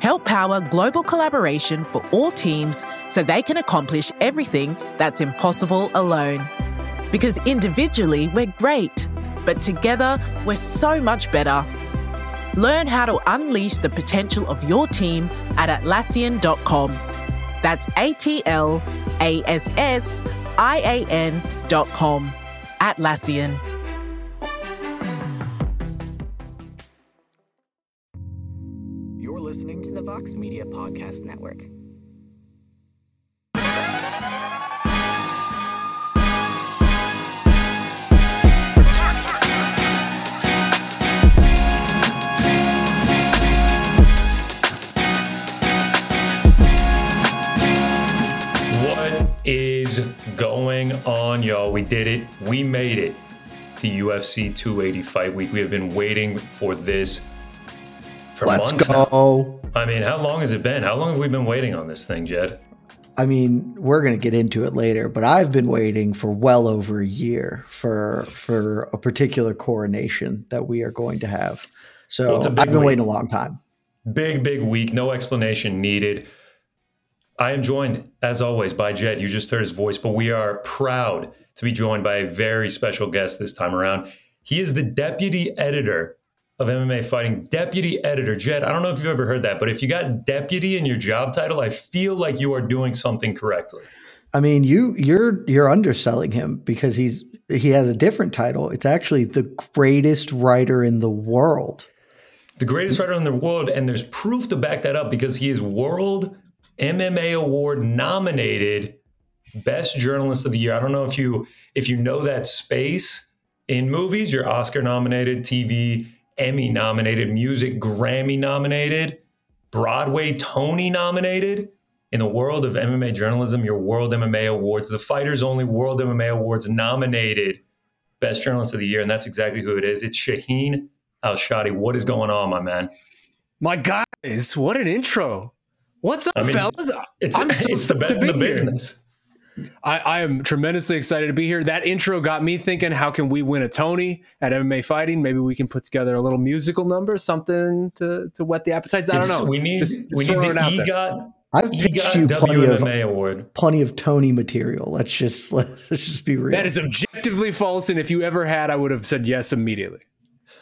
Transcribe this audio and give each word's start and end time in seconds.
help 0.00 0.24
power 0.24 0.60
global 0.60 1.02
collaboration 1.02 1.84
for 1.84 2.04
all 2.10 2.30
teams 2.30 2.84
so 3.08 3.22
they 3.22 3.42
can 3.42 3.56
accomplish 3.56 4.12
everything 4.20 4.76
that's 4.96 5.20
impossible 5.20 5.90
alone. 5.94 6.46
Because 7.10 7.38
individually, 7.46 8.28
we're 8.34 8.52
great, 8.58 9.08
but 9.44 9.62
together, 9.62 10.18
we're 10.44 10.56
so 10.56 11.00
much 11.00 11.30
better. 11.32 11.64
Learn 12.56 12.86
how 12.86 13.06
to 13.06 13.20
unleash 13.26 13.76
the 13.78 13.88
potential 13.88 14.46
of 14.48 14.68
your 14.68 14.86
team 14.88 15.30
at 15.56 15.68
Atlassian.com. 15.68 16.92
That's 17.62 17.88
A 17.96 18.12
T 18.14 18.42
L 18.46 18.82
A 19.20 19.42
S 19.46 19.72
S 19.76 20.22
I 20.58 20.78
A 20.78 21.06
N.com. 21.10 22.32
Atlassian. 22.80 23.77
Vox 30.18 30.34
Media 30.34 30.64
Podcast 30.64 31.22
Network. 31.22 31.62
What 48.82 49.30
is 49.44 50.00
going 50.36 50.94
on, 51.04 51.44
y'all? 51.44 51.70
We 51.70 51.82
did 51.82 52.08
it. 52.08 52.26
We 52.40 52.64
made 52.64 52.98
it. 52.98 53.14
The 53.80 54.00
UFC 54.00 54.52
280 54.52 55.02
fight 55.02 55.32
week. 55.32 55.52
We 55.52 55.60
have 55.60 55.70
been 55.70 55.94
waiting 55.94 56.38
for 56.38 56.74
this 56.74 57.20
for 58.38 58.46
Let's 58.46 58.72
months. 58.72 58.88
now. 58.88 59.04
go. 59.06 59.60
I 59.74 59.84
mean, 59.84 60.02
how 60.02 60.16
long 60.18 60.40
has 60.40 60.52
it 60.52 60.62
been? 60.62 60.82
How 60.82 60.94
long 60.96 61.10
have 61.10 61.18
we 61.18 61.28
been 61.28 61.44
waiting 61.44 61.74
on 61.74 61.88
this 61.88 62.06
thing, 62.06 62.24
Jed? 62.26 62.60
I 63.16 63.26
mean, 63.26 63.74
we're 63.74 64.00
going 64.00 64.14
to 64.14 64.22
get 64.22 64.32
into 64.32 64.64
it 64.64 64.74
later, 64.74 65.08
but 65.08 65.24
I've 65.24 65.50
been 65.50 65.66
waiting 65.66 66.12
for 66.14 66.30
well 66.32 66.68
over 66.68 67.00
a 67.00 67.06
year 67.06 67.64
for 67.66 68.24
for 68.30 68.82
a 68.92 68.98
particular 68.98 69.54
coronation 69.54 70.46
that 70.50 70.68
we 70.68 70.82
are 70.82 70.92
going 70.92 71.18
to 71.20 71.26
have. 71.26 71.66
So 72.06 72.28
Well, 72.28 72.36
it's 72.36 72.46
a 72.46 72.50
I've 72.50 72.54
been 72.68 72.76
week. 72.76 72.84
waiting 72.86 73.04
a 73.04 73.08
long 73.08 73.26
time. 73.28 73.58
Big, 74.12 74.42
big 74.44 74.62
week. 74.62 74.92
No 74.92 75.10
explanation 75.10 75.80
needed. 75.80 76.26
I 77.40 77.52
am 77.52 77.62
joined, 77.62 78.08
as 78.22 78.40
always, 78.40 78.72
by 78.72 78.92
Jed. 78.92 79.20
You 79.20 79.28
just 79.28 79.50
heard 79.50 79.60
his 79.60 79.72
voice, 79.72 79.98
but 79.98 80.10
we 80.10 80.30
are 80.30 80.58
proud 80.58 81.32
to 81.56 81.64
be 81.64 81.72
joined 81.72 82.04
by 82.04 82.16
a 82.18 82.26
very 82.30 82.70
special 82.70 83.08
guest 83.08 83.38
this 83.40 83.52
time 83.52 83.74
around. 83.74 84.12
He 84.42 84.60
is 84.60 84.74
the 84.74 84.82
deputy 84.82 85.56
editor 85.58 86.16
of 86.58 86.68
MMA 86.68 87.04
Fighting. 87.04 87.44
Deputy 87.44 88.02
editor. 88.04 88.34
Jed, 88.36 88.64
I 88.64 88.72
don't 88.72 88.82
know 88.82 88.90
if 88.90 88.98
you've 88.98 89.06
ever 89.06 89.26
heard 89.26 89.42
that, 89.42 89.60
but 89.60 89.68
if 89.68 89.80
you 89.82 89.88
got 89.88 90.24
deputy 90.24 90.76
in 90.76 90.84
your 90.86 90.96
job 90.96 91.32
title, 91.32 91.60
I 91.60 91.68
feel 91.68 92.16
like 92.16 92.40
you 92.40 92.52
are 92.54 92.60
doing 92.60 92.94
something 92.94 93.34
correctly. 93.34 93.82
I 94.34 94.40
mean, 94.40 94.64
you 94.64 94.94
you're 94.98 95.48
you're 95.48 95.70
underselling 95.70 96.32
him 96.32 96.56
because 96.56 96.96
he's 96.96 97.24
he 97.48 97.70
has 97.70 97.88
a 97.88 97.94
different 97.96 98.34
title. 98.34 98.70
It's 98.70 98.84
actually 98.84 99.24
the 99.24 99.44
greatest 99.74 100.32
writer 100.32 100.82
in 100.84 101.00
the 101.00 101.10
world. 101.10 101.86
the 102.58 102.64
greatest 102.66 102.98
writer 102.98 103.12
in 103.12 103.24
the 103.24 103.32
world, 103.32 103.70
and 103.70 103.88
there's 103.88 104.02
proof 104.02 104.48
to 104.48 104.56
back 104.56 104.82
that 104.82 104.96
up 104.96 105.10
because 105.10 105.36
he 105.36 105.48
is 105.48 105.60
World 105.60 106.36
MMA 106.78 107.40
Award 107.40 107.82
nominated 107.82 108.96
Best 109.54 109.96
Journalist 109.98 110.44
of 110.44 110.52
the 110.52 110.58
Year. 110.58 110.74
I 110.74 110.80
don't 110.80 110.92
know 110.92 111.04
if 111.04 111.16
you 111.16 111.46
if 111.74 111.88
you 111.88 111.96
know 111.96 112.22
that 112.22 112.46
space 112.46 113.28
in 113.68 113.90
movies. 113.90 114.32
You're 114.32 114.48
Oscar 114.48 114.82
nominated, 114.82 115.44
TV 115.44 116.08
Emmy 116.38 116.68
nominated, 116.68 117.32
music 117.32 117.80
Grammy 117.80 118.38
nominated, 118.38 119.18
Broadway 119.70 120.36
Tony 120.38 120.90
nominated. 120.90 121.68
In 122.10 122.20
the 122.20 122.26
world 122.26 122.64
of 122.64 122.72
MMA 122.72 123.14
journalism, 123.14 123.66
your 123.66 123.78
World 123.78 124.12
MMA 124.12 124.50
Awards, 124.50 124.88
the 124.88 124.98
Fighters 124.98 125.42
Only 125.42 125.64
World 125.64 126.00
MMA 126.00 126.30
Awards 126.30 126.66
nominated 126.66 127.60
Best 128.20 128.42
Journalist 128.42 128.72
of 128.72 128.80
the 128.80 128.86
Year, 128.86 129.02
and 129.02 129.10
that's 129.10 129.26
exactly 129.26 129.60
who 129.60 129.76
it 129.76 129.84
is. 129.84 130.02
It's 130.02 130.18
Shaheen 130.18 130.88
Al-Shatti. 131.22 131.70
What 131.70 131.96
is 131.96 132.06
going 132.06 132.30
on, 132.30 132.48
my 132.48 132.62
man? 132.62 132.88
My 133.60 133.76
guys, 133.76 134.56
what 134.56 134.78
an 134.78 134.86
intro. 134.86 135.52
What's 136.00 136.26
up, 136.28 136.32
I 136.36 136.44
mean, 136.44 136.52
fellas? 136.52 136.90
It's, 137.20 137.38
I'm 137.38 137.50
so 137.52 137.66
it's 137.68 137.86
the 137.86 137.94
best 137.96 138.22
in 138.22 138.28
the 138.28 138.32
business. 138.32 138.92
here. 138.92 139.02
Business. 139.62 139.76
I, 139.84 139.98
I 139.98 140.20
am 140.20 140.42
tremendously 140.42 140.96
excited 140.96 141.26
to 141.28 141.32
be 141.32 141.46
here. 141.46 141.62
That 141.62 141.86
intro 141.86 142.20
got 142.20 142.42
me 142.42 142.56
thinking, 142.58 142.92
how 142.92 143.10
can 143.10 143.28
we 143.28 143.42
win 143.42 143.62
a 143.62 143.68
Tony 143.68 144.22
at 144.40 144.52
MMA 144.52 144.84
fighting? 144.84 145.22
Maybe 145.22 145.38
we 145.38 145.54
can 145.54 145.68
put 145.68 145.84
together 145.84 146.14
a 146.16 146.20
little 146.22 146.38
musical 146.38 146.84
number, 146.84 147.16
something 147.18 147.90
to, 147.96 148.30
to 148.34 148.44
wet 148.44 148.64
the 148.64 148.72
appetites. 148.72 149.10
I 149.10 149.14
don't 149.14 149.24
It's- 149.24 149.38
know. 149.38 149.44
We 149.44 149.58
need 149.58 149.78
Just- 149.80 150.04
we 150.12 150.24
just 150.24 150.28
need 150.28 150.34
throwing 150.34 150.54
the 150.54 150.82
it. 150.82 150.88
EGOT 150.88 151.32
I've 151.54 151.70
pitched 151.72 152.14
you 152.14 152.26
EGOT 152.26 152.38
plenty 152.40 152.64
of 152.66 152.80
WMA 152.80 153.02
award. 153.04 153.54
plenty 153.54 153.80
of 153.80 153.96
Tony 153.96 154.32
material. 154.32 154.90
Let's 154.92 155.14
just 155.16 155.50
let's 155.54 155.86
just 155.88 156.24
be 156.26 156.36
real. 156.36 156.50
That 156.52 156.66
is 156.66 156.78
objectively 156.78 157.52
false. 157.52 157.88
And 157.88 157.98
if 157.98 158.10
you 158.10 158.22
ever 158.22 158.44
had, 158.44 158.68
I 158.70 158.76
would 158.76 158.90
have 158.90 159.06
said 159.06 159.26
yes 159.26 159.52
immediately. 159.52 160.00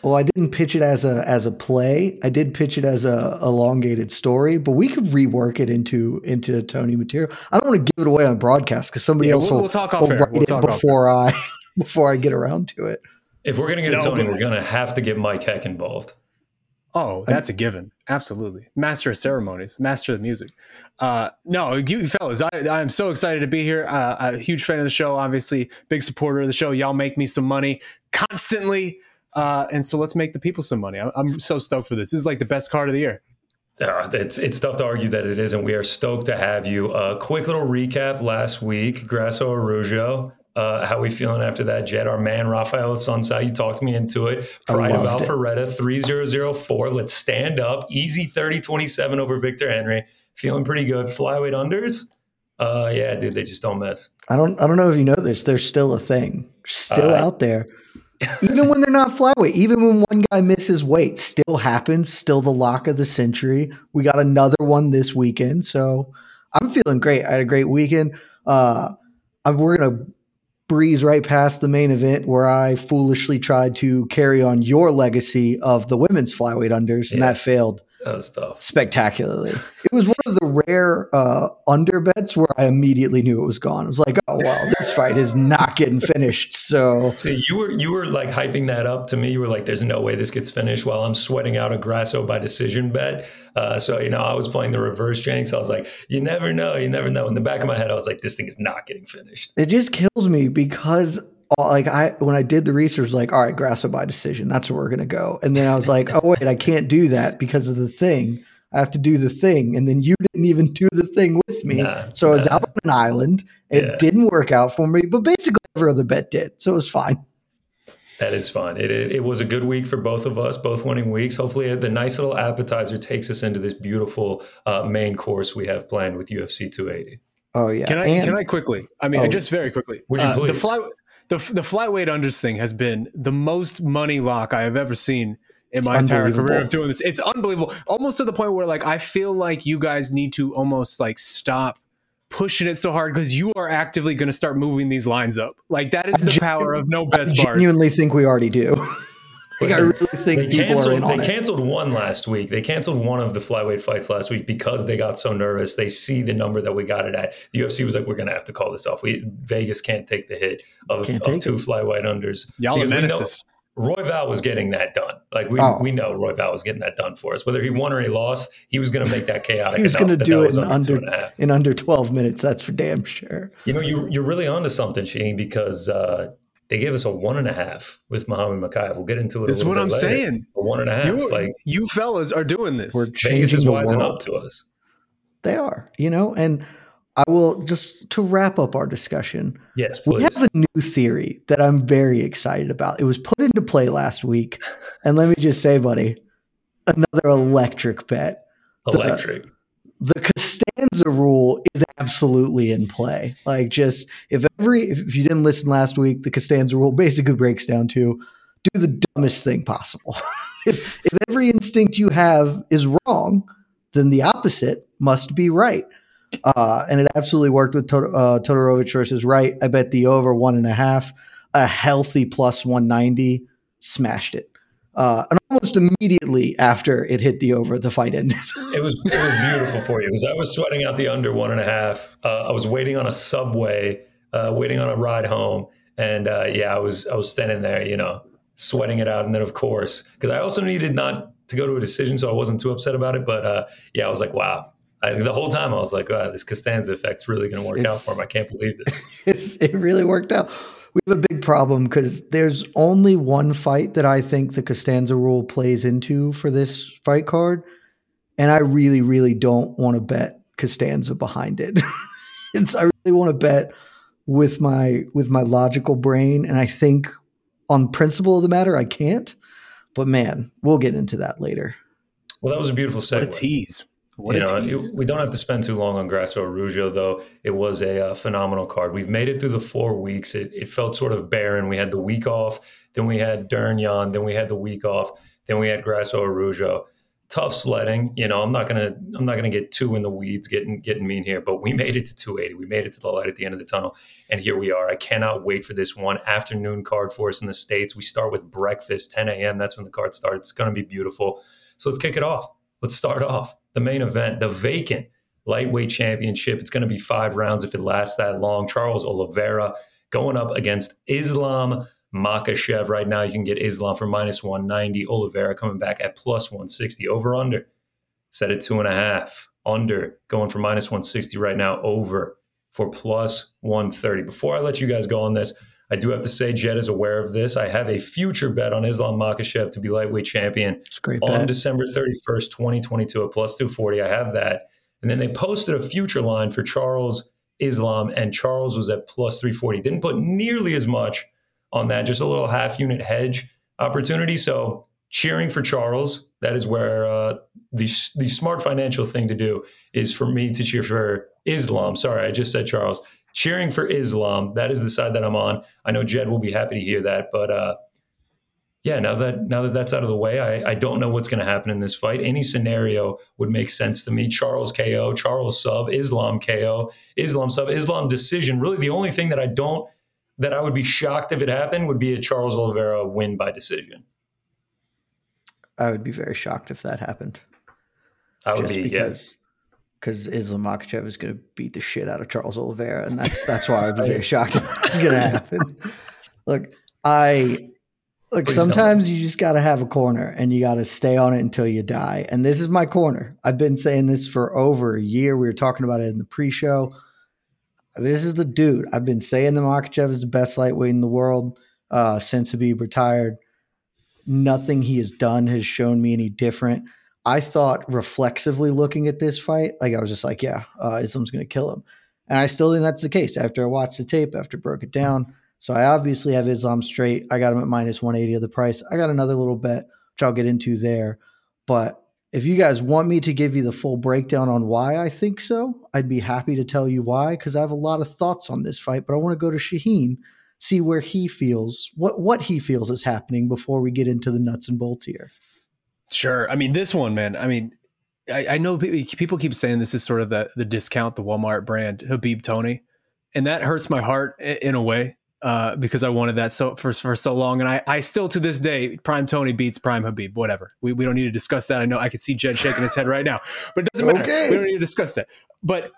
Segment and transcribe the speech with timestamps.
[0.02, 2.18] Well, I didn't pitch it as a as a play.
[2.22, 6.62] I did pitch it as a elongated story, but we could rework it into into
[6.62, 7.30] Tony material.
[7.50, 9.60] I don't want to give it away on broadcast because somebody Yeah, else we'll- will,
[9.62, 10.18] we'll talk off will air.
[10.18, 11.32] write We'll it talk off before I
[11.78, 13.02] before I get around to it.
[13.44, 16.12] If we're gonna get a No, Tony, we're gonna have to get Mike Heck involved.
[16.94, 17.92] Oh, that's a given.
[18.08, 18.68] Absolutely.
[18.74, 20.50] Master of ceremonies, master of music.
[20.98, 23.84] Uh, no, you fellas, I, I am so excited to be here.
[23.86, 26.70] Uh, a huge fan of the show, obviously, big supporter of the show.
[26.70, 28.98] Y'all make me some money constantly.
[29.34, 30.98] Uh, and so let's make the people some money.
[30.98, 32.10] I'm, I'm so stoked for this.
[32.10, 33.22] This is like the best card of the year.
[33.78, 35.62] Uh, it's it's tough to argue that it isn't.
[35.62, 36.92] We are stoked to have you.
[36.92, 40.32] A quick little recap last week, Grasso Araujo.
[40.54, 42.06] Uh, how we feeling after that, Jed?
[42.06, 44.48] Our man Rafael Sunsao, you talked me into it.
[44.70, 45.28] I Pride of loved it.
[45.28, 46.90] Alpharetta, 3004.
[46.90, 47.86] Let's stand up.
[47.90, 50.06] Easy 30 27 over Victor Henry.
[50.34, 51.06] Feeling pretty good.
[51.08, 52.04] Flyweight unders.
[52.58, 54.08] Uh, yeah, dude, they just don't miss.
[54.30, 55.42] I don't I don't know if you know this.
[55.42, 57.66] They're still a thing, still Uh, out there.
[58.42, 62.12] Even when they're not flyweight, even when one guy misses weight, still happens.
[62.12, 63.70] Still the lock of the century.
[63.92, 66.12] We got another one this weekend, so
[66.60, 67.24] I'm feeling great.
[67.24, 68.18] I had a great weekend.
[68.46, 68.94] Uh,
[69.44, 69.98] I'm, we're gonna
[70.68, 75.60] breeze right past the main event where I foolishly tried to carry on your legacy
[75.60, 77.32] of the women's flyweight unders, and Yeah.
[77.32, 78.62] that failed That was tough.
[78.62, 79.50] spectacularly.
[79.50, 83.58] It was one of the rare uh, under bets where I immediately knew it was
[83.58, 83.84] gone.
[83.84, 86.54] I was like, oh wow, this fight is not getting finished.
[86.54, 89.32] So So you were you were like hyping that up to me.
[89.32, 92.24] You were like, "There's no way this gets finished." While I'm sweating out a Grasso
[92.24, 93.28] by decision bet.
[93.56, 95.52] Uh, so you know, I was playing the reverse jinx.
[95.52, 96.76] I was like, "You never know.
[96.76, 98.60] You never know." In the back of my head, I was like, "This thing is
[98.60, 101.18] not getting finished." it just kills me because
[101.58, 104.70] uh, like I when I did the research, like, all right, Grasso by decision, that's
[104.70, 105.38] where we're gonna go.
[105.42, 108.42] And then I was like, oh wait, I can't do that because of the thing.
[108.72, 109.76] I have to do the thing.
[109.76, 111.82] And then you didn't even do the thing with me.
[111.82, 112.54] Nah, so I was nah.
[112.56, 113.44] out on an island.
[113.70, 113.96] It Yeah.
[113.98, 116.52] didn't work out for me, but basically every other bet did.
[116.58, 117.24] So it was fine.
[118.18, 118.76] That is fun.
[118.78, 121.36] It, it, it was a good week for both of us, both winning weeks.
[121.36, 125.86] Hopefully, the nice little appetizer takes us into this beautiful uh, main course we have
[125.88, 127.20] planned with UFC 280.
[127.54, 127.84] Oh, yeah.
[127.86, 128.86] Can I And- can I quickly?
[129.00, 129.26] I mean, Oh.
[129.28, 130.00] just very quickly.
[130.08, 130.60] Would you Uh, the please?
[130.60, 130.78] fly
[131.28, 135.38] the the flyweight unders thing has been the most money lock I have ever seen
[135.72, 137.00] in It's my entire career of doing this.
[137.00, 140.54] It's unbelievable, almost to the point where like I feel like you guys need to
[140.54, 141.78] almost like stop
[142.28, 145.56] pushing it so hard because you are actively going to start moving these lines up.
[145.68, 147.54] Like that is the genu- power of no I bets bar.
[147.54, 148.74] genuinely think we already do.
[149.60, 151.26] like, I really think They people are canceled, in on they it.
[151.26, 152.50] canceled one last week.
[152.50, 155.74] They canceled one of the flyweight fights last week because they got so nervous.
[155.76, 157.34] They see the number that we got it at.
[157.52, 159.02] The UFC was like, "We're going to have to call this off.
[159.02, 161.06] We Vegas can't take the hit of, of
[161.40, 161.60] two it.
[161.60, 163.44] flyweight unders." Y'all are Because menaces.
[163.78, 165.16] Royval was getting that done.
[165.34, 165.78] Like we, Oh.
[165.82, 167.44] we know Royval was getting that done for us.
[167.44, 169.76] Whether he won or he lost, he was going to make that chaotic.
[169.78, 171.38] He was going to do it in under under and a half.
[171.38, 172.40] in under 12 minutes.
[172.40, 173.50] That's for damn sure.
[173.66, 176.30] You know, you you're really onto something, Shane, because uh,
[176.68, 178.96] they gave us a one and a half with Muhammad Mokaev.
[178.96, 179.46] We'll get into it.
[179.46, 180.08] This a is what bit I'm later.
[180.08, 180.46] saying.
[180.56, 181.06] A one and a half.
[181.06, 182.94] You, like you fellas are doing this.
[182.94, 184.14] We're Vegas changing is the wising world.
[184.14, 184.64] up to us.
[185.42, 186.64] They are, you know, and
[187.16, 189.58] I will just to wrap up our discussion.
[189.76, 193.00] Yes, We have a new theory that I'm very excited about.
[193.00, 194.60] It was put into play last week,
[195.04, 196.16] and let me just say, buddy,
[196.86, 198.44] another electric bet.
[198.88, 199.46] Electric.
[200.00, 200.20] The
[200.76, 203.34] Costanza rule is absolutely in play.
[203.46, 207.66] Like, just if every if you didn't listen last week, the Costanza rule basically breaks
[207.66, 208.20] down to
[208.72, 210.16] do the dumbest thing possible.
[210.66, 213.48] if if every instinct you have is wrong,
[213.92, 215.86] then the opposite must be right.
[216.44, 219.54] Uh, and it absolutely worked with Tod- uh, Todorovic versus Wright.
[219.62, 221.12] I bet the over one and a half,
[221.54, 223.46] a healthy plus 190,
[223.78, 224.50] smashed it.
[224.96, 228.38] Uh, and almost immediately after it hit the over, the fight ended.
[228.74, 231.50] It was it was beautiful for you because I was sweating out the under one
[231.50, 232.14] and a half.
[232.22, 234.02] Uh, I was waiting on a subway,
[234.34, 235.66] uh, waiting on a ride home,
[235.96, 238.22] and uh, yeah, I was I was standing there, you know,
[238.54, 239.24] sweating it out.
[239.24, 242.28] And then of course, because I also needed not to go to a decision, so
[242.28, 243.24] I wasn't too upset about it.
[243.24, 244.72] But uh, yeah, I was like, wow.
[245.02, 247.84] I, the whole time I was like, wow, this Costanza effect's really going to work
[247.84, 248.20] out for him.
[248.20, 249.04] I can't believe this.
[249.26, 250.50] it's, it really worked out.
[250.96, 255.14] We have a big problem because there's only one fight that I think the Costanza
[255.14, 257.62] rule plays into for this fight card.
[258.38, 261.78] And I really, really don't want to bet Costanza behind it.
[262.54, 263.74] it's I really want to bet
[264.24, 266.46] with my with my logical brain.
[266.46, 267.12] And I think
[267.68, 269.34] on principle of the matter, I can't.
[269.94, 271.74] But man, we'll get into that later.
[272.40, 273.20] Well, that was a beautiful segue.
[273.20, 273.84] what a tease.
[274.16, 276.90] What you a know, it- we don't have to spend too long on Grasso Araujo,
[276.90, 277.22] though.
[277.44, 278.94] It was a uh, phenomenal card.
[278.94, 280.34] We've made it through the four weeks.
[280.34, 281.68] It, it felt sort of barren.
[281.68, 282.60] We had the week off,
[282.94, 286.86] then we had Dernyan, then we had the week off, then we had Grasso Araujo.
[287.28, 288.12] Tough sledding.
[288.16, 291.06] You know, I'm not gonna I'm not gonna get too in the weeds, getting getting
[291.06, 292.54] mean here, but we made it to 280.
[292.54, 293.96] We made it to the light at the end of the tunnel,
[294.30, 294.88] and here we are.
[294.88, 297.96] I cannot wait for this one afternoon card for us in the states.
[297.96, 299.58] We start with breakfast, 10 a.m.
[299.58, 300.48] That's when the card starts.
[300.48, 301.42] It's gonna be beautiful.
[301.78, 302.46] So let's kick it off.
[302.80, 305.06] Let's start off the main event, the vacant
[305.44, 306.58] lightweight championship.
[306.58, 308.66] It's going to be five rounds if it lasts that long.
[308.66, 309.74] Charles Oliveira
[310.08, 312.88] going up against Islam Makhachev.
[312.88, 315.06] Right now, you can get Islam for minus 190.
[315.08, 317.06] Oliveira coming back at plus 160.
[317.06, 317.66] Over under,
[318.30, 319.46] set at two and a half.
[319.66, 321.82] Under going for minus 160 right now.
[321.82, 322.38] Over
[322.72, 324.22] for plus 130.
[324.22, 325.52] Before I let you guys go on this,
[325.90, 327.56] I do have to say Jed is aware of this.
[327.56, 331.48] I have a future bet on Islam Makhachev to be lightweight champion great on bet.
[331.48, 334.02] December 31st, 2022 at plus 240.
[334.02, 334.68] I have that.
[335.02, 339.40] And then they posted a future line for Charles Islam, and Charles was at plus
[339.40, 339.80] 340.
[339.80, 341.24] Didn't put nearly as much
[341.72, 344.36] on that, just a little half unit hedge opportunity.
[344.36, 346.28] So cheering for Charles.
[346.40, 347.36] That is where uh,
[347.72, 351.96] the, the smart financial thing to do is for me to cheer for Islam.
[351.96, 353.00] Sorry, I just said Charles.
[353.36, 354.54] Cheering for Islam.
[354.54, 355.62] That is the side that I'm on.
[355.84, 357.76] I know Jed will be happy to hear that, but uh,
[358.82, 361.28] yeah, now that now that that's out of the way, I, I don't know what's
[361.28, 362.22] going to happen in this fight.
[362.22, 364.26] Any scenario would make sense to me.
[364.26, 368.58] Charles KO, Charles sub, Islam KO, Islam sub, Islam decision.
[368.58, 369.86] Really, the only thing that I don't
[370.38, 373.50] that I would be shocked if it happened would be a Charles Oliveira win by
[373.50, 374.04] decision.
[375.76, 377.40] I would be very shocked if that happened.
[378.46, 379.36] I would just be because
[380.00, 383.46] because Islam Makhachev is going to beat the shit out of Charles Oliveira, and that's
[383.46, 385.76] that's why I'd be very shocked it's going to happen.
[386.46, 386.70] Look,
[387.02, 387.70] I
[388.30, 388.46] look.
[388.46, 391.32] Please sometimes you just got to have a corner, and you got to stay on
[391.32, 392.24] it until you die.
[392.28, 393.36] And this is my corner.
[393.42, 395.36] I've been saying this for over a year.
[395.36, 396.92] We were talking about it in the pre-show.
[397.96, 398.86] This is the dude.
[398.92, 401.58] I've been saying the Makhachev is the best lightweight in the world
[401.90, 403.38] uh, since Habib retired.
[404.26, 406.84] Nothing he has done has shown me any different.
[407.26, 411.32] I thought reflexively looking at this fight, like I was just like, yeah, uh, Islam's
[411.32, 411.82] going to kill him.
[412.28, 414.84] And I still think that's the case after I watched the tape, after I broke
[414.84, 415.34] it down.
[415.58, 417.26] So I obviously have Islam straight.
[417.32, 418.82] I got him at minus 180 of the price.
[418.92, 421.18] I got another little bet, which I'll get into there.
[421.66, 422.00] But
[422.32, 425.40] if you guys want me to give you the full breakdown on why I think
[425.40, 428.50] so, I'd be happy to tell you why because I have a lot of thoughts
[428.50, 429.04] on this fight.
[429.04, 430.18] But I want to go to Shaheen,
[430.60, 434.38] see where he feels, what what he feels is happening before we get into the
[434.38, 435.30] nuts and bolts here.
[436.10, 436.50] Sure.
[436.50, 437.36] I mean, this one, man.
[437.36, 437.72] I mean,
[438.32, 441.64] I, I know people keep saying this is sort of the the discount, the Walmart
[441.64, 442.82] brand, Habib Tony,
[443.34, 446.92] and that hurts my heart in a way uh, because I wanted that so for
[446.92, 450.36] for so long, and I I still to this day Prime Tony beats Prime Habib.
[450.36, 450.72] Whatever.
[450.80, 451.80] We we don't need to discuss that.
[451.80, 453.40] I know I can see Jed shaking his head right now,
[453.74, 454.22] but it doesn't matter.
[454.22, 454.50] Okay.
[454.50, 455.28] We don't need to discuss that.
[455.62, 455.90] But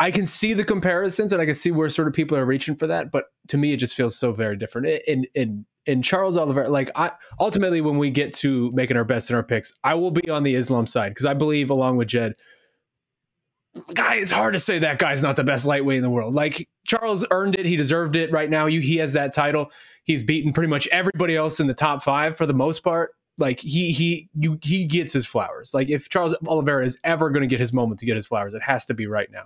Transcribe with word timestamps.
I 0.00 0.10
can 0.10 0.26
see 0.26 0.52
the 0.52 0.64
comparisons 0.64 1.32
and 1.32 1.40
I 1.40 1.46
can 1.46 1.54
see 1.54 1.70
where 1.70 1.88
sort 1.88 2.08
of 2.08 2.14
people 2.14 2.36
are 2.36 2.44
reaching 2.44 2.74
for 2.74 2.88
that. 2.88 3.12
But 3.12 3.26
to 3.48 3.56
me, 3.56 3.72
it 3.72 3.76
just 3.76 3.94
feels 3.94 4.16
so 4.16 4.32
very 4.32 4.56
different. 4.56 5.00
And 5.06 5.28
in 5.34 5.64
in 5.86 6.02
Charles 6.02 6.36
Oliveira, 6.36 6.68
like 6.68 6.90
I 6.94 7.12
ultimately 7.40 7.80
when 7.80 7.98
we 7.98 8.10
get 8.10 8.32
to 8.34 8.70
making 8.72 8.96
our 8.96 9.04
best 9.04 9.30
in 9.30 9.36
our 9.36 9.42
picks, 9.42 9.72
I 9.82 9.94
will 9.94 10.10
be 10.10 10.30
on 10.30 10.42
the 10.42 10.54
Islam 10.54 10.86
side 10.86 11.10
because 11.10 11.26
I 11.26 11.34
believe, 11.34 11.70
along 11.70 11.96
with 11.96 12.08
Jed, 12.08 12.34
guy, 13.94 14.16
it's 14.16 14.30
hard 14.30 14.52
to 14.54 14.58
say 14.58 14.78
that 14.78 14.98
guy's 14.98 15.22
not 15.22 15.36
the 15.36 15.44
best 15.44 15.66
lightweight 15.66 15.96
in 15.96 16.02
the 16.02 16.10
world. 16.10 16.34
Like 16.34 16.68
Charles 16.86 17.24
earned 17.30 17.58
it, 17.58 17.66
he 17.66 17.76
deserved 17.76 18.16
it. 18.16 18.30
Right 18.30 18.50
now, 18.50 18.66
you 18.66 18.80
he 18.80 18.96
has 18.96 19.12
that 19.14 19.32
title. 19.32 19.70
He's 20.04 20.22
beaten 20.22 20.52
pretty 20.52 20.68
much 20.68 20.88
everybody 20.88 21.36
else 21.36 21.60
in 21.60 21.66
the 21.66 21.74
top 21.74 22.02
five 22.02 22.36
for 22.36 22.46
the 22.46 22.54
most 22.54 22.80
part. 22.80 23.12
Like 23.38 23.60
he 23.60 23.92
he 23.92 24.28
you 24.34 24.58
he 24.62 24.84
gets 24.84 25.12
his 25.12 25.26
flowers. 25.26 25.72
Like 25.74 25.88
if 25.88 26.08
Charles 26.08 26.34
Oliveira 26.46 26.84
is 26.84 26.98
ever 27.02 27.30
going 27.30 27.42
to 27.42 27.46
get 27.46 27.60
his 27.60 27.72
moment 27.72 27.98
to 28.00 28.06
get 28.06 28.16
his 28.16 28.26
flowers, 28.26 28.54
it 28.54 28.62
has 28.62 28.84
to 28.86 28.94
be 28.94 29.06
right 29.06 29.30
now. 29.30 29.44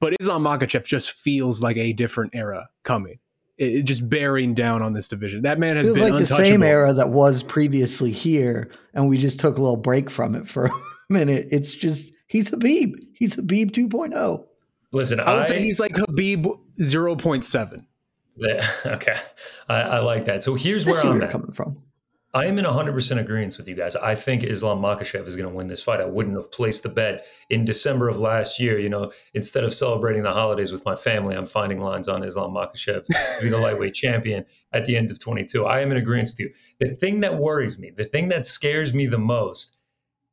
But 0.00 0.16
Islam 0.20 0.42
Makhachev 0.42 0.84
just 0.84 1.12
feels 1.12 1.62
like 1.62 1.76
a 1.76 1.92
different 1.92 2.34
era 2.34 2.68
coming. 2.82 3.20
It, 3.58 3.82
just 3.82 4.08
bearing 4.08 4.54
down 4.54 4.82
on 4.82 4.92
this 4.94 5.08
division. 5.08 5.42
That 5.42 5.58
man 5.58 5.76
has 5.76 5.86
feels 5.86 5.98
been 5.98 6.12
like 6.14 6.20
the 6.20 6.26
same 6.26 6.62
era 6.62 6.92
that 6.94 7.10
was 7.10 7.42
previously 7.42 8.10
here, 8.10 8.70
and 8.94 9.08
we 9.08 9.18
just 9.18 9.38
took 9.38 9.58
a 9.58 9.60
little 9.60 9.76
break 9.76 10.08
from 10.08 10.34
it 10.34 10.48
for 10.48 10.66
a 10.66 10.72
minute. 11.10 11.48
It's 11.50 11.74
just 11.74 12.12
he's 12.28 12.50
Khabib. 12.50 12.94
He's 13.14 13.36
Khabib 13.36 13.70
2.0. 13.72 14.44
Listen, 14.92 15.20
I 15.20 15.34
would 15.34 15.42
I, 15.42 15.46
say 15.46 15.60
he's 15.60 15.80
like 15.80 15.96
Habib 15.96 16.46
0.7. 16.80 17.86
Yeah, 18.36 18.66
okay, 18.86 19.16
I, 19.68 19.82
I, 19.82 19.98
like 19.98 20.24
that. 20.24 20.42
So 20.42 20.54
here's 20.54 20.86
where 20.86 20.98
I'm 21.04 21.28
coming 21.28 21.52
from. 21.52 21.82
I 22.34 22.46
am 22.46 22.58
in 22.58 22.64
100% 22.64 23.18
agreement 23.18 23.58
with 23.58 23.68
you 23.68 23.74
guys. 23.74 23.94
I 23.94 24.14
think 24.14 24.42
Islam 24.42 24.80
Makhachev 24.80 25.26
is 25.26 25.36
going 25.36 25.48
to 25.50 25.54
win 25.54 25.66
this 25.66 25.82
fight. 25.82 26.00
I 26.00 26.06
wouldn't 26.06 26.36
have 26.36 26.50
placed 26.50 26.82
the 26.82 26.88
bet 26.88 27.26
in 27.50 27.66
December 27.66 28.08
of 28.08 28.18
last 28.18 28.58
year. 28.58 28.78
You 28.78 28.88
know, 28.88 29.12
instead 29.34 29.64
of 29.64 29.74
celebrating 29.74 30.22
the 30.22 30.32
holidays 30.32 30.72
with 30.72 30.82
my 30.86 30.96
family, 30.96 31.36
I'm 31.36 31.44
finding 31.44 31.80
lines 31.80 32.08
on 32.08 32.24
Islam 32.24 32.52
Makhachev 32.52 33.04
to 33.04 33.42
be 33.42 33.50
the 33.50 33.58
lightweight 33.62 33.92
champion 33.92 34.46
at 34.72 34.86
the 34.86 34.96
end 34.96 35.10
of 35.10 35.18
22. 35.18 35.66
I 35.66 35.80
am 35.80 35.90
in 35.90 35.98
agreement 35.98 36.30
with 36.30 36.40
you. 36.40 36.50
The 36.78 36.94
thing 36.94 37.20
that 37.20 37.36
worries 37.36 37.78
me, 37.78 37.92
the 37.94 38.06
thing 38.06 38.30
that 38.30 38.46
scares 38.46 38.94
me 38.94 39.06
the 39.06 39.18
most 39.18 39.76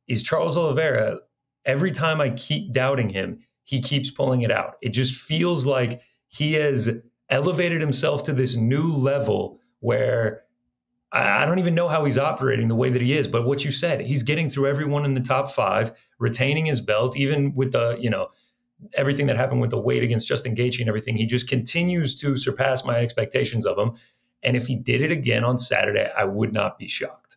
is 0.08 0.22
Charles 0.22 0.56
Oliveira. 0.56 1.18
Every 1.66 1.90
time 1.90 2.22
I 2.22 2.30
keep 2.30 2.72
doubting 2.72 3.10
him, 3.10 3.40
he 3.64 3.82
keeps 3.82 4.10
pulling 4.10 4.40
it 4.40 4.50
out. 4.50 4.76
It 4.80 4.90
just 4.90 5.14
feels 5.14 5.66
like 5.66 6.00
he 6.28 6.54
has 6.54 7.02
elevated 7.28 7.82
himself 7.82 8.22
to 8.24 8.32
this 8.32 8.56
new 8.56 8.90
level 8.90 9.60
where 9.80 10.44
I 11.12 11.44
don't 11.44 11.58
even 11.58 11.74
know 11.74 11.88
how 11.88 12.04
he's 12.04 12.18
operating 12.18 12.68
the 12.68 12.76
way 12.76 12.88
that 12.90 13.02
he 13.02 13.16
is. 13.16 13.26
But 13.26 13.44
what 13.44 13.64
you 13.64 13.72
said, 13.72 14.00
he's 14.00 14.22
getting 14.22 14.48
through 14.48 14.68
everyone 14.68 15.04
in 15.04 15.14
the 15.14 15.20
top 15.20 15.50
five, 15.50 15.92
retaining 16.18 16.66
his 16.66 16.80
belt, 16.80 17.16
even 17.16 17.52
with 17.54 17.72
the, 17.72 17.96
you 18.00 18.08
know, 18.08 18.28
everything 18.94 19.26
that 19.26 19.36
happened 19.36 19.60
with 19.60 19.70
the 19.70 19.80
weight 19.80 20.02
against 20.02 20.28
Justin 20.28 20.54
Gaethje 20.54 20.80
and 20.80 20.88
everything. 20.88 21.16
He 21.16 21.26
just 21.26 21.48
continues 21.48 22.16
to 22.20 22.36
surpass 22.36 22.84
my 22.84 22.96
expectations 22.96 23.66
of 23.66 23.76
him. 23.76 23.92
And 24.42 24.56
if 24.56 24.66
he 24.66 24.76
did 24.76 25.02
it 25.02 25.10
again 25.10 25.44
on 25.44 25.58
Saturday, 25.58 26.10
I 26.16 26.24
would 26.24 26.52
not 26.52 26.78
be 26.78 26.86
shocked. 26.86 27.36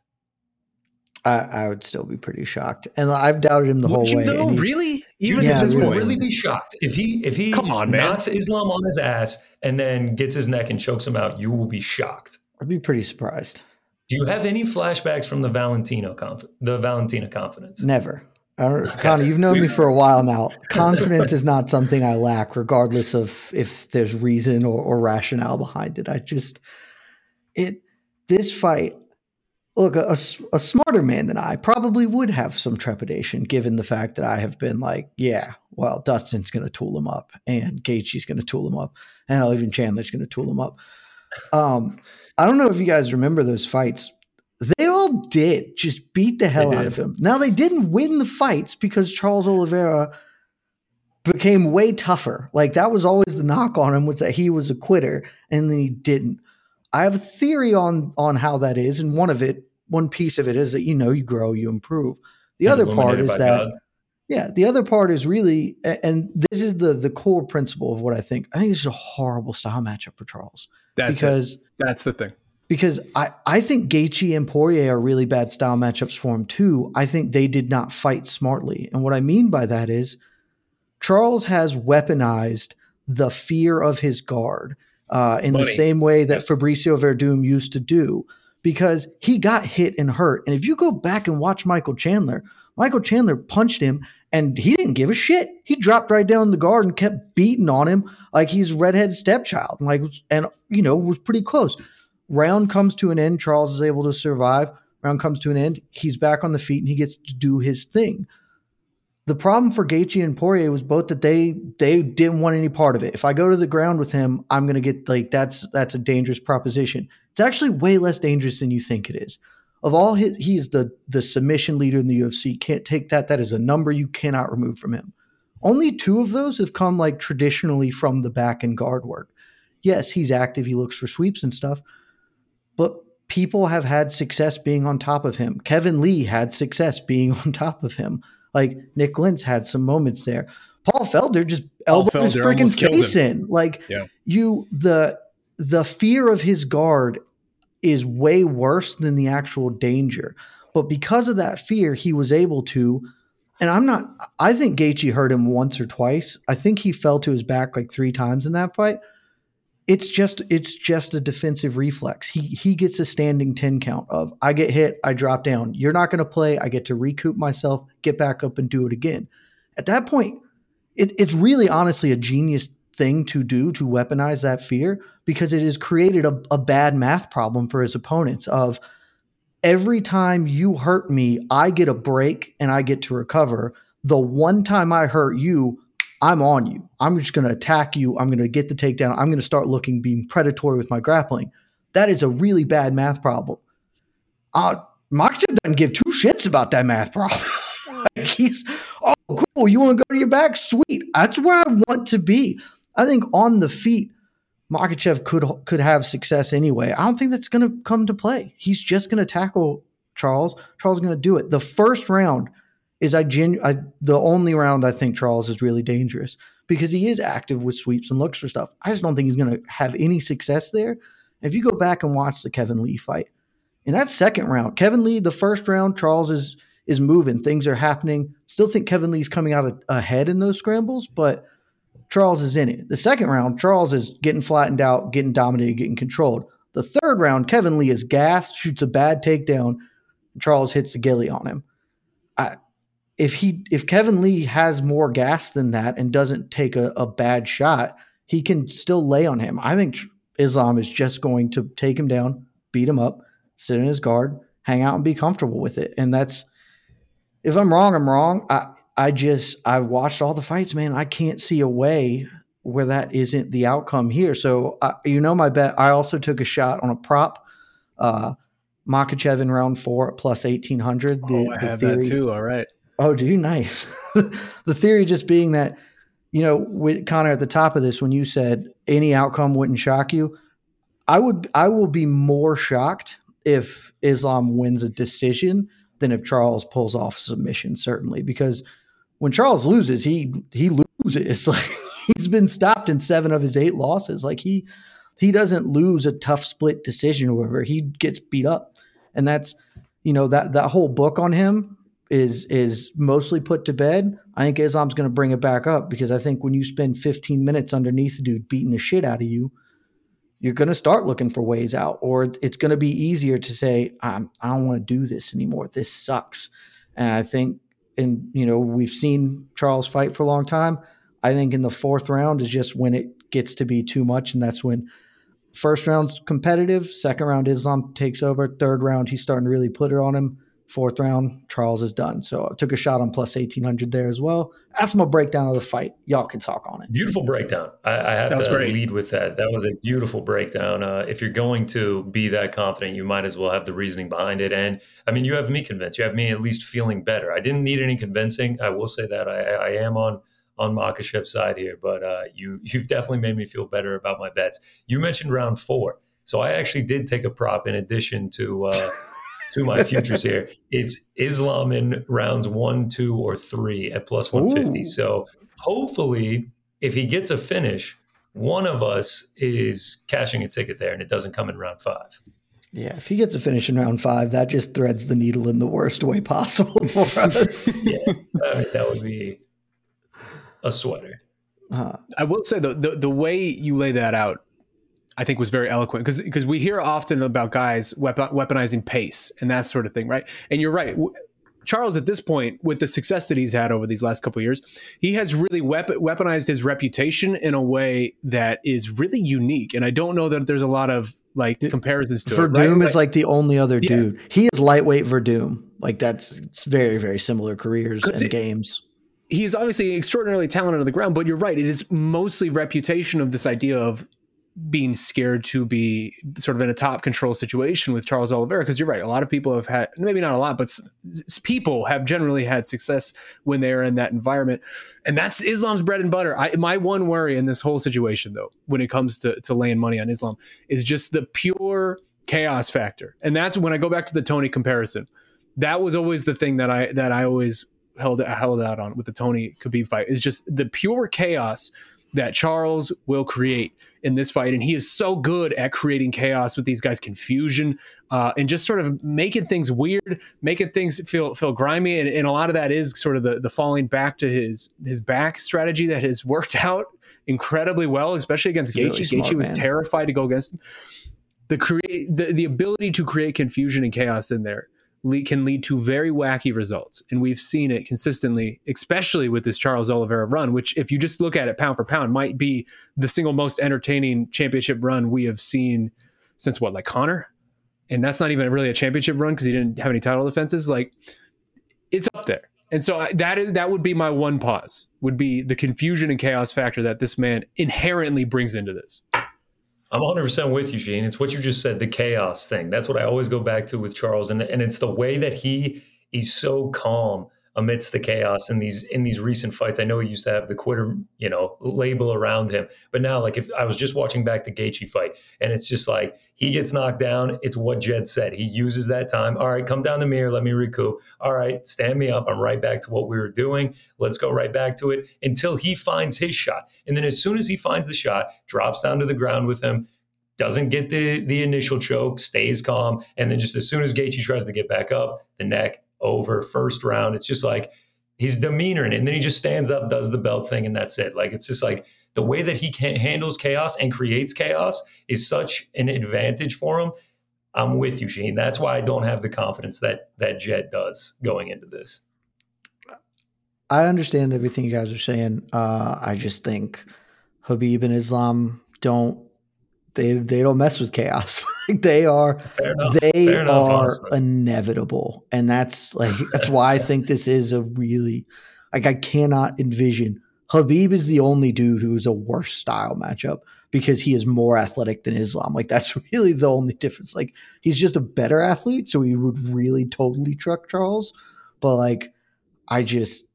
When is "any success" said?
219.95-220.71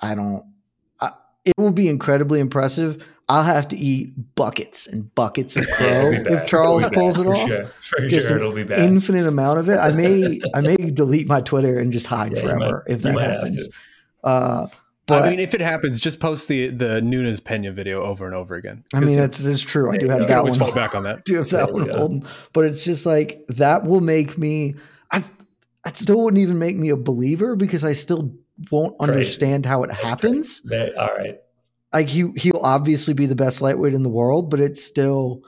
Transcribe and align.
I 0.00 0.14
don't. 0.14 0.44
I, 1.00 1.10
it 1.44 1.54
will 1.56 1.72
be 1.72 1.88
incredibly 1.88 2.40
impressive 2.40 3.06
I'll 3.28 3.42
have 3.42 3.66
to 3.68 3.76
eat 3.76 4.34
buckets 4.36 4.86
and 4.86 5.12
buckets 5.16 5.56
of 5.56 5.66
crow 5.72 6.12
if 6.12 6.46
Charles 6.46 6.86
pulls 6.92 7.18
it 7.18 7.26
off. 7.26 7.48
Sure. 7.48 7.66
For 7.80 8.08
just 8.08 8.28
sure, 8.28 8.56
an 8.56 8.72
infinite 8.72 9.26
amount 9.26 9.58
of 9.58 9.68
it. 9.68 9.78
I 9.78 9.90
may 9.90 10.40
I 10.54 10.60
may 10.60 10.76
delete 10.94 11.26
my 11.26 11.40
Twitter 11.40 11.78
and 11.78 11.92
just 11.92 12.06
hide 12.06 12.36
yeah, 12.36 12.42
forever 12.42 12.84
might, 12.86 12.94
if 12.94 13.02
that 13.02 13.18
happens. 13.18 13.68
Uh, 14.22 14.68
but, 15.06 15.22
I 15.22 15.30
mean, 15.30 15.40
if 15.40 15.54
it 15.54 15.60
happens, 15.60 15.98
just 15.98 16.20
post 16.20 16.46
the 16.46 16.68
the 16.68 17.02
Nunes 17.02 17.40
Pena 17.40 17.72
video 17.72 18.02
over 18.02 18.26
and 18.26 18.34
over 18.34 18.54
again. 18.54 18.84
I 18.94 19.00
mean, 19.00 19.16
that's 19.16 19.44
it's 19.44 19.60
true. 19.60 19.92
I 19.92 19.96
do 19.96 20.08
have 20.08 20.28
that 20.28 20.44
one. 20.44 20.52
Fall 20.52 20.72
back 20.72 20.94
on 20.94 21.02
that. 21.04 21.24
do 21.24 21.34
have 21.36 21.50
that 21.50 21.72
one 21.72 21.88
holding, 21.88 22.24
but 22.52 22.64
it's 22.64 22.84
just 22.84 23.06
like 23.06 23.44
that 23.48 23.84
will 23.84 24.00
make 24.00 24.38
me. 24.38 24.76
I 25.10 25.22
that 25.84 25.96
still 25.96 26.22
wouldn't 26.22 26.40
even 26.40 26.58
make 26.58 26.76
me 26.76 26.90
a 26.90 26.96
believer 26.96 27.56
because 27.56 27.84
I 27.84 27.92
still 27.92 28.32
won't 28.70 28.98
Crazy. 28.98 29.12
understand 29.12 29.66
how 29.66 29.82
it 29.82 29.88
that's 29.88 30.00
happens. 30.00 30.60
That, 30.62 30.96
all 30.96 31.14
right 31.16 31.40
like 31.96 32.10
he 32.10 32.30
he'll 32.36 32.60
obviously 32.62 33.14
be 33.14 33.24
the 33.24 33.34
best 33.34 33.62
lightweight 33.62 33.94
in 33.94 34.02
the 34.02 34.10
world, 34.10 34.50
but 34.50 34.60
it's 34.60 34.84
still 34.84 35.42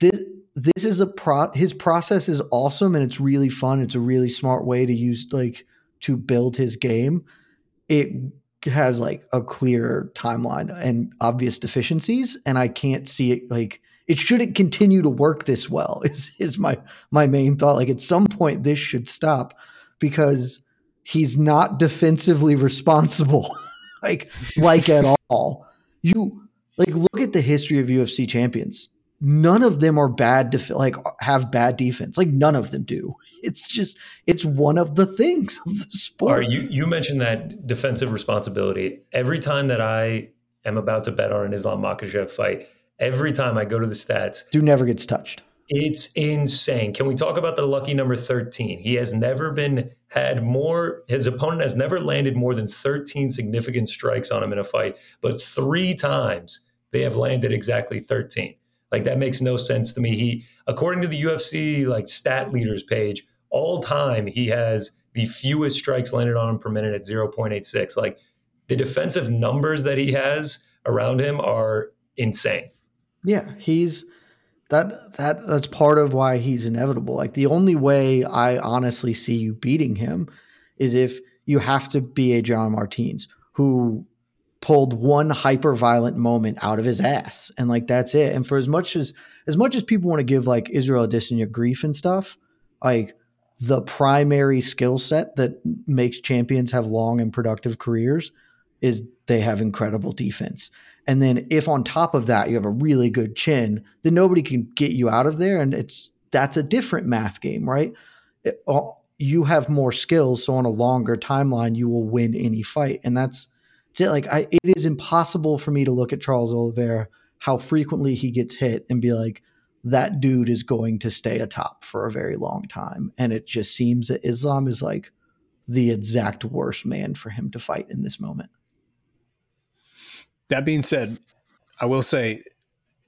this 0.00 0.20
this 0.56 0.84
is 0.84 1.00
a 1.00 1.06
pro 1.06 1.52
his 1.52 1.72
process 1.72 2.28
is 2.28 2.42
awesome 2.50 2.96
and 2.96 3.04
it's 3.04 3.20
really 3.20 3.48
fun. 3.48 3.80
It's 3.80 3.94
a 3.94 4.00
really 4.00 4.28
smart 4.28 4.64
way 4.64 4.86
to 4.86 4.92
use 4.92 5.28
like 5.30 5.64
to 6.00 6.16
build 6.16 6.56
his 6.56 6.74
game. 6.74 7.24
It 7.88 8.08
has 8.64 8.98
like 8.98 9.24
a 9.32 9.40
clear 9.40 10.10
timeline 10.14 10.76
and 10.82 11.12
obvious 11.20 11.60
deficiencies, 11.60 12.36
and 12.44 12.58
I 12.58 12.66
can't 12.66 13.08
see 13.08 13.30
it 13.30 13.48
like 13.48 13.80
it 14.08 14.18
shouldn't 14.18 14.56
continue 14.56 15.02
to 15.02 15.10
work 15.10 15.44
this 15.44 15.70
well 15.70 16.02
is 16.04 16.32
is 16.40 16.58
my 16.58 16.76
my 17.12 17.28
main 17.28 17.56
thought. 17.56 17.76
Like 17.76 17.88
at 17.88 18.00
some 18.00 18.26
point 18.26 18.64
this 18.64 18.80
should 18.80 19.06
stop 19.06 19.54
because 20.00 20.60
he's 21.04 21.38
not 21.38 21.78
defensively 21.78 22.56
responsible. 22.68 23.56
like 24.02 24.28
like 24.56 24.88
at 24.88 25.04
all. 25.28 25.67
You 26.02 26.48
like 26.76 26.94
look 26.94 27.20
at 27.20 27.32
the 27.32 27.40
history 27.40 27.78
of 27.78 27.88
UFC 27.88 28.28
champions. 28.28 28.88
None 29.20 29.64
of 29.64 29.80
them 29.80 29.98
are 29.98 30.08
bad 30.08 30.52
to 30.52 30.76
like 30.76 30.94
have 31.20 31.50
bad 31.50 31.76
defense. 31.76 32.16
Like 32.16 32.28
none 32.28 32.56
of 32.56 32.70
them 32.70 32.84
do. 32.84 33.14
It's 33.40 33.68
just 33.68 33.96
it's 34.26 34.44
one 34.44 34.78
of 34.78 34.96
the 34.96 35.06
things 35.06 35.60
of 35.64 35.78
the 35.78 35.86
sport. 35.90 36.40
Right, 36.40 36.50
you 36.50 36.66
you 36.68 36.88
mentioned 36.88 37.20
that 37.20 37.68
defensive 37.68 38.12
responsibility. 38.12 39.00
Every 39.12 39.38
time 39.38 39.68
that 39.68 39.80
I 39.80 40.30
am 40.64 40.76
about 40.76 41.04
to 41.04 41.12
bet 41.12 41.32
on 41.32 41.46
an 41.46 41.52
Islam 41.52 41.80
Makhachev 41.80 42.32
fight, 42.32 42.68
every 42.98 43.32
time 43.32 43.56
I 43.56 43.64
go 43.64 43.78
to 43.78 43.86
the 43.86 43.94
stats, 43.94 44.42
do 44.50 44.60
never 44.60 44.84
gets 44.84 45.06
touched. 45.06 45.42
It's 45.68 46.12
insane. 46.14 46.94
Can 46.94 47.06
we 47.06 47.14
talk 47.14 47.36
about 47.36 47.54
the 47.54 47.66
lucky 47.66 47.94
number 47.94 48.16
13? 48.16 48.78
He 48.78 48.94
has 48.94 49.12
never 49.12 49.52
been 49.52 49.90
had 50.08 50.42
more, 50.42 51.02
his 51.06 51.26
opponent 51.26 51.62
has 51.62 51.76
never 51.76 52.00
landed 52.00 52.36
more 52.36 52.54
than 52.54 52.66
13 52.66 53.30
significant 53.30 53.88
strikes 53.88 54.30
on 54.30 54.42
him 54.42 54.52
in 54.52 54.58
a 54.58 54.64
fight, 54.64 54.96
but 55.20 55.40
three 55.40 55.94
times 55.94 56.66
they 56.92 57.02
have 57.02 57.16
landed 57.16 57.52
exactly 57.52 58.00
13. 58.00 58.54
Like 58.90 59.04
that 59.04 59.18
makes 59.18 59.40
no 59.40 59.56
sense 59.56 59.92
to 59.92 60.00
me. 60.00 60.16
He, 60.16 60.44
according 60.66 61.02
to 61.02 61.08
the 61.08 61.22
UFC 61.22 61.86
like 61.86 62.08
stat 62.08 62.52
leaders 62.52 62.82
page, 62.82 63.26
all 63.50 63.80
time 63.80 64.26
he 64.26 64.46
has 64.48 64.92
the 65.12 65.26
fewest 65.26 65.78
strikes 65.78 66.12
landed 66.12 66.36
on 66.36 66.48
him 66.48 66.58
per 66.58 66.70
minute 66.70 66.94
at 66.94 67.02
0.86. 67.02 67.96
Like 67.96 68.18
the 68.68 68.76
defensive 68.76 69.30
numbers 69.30 69.84
that 69.84 69.98
he 69.98 70.12
has 70.12 70.64
around 70.86 71.20
him 71.20 71.40
are 71.40 71.90
insane. 72.16 72.68
Yeah, 73.24 73.52
he's 73.58 74.04
that 74.68 75.16
that 75.16 75.46
that's 75.46 75.66
part 75.66 75.98
of 75.98 76.12
why 76.12 76.38
he's 76.38 76.66
inevitable. 76.66 77.14
Like 77.14 77.34
the 77.34 77.46
only 77.46 77.76
way 77.76 78.24
I 78.24 78.58
honestly 78.58 79.14
see 79.14 79.34
you 79.34 79.54
beating 79.54 79.96
him 79.96 80.28
is 80.76 80.94
if 80.94 81.18
you 81.46 81.58
have 81.58 81.88
to 81.90 82.00
be 82.00 82.34
a 82.34 82.42
John 82.42 82.72
Martins 82.72 83.28
who 83.52 84.06
pulled 84.60 84.92
one 84.92 85.30
hyper 85.30 85.74
violent 85.74 86.16
moment 86.16 86.58
out 86.62 86.78
of 86.78 86.84
his 86.84 87.00
ass 87.00 87.50
and 87.56 87.68
like 87.68 87.86
that's 87.86 88.14
it. 88.14 88.34
And 88.34 88.46
for 88.46 88.58
as 88.58 88.68
much 88.68 88.96
as 88.96 89.14
as 89.46 89.56
much 89.56 89.74
as 89.74 89.82
people 89.82 90.10
want 90.10 90.20
to 90.20 90.24
give 90.24 90.46
like 90.46 90.68
Israel 90.70 91.06
Adesanya 91.06 91.50
grief 91.50 91.84
and 91.84 91.96
stuff, 91.96 92.36
like 92.84 93.14
the 93.60 93.80
primary 93.82 94.60
skill 94.60 94.98
set 94.98 95.36
that 95.36 95.60
makes 95.86 96.20
champions 96.20 96.70
have 96.72 96.86
long 96.86 97.20
and 97.20 97.32
productive 97.32 97.78
careers 97.78 98.30
is 98.80 99.02
they 99.26 99.40
have 99.40 99.60
incredible 99.60 100.12
defense. 100.12 100.70
And 101.06 101.22
then 101.22 101.46
if 101.50 101.68
on 101.68 101.84
top 101.84 102.14
of 102.14 102.26
that 102.26 102.48
you 102.48 102.54
have 102.54 102.66
a 102.66 102.70
really 102.70 103.10
good 103.10 103.34
chin, 103.34 103.84
then 104.02 104.14
nobody 104.14 104.42
can 104.42 104.70
get 104.74 104.92
you 104.92 105.08
out 105.08 105.26
of 105.26 105.38
there. 105.38 105.60
And 105.60 105.72
it's 105.72 106.10
that's 106.30 106.56
a 106.56 106.62
different 106.62 107.06
math 107.06 107.40
game, 107.40 107.68
right? 107.68 107.92
It, 108.44 108.62
you 109.18 109.44
have 109.44 109.68
more 109.68 109.90
skills, 109.90 110.44
so 110.44 110.54
on 110.54 110.64
a 110.64 110.70
longer 110.70 111.16
timeline, 111.16 111.76
you 111.76 111.88
will 111.88 112.04
win 112.04 112.34
any 112.34 112.62
fight. 112.62 113.00
And 113.04 113.16
that's, 113.16 113.48
that's 113.88 114.02
it. 114.02 114.10
Like 114.10 114.26
I, 114.26 114.46
it 114.50 114.76
is 114.76 114.86
impossible 114.86 115.58
for 115.58 115.70
me 115.70 115.84
to 115.84 115.90
look 115.90 116.12
at 116.12 116.20
Charles 116.20 116.52
Oliveira, 116.52 117.08
how 117.38 117.56
frequently 117.56 118.14
he 118.14 118.30
gets 118.30 118.54
hit, 118.54 118.86
and 118.90 119.00
be 119.00 119.12
like, 119.12 119.42
that 119.84 120.20
dude 120.20 120.48
is 120.48 120.62
going 120.62 120.98
to 120.98 121.10
stay 121.10 121.38
atop 121.38 121.84
for 121.84 122.04
a 122.04 122.12
very 122.12 122.36
long 122.36 122.64
time. 122.68 123.12
And 123.16 123.32
it 123.32 123.46
just 123.46 123.74
seems 123.74 124.08
that 124.08 124.26
Islam 124.26 124.66
is 124.66 124.82
like 124.82 125.10
the 125.66 125.90
exact 125.90 126.44
worst 126.44 126.84
man 126.84 127.14
for 127.14 127.30
him 127.30 127.50
to 127.52 127.58
fight 127.58 127.86
in 127.88 128.02
this 128.02 128.20
moment. 128.20 128.50
That 130.48 130.64
being 130.64 130.82
said, 130.82 131.18
I 131.80 131.86
will 131.86 132.02
say 132.02 132.42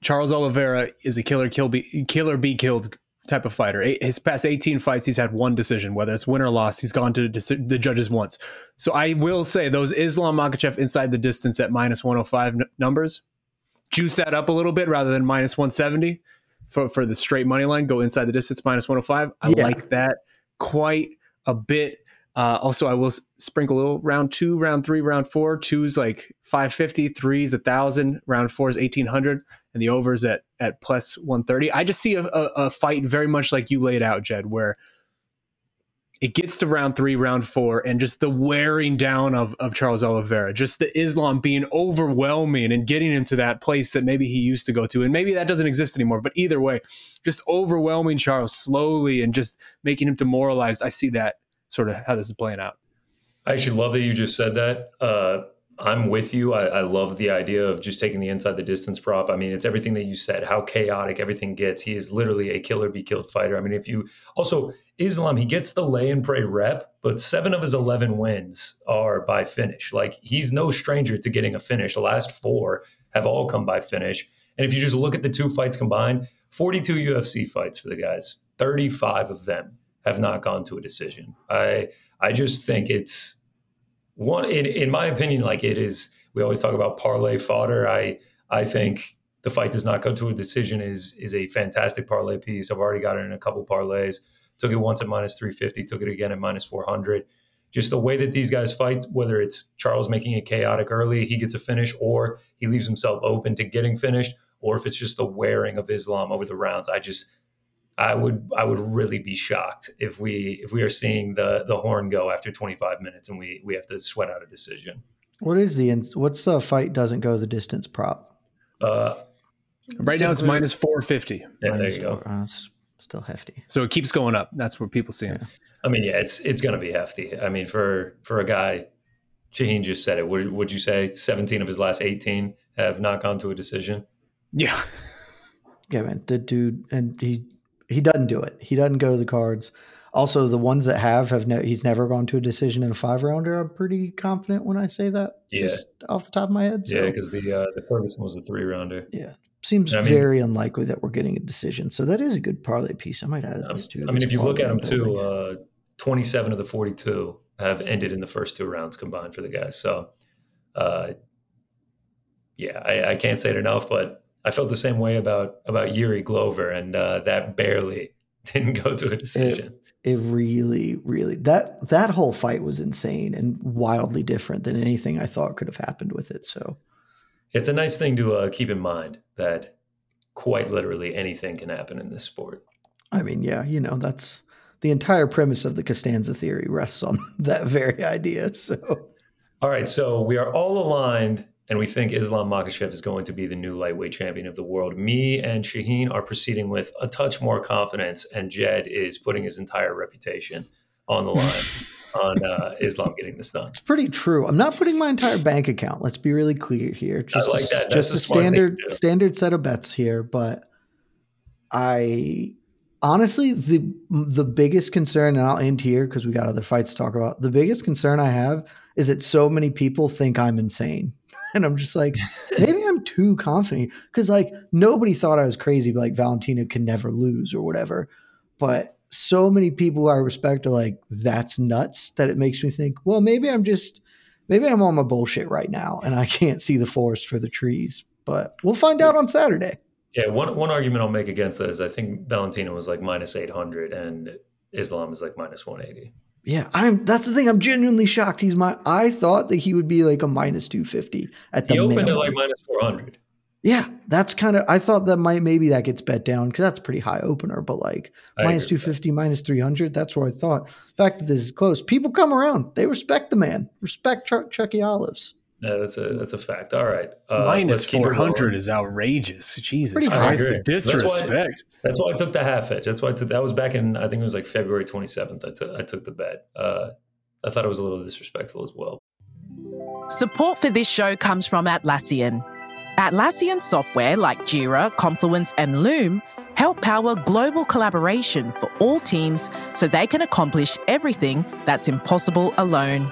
Charles 0.01 0.31
Oliveira 0.31 0.91
is 1.03 1.17
a 1.17 1.23
killer, 1.23 1.49
kill 1.49 1.69
be, 1.69 2.05
killer, 2.07 2.37
be 2.37 2.55
killed 2.55 2.97
type 3.27 3.45
of 3.45 3.53
fighter. 3.53 3.81
His 4.01 4.19
past 4.19 4.45
18 4.45 4.79
fights, 4.79 5.05
he's 5.05 5.17
had 5.17 5.31
one 5.31 5.55
decision, 5.55 5.95
whether 5.95 6.13
it's 6.13 6.27
win 6.27 6.41
or 6.41 6.49
loss. 6.49 6.79
He's 6.79 6.91
gone 6.91 7.13
to 7.13 7.29
the 7.29 7.79
judges 7.79 8.09
once. 8.09 8.37
So 8.77 8.91
I 8.93 9.13
will 9.13 9.45
say 9.45 9.69
those 9.69 9.91
Islam 9.91 10.37
Makhachev 10.37 10.77
inside 10.77 11.11
the 11.11 11.17
distance 11.17 11.59
at 11.59 11.71
minus 11.71 12.03
105 12.03 12.55
n- 12.55 12.61
numbers, 12.77 13.21
juice 13.91 14.15
that 14.17 14.33
up 14.33 14.49
a 14.49 14.51
little 14.51 14.71
bit 14.71 14.87
rather 14.87 15.11
than 15.11 15.25
minus 15.25 15.57
170 15.57 16.21
for, 16.69 16.89
for 16.89 17.05
the 17.05 17.15
straight 17.15 17.47
money 17.47 17.65
line. 17.65 17.85
Go 17.85 18.01
inside 18.01 18.25
the 18.25 18.33
distance 18.33 18.63
minus 18.65 18.89
105. 18.89 19.31
I 19.41 19.49
yeah. 19.49 19.63
like 19.63 19.89
that 19.89 20.17
quite 20.59 21.11
a 21.45 21.53
bit. 21.53 21.99
Uh, 22.35 22.57
also, 22.61 22.87
I 22.87 22.93
will 22.93 23.11
sprinkle 23.37 23.75
a 23.75 23.79
little 23.79 23.99
round 23.99 24.31
two, 24.31 24.57
round 24.57 24.85
three, 24.85 25.01
round 25.01 25.27
four. 25.27 25.57
Two's 25.57 25.97
like 25.97 26.33
550, 26.43 27.09
three's 27.09 27.53
a 27.53 27.57
thousand, 27.57 28.21
round 28.25 28.51
four 28.51 28.69
is 28.69 28.77
1800, 28.77 29.41
and 29.73 29.81
the 29.81 29.89
overs 29.89 30.23
at 30.23 30.43
at 30.59 30.79
plus 30.79 31.17
130. 31.17 31.71
I 31.73 31.83
just 31.83 31.99
see 31.99 32.15
a, 32.15 32.23
a, 32.23 32.49
a, 32.55 32.69
fight 32.69 33.03
very 33.03 33.27
much 33.27 33.51
like 33.51 33.69
you 33.69 33.81
laid 33.81 34.01
out, 34.01 34.23
Jed, 34.23 34.45
where 34.45 34.77
it 36.21 36.35
gets 36.35 36.57
to 36.59 36.67
round 36.67 36.95
three, 36.95 37.15
round 37.15 37.45
four, 37.45 37.85
and 37.85 37.99
just 37.99 38.19
the 38.19 38.29
wearing 38.29 38.95
down 38.95 39.33
of, 39.33 39.55
of 39.59 39.73
Charles 39.73 40.03
Oliveira, 40.03 40.53
just 40.53 40.77
the 40.79 40.95
Islam 40.97 41.39
being 41.39 41.65
overwhelming 41.73 42.71
and 42.71 42.85
getting 42.85 43.11
him 43.11 43.25
to 43.25 43.35
that 43.37 43.59
place 43.59 43.91
that 43.93 44.03
maybe 44.03 44.27
he 44.27 44.39
used 44.39 44.67
to 44.67 44.71
go 44.71 44.85
to. 44.85 45.03
And 45.03 45.11
maybe 45.11 45.33
that 45.33 45.47
doesn't 45.47 45.65
exist 45.65 45.97
anymore. 45.97 46.21
But 46.21 46.33
either 46.35 46.61
way, 46.61 46.79
just 47.25 47.41
overwhelming 47.47 48.19
Charles 48.19 48.55
slowly 48.55 49.23
and 49.23 49.33
just 49.33 49.59
making 49.83 50.07
him 50.07 50.15
demoralized. 50.15 50.83
I 50.83 50.89
see 50.89 51.09
that 51.09 51.37
sort 51.71 51.89
of 51.89 51.95
how 52.05 52.15
this 52.15 52.29
is 52.29 52.35
playing 52.35 52.59
out. 52.59 52.77
I 53.45 53.53
actually 53.53 53.77
love 53.77 53.93
that 53.93 54.01
you 54.01 54.13
just 54.13 54.35
said 54.37 54.55
that. 54.55 54.91
Uh, 54.99 55.43
I'm 55.79 56.09
with 56.09 56.33
you. 56.33 56.53
I, 56.53 56.65
I, 56.65 56.81
love 56.81 57.17
the 57.17 57.31
idea 57.31 57.65
of 57.65 57.81
just 57.81 57.99
taking 57.99 58.19
the 58.19 58.29
inside 58.29 58.55
the 58.55 58.61
distance 58.61 58.99
prop. 58.99 59.31
I 59.31 59.35
mean, 59.35 59.51
it's 59.51 59.65
everything 59.65 59.93
that 59.93 60.03
you 60.03 60.15
said, 60.15 60.43
how 60.43 60.61
chaotic 60.61 61.19
everything 61.19 61.55
gets. 61.55 61.81
He 61.81 61.95
is 61.95 62.11
literally 62.11 62.51
a 62.51 62.59
killer 62.59 62.89
be 62.89 63.01
killed 63.01 63.31
fighter. 63.31 63.57
I 63.57 63.61
mean, 63.61 63.73
if 63.73 63.87
you 63.87 64.07
also 64.35 64.73
Islam, 64.99 65.37
he 65.37 65.45
gets 65.45 65.71
the 65.71 65.87
lay 65.87 66.11
and 66.11 66.23
pray 66.23 66.43
rep, 66.43 66.93
but 67.01 67.19
seven 67.19 67.53
of 67.55 67.61
his 67.61 67.73
11 67.73 68.17
wins 68.17 68.75
are 68.87 69.21
by 69.21 69.43
finish. 69.43 69.91
Like 69.91 70.19
he's 70.21 70.51
no 70.51 70.69
stranger 70.69 71.17
to 71.17 71.29
getting 71.29 71.55
a 71.55 71.59
finish. 71.59 71.95
The 71.95 72.01
last 72.01 72.31
four 72.31 72.83
have 73.15 73.25
all 73.25 73.47
come 73.47 73.65
by 73.65 73.81
finish. 73.81 74.29
And 74.57 74.65
if 74.65 74.73
you 74.73 74.81
just 74.81 74.93
look 74.93 75.15
at 75.15 75.23
the 75.23 75.29
two 75.29 75.49
fights 75.49 75.77
combined, 75.77 76.27
42 76.51 76.95
UFC 76.95 77.47
fights 77.47 77.79
for 77.79 77.89
the 77.89 77.95
guys, 77.95 78.39
35 78.59 79.31
of 79.31 79.45
them 79.45 79.77
have 80.05 80.19
not 80.19 80.41
gone 80.41 80.63
to 80.65 80.77
a 80.77 80.81
decision. 80.81 81.35
I 81.49 81.89
I 82.19 82.31
just 82.31 82.65
think 82.65 82.89
it's 82.89 83.41
one 84.15 84.45
in, 84.45 84.65
in 84.65 84.89
my 84.89 85.05
opinion, 85.07 85.41
like 85.41 85.63
it 85.63 85.77
is. 85.77 86.11
We 86.33 86.43
always 86.43 86.61
talk 86.61 86.73
about 86.73 86.97
parlay 86.97 87.37
fodder. 87.37 87.87
I 87.87 88.19
I 88.49 88.65
think 88.65 89.17
the 89.41 89.49
fight 89.49 89.71
does 89.71 89.85
not 89.85 90.01
go 90.01 90.13
to 90.15 90.29
a 90.29 90.33
decision 90.33 90.81
is 90.81 91.15
is 91.19 91.33
a 91.33 91.47
fantastic 91.47 92.07
parlay 92.07 92.37
piece. 92.37 92.71
I've 92.71 92.79
already 92.79 93.01
got 93.01 93.17
it 93.17 93.25
in 93.25 93.31
a 93.31 93.37
couple 93.37 93.65
parlays. 93.65 94.17
Took 94.57 94.71
it 94.71 94.75
once 94.75 95.01
at 95.01 95.07
minus 95.07 95.37
350, 95.39 95.85
took 95.85 96.01
it 96.01 96.07
again 96.07 96.31
at 96.31 96.39
minus 96.39 96.63
400. 96.63 97.23
Just 97.71 97.89
the 97.89 97.99
way 97.99 98.17
that 98.17 98.33
these 98.33 98.51
guys 98.51 98.73
fight, 98.73 99.05
whether 99.11 99.41
it's 99.41 99.69
Charles 99.77 100.09
making 100.09 100.33
it 100.33 100.45
chaotic 100.45 100.91
early, 100.91 101.25
he 101.25 101.37
gets 101.37 101.53
a 101.53 101.59
finish, 101.59 101.95
or 101.99 102.39
he 102.57 102.67
leaves 102.67 102.85
himself 102.85 103.21
open 103.23 103.55
to 103.55 103.63
getting 103.63 103.97
finished, 103.97 104.35
or 104.59 104.75
if 104.75 104.85
it's 104.85 104.97
just 104.97 105.17
the 105.17 105.25
wearing 105.25 105.77
of 105.77 105.89
Islam 105.89 106.31
over 106.31 106.45
the 106.45 106.55
rounds. 106.55 106.89
I 106.89 106.99
just 106.99 107.31
I 107.97 108.15
would 108.15 108.49
I 108.57 108.63
would 108.63 108.79
really 108.79 109.19
be 109.19 109.35
shocked 109.35 109.89
if 109.99 110.19
we 110.19 110.59
if 110.63 110.71
we 110.71 110.81
are 110.81 110.89
seeing 110.89 111.35
the 111.35 111.65
the 111.67 111.77
horn 111.77 112.09
go 112.09 112.31
after 112.31 112.51
25 112.51 113.01
minutes 113.01 113.29
and 113.29 113.37
we 113.37 113.61
we 113.63 113.75
have 113.75 113.85
to 113.87 113.99
sweat 113.99 114.29
out 114.29 114.41
a 114.41 114.47
decision. 114.47 115.03
What 115.39 115.57
is 115.57 115.75
the 115.75 115.91
what's 116.15 116.43
the 116.45 116.61
fight 116.61 116.93
doesn't 116.93 117.19
go 117.19 117.37
the 117.37 117.47
distance 117.47 117.87
prop? 117.87 118.39
Uh, 118.79 119.15
right 119.97 120.19
now 120.19 120.31
it's 120.31 120.41
minus 120.41 120.73
450. 120.73 121.45
Yeah, 121.61 121.77
there 121.77 121.89
you 121.89 122.01
go. 122.01 122.21
Uh, 122.25 122.47
still 122.99 123.21
hefty. 123.21 123.63
So 123.67 123.83
it 123.83 123.91
keeps 123.91 124.11
going 124.11 124.35
up. 124.35 124.49
That's 124.53 124.79
what 124.79 124.91
people 124.91 125.13
see. 125.13 125.27
Yeah. 125.27 125.37
I 125.83 125.89
mean, 125.89 126.03
yeah, 126.03 126.17
it's 126.17 126.39
it's 126.41 126.61
going 126.61 126.73
to 126.73 126.79
be 126.79 126.91
hefty. 126.91 127.37
I 127.39 127.49
mean, 127.49 127.65
for 127.65 128.17
for 128.23 128.39
a 128.39 128.45
guy, 128.45 128.85
Shaheen 129.53 129.83
just 129.83 130.03
said 130.03 130.17
it. 130.17 130.27
Would 130.27 130.51
would 130.51 130.71
you 130.71 130.79
say 130.79 131.13
17 131.13 131.61
of 131.61 131.67
his 131.67 131.79
last 131.79 132.01
18 132.01 132.53
have 132.77 132.99
not 132.99 133.21
gone 133.21 133.37
to 133.39 133.51
a 133.51 133.55
decision? 133.55 134.05
Yeah. 134.53 134.79
Yeah, 135.89 136.03
man. 136.03 136.23
The 136.25 136.37
dude, 136.37 136.85
and 136.91 137.19
he 137.19 137.45
he 137.91 138.01
doesn't 138.01 138.27
do 138.27 138.41
it. 138.41 138.57
He 138.59 138.75
doesn't 138.75 138.97
go 138.97 139.11
to 139.11 139.17
the 139.17 139.25
cards. 139.25 139.71
Also, 140.13 140.47
the 140.47 140.57
ones 140.57 140.85
that 140.85 140.97
have 140.97 141.29
have 141.29 141.47
no, 141.47 141.61
he's 141.61 141.83
never 141.83 142.07
gone 142.07 142.25
to 142.27 142.37
a 142.37 142.41
decision 142.41 142.83
in 142.83 142.91
a 142.91 142.93
five 142.93 143.23
rounder. 143.23 143.59
I'm 143.59 143.69
pretty 143.69 144.11
confident 144.11 144.65
when 144.65 144.77
I 144.77 144.87
say 144.87 145.09
that. 145.09 145.43
Yeah, 145.51 145.75
off 146.09 146.25
the 146.25 146.31
top 146.31 146.49
of 146.49 146.53
my 146.53 146.65
head. 146.65 146.85
So. 146.85 146.95
Yeah, 146.95 147.01
because 147.03 147.31
the 147.31 147.61
uh, 147.61 147.65
the 147.75 147.83
Ferguson 147.87 148.23
was 148.23 148.35
a 148.35 148.41
three 148.41 148.63
rounder. 148.63 149.07
Yeah, 149.13 149.33
seems 149.61 149.93
I 149.93 149.99
mean, 149.99 150.09
very 150.09 150.39
unlikely 150.39 150.85
that 150.85 151.01
we're 151.01 151.11
getting 151.11 151.37
a 151.37 151.39
decision. 151.39 151.91
So 151.91 152.03
that 152.05 152.19
is 152.19 152.35
a 152.35 152.41
good 152.41 152.61
parlay 152.61 152.93
piece. 152.93 153.23
I 153.23 153.27
might 153.27 153.45
add 153.45 153.63
um, 153.63 153.77
this 153.77 153.87
too. 153.87 154.05
I 154.07 154.11
mean, 154.11 154.23
if 154.23 154.33
you 154.33 154.41
look 154.41 154.59
at 154.59 154.67
them 154.67 154.81
too, 154.81 155.17
uh, 155.17 155.55
27 155.97 156.51
of 156.51 156.57
the 156.57 156.65
42 156.65 157.37
have 157.59 157.79
ended 157.81 158.11
in 158.11 158.19
the 158.19 158.27
first 158.27 158.57
two 158.57 158.65
rounds 158.65 158.97
combined 158.97 159.33
for 159.33 159.41
the 159.41 159.49
guys. 159.49 159.79
So, 159.79 160.09
uh, 160.75 161.11
yeah, 162.57 162.79
I, 162.79 163.11
I 163.11 163.15
can't 163.15 163.39
say 163.39 163.51
it 163.51 163.55
enough, 163.55 163.87
but 163.87 164.25
I 164.43 164.51
felt 164.51 164.69
the 164.69 164.75
same 164.75 164.99
way 164.99 165.17
about 165.17 165.57
about 165.65 165.89
Jiri 165.89 166.23
Glover, 166.23 166.69
and 166.69 166.95
uh, 166.95 167.19
that 167.19 167.55
barely 167.55 168.13
didn't 168.45 168.73
go 168.73 168.95
to 168.95 169.11
a 169.11 169.15
decision. 169.15 169.73
It, 170.03 170.13
it, 170.13 170.17
really, 170.17 170.97
really 171.03 171.35
that 171.35 171.87
that 171.89 172.09
whole 172.09 172.33
fight 172.33 172.63
was 172.63 172.79
insane 172.79 173.35
and 173.35 173.61
wildly 173.61 174.23
different 174.23 174.63
than 174.63 174.75
anything 174.75 175.19
I 175.19 175.27
thought 175.27 175.57
could 175.57 175.67
have 175.67 175.77
happened 175.77 176.13
with 176.13 176.31
it. 176.31 176.45
So 176.45 176.77
it's 177.51 177.69
a 177.69 177.73
nice 177.73 177.97
thing 177.97 178.15
to 178.15 178.33
uh, 178.33 178.49
keep 178.49 178.69
in 178.69 178.79
mind 178.79 179.19
that 179.35 179.75
quite 180.33 180.71
literally 180.71 181.13
anything 181.13 181.57
can 181.57 181.69
happen 181.69 181.99
in 181.99 182.09
this 182.09 182.23
sport. 182.23 182.63
I 183.11 183.21
mean, 183.21 183.43
yeah, 183.43 183.63
you 183.65 183.79
know 183.79 183.95
that's 183.95 184.43
the 184.81 184.91
entire 184.91 185.27
premise 185.27 185.65
of 185.65 185.75
the 185.75 185.83
Costanza 185.83 186.33
theory 186.33 186.65
rests 186.67 187.03
on 187.03 187.19
that 187.39 187.67
very 187.67 188.03
idea. 188.03 188.53
So, 188.53 188.77
all 189.61 189.69
right, 189.69 189.87
so 189.87 190.21
we 190.21 190.37
are 190.37 190.51
all 190.51 190.77
aligned 190.79 191.45
and 191.71 191.79
we 191.79 191.87
think 191.87 192.11
Islam 192.11 192.49
Makhachev 192.49 192.91
is 192.91 192.99
going 192.99 193.23
to 193.23 193.31
be 193.31 193.47
the 193.47 193.55
new 193.55 193.77
lightweight 193.77 194.11
champion 194.11 194.45
of 194.45 194.57
the 194.57 194.63
world. 194.63 194.97
Me 194.97 195.39
and 195.39 195.63
Shaheen 195.63 196.11
are 196.11 196.21
proceeding 196.21 196.67
with 196.67 196.91
a 196.99 197.07
touch 197.07 197.41
more 197.41 197.61
confidence, 197.61 198.25
and 198.35 198.51
Jed 198.51 198.87
is 198.87 199.17
putting 199.17 199.43
his 199.43 199.57
entire 199.57 199.95
reputation 199.95 200.67
on 201.07 201.23
the 201.23 201.31
line 201.31 201.63
on 202.21 202.43
uh, 202.43 202.75
Islam 202.81 203.13
getting 203.17 203.37
this 203.37 203.51
done. 203.51 203.69
It's 203.69 203.79
pretty 203.79 204.09
true. 204.09 204.45
I'm 204.45 204.57
not 204.57 204.75
putting 204.75 204.99
my 204.99 205.07
entire 205.07 205.37
bank 205.37 205.69
account. 205.69 206.01
Let's 206.01 206.17
be 206.17 206.33
really 206.33 206.55
clear 206.55 206.91
here. 206.91 207.23
Just 207.23 207.47
I 207.47 207.53
like 207.53 207.69
that. 207.69 207.89
That's 207.89 208.09
just 208.09 208.13
a 208.15 208.17
standard 208.17 208.77
standard 208.89 209.37
set 209.37 209.53
of 209.53 209.63
bets 209.63 209.93
here, 209.93 210.23
but 210.23 210.65
I 211.71 212.53
honestly 213.01 213.53
the 213.53 213.81
the 214.09 214.43
biggest 214.43 214.91
concern, 214.91 215.37
and 215.37 215.47
I'll 215.47 215.57
end 215.57 215.79
here 215.79 216.05
because 216.05 216.25
we 216.25 216.33
got 216.33 216.47
other 216.47 216.63
fights 216.63 216.91
to 216.91 216.97
talk 216.97 217.15
about. 217.15 217.39
The 217.39 217.49
biggest 217.49 217.85
concern 217.85 218.19
I 218.19 218.29
have 218.29 218.67
is 218.97 219.07
that 219.07 219.23
so 219.23 219.49
many 219.49 219.69
people 219.69 220.09
think 220.09 220.37
I'm 220.37 220.59
insane. 220.59 221.13
And 221.55 221.65
I'm 221.65 221.75
just 221.75 221.97
like, 221.97 222.15
maybe 222.59 222.81
I'm 222.87 223.03
too 223.03 223.35
confident 223.35 223.91
because 224.05 224.29
like 224.29 224.53
nobody 224.71 225.13
thought 225.13 225.37
I 225.37 225.45
was 225.45 225.57
crazy, 225.57 225.91
but 225.91 225.99
like 225.99 226.13
Valentina 226.13 226.65
can 226.65 226.85
never 226.85 227.11
lose 227.11 227.53
or 227.53 227.61
whatever. 227.61 228.07
But 228.57 228.97
so 229.09 229.49
many 229.49 229.69
people 229.69 230.09
I 230.09 230.15
respect 230.15 230.65
are 230.65 230.69
like, 230.69 231.01
that's 231.09 231.59
nuts 231.59 232.11
that 232.11 232.29
it 232.29 232.37
makes 232.37 232.63
me 232.63 232.69
think, 232.69 232.99
well, 233.03 233.19
maybe 233.19 233.49
I'm 233.49 233.65
just, 233.65 233.99
maybe 234.47 234.65
I'm 234.65 234.81
on 234.81 234.95
my 234.95 235.03
bullshit 235.03 235.49
right 235.49 235.69
now 235.69 235.99
and 236.05 236.15
I 236.15 236.25
can't 236.25 236.61
see 236.61 236.77
the 236.77 236.85
forest 236.85 237.27
for 237.27 237.37
the 237.37 237.49
trees. 237.49 238.05
But 238.23 238.55
we'll 238.63 238.73
find 238.73 239.01
out 239.01 239.17
on 239.17 239.27
Saturday. 239.27 239.77
Yeah, 240.13 240.27
one 240.27 240.55
one 240.55 240.69
argument 240.69 241.01
I'll 241.01 241.09
make 241.09 241.29
against 241.29 241.57
that 241.59 241.69
is 241.69 241.79
I 241.79 241.87
think 241.87 242.27
Valentina 242.27 242.73
was 242.73 242.87
like 242.87 243.01
minus 243.01 243.35
800 243.35 243.93
and 243.93 244.37
Islam 244.73 245.11
is 245.13 245.21
like 245.21 245.37
minus 245.37 245.65
180. 245.65 246.13
Yeah, 246.43 246.69
I'm. 246.73 247.05
That's 247.05 247.27
the 247.27 247.35
thing. 247.35 247.47
I'm 247.47 247.59
genuinely 247.59 248.05
shocked. 248.05 248.41
He's 248.41 248.55
my. 248.55 248.77
I 248.85 249.11
thought 249.11 249.49
that 249.49 249.57
he 249.57 249.73
would 249.73 249.87
be 249.87 250.03
like 250.03 250.23
a 250.23 250.27
minus 250.27 250.67
two 250.67 250.83
fifty 250.83 251.29
at 251.53 251.67
the. 251.67 251.75
He 251.75 251.79
opened 251.79 251.97
minimum. 251.97 252.17
at 252.17 252.25
like 252.25 252.33
minus 252.33 252.59
four 252.65 252.79
hundred. 252.81 253.17
Yeah, 253.63 253.87
that's 254.07 254.33
kind 254.33 254.55
of. 254.55 254.65
I 254.67 254.79
thought 254.79 255.05
that 255.05 255.17
might 255.17 255.43
maybe 255.43 255.69
that 255.69 255.83
gets 255.83 256.01
bet 256.01 256.25
down 256.25 256.49
because 256.49 256.63
that's 256.63 256.79
pretty 256.79 256.99
high 256.99 257.19
opener. 257.19 257.61
But 257.61 257.77
like 257.77 258.11
minus 258.37 258.65
two 258.65 258.79
fifty, 258.79 259.11
minus 259.11 259.41
three 259.41 259.59
hundred. 259.59 259.93
That's 259.93 260.15
where 260.15 260.27
I 260.27 260.31
thought. 260.31 260.65
The 260.67 260.93
fact 260.97 261.19
that 261.19 261.27
this 261.27 261.41
is 261.41 261.51
close, 261.51 261.81
people 261.81 262.09
come 262.09 262.33
around. 262.33 262.73
They 262.73 262.87
respect 262.87 263.29
the 263.29 263.35
man. 263.35 263.69
Respect 263.79 264.27
Chuck, 264.27 264.49
Chucky 264.49 264.81
Olives. 264.81 265.35
Yeah, 265.61 265.77
that's 265.77 265.97
a 265.97 266.13
that's 266.13 266.33
a 266.33 266.39
fact. 266.39 266.73
All 266.73 266.85
right, 266.85 267.11
uh, 267.29 267.45
minus 267.45 267.85
four 267.85 268.13
hundred 268.13 268.55
is 268.55 268.67
outrageous. 268.67 269.55
Jesus 269.55 269.93
Pretty 269.93 270.07
Christ, 270.07 270.49
the 270.49 270.63
disrespect. 270.63 271.29
That's 271.29 271.29
why, 271.29 271.83
that's 271.83 271.99
why, 272.01 272.11
I 272.11 272.13
took 272.15 272.33
the 272.33 272.43
half 272.43 272.71
edge. 272.71 272.85
That's 272.85 273.01
why 273.01 273.09
I 273.09 273.13
took 273.13 273.29
that 273.29 273.43
was 273.43 273.53
back 273.53 273.75
in 273.75 273.95
I 273.95 274.07
think 274.07 274.21
it 274.21 274.23
was 274.23 274.33
like 274.33 274.47
February 274.47 274.85
twenty 274.85 275.05
seventh. 275.05 275.45
I 275.45 275.51
took 275.51 275.79
I 275.79 275.83
took 275.83 276.03
the 276.03 276.11
bet. 276.11 276.47
Uh, 276.55 276.89
I 277.43 277.51
thought 277.51 277.63
it 277.63 277.67
was 277.67 277.77
a 277.77 277.83
little 277.83 278.03
disrespectful 278.03 278.63
as 278.63 278.71
well. 278.75 278.97
Support 280.09 280.57
for 280.57 280.71
this 280.71 280.89
show 280.89 281.15
comes 281.15 281.45
from 281.45 281.65
Atlassian. 281.65 282.43
Atlassian 282.97 283.61
software 283.61 284.17
like 284.17 284.39
Jira, 284.41 284.95
Confluence, 284.97 285.53
and 285.59 285.83
Loom 285.83 286.23
help 286.55 286.81
power 286.81 287.15
global 287.15 287.65
collaboration 287.65 288.51
for 288.51 288.69
all 288.79 288.99
teams 288.99 289.49
so 289.73 289.87
they 289.87 290.07
can 290.07 290.21
accomplish 290.21 290.77
everything 290.87 291.45
that's 291.65 291.87
impossible 291.87 292.53
alone. 292.57 293.11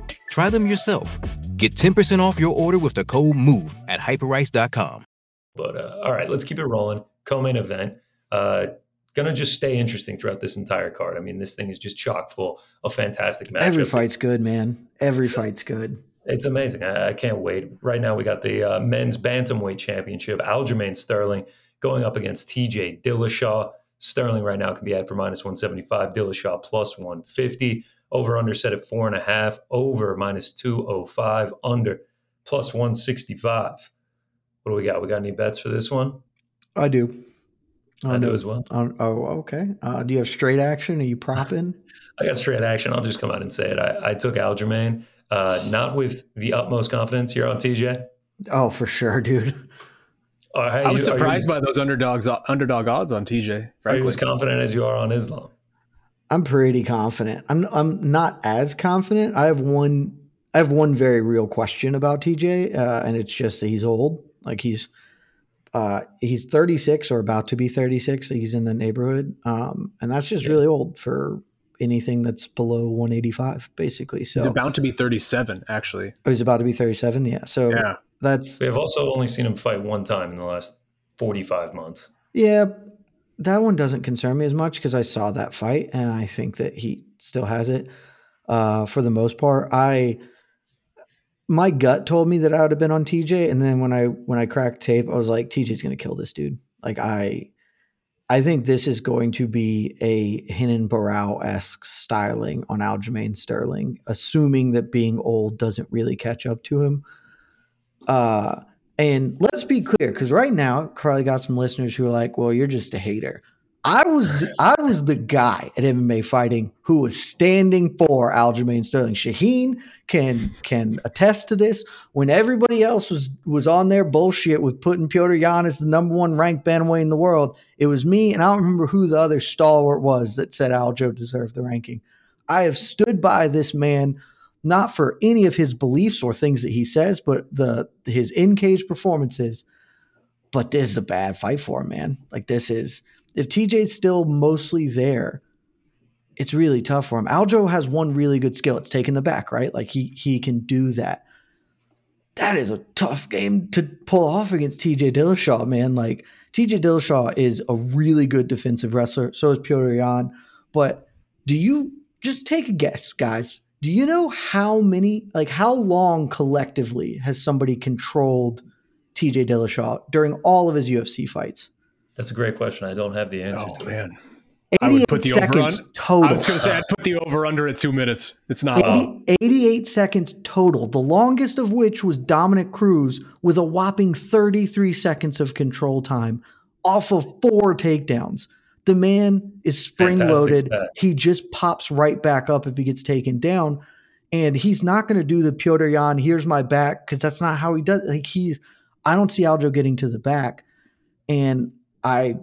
Try 0.31 0.49
them 0.49 0.65
yourself. 0.65 1.19
Get 1.57 1.75
10% 1.75 2.19
off 2.19 2.39
your 2.39 2.55
order 2.55 2.79
with 2.79 2.93
the 2.93 3.03
code 3.03 3.35
MOVE 3.35 3.75
at 3.87 3.99
hyperice.com. 3.99 5.05
But 5.55 5.75
uh, 5.75 5.99
all 6.03 6.13
right, 6.13 6.29
let's 6.29 6.45
keep 6.45 6.57
it 6.57 6.65
rolling. 6.65 7.03
Co-main 7.25 7.57
event. 7.57 7.97
Uh, 8.31 8.67
gonna 9.13 9.33
just 9.33 9.53
stay 9.53 9.77
interesting 9.77 10.17
throughout 10.17 10.39
this 10.39 10.55
entire 10.55 10.89
card. 10.89 11.17
I 11.17 11.19
mean, 11.19 11.37
this 11.37 11.53
thing 11.53 11.69
is 11.69 11.77
just 11.77 11.97
chock 11.97 12.31
full 12.31 12.61
of 12.85 12.93
fantastic 12.93 13.49
matchups. 13.49 13.61
Every 13.61 13.85
fight's 13.85 14.15
good, 14.15 14.39
man. 14.39 14.87
Every 15.01 15.27
fight's 15.27 15.63
good. 15.63 16.01
It's 16.25 16.45
amazing. 16.45 16.83
I, 16.83 17.09
I 17.09 17.13
can't 17.13 17.39
wait. 17.39 17.69
Right 17.81 17.99
now, 17.99 18.15
we 18.15 18.23
got 18.23 18.41
the 18.41 18.63
uh, 18.63 18.79
men's 18.79 19.17
bantamweight 19.17 19.77
championship. 19.77 20.39
Aljamain 20.39 20.95
Sterling 20.95 21.45
going 21.81 22.05
up 22.05 22.15
against 22.15 22.47
TJ 22.47 23.01
Dillashaw. 23.01 23.71
Sterling 23.99 24.43
right 24.43 24.57
now 24.57 24.73
can 24.73 24.85
be 24.85 24.93
had 24.93 25.09
for 25.09 25.15
minus 25.15 25.43
175. 25.43 26.13
Dillashaw 26.13 26.63
plus 26.63 26.97
150. 26.97 27.83
Over 28.11 28.37
under 28.37 28.53
set 28.53 28.73
at 28.73 28.85
four 28.85 29.07
and 29.07 29.15
a 29.15 29.21
half. 29.21 29.59
Over 29.69 30.15
minus 30.17 30.53
205. 30.53 31.53
Under 31.63 32.01
plus 32.45 32.73
165. 32.73 33.91
What 34.63 34.71
do 34.71 34.75
we 34.75 34.83
got? 34.83 35.01
We 35.01 35.07
got 35.07 35.17
any 35.17 35.31
bets 35.31 35.59
for 35.59 35.69
this 35.69 35.89
one? 35.89 36.21
I 36.75 36.87
do. 36.87 37.23
I 38.03 38.17
do 38.17 38.33
as 38.33 38.43
well. 38.43 38.65
oh, 38.71 39.25
okay. 39.39 39.67
Uh, 39.81 40.01
do 40.03 40.13
you 40.13 40.19
have 40.19 40.29
straight 40.29 40.59
action? 40.59 40.99
Are 40.99 41.03
you 41.03 41.17
propping? 41.17 41.75
I 42.19 42.25
got 42.25 42.37
straight 42.37 42.61
action. 42.61 42.93
I'll 42.93 43.03
just 43.03 43.19
come 43.19 43.31
out 43.31 43.41
and 43.41 43.53
say 43.53 43.69
it. 43.69 43.79
I, 43.79 44.11
I 44.11 44.13
took 44.15 44.35
Aljamain, 44.35 45.05
uh, 45.29 45.65
not 45.69 45.95
with 45.95 46.33
the 46.35 46.53
utmost 46.53 46.89
confidence. 46.89 47.35
You're 47.35 47.47
on 47.47 47.57
TJ. 47.57 48.03
Oh, 48.51 48.69
for 48.69 48.87
sure, 48.87 49.21
dude. 49.21 49.53
I 50.55 50.91
was 50.91 51.01
you, 51.01 51.13
surprised 51.13 51.47
you, 51.47 51.53
by 51.53 51.59
those 51.61 51.77
underdogs, 51.77 52.27
underdog 52.49 52.87
odds 52.87 53.11
on 53.11 53.23
TJ. 53.23 53.71
Frankly. 53.81 53.99
Are 53.99 54.03
you 54.03 54.09
as 54.09 54.17
confident 54.17 54.61
as 54.61 54.73
you 54.73 54.83
are 54.83 54.95
on 54.95 55.11
Islam? 55.11 55.49
I'm 56.31 56.43
pretty 56.43 56.83
confident. 56.83 57.45
I'm 57.49 57.67
I'm 57.71 58.09
not 58.09 58.39
as 58.43 58.73
confident. 58.73 59.35
I 59.35 59.45
have 59.47 59.59
one. 59.59 60.17
I 60.53 60.57
have 60.57 60.71
one 60.71 60.95
very 60.95 61.21
real 61.21 61.47
question 61.47 61.93
about 61.93 62.21
TJ, 62.21 62.75
uh, 62.75 63.03
and 63.05 63.15
it's 63.15 63.33
just 63.33 63.59
that 63.59 63.67
he's 63.67 63.83
old. 63.83 64.23
Like 64.43 64.61
he's 64.61 64.87
uh, 65.73 66.01
he's 66.19 66.45
36 66.45 67.11
or 67.11 67.19
about 67.19 67.47
to 67.49 67.55
be 67.55 67.67
36. 67.67 68.29
He's 68.29 68.53
in 68.53 68.63
the 68.63 68.73
neighborhood, 68.73 69.35
um, 69.45 69.91
and 70.01 70.11
that's 70.11 70.27
just 70.27 70.45
yeah. 70.45 70.51
really 70.51 70.67
old 70.67 70.97
for 70.97 71.41
anything 71.79 72.21
that's 72.21 72.47
below 72.47 72.87
185, 72.89 73.69
basically. 73.75 74.23
So 74.23 74.39
he's 74.39 74.47
about 74.47 74.75
to 74.75 74.81
be 74.81 74.91
37, 74.91 75.63
actually. 75.67 76.13
Oh, 76.25 76.29
he's 76.29 76.41
about 76.41 76.57
to 76.57 76.63
be 76.63 76.71
37. 76.71 77.25
Yeah. 77.25 77.45
So 77.45 77.71
yeah. 77.71 77.95
that's. 78.21 78.59
We 78.59 78.67
have 78.67 78.77
also 78.77 79.11
only 79.11 79.27
seen 79.27 79.45
him 79.45 79.55
fight 79.55 79.81
one 79.81 80.03
time 80.03 80.31
in 80.31 80.39
the 80.39 80.45
last 80.45 80.79
45 81.17 81.73
months. 81.73 82.09
Yeah, 82.33 82.65
that 83.43 83.61
one 83.61 83.75
doesn't 83.75 84.01
concern 84.01 84.37
me 84.37 84.45
as 84.45 84.53
much 84.53 84.75
because 84.75 84.95
I 84.95 85.01
saw 85.01 85.31
that 85.31 85.53
fight 85.53 85.89
and 85.93 86.11
I 86.11 86.25
think 86.25 86.57
that 86.57 86.77
he 86.77 87.05
still 87.17 87.45
has 87.45 87.69
it. 87.69 87.87
Uh, 88.47 88.85
for 88.85 89.01
the 89.01 89.11
most 89.11 89.37
part, 89.37 89.69
I 89.71 90.19
my 91.47 91.69
gut 91.69 92.05
told 92.05 92.29
me 92.29 92.37
that 92.39 92.53
I 92.53 92.61
would 92.61 92.71
have 92.71 92.79
been 92.79 92.91
on 92.91 93.03
TJ, 93.03 93.51
and 93.51 93.61
then 93.61 93.79
when 93.79 93.91
I 93.91 94.05
when 94.05 94.39
I 94.39 94.45
cracked 94.45 94.81
tape, 94.81 95.09
I 95.09 95.15
was 95.15 95.27
like, 95.27 95.49
TJ's 95.49 95.81
going 95.81 95.95
to 95.95 96.01
kill 96.01 96.15
this 96.15 96.33
dude. 96.33 96.57
Like 96.81 96.97
I, 96.97 97.49
I 98.29 98.41
think 98.41 98.65
this 98.65 98.87
is 98.87 99.01
going 99.01 99.31
to 99.33 99.47
be 99.47 99.97
a 100.01 100.45
Renan 100.53 100.87
Barão 100.87 101.43
esque 101.43 101.83
styling 101.83 102.63
on 102.69 102.79
Aljamain 102.79 103.35
Sterling, 103.35 103.99
assuming 104.07 104.71
that 104.71 104.91
being 104.91 105.19
old 105.19 105.57
doesn't 105.57 105.89
really 105.91 106.15
catch 106.15 106.45
up 106.45 106.63
to 106.63 106.81
him. 106.81 107.03
Uh, 108.07 108.61
and 109.01 109.37
let's 109.39 109.63
be 109.63 109.81
clear, 109.81 110.11
because 110.11 110.31
right 110.31 110.53
now, 110.53 110.85
Carly 110.87 111.23
got 111.23 111.41
some 111.41 111.57
listeners 111.57 111.95
who 111.95 112.05
are 112.05 112.09
like, 112.09 112.37
"Well, 112.37 112.53
you're 112.53 112.67
just 112.67 112.93
a 112.93 112.99
hater." 112.99 113.41
I 113.83 114.07
was 114.07 114.27
the, 114.39 114.53
I 114.59 114.79
was 114.79 115.05
the 115.05 115.15
guy 115.15 115.71
at 115.75 115.83
MMA 115.83 116.23
fighting 116.23 116.71
who 116.81 116.99
was 116.99 117.21
standing 117.21 117.97
for 117.97 118.31
Aljamain 118.31 118.85
Sterling. 118.85 119.15
Shaheen 119.15 119.81
can 120.05 120.51
can 120.61 120.99
attest 121.03 121.47
to 121.47 121.55
this. 121.55 121.83
When 122.11 122.29
everybody 122.29 122.83
else 122.83 123.09
was 123.09 123.31
was 123.45 123.65
on 123.65 123.89
their 123.89 124.03
bullshit 124.03 124.61
with 124.61 124.81
putting 124.81 125.09
Petr 125.09 125.39
Yan 125.39 125.65
as 125.65 125.79
the 125.79 125.89
number 125.89 126.13
one 126.13 126.37
ranked 126.37 126.63
bantamweight 126.63 127.01
in 127.01 127.09
the 127.09 127.17
world, 127.17 127.57
it 127.79 127.87
was 127.87 128.05
me, 128.05 128.33
and 128.33 128.43
I 128.43 128.53
don't 128.53 128.63
remember 128.63 128.85
who 128.85 129.07
the 129.07 129.19
other 129.19 129.39
stalwart 129.39 130.01
was 130.01 130.35
that 130.35 130.53
said 130.53 130.69
Aljo 130.69 131.15
deserved 131.15 131.55
the 131.55 131.63
ranking. 131.63 132.01
I 132.47 132.63
have 132.63 132.77
stood 132.77 133.19
by 133.19 133.47
this 133.47 133.73
man 133.73 134.21
not 134.63 134.95
for 134.95 135.17
any 135.21 135.45
of 135.45 135.55
his 135.55 135.73
beliefs 135.73 136.21
or 136.21 136.33
things 136.33 136.61
that 136.61 136.71
he 136.71 136.85
says, 136.85 137.21
but 137.21 137.53
the 137.53 137.89
his 138.05 138.31
in 138.31 138.55
cage 138.55 138.85
performances. 138.87 139.63
But 140.51 140.71
this 140.71 140.89
is 140.89 140.97
a 140.97 141.01
bad 141.01 141.37
fight 141.37 141.59
for 141.59 141.81
him, 141.81 141.89
man. 141.89 142.17
Like 142.31 142.47
this 142.47 142.69
is 142.69 143.03
if 143.35 143.47
TJ's 143.47 143.93
still 143.93 144.25
mostly 144.25 144.87
there, 144.87 145.41
it's 146.35 146.53
really 146.53 146.81
tough 146.81 147.07
for 147.07 147.19
him. 147.19 147.27
Aljo 147.27 147.69
has 147.69 147.87
one 147.87 148.13
really 148.13 148.39
good 148.39 148.55
skill. 148.55 148.77
It's 148.77 148.89
taking 148.89 149.13
the 149.13 149.21
back, 149.21 149.51
right? 149.51 149.73
Like 149.73 149.89
he 149.89 150.13
he 150.15 150.39
can 150.39 150.59
do 150.59 150.91
that. 150.93 151.25
That 152.35 152.55
is 152.55 152.69
a 152.69 152.79
tough 152.95 153.29
game 153.29 153.69
to 153.71 153.83
pull 153.83 154.27
off 154.27 154.53
against 154.53 154.79
TJ 154.79 155.11
Dillashaw, 155.13 155.67
man. 155.67 155.95
Like 155.95 156.25
TJ 156.53 156.79
Dillashaw 156.79 157.37
is 157.37 157.63
a 157.67 157.75
really 157.75 158.25
good 158.25 158.47
defensive 158.47 158.93
wrestler. 158.93 159.33
So 159.33 159.51
is 159.51 159.59
Petr 159.59 159.95
Yan. 159.97 160.31
But 160.73 161.07
do 161.45 161.57
you 161.57 161.91
just 162.21 162.45
take 162.45 162.69
a 162.69 162.73
guess, 162.73 163.13
guys? 163.13 163.61
Do 163.81 163.91
you 163.91 164.05
know 164.05 164.29
how 164.29 164.79
many, 164.79 165.23
like 165.33 165.49
how 165.49 165.73
long 165.73 166.29
collectively 166.29 167.17
has 167.17 167.41
somebody 167.41 167.75
controlled 167.75 168.61
TJ 169.15 169.47
Dillashaw 169.47 169.99
during 170.11 170.33
all 170.43 170.69
of 170.69 170.75
his 170.75 170.89
UFC 170.89 171.27
fights? 171.27 171.71
That's 172.15 172.29
a 172.29 172.35
great 172.35 172.57
question. 172.57 172.87
I 172.87 172.93
don't 172.93 173.15
have 173.15 173.31
the 173.31 173.41
answer 173.41 173.65
oh, 173.67 173.75
to 173.79 173.85
man. 173.85 174.11
it. 174.71 174.77
I 174.81 174.89
would 174.89 175.07
put 175.07 175.23
the 175.23 175.33
over 175.33 175.59
on. 175.59 175.71
Total. 175.93 176.29
I 176.29 176.31
was 176.31 176.45
going 176.45 176.59
to 176.59 176.63
say 176.63 176.71
I'd 176.71 176.83
put 176.89 177.03
the 177.03 177.15
over 177.17 177.45
under 177.45 177.67
at 177.67 177.75
two 177.75 177.91
minutes. 177.91 178.35
It's 178.49 178.63
not 178.63 178.77
80, 178.77 178.89
um, 178.89 179.23
88 179.41 179.87
seconds 179.87 180.35
total. 180.43 180.87
The 180.87 180.99
longest 180.99 181.59
of 181.59 181.73
which 181.73 182.03
was 182.03 182.17
Dominick 182.17 182.71
Cruz 182.71 183.19
with 183.41 183.57
a 183.57 183.63
whopping 183.63 184.13
33 184.13 184.93
seconds 184.93 185.39
of 185.39 185.55
control 185.55 186.01
time 186.01 186.41
off 186.85 187.11
of 187.11 187.25
four 187.41 187.75
takedowns. 187.75 188.47
The 188.85 188.95
man 188.95 189.61
is 189.63 189.83
spring 189.83 190.19
loaded. 190.19 190.71
He 190.95 191.13
just 191.13 191.49
pops 191.51 191.91
right 191.91 192.21
back 192.21 192.49
up 192.49 192.65
if 192.65 192.77
he 192.77 192.83
gets 192.83 193.03
taken 193.03 193.39
down. 193.39 193.79
And 194.33 194.55
he's 194.55 194.81
not 194.81 195.07
going 195.07 195.19
to 195.19 195.25
do 195.25 195.43
the 195.43 195.51
Petr 195.51 195.91
Yan, 195.91 196.17
here's 196.17 196.45
my 196.45 196.61
back, 196.61 197.05
because 197.05 197.19
that's 197.19 197.41
not 197.41 197.57
how 197.57 197.75
he 197.75 197.81
does. 197.81 198.01
Like 198.05 198.25
he's, 198.25 198.59
I 199.03 199.15
don't 199.15 199.29
see 199.29 199.43
Aljo 199.43 199.71
getting 199.73 199.97
to 199.97 200.07
the 200.07 200.19
back. 200.19 200.63
And 201.27 201.73
I 202.03 202.37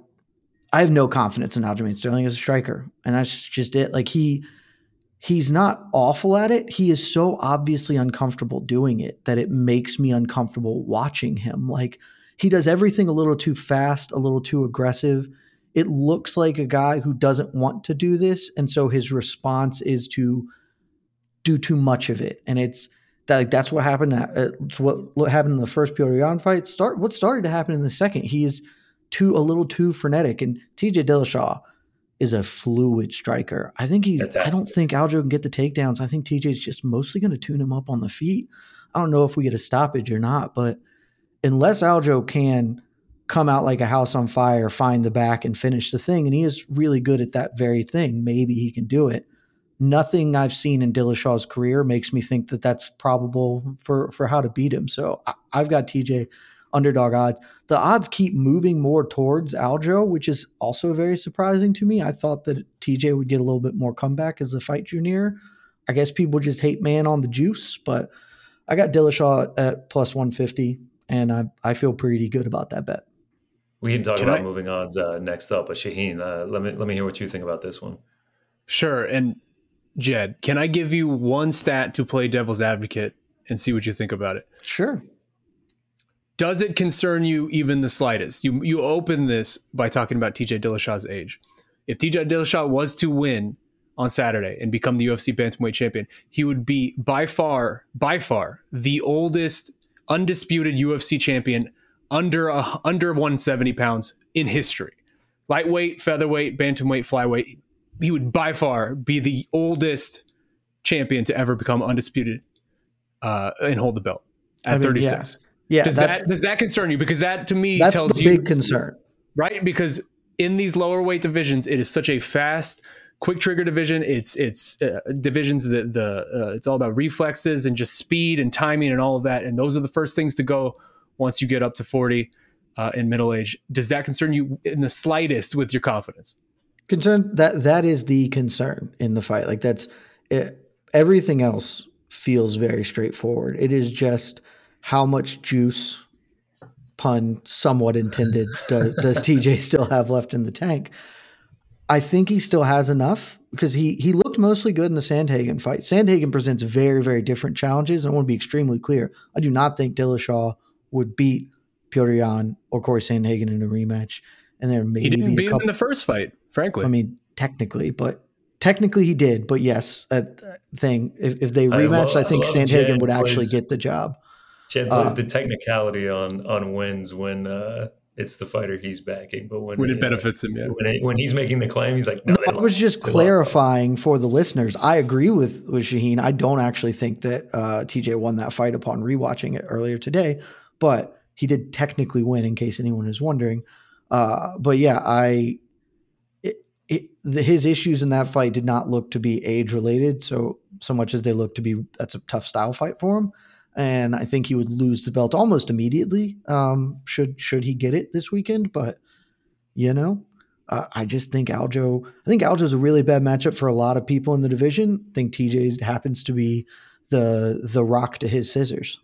I 0.72 0.80
have 0.80 0.90
no 0.90 1.08
confidence 1.08 1.56
in 1.56 1.62
Aljamain 1.62 1.96
Sterling 1.96 2.26
as 2.26 2.34
a 2.34 2.36
striker, 2.36 2.86
and 3.04 3.14
that's 3.14 3.48
just 3.48 3.74
it. 3.74 3.92
Like 3.92 4.08
he 4.08 4.44
he's 5.18 5.50
not 5.50 5.86
awful 5.92 6.36
at 6.36 6.50
it. 6.50 6.70
He 6.70 6.90
is 6.90 7.12
so 7.12 7.38
obviously 7.40 7.96
uncomfortable 7.96 8.60
doing 8.60 9.00
it 9.00 9.24
that 9.24 9.38
it 9.38 9.50
makes 9.50 9.98
me 9.98 10.12
uncomfortable 10.12 10.84
watching 10.84 11.36
him. 11.36 11.68
Like 11.68 11.98
he 12.36 12.48
does 12.48 12.68
everything 12.68 13.08
a 13.08 13.12
little 13.12 13.34
too 13.34 13.54
fast, 13.54 14.12
a 14.12 14.18
little 14.18 14.40
too 14.40 14.64
aggressive. 14.64 15.28
It 15.74 15.86
looks 15.86 16.36
like 16.36 16.58
a 16.58 16.66
guy 16.66 17.00
who 17.00 17.14
doesn't 17.14 17.54
want 17.54 17.84
to 17.84 17.94
do 17.94 18.16
this, 18.16 18.50
and 18.56 18.70
so 18.70 18.88
his 18.88 19.12
response 19.12 19.80
is 19.82 20.08
to 20.08 20.48
do 21.44 21.58
too 21.58 21.76
much 21.76 22.10
of 22.10 22.20
it, 22.20 22.42
and 22.46 22.58
it's 22.58 22.88
that 23.26 23.36
like, 23.36 23.50
that's 23.50 23.70
what 23.70 23.84
happened. 23.84 24.14
Uh, 24.14 24.50
it's 24.64 24.80
what, 24.80 25.16
what 25.16 25.30
happened 25.30 25.54
in 25.54 25.60
the 25.60 25.66
first 25.66 25.98
Yan 25.98 26.38
fight. 26.38 26.66
Start 26.66 26.98
what 26.98 27.12
started 27.12 27.44
to 27.44 27.50
happen 27.50 27.74
in 27.74 27.82
the 27.82 27.90
second. 27.90 28.22
He 28.22 28.44
is 28.44 28.62
too 29.10 29.36
a 29.36 29.38
little 29.38 29.66
too 29.66 29.92
frenetic, 29.92 30.42
and 30.42 30.58
T.J. 30.76 31.04
Dillashaw 31.04 31.60
is 32.18 32.32
a 32.32 32.42
fluid 32.42 33.12
striker. 33.12 33.72
I 33.76 33.86
think 33.86 34.04
he's. 34.04 34.20
Fantastic. 34.20 34.46
I 34.46 34.50
don't 34.50 34.66
think 34.66 34.90
Aljo 34.92 35.20
can 35.20 35.28
get 35.28 35.42
the 35.42 35.50
takedowns. 35.50 36.00
I 36.00 36.06
think 36.06 36.26
TJ's 36.26 36.58
just 36.58 36.84
mostly 36.84 37.20
going 37.20 37.30
to 37.30 37.38
tune 37.38 37.60
him 37.60 37.72
up 37.72 37.88
on 37.88 38.00
the 38.00 38.08
feet. 38.08 38.48
I 38.94 39.00
don't 39.00 39.10
know 39.10 39.24
if 39.24 39.36
we 39.36 39.44
get 39.44 39.54
a 39.54 39.58
stoppage 39.58 40.10
or 40.10 40.18
not, 40.18 40.54
but 40.54 40.78
unless 41.44 41.82
Aljo 41.82 42.26
can 42.26 42.82
come 43.28 43.48
out 43.48 43.64
like 43.64 43.80
a 43.80 43.86
house 43.86 44.14
on 44.14 44.26
fire, 44.26 44.68
find 44.68 45.04
the 45.04 45.10
back, 45.10 45.44
and 45.44 45.56
finish 45.56 45.90
the 45.90 45.98
thing, 45.98 46.26
and 46.26 46.34
he 46.34 46.42
is 46.42 46.68
really 46.70 47.00
good 47.00 47.20
at 47.20 47.32
that 47.32 47.56
very 47.56 47.84
thing. 47.84 48.24
Maybe 48.24 48.54
he 48.54 48.70
can 48.70 48.86
do 48.86 49.08
it. 49.08 49.26
Nothing 49.78 50.34
I've 50.34 50.54
seen 50.54 50.82
in 50.82 50.92
Dillashaw's 50.92 51.46
career 51.46 51.84
makes 51.84 52.12
me 52.12 52.20
think 52.20 52.48
that 52.48 52.62
that's 52.62 52.90
probable 52.90 53.76
for 53.84 54.10
for 54.10 54.26
how 54.26 54.40
to 54.40 54.48
beat 54.48 54.72
him. 54.72 54.88
So 54.88 55.22
I, 55.26 55.34
I've 55.52 55.68
got 55.68 55.86
TJ 55.86 56.26
underdog 56.72 57.14
odds. 57.14 57.38
The 57.68 57.78
odds 57.78 58.08
keep 58.08 58.34
moving 58.34 58.80
more 58.80 59.06
towards 59.06 59.54
Aljo, 59.54 60.06
which 60.06 60.28
is 60.28 60.46
also 60.58 60.94
very 60.94 61.16
surprising 61.16 61.72
to 61.74 61.86
me. 61.86 62.02
I 62.02 62.12
thought 62.12 62.44
that 62.44 62.66
TJ 62.80 63.16
would 63.16 63.28
get 63.28 63.40
a 63.40 63.44
little 63.44 63.60
bit 63.60 63.74
more 63.74 63.94
comeback 63.94 64.40
as 64.40 64.52
the 64.52 64.60
fight 64.60 64.84
drew 64.84 65.00
near. 65.00 65.36
I 65.88 65.92
guess 65.92 66.10
people 66.10 66.40
just 66.40 66.60
hate 66.60 66.82
man 66.82 67.06
on 67.06 67.20
the 67.20 67.28
juice, 67.28 67.78
but 67.78 68.10
I 68.68 68.76
got 68.76 68.92
Dillashaw 68.92 69.54
at 69.56 69.88
plus 69.88 70.14
150, 70.14 70.78
and 71.08 71.32
I, 71.32 71.44
I 71.64 71.74
feel 71.74 71.94
pretty 71.94 72.28
good 72.28 72.46
about 72.46 72.70
that 72.70 72.84
bet. 72.84 73.04
We 73.80 73.92
can 73.92 74.02
talk 74.02 74.18
can 74.18 74.28
about 74.28 74.40
I, 74.40 74.42
moving 74.42 74.68
odds 74.68 74.96
uh, 74.96 75.18
next 75.18 75.52
up, 75.52 75.66
but 75.66 75.76
Shaheen, 75.76 76.20
uh, 76.20 76.46
let 76.46 76.62
me 76.62 76.72
let 76.72 76.88
me 76.88 76.94
hear 76.94 77.04
what 77.04 77.20
you 77.20 77.28
think 77.28 77.44
about 77.44 77.60
this 77.62 77.80
one. 77.80 77.98
Sure, 78.66 79.04
and 79.04 79.36
Jed, 79.96 80.36
can 80.42 80.58
I 80.58 80.66
give 80.66 80.92
you 80.92 81.08
one 81.08 81.52
stat 81.52 81.94
to 81.94 82.04
play 82.04 82.28
devil's 82.28 82.60
advocate 82.60 83.14
and 83.48 83.58
see 83.58 83.72
what 83.72 83.86
you 83.86 83.92
think 83.92 84.12
about 84.12 84.36
it? 84.36 84.48
Sure. 84.62 85.02
Does 86.36 86.60
it 86.60 86.76
concern 86.76 87.24
you 87.24 87.48
even 87.50 87.80
the 87.80 87.88
slightest? 87.88 88.44
You 88.44 88.62
you 88.62 88.80
open 88.80 89.26
this 89.26 89.58
by 89.74 89.88
talking 89.88 90.16
about 90.16 90.34
TJ 90.34 90.60
Dillashaw's 90.60 91.06
age. 91.06 91.40
If 91.86 91.98
TJ 91.98 92.28
Dillashaw 92.28 92.68
was 92.68 92.94
to 92.96 93.10
win 93.10 93.56
on 93.96 94.10
Saturday 94.10 94.56
and 94.60 94.70
become 94.70 94.98
the 94.98 95.06
UFC 95.06 95.34
bantamweight 95.34 95.74
champion, 95.74 96.06
he 96.28 96.44
would 96.44 96.64
be 96.64 96.94
by 96.98 97.26
far, 97.26 97.84
by 97.94 98.18
far, 98.18 98.60
the 98.70 99.00
oldest 99.00 99.72
undisputed 100.08 100.74
UFC 100.76 101.20
champion 101.20 101.72
under 102.10 102.48
a, 102.48 102.80
under 102.84 103.12
170 103.12 103.72
pounds 103.74 104.14
in 104.34 104.46
history. 104.46 104.92
Lightweight, 105.48 106.00
featherweight, 106.00 106.58
bantamweight, 106.58 107.06
flyweight. 107.06 107.58
He 108.00 108.10
would 108.10 108.32
by 108.32 108.52
far 108.52 108.94
be 108.94 109.18
the 109.18 109.46
oldest 109.52 110.24
champion 110.84 111.24
to 111.24 111.36
ever 111.36 111.56
become 111.56 111.82
undisputed 111.82 112.42
uh, 113.22 113.50
and 113.62 113.80
hold 113.80 113.94
the 113.94 114.00
belt 114.00 114.22
at 114.64 114.74
I 114.74 114.74
mean, 114.74 114.82
36. 114.82 115.38
Yeah. 115.40 115.44
Yeah, 115.70 115.82
does 115.82 115.96
that 115.96 116.26
does 116.26 116.40
that 116.40 116.58
concern 116.58 116.90
you? 116.90 116.96
Because 116.96 117.20
that 117.20 117.46
to 117.48 117.54
me 117.54 117.78
that's 117.78 117.92
tells 117.92 118.12
the 118.12 118.22
you 118.22 118.30
big 118.30 118.46
concern, 118.46 118.96
right? 119.36 119.62
Because 119.62 120.00
in 120.38 120.56
these 120.56 120.76
lower 120.76 121.02
weight 121.02 121.20
divisions, 121.20 121.66
it 121.66 121.78
is 121.78 121.90
such 121.90 122.08
a 122.08 122.18
fast, 122.18 122.82
quick 123.20 123.38
trigger 123.38 123.64
division. 123.64 124.02
It's 124.02 124.34
it's 124.36 124.80
uh, 124.80 125.00
divisions 125.20 125.68
that 125.68 125.92
the 125.92 126.24
uh, 126.34 126.54
it's 126.54 126.66
all 126.66 126.76
about 126.76 126.96
reflexes 126.96 127.66
and 127.66 127.76
just 127.76 127.96
speed 127.96 128.40
and 128.40 128.50
timing 128.50 128.90
and 128.90 129.00
all 129.00 129.16
of 129.16 129.24
that. 129.24 129.44
And 129.44 129.58
those 129.58 129.76
are 129.76 129.80
the 129.80 129.88
first 129.88 130.16
things 130.16 130.34
to 130.36 130.42
go 130.42 130.76
once 131.18 131.42
you 131.42 131.48
get 131.48 131.62
up 131.62 131.74
to 131.74 131.84
forty 131.84 132.30
uh, 132.78 132.92
in 132.94 133.08
middle 133.08 133.34
age. 133.34 133.58
Does 133.70 133.90
that 133.90 134.04
concern 134.04 134.32
you 134.32 134.58
in 134.64 134.80
the 134.80 134.88
slightest 134.88 135.54
with 135.54 135.74
your 135.74 135.80
confidence? 135.80 136.36
Concern 136.88 137.28
that 137.34 137.64
that 137.64 137.84
is 137.84 138.06
the 138.06 138.28
concern 138.28 138.94
in 138.98 139.14
the 139.14 139.20
fight. 139.20 139.46
Like 139.46 139.60
that's 139.60 139.88
it, 140.30 140.70
everything 140.94 141.42
else 141.42 141.86
feels 142.08 142.54
very 142.56 142.84
straightforward. 142.84 143.56
It 143.58 143.72
is 143.72 143.92
just 143.92 144.40
how 144.80 145.04
much 145.04 145.42
juice, 145.42 146.02
pun 146.96 147.40
somewhat 147.44 147.96
intended, 147.96 148.48
does, 148.68 148.94
does 149.02 149.18
TJ 149.18 149.60
still 149.60 149.84
have 149.86 150.08
left 150.08 150.32
in 150.32 150.44
the 150.44 150.50
tank? 150.50 150.90
I 151.90 152.00
think 152.00 152.28
he 152.28 152.38
still 152.38 152.62
has 152.62 152.88
enough 152.88 153.38
because 153.50 153.72
he 153.72 153.94
he 153.94 154.12
looked 154.12 154.38
mostly 154.38 154.72
good 154.72 154.86
in 154.86 154.94
the 154.94 155.00
Sandhagen 155.00 155.60
fight. 155.60 155.80
Sandhagen 155.80 156.30
presents 156.30 156.62
very 156.62 157.02
very 157.02 157.22
different 157.22 157.56
challenges. 157.56 158.06
I 158.06 158.10
want 158.10 158.24
to 158.24 158.28
be 158.28 158.34
extremely 158.34 158.78
clear. 158.78 159.10
I 159.36 159.40
do 159.40 159.50
not 159.50 159.76
think 159.76 159.96
Dillashaw 159.96 160.54
would 160.90 161.16
beat 161.16 161.48
Petr 161.90 162.16
Yan 162.16 162.56
or 162.70 162.80
Corey 162.80 163.00
Sandhagen 163.00 163.48
in 163.48 163.62
a 163.62 163.66
rematch. 163.66 164.20
And 164.60 164.70
there 164.70 164.84
maybe 164.84 165.04
he 165.04 165.10
didn't 165.10 165.36
beat 165.36 165.46
couple, 165.46 165.60
him 165.60 165.62
in 165.62 165.66
the 165.68 165.74
first 165.74 166.04
fight. 166.04 166.32
Frankly, 166.50 166.84
I 166.84 166.88
mean 166.88 167.18
technically, 167.36 167.90
but 167.90 168.24
technically 168.60 169.04
he 169.04 169.14
did. 169.14 169.46
But 169.46 169.60
yes, 169.60 170.06
that 170.10 170.40
thing 170.74 171.12
if, 171.18 171.40
if 171.40 171.54
they 171.54 171.66
rematched, 171.66 171.72
I, 171.72 171.86
love, 171.86 172.16
I 172.16 172.22
think 172.24 172.44
I 172.44 172.48
Sandhagen 172.48 173.00
would 173.00 173.10
actually 173.10 173.46
get 173.46 173.68
the 173.68 173.76
job. 173.76 174.16
Chad 174.68 174.88
plays 174.88 175.12
uh, 175.12 175.14
the 175.14 175.24
technicality 175.24 176.08
on 176.08 176.46
on 176.46 176.74
wins 176.74 177.14
when 177.14 177.46
uh, 177.46 177.88
it's 178.18 178.36
the 178.36 178.44
fighter 178.44 178.76
he's 178.76 179.00
backing, 179.00 179.46
but 179.48 179.60
when 179.60 179.78
when 179.78 179.90
it 179.90 179.98
uh, 179.98 180.00
benefits 180.00 180.44
him, 180.44 180.56
yeah. 180.56 180.66
When, 180.66 180.86
it, 180.86 181.02
when, 181.02 181.16
he's 181.16 181.32
making 181.32 181.60
the 181.60 181.68
claim, 181.68 181.94
he's 181.94 182.06
like, 182.06 182.26
"No." 182.26 182.34
no 182.34 182.58
I 182.58 182.60
was 182.60 182.76
just 182.76 183.00
clarifying 183.00 183.96
for 183.96 184.18
the 184.18 184.26
listeners. 184.26 184.76
I 184.76 184.96
agree 184.96 185.30
with 185.30 185.64
with 185.68 185.84
Shaheen. 185.84 186.18
I 186.18 186.32
don't 186.32 186.60
actually 186.60 186.92
think 186.92 187.22
that 187.22 187.48
uh, 187.54 187.84
TJ 187.84 188.16
won 188.16 188.36
that 188.36 188.52
fight 188.52 188.74
upon 188.74 189.02
rewatching 189.02 189.56
it 189.56 189.64
earlier 189.68 189.96
today, 189.98 190.42
but 190.78 191.20
he 191.34 191.46
did 191.46 191.72
technically 191.72 192.22
win. 192.22 192.44
In 192.44 192.54
case 192.54 192.80
anyone 192.80 193.06
is 193.06 193.20
wondering, 193.20 193.62
uh, 194.10 194.58
but 194.58 194.78
yeah, 194.78 195.00
I. 195.04 195.58
It, 196.90 197.10
the, 197.22 197.42
his 197.42 197.66
issues 197.66 198.02
in 198.02 198.08
that 198.08 198.28
fight 198.28 198.54
did 198.54 198.64
not 198.64 198.88
look 198.88 199.10
to 199.10 199.20
be 199.20 199.44
age 199.44 199.74
related, 199.74 200.24
so 200.24 200.58
so 200.80 200.94
much 200.94 201.12
as 201.12 201.20
they 201.20 201.34
look 201.34 201.54
to 201.56 201.60
be 201.60 201.84
that's 201.98 202.14
a 202.14 202.20
tough 202.20 202.46
style 202.46 202.72
fight 202.72 202.98
for 202.98 203.18
him 203.18 203.32
and 203.78 204.16
I 204.16 204.24
think 204.24 204.46
he 204.46 204.56
would 204.56 204.68
lose 204.68 205.04
the 205.04 205.12
belt 205.12 205.34
almost 205.34 205.70
immediately. 205.70 206.36
Um, 206.48 207.00
should 207.04 207.40
should 207.40 207.62
he 207.62 207.74
get 207.74 207.94
it 207.94 208.12
this 208.12 208.32
weekend? 208.32 208.72
But 208.72 208.98
you 209.74 209.94
know, 209.94 210.24
uh, 210.68 210.86
I 210.92 211.04
just 211.04 211.30
think 211.30 211.48
Aljo. 211.48 212.04
I 212.04 212.28
think 212.28 212.42
Aljo 212.42 212.62
is 212.62 212.72
a 212.72 212.78
really 212.78 213.02
bad 213.02 213.22
matchup 213.22 213.56
for 213.56 213.68
a 213.68 213.74
lot 213.74 213.96
of 213.96 214.04
people 214.04 214.34
in 214.34 214.42
the 214.42 214.48
division. 214.48 215.04
I 215.08 215.14
think 215.14 215.32
TJ 215.32 215.80
happens 215.80 216.24
to 216.24 216.32
be 216.32 216.66
the 217.10 217.60
the 217.62 217.84
rock 217.84 218.18
to 218.18 218.28
his 218.28 218.52
scissors. 218.52 218.98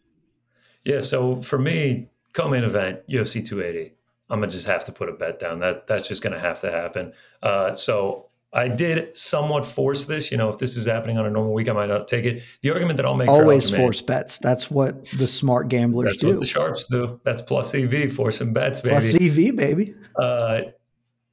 Yeah. 0.85 1.01
So 1.01 1.41
for 1.43 1.59
me, 1.59 2.09
co-main 2.33 2.65
event 2.65 3.07
UFC 3.09 3.45
280. 3.45 3.93
I'm 4.31 4.41
gonna 4.41 4.51
just 4.51 4.67
have 4.67 4.85
to 4.87 4.93
put 4.93 5.09
a 5.09 5.13
bet 5.13 5.39
down. 5.39 5.61
That 5.61 5.87
that's 5.87 6.09
just 6.09 6.23
gonna 6.23 6.39
have 6.39 6.61
to 6.61 6.71
happen. 6.71 7.13
Uh, 7.43 7.73
so 7.73 8.27
I 8.55 8.69
did 8.69 9.17
somewhat 9.17 9.67
force 9.67 10.07
this. 10.07 10.31
You 10.31 10.39
know, 10.39 10.49
if 10.49 10.59
this 10.59 10.77
is 10.77 10.87
happening 10.87 11.19
on 11.19 11.27
a 11.27 11.31
normal 11.31 11.53
week, 11.53 11.69
I 11.69 11.73
might 11.73 11.89
not 11.89 12.09
take 12.09 12.25
it. 12.25 12.43
The 12.63 12.71
argument 12.71 12.97
that 12.99 13.07
I'll 13.07 13.17
make 13.17 13.29
always 13.29 13.75
force 13.75 14.01
bets. 14.01 14.39
That's 14.39 14.71
what 14.71 15.05
the 15.07 15.27
smart 15.27 15.69
gamblers 15.69 16.11
that's 16.11 16.21
do. 16.21 16.29
That's 16.29 16.35
what 16.35 16.41
the 16.41 16.47
sharps 16.47 16.87
do. 16.87 17.21
That's 17.25 17.43
plus 17.43 17.75
EV, 17.75 18.13
forcing 18.13 18.53
bets, 18.53 18.81
baby. 18.81 18.95
Plus 18.95 19.15
EV, 19.15 19.57
baby. 19.57 19.95
Uh, 20.17 20.63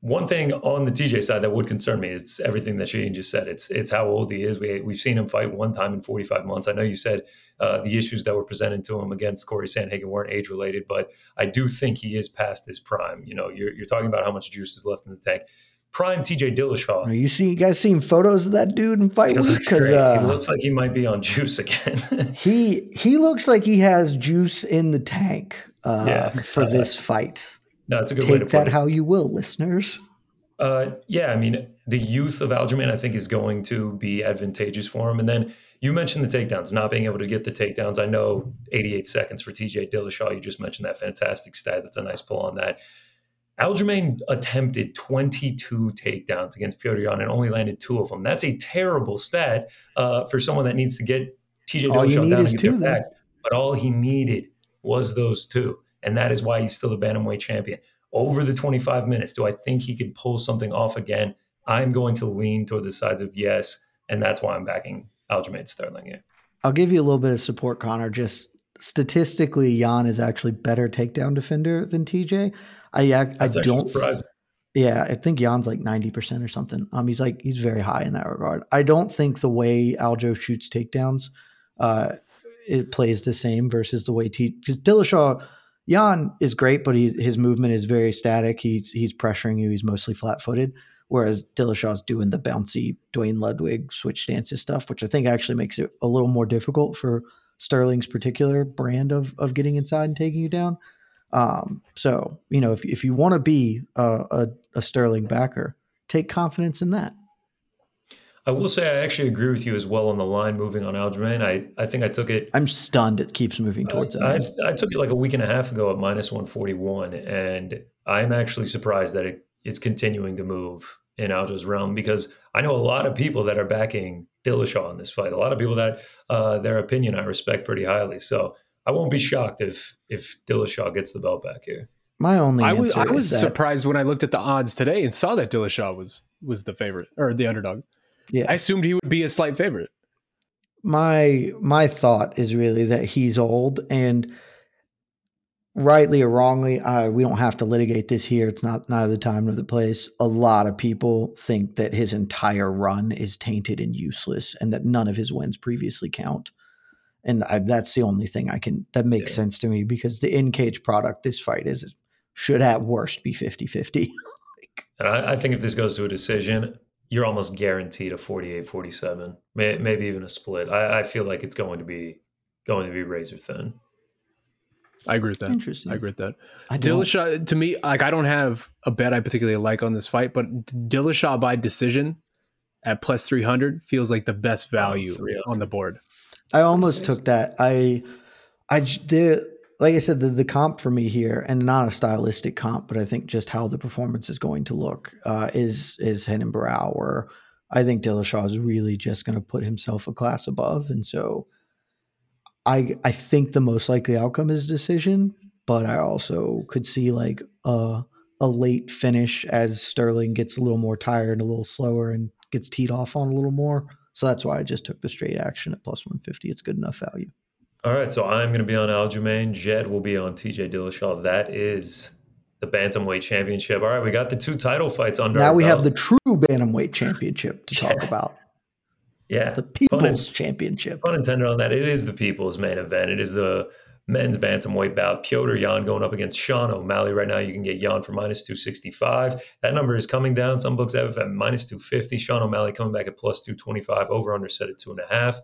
one 0.01 0.27
thing 0.27 0.51
on 0.51 0.85
the 0.85 0.91
TJ 0.91 1.23
side 1.23 1.43
that 1.43 1.51
would 1.51 1.67
concern 1.67 1.99
me 1.99 2.09
is 2.09 2.41
everything 2.43 2.77
that 2.77 2.89
Shane 2.89 3.13
just 3.13 3.29
said. 3.29 3.47
It's 3.47 3.69
it's 3.69 3.91
how 3.91 4.07
old 4.07 4.31
he 4.31 4.43
is. 4.43 4.59
We 4.59 4.81
we've 4.81 4.97
seen 4.97 5.17
him 5.17 5.29
fight 5.29 5.53
one 5.53 5.73
time 5.73 5.93
in 5.93 6.01
45 6.01 6.45
months. 6.45 6.67
I 6.67 6.73
know 6.73 6.81
you 6.81 6.97
said 6.97 7.21
uh, 7.59 7.81
the 7.83 7.97
issues 7.97 8.23
that 8.23 8.35
were 8.35 8.43
presented 8.43 8.83
to 8.85 8.99
him 8.99 9.11
against 9.11 9.45
Corey 9.45 9.67
Sandhagen 9.67 10.05
weren't 10.05 10.31
age 10.31 10.49
related, 10.49 10.83
but 10.89 11.11
I 11.37 11.45
do 11.45 11.67
think 11.67 11.99
he 11.99 12.17
is 12.17 12.27
past 12.27 12.65
his 12.65 12.79
prime. 12.79 13.23
You 13.25 13.35
know, 13.35 13.49
you're 13.49 13.73
you're 13.73 13.85
talking 13.85 14.07
about 14.07 14.25
how 14.25 14.31
much 14.31 14.49
juice 14.51 14.75
is 14.75 14.85
left 14.85 15.05
in 15.05 15.11
the 15.11 15.19
tank 15.19 15.43
prime 15.91 16.21
TJ 16.21 16.57
Dillashaw. 16.57 17.05
Are 17.05 17.13
you 17.13 17.27
see 17.27 17.49
you 17.49 17.55
guys 17.55 17.79
seen 17.79 17.99
photos 17.99 18.45
of 18.45 18.53
that 18.53 18.75
dude 18.75 18.99
in 18.99 19.09
fight 19.09 19.39
week? 19.39 19.59
Because 19.59 19.89
uh, 19.89 20.19
he 20.19 20.25
looks 20.25 20.47
like 20.47 20.59
he 20.61 20.69
might 20.69 20.93
be 20.93 21.05
on 21.05 21.21
juice 21.21 21.59
again. 21.59 22.33
he 22.35 22.89
he 22.93 23.17
looks 23.17 23.47
like 23.47 23.63
he 23.63 23.79
has 23.79 24.15
juice 24.17 24.63
in 24.63 24.91
the 24.91 24.99
tank 24.99 25.63
uh, 25.83 26.05
yeah. 26.07 26.29
for 26.29 26.65
this 26.65 26.95
fight. 26.95 27.59
No, 27.91 27.99
it's 27.99 28.11
a 28.11 28.15
good 28.15 28.21
Take 28.21 28.31
way 28.31 28.39
to 28.39 28.45
that 28.45 28.67
it. 28.67 28.71
how 28.71 28.85
you 28.85 29.03
will, 29.03 29.31
listeners. 29.31 29.99
Uh, 30.57 30.91
yeah, 31.07 31.33
I 31.33 31.35
mean, 31.35 31.67
the 31.87 31.97
youth 31.97 32.39
of 32.39 32.51
Aljamain, 32.51 32.89
I 32.89 32.95
think, 32.95 33.15
is 33.15 33.27
going 33.27 33.63
to 33.63 33.93
be 33.97 34.23
advantageous 34.23 34.87
for 34.87 35.09
him. 35.09 35.19
And 35.19 35.27
then 35.27 35.53
you 35.81 35.91
mentioned 35.91 36.23
the 36.23 36.37
takedowns, 36.37 36.71
not 36.71 36.89
being 36.89 37.03
able 37.03 37.19
to 37.19 37.27
get 37.27 37.43
the 37.43 37.51
takedowns. 37.51 37.99
I 37.99 38.05
know 38.05 38.53
88 38.71 39.07
seconds 39.07 39.41
for 39.41 39.51
TJ 39.51 39.91
Dillashaw. 39.91 40.33
You 40.33 40.39
just 40.39 40.61
mentioned 40.61 40.85
that 40.85 40.99
fantastic 40.99 41.53
stat. 41.53 41.83
That's 41.83 41.97
a 41.97 42.03
nice 42.03 42.21
pull 42.21 42.39
on 42.39 42.55
that. 42.55 42.79
Aljamain 43.59 44.19
attempted 44.29 44.95
22 44.95 45.91
takedowns 45.95 46.55
against 46.55 46.83
Yan 46.85 47.21
and 47.21 47.29
only 47.29 47.49
landed 47.49 47.81
two 47.81 47.99
of 47.99 48.07
them. 48.07 48.23
That's 48.23 48.45
a 48.45 48.55
terrible 48.55 49.19
stat 49.19 49.69
uh, 49.97 50.25
for 50.25 50.39
someone 50.39 50.63
that 50.65 50.77
needs 50.77 50.97
to 50.97 51.03
get 51.03 51.37
TJ 51.69 51.89
Dillashaw 51.89 52.29
down 52.29 52.45
and 52.45 52.49
get 52.49 52.59
two, 52.59 52.79
back. 52.79 53.03
But 53.43 53.51
all 53.51 53.73
he 53.73 53.89
needed 53.89 54.47
was 54.81 55.15
those 55.15 55.45
two, 55.45 55.79
and 56.03 56.17
that 56.17 56.31
is 56.31 56.41
why 56.41 56.61
he's 56.61 56.75
still 56.75 56.89
the 56.89 56.97
bantamweight 56.97 57.39
champion. 57.39 57.79
Over 58.13 58.43
the 58.43 58.53
25 58.53 59.07
minutes, 59.07 59.33
do 59.33 59.45
I 59.45 59.53
think 59.53 59.81
he 59.81 59.95
can 59.95 60.13
pull 60.13 60.37
something 60.37 60.73
off 60.73 60.97
again? 60.97 61.35
I'm 61.65 61.91
going 61.91 62.15
to 62.15 62.25
lean 62.25 62.65
toward 62.65 62.83
the 62.83 62.91
sides 62.91 63.21
of 63.21 63.31
yes, 63.35 63.79
and 64.09 64.21
that's 64.21 64.41
why 64.41 64.55
I'm 64.55 64.65
backing 64.65 65.07
Aljamain 65.31 65.67
Sterling. 65.67 66.07
Yeah. 66.07 66.17
I'll 66.63 66.71
give 66.71 66.91
you 66.91 66.99
a 67.01 67.03
little 67.03 67.19
bit 67.19 67.31
of 67.31 67.41
support, 67.41 67.79
Connor. 67.79 68.09
Just 68.09 68.47
statistically, 68.79 69.71
Yan 69.71 70.05
is 70.05 70.19
actually 70.19 70.51
better 70.51 70.89
takedown 70.89 71.33
defender 71.33 71.85
than 71.85 72.05
TJ. 72.05 72.53
I 72.93 73.13
I, 73.13 73.21
I 73.39 73.47
don't 73.47 73.89
Yeah, 74.73 75.03
I 75.03 75.15
think 75.15 75.39
Yan's 75.39 75.67
like 75.67 75.79
90% 75.79 76.43
or 76.43 76.47
something. 76.47 76.87
Um, 76.91 77.07
he's 77.07 77.19
like 77.19 77.41
he's 77.41 77.57
very 77.57 77.81
high 77.81 78.03
in 78.03 78.13
that 78.13 78.27
regard. 78.27 78.63
I 78.71 78.83
don't 78.83 79.11
think 79.11 79.39
the 79.39 79.49
way 79.49 79.95
Aljo 79.99 80.39
shoots 80.39 80.69
takedowns, 80.69 81.29
uh, 81.79 82.15
it 82.67 82.91
plays 82.91 83.21
the 83.21 83.33
same 83.33 83.69
versus 83.69 84.03
the 84.03 84.13
way 84.13 84.29
T 84.29 84.55
because 84.59 84.77
Dillashaw, 84.77 85.43
Yan 85.87 86.31
is 86.39 86.53
great, 86.53 86.83
but 86.83 86.95
he, 86.95 87.09
his 87.09 87.37
movement 87.37 87.73
is 87.73 87.85
very 87.85 88.11
static. 88.11 88.59
He's 88.59 88.91
he's 88.91 89.13
pressuring 89.13 89.59
you. 89.59 89.69
He's 89.69 89.83
mostly 89.83 90.13
flat 90.13 90.41
footed, 90.41 90.73
whereas 91.07 91.43
Dillashaw's 91.55 92.01
doing 92.01 92.29
the 92.29 92.39
bouncy 92.39 92.97
Duane 93.11 93.39
Ludwig 93.39 93.91
switch 93.91 94.23
stances 94.23 94.61
stuff, 94.61 94.89
which 94.89 95.03
I 95.03 95.07
think 95.07 95.27
actually 95.27 95.55
makes 95.55 95.79
it 95.79 95.91
a 96.01 96.07
little 96.07 96.27
more 96.27 96.45
difficult 96.45 96.95
for 96.95 97.23
Sterling's 97.57 98.07
particular 98.07 98.63
brand 98.63 99.11
of 99.11 99.33
of 99.37 99.53
getting 99.53 99.75
inside 99.75 100.05
and 100.05 100.15
taking 100.15 100.41
you 100.41 100.49
down. 100.49 100.77
Um, 101.33 101.81
so 101.95 102.39
you 102.49 102.61
know, 102.61 102.73
if 102.73 102.85
if 102.85 103.03
you 103.03 103.13
want 103.13 103.33
to 103.33 103.39
be 103.39 103.81
a, 103.95 104.25
a, 104.31 104.47
a 104.75 104.81
Sterling 104.81 105.25
backer, 105.25 105.75
take 106.07 106.29
confidence 106.29 106.81
in 106.81 106.91
that. 106.91 107.13
I 108.45 108.51
will 108.51 108.69
say 108.69 108.89
I 108.89 109.03
actually 109.03 109.27
agree 109.27 109.51
with 109.51 109.65
you 109.65 109.75
as 109.75 109.85
well 109.85 110.09
on 110.09 110.17
the 110.17 110.25
line 110.25 110.57
moving 110.57 110.83
on 110.83 110.95
Aljamain. 110.95 111.43
I, 111.43 111.81
I 111.81 111.85
think 111.85 112.03
I 112.03 112.07
took 112.07 112.29
it. 112.29 112.49
I'm 112.53 112.67
stunned 112.67 113.19
it 113.19 113.33
keeps 113.33 113.59
moving 113.59 113.85
towards 113.85 114.15
it. 114.15 114.21
I, 114.21 114.39
I, 114.65 114.73
took 114.73 114.91
it 114.91 114.97
like 114.97 115.11
a 115.11 115.15
week 115.15 115.33
and 115.33 115.43
a 115.43 115.45
half 115.45 115.71
ago 115.71 115.91
at 115.91 115.97
minus 115.97 116.31
141, 116.31 117.13
and 117.13 117.83
I'm 118.07 118.31
actually 118.31 118.65
surprised 118.65 119.13
that 119.13 119.27
it, 119.27 119.45
it's 119.63 119.77
continuing 119.77 120.37
to 120.37 120.43
move 120.43 120.97
in 121.17 121.29
Aljo's 121.29 121.65
realm 121.65 121.93
because 121.93 122.33
I 122.55 122.61
know 122.61 122.75
a 122.75 122.77
lot 122.77 123.05
of 123.05 123.13
people 123.13 123.43
that 123.43 123.59
are 123.59 123.65
backing 123.65 124.25
Dillashaw 124.43 124.89
in 124.91 124.97
this 124.97 125.11
fight. 125.11 125.33
A 125.33 125.37
lot 125.37 125.53
of 125.53 125.59
people 125.59 125.75
that 125.75 126.01
uh, 126.29 126.57
their 126.59 126.79
opinion 126.79 127.15
I 127.15 127.23
respect 127.23 127.65
pretty 127.65 127.83
highly. 127.83 128.19
So 128.19 128.55
I 128.85 128.91
won't 128.91 129.11
be 129.11 129.19
shocked 129.19 129.61
if 129.61 129.95
if 130.09 130.37
Dillashaw 130.45 130.93
gets 130.93 131.13
the 131.13 131.19
belt 131.19 131.43
back 131.43 131.63
here. 131.65 131.89
My 132.19 132.39
only 132.39 132.63
I 132.63 132.73
was 132.73 132.93
I 132.93 133.05
was 133.05 133.29
that, 133.29 133.37
surprised 133.37 133.85
when 133.85 133.97
I 133.97 134.03
looked 134.03 134.23
at 134.23 134.31
the 134.31 134.39
odds 134.39 134.75
today 134.75 135.03
and 135.03 135.13
saw 135.13 135.35
that 135.35 135.51
Dillashaw 135.51 135.95
was 135.95 136.23
was 136.41 136.63
the 136.63 136.73
favorite 136.73 137.09
or 137.17 137.33
the 137.33 137.47
underdog. 137.47 137.83
Yeah, 138.31 138.45
I 138.49 138.53
assumed 138.53 138.83
he 138.83 138.93
would 138.93 139.09
be 139.09 139.23
a 139.23 139.29
slight 139.29 139.57
favorite. 139.57 139.89
My 140.83 141.51
my 141.59 141.87
thought 141.87 142.39
is 142.39 142.55
really 142.55 142.85
that 142.85 143.05
he's 143.05 143.37
old 143.37 143.81
and 143.89 144.33
rightly 145.75 146.21
or 146.21 146.29
wrongly, 146.29 146.79
uh, 146.79 147.09
we 147.09 147.23
don't 147.23 147.37
have 147.37 147.57
to 147.57 147.65
litigate 147.65 148.07
this 148.07 148.25
here. 148.25 148.47
It's 148.47 148.63
not 148.63 148.89
neither 148.89 149.13
the 149.13 149.17
time 149.17 149.45
nor 149.45 149.55
the 149.55 149.63
place. 149.63 150.09
A 150.19 150.27
lot 150.27 150.67
of 150.67 150.77
people 150.77 151.33
think 151.37 151.75
that 151.77 151.93
his 151.93 152.13
entire 152.13 152.71
run 152.71 153.11
is 153.11 153.37
tainted 153.37 153.79
and 153.79 153.95
useless, 153.95 154.55
and 154.59 154.73
that 154.73 154.85
none 154.85 155.07
of 155.07 155.15
his 155.15 155.31
wins 155.31 155.57
previously 155.57 156.09
count. 156.09 156.51
And 157.23 157.43
I, 157.43 157.59
that's 157.59 157.93
the 157.93 158.01
only 158.01 158.27
thing 158.27 158.49
I 158.49 158.59
can 158.59 158.85
that 158.93 159.05
makes 159.05 159.31
yeah. 159.31 159.35
sense 159.35 159.59
to 159.59 159.67
me 159.67 159.83
because 159.83 160.19
the 160.19 160.35
in 160.35 160.51
cage 160.51 160.83
product 160.83 161.23
this 161.23 161.39
fight 161.39 161.67
is 161.67 161.95
should 162.33 162.61
at 162.61 162.81
worst 162.81 163.23
be 163.23 163.33
50 163.33 163.67
50. 163.67 164.11
and 164.99 165.07
I, 165.07 165.33
I, 165.33 165.35
think 165.35 165.53
if 165.53 165.61
this 165.61 165.75
goes 165.75 165.95
to 165.97 166.05
a 166.05 166.09
decision, 166.09 166.79
you're 167.11 167.25
almost 167.25 167.55
guaranteed 167.55 168.13
a 168.13 168.17
48 168.17 168.65
47, 168.65 169.37
may, 169.53 169.77
maybe 169.77 170.05
even 170.07 170.23
a 170.23 170.29
split. 170.29 170.69
I, 170.69 171.01
I 171.01 171.03
feel 171.03 171.25
like 171.25 171.43
it's 171.43 171.53
going 171.53 171.77
to 171.79 171.85
be 171.85 172.21
going 172.65 172.87
to 172.87 172.93
be 172.93 173.03
razor 173.03 173.37
thin. 173.37 173.73
I 175.07 175.15
agree 175.15 175.31
with 175.31 175.39
that. 175.39 175.51
Interesting. 175.51 175.91
I 175.91 175.95
agree 175.95 176.09
with 176.09 176.17
that. 176.17 176.35
Dillashaw 176.71 177.45
to 177.45 177.55
me, 177.55 177.75
like 177.83 178.01
I 178.01 178.11
don't 178.11 178.25
have 178.25 178.69
a 178.85 178.91
bet 178.91 179.13
I 179.13 179.19
particularly 179.19 179.57
like 179.57 179.83
on 179.83 179.93
this 179.93 180.07
fight, 180.07 180.33
but 180.33 180.65
Dillashaw 180.65 181.39
by 181.39 181.57
decision 181.57 182.15
at 182.83 183.01
plus 183.01 183.27
three 183.27 183.43
hundred 183.43 183.81
feels 183.81 184.09
like 184.09 184.25
the 184.25 184.33
best 184.33 184.67
oh, 184.67 184.77
value 184.77 185.17
oh, 185.19 185.51
on 185.51 185.59
the 185.59 185.67
board. 185.67 185.99
I 186.53 186.61
almost 186.61 187.03
took 187.03 187.25
that. 187.25 187.55
I, 187.59 188.03
I 188.69 188.87
there, 189.05 189.43
like 189.81 189.95
I 189.95 189.99
said, 189.99 190.19
the 190.19 190.29
the 190.29 190.45
comp 190.45 190.79
for 190.79 190.91
me 190.91 191.09
here, 191.09 191.43
and 191.49 191.65
not 191.65 191.87
a 191.87 191.91
stylistic 191.91 192.55
comp, 192.55 192.87
but 192.87 192.97
I 192.97 193.03
think 193.03 193.25
just 193.25 193.49
how 193.49 193.67
the 193.67 193.79
performance 193.79 194.29
is 194.29 194.37
going 194.37 194.63
to 194.65 194.75
look 194.75 195.13
uh, 195.25 195.49
is 195.55 195.97
is 195.99 196.29
Renan 196.29 196.51
Barão, 196.51 196.95
where 196.95 197.27
I 197.71 197.83
think 197.83 198.03
Dillashaw 198.03 198.45
is 198.45 198.59
really 198.59 198.95
just 198.95 199.25
going 199.25 199.35
to 199.35 199.41
put 199.41 199.63
himself 199.63 200.07
a 200.07 200.13
class 200.13 200.47
above, 200.47 200.91
and 200.91 201.03
so 201.03 201.47
I 202.63 202.95
I 203.03 203.11
think 203.11 203.51
the 203.51 203.59
most 203.59 203.89
likely 203.89 204.15
outcome 204.15 204.51
is 204.51 204.67
decision, 204.67 205.33
but 205.65 205.87
I 205.87 205.97
also 205.97 206.63
could 206.67 206.85
see 206.85 207.11
like 207.11 207.41
a 207.65 208.03
a 208.39 208.47
late 208.47 208.91
finish 208.91 209.45
as 209.45 209.81
Sterling 209.81 210.35
gets 210.35 210.57
a 210.57 210.61
little 210.61 210.77
more 210.77 210.97
tired 210.97 211.33
and 211.33 211.41
a 211.41 211.45
little 211.45 211.63
slower 211.63 212.11
and 212.11 212.29
gets 212.51 212.69
teed 212.69 212.91
off 212.91 213.15
on 213.15 213.29
a 213.29 213.35
little 213.35 213.51
more. 213.51 213.87
So 214.13 214.27
that's 214.27 214.45
why 214.45 214.59
I 214.59 214.63
just 214.63 214.85
took 214.85 215.01
the 215.01 215.09
straight 215.09 215.37
action 215.37 215.73
at 215.73 215.83
plus 215.83 216.05
150. 216.05 216.49
It's 216.49 216.61
good 216.61 216.77
enough 216.77 216.99
value. 216.99 217.31
All 217.83 217.93
right, 217.93 218.11
so 218.11 218.25
I'm 218.25 218.49
going 218.49 218.59
to 218.59 218.63
be 218.63 218.75
on 218.75 218.89
Aljamain. 218.89 219.53
Jed 219.53 219.87
will 219.87 220.01
be 220.01 220.15
on 220.15 220.33
TJ 220.33 220.71
Dillashaw. 220.71 221.23
That 221.23 221.53
is 221.53 222.11
the 222.59 222.67
bantamweight 222.67 223.21
championship. 223.23 223.81
All 223.81 223.87
right, 223.87 224.03
we 224.03 224.11
got 224.11 224.29
the 224.29 224.35
two 224.35 224.55
title 224.55 224.89
fights 224.89 225.19
under. 225.19 225.39
Now 225.39 225.53
we 225.53 225.63
belt. 225.63 225.77
have 225.77 225.83
the 225.83 225.91
true 225.91 226.19
bantamweight 226.27 226.93
championship 226.93 227.65
to 227.67 227.75
talk 227.75 228.03
about. 228.03 228.37
Yeah. 229.31 229.51
The 229.53 229.63
People's 229.63 230.27
pun, 230.27 230.33
Championship. 230.33 231.01
Pun 231.01 231.15
intended 231.15 231.47
on 231.47 231.55
that. 231.59 231.71
It 231.71 231.87
is 231.87 232.05
the 232.05 232.11
People's 232.11 232.57
main 232.57 232.77
event. 232.77 233.11
It 233.11 233.21
is 233.21 233.31
the 233.31 233.69
men's 234.05 234.35
bantamweight 234.37 234.93
bout. 234.93 235.23
Petr 235.23 235.57
Yan 235.57 235.85
going 235.85 236.03
up 236.03 236.11
against 236.11 236.37
Sean 236.37 236.69
O'Malley. 236.69 237.13
Right 237.13 237.29
now, 237.29 237.37
you 237.37 237.53
can 237.53 237.63
get 237.63 237.77
Yan 237.77 238.03
for 238.03 238.11
minus 238.11 238.43
265. 238.43 239.41
That 239.61 239.73
number 239.73 239.95
is 239.95 240.05
coming 240.05 240.33
down. 240.33 240.59
Some 240.59 240.75
books 240.75 240.93
have 240.95 241.11
it 241.11 241.17
at 241.17 241.29
minus 241.29 241.65
250. 241.65 242.17
Sean 242.17 242.43
O'Malley 242.43 242.73
coming 242.73 242.91
back 242.91 243.07
at 243.07 243.15
plus 243.15 243.39
225. 243.39 244.09
Over 244.09 244.33
under 244.33 244.49
set 244.49 244.67
at 244.67 244.77
two 244.77 244.91
and 244.91 244.99
a 244.99 245.07
half. 245.07 245.39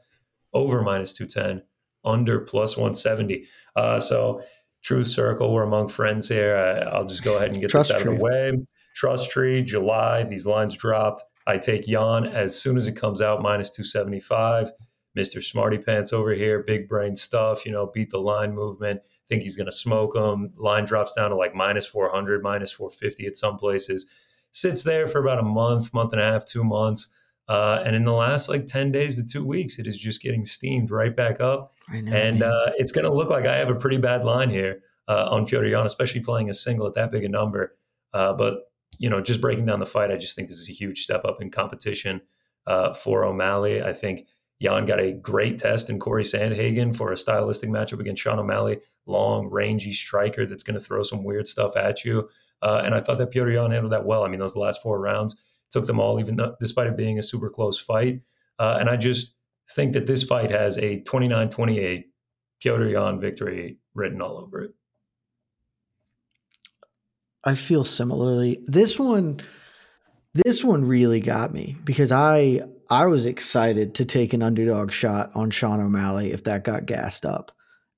Over 0.52 0.82
minus 0.82 1.14
210. 1.14 1.64
Under 2.08 2.39
plus 2.39 2.78
170. 2.78 3.45
Uh, 3.76 3.99
so, 3.99 4.41
Truth 4.84 5.08
Circle, 5.08 5.53
we're 5.53 5.64
among 5.64 5.89
friends 5.89 6.30
here. 6.30 6.55
I, 6.55 6.97
will 6.97 7.05
just 7.05 7.24
go 7.24 7.36
ahead 7.36 7.49
and 7.49 7.60
get 7.60 7.70
Trust 7.70 7.89
this 7.89 7.97
out 7.97 8.03
tree. 8.03 8.14
of 8.14 8.18
the 8.18 8.24
way. 8.24 8.53
Trust 8.95 9.30
Tree, 9.30 9.62
July. 9.62 10.24
These 10.24 10.47
lines 10.47 10.76
dropped. 10.76 11.24
I 11.45 11.58
take 11.58 11.88
Yan 11.88 12.26
as 12.26 12.60
soon 12.60 12.78
as 12.78 12.88
it 12.88 12.95
comes 12.95 13.22
out, 13.22 13.41
minus 13.41 13.72
275. 13.72 14.72
Mr. 15.18 15.43
Smarty 15.43 15.78
Pants 15.78 16.14
over 16.14 16.34
here, 16.34 16.64
big 16.64 16.88
brain 16.88 17.16
stuff, 17.16 17.66
you 17.66 17.72
know, 17.72 17.88
beat 17.88 18.12
the 18.12 18.20
line 18.20 18.53
movement. 18.53 19.01
Think 19.30 19.41
he's 19.41 19.58
going 19.58 19.66
to 19.66 19.72
smoke 19.72 20.14
them. 20.14 20.53
Line 20.58 20.86
drops 20.86 21.14
down 21.14 21.32
to 21.32 21.36
like 21.36 21.55
minus 21.55 21.86
400, 21.86 22.43
minus 22.43 22.72
450 22.72 23.26
at 23.26 23.36
some 23.36 23.58
places. 23.58 24.10
Sits 24.51 24.84
there 24.84 25.08
for 25.08 25.20
about 25.20 25.39
a 25.39 25.43
month, 25.43 25.93
month 25.93 26.14
and 26.14 26.22
a 26.22 26.26
half, 26.26 26.45
two 26.45 26.64
months. 26.64 27.12
Uh, 27.49 27.82
and 27.86 27.95
in 27.95 28.03
the 28.03 28.12
last 28.14 28.49
like 28.49 28.68
10 28.68 28.91
days 28.91 29.18
to 29.18 29.26
two 29.26 29.45
weeks, 29.45 29.80
it 29.80 29.88
is 29.88 29.97
just 29.97 30.22
getting 30.22 30.45
steamed 30.45 30.91
right 30.91 31.16
back 31.16 31.41
up. 31.41 31.74
Know, 31.92 32.14
and 32.14 32.44
uh, 32.44 32.72
it's 32.78 32.92
going 32.92 33.06
to 33.06 33.14
look 33.14 33.30
like 33.30 33.46
I 33.46 33.56
have 33.58 33.70
a 33.70 33.76
pretty 33.76 33.98
bad 33.98 34.24
line 34.24 34.50
here 34.50 34.82
uh, 35.08 35.30
on 35.32 35.46
Petr 35.46 35.70
Yan, 35.70 35.86
especially 35.86 36.22
playing 36.22 36.50
a 36.50 36.54
single 36.54 36.88
at 36.88 36.94
that 36.96 37.12
big 37.12 37.24
a 37.24 37.30
number. 37.30 37.78
Uh, 38.14 38.34
but 38.34 38.72
you 39.00 39.10
know, 39.10 39.22
just 39.22 39.42
breaking 39.42 39.66
down 39.66 39.80
the 39.80 39.86
fight, 39.86 40.12
I 40.12 40.18
just 40.18 40.36
think 40.36 40.50
this 40.50 40.58
is 40.58 40.70
a 40.70 40.74
huge 40.74 41.04
step 41.04 41.24
up 41.24 41.42
in 41.42 41.52
competition 41.52 42.22
uh, 42.66 42.94
for 42.94 43.24
O'Malley. 43.24 43.82
I 43.82 43.94
think 43.94 44.28
Yan 44.60 44.86
got 44.86 45.00
a 45.00 45.14
great 45.14 45.60
test 45.60 45.90
in 45.90 46.00
Corey 46.00 46.24
Sandhagen 46.24 46.96
for 46.96 47.12
a 47.12 47.18
stylistic 47.18 47.70
matchup 47.70 48.00
against 48.00 48.22
Sean 48.22 48.40
O'Malley, 48.40 48.80
long, 49.06 49.48
rangy 49.48 49.94
striker 49.94 50.46
that's 50.46 50.64
going 50.64 50.74
to 50.74 50.86
throw 50.86 51.04
some 51.04 51.24
weird 51.24 51.48
stuff 51.48 51.78
at 51.78 52.04
you. 52.04 52.28
Uh, 52.62 52.82
and 52.84 52.96
I 52.96 53.00
thought 53.00 53.20
that 53.20 53.32
Petr 53.32 53.54
Yan 53.54 53.72
handled 53.72 53.94
that 53.94 54.06
well. 54.06 54.24
I 54.24 54.30
mean, 54.30 54.40
those 54.40 54.56
last 54.56 54.82
four 54.82 55.00
rounds 55.00 55.42
took 55.70 55.86
them 55.86 56.00
all, 56.00 56.20
even 56.20 56.36
though, 56.38 56.56
despite 56.60 56.88
it 56.88 56.98
being 56.98 57.20
a 57.20 57.24
super 57.24 57.50
close 57.50 57.80
fight. 57.80 58.22
Uh, 58.58 58.78
and 58.80 58.90
I 58.90 58.98
just 58.98 59.37
think 59.76 59.93
that 59.93 60.07
this 60.07 60.24
fight 60.24 60.51
has 60.51 60.78
a 60.78 61.01
29 61.01 61.49
28 61.49 62.05
Petr 62.63 62.91
Yan 62.91 63.20
victory 63.20 63.78
written 63.93 64.22
all 64.22 64.38
over 64.38 64.63
it. 64.63 64.72
I 67.43 67.55
feel 67.55 67.84
similarly. 67.84 68.59
This 68.65 68.99
one 68.99 69.41
this 70.34 70.63
one 70.63 70.86
really 70.86 71.20
got 71.20 71.53
me 71.53 71.78
because 71.84 72.11
I 72.11 72.61
I 72.89 73.05
was 73.05 73.26
excited 73.26 73.95
to 73.95 74.05
take 74.05 74.34
an 74.34 74.43
underdog 74.43 74.91
shot 74.91 75.32
on 75.36 75.49
Sean 75.49 75.82
O'Malley 75.82 76.32
if 76.32 76.43
that 76.43 76.63
got 76.63 76.86
gassed 76.86 77.26
up. 77.26 77.51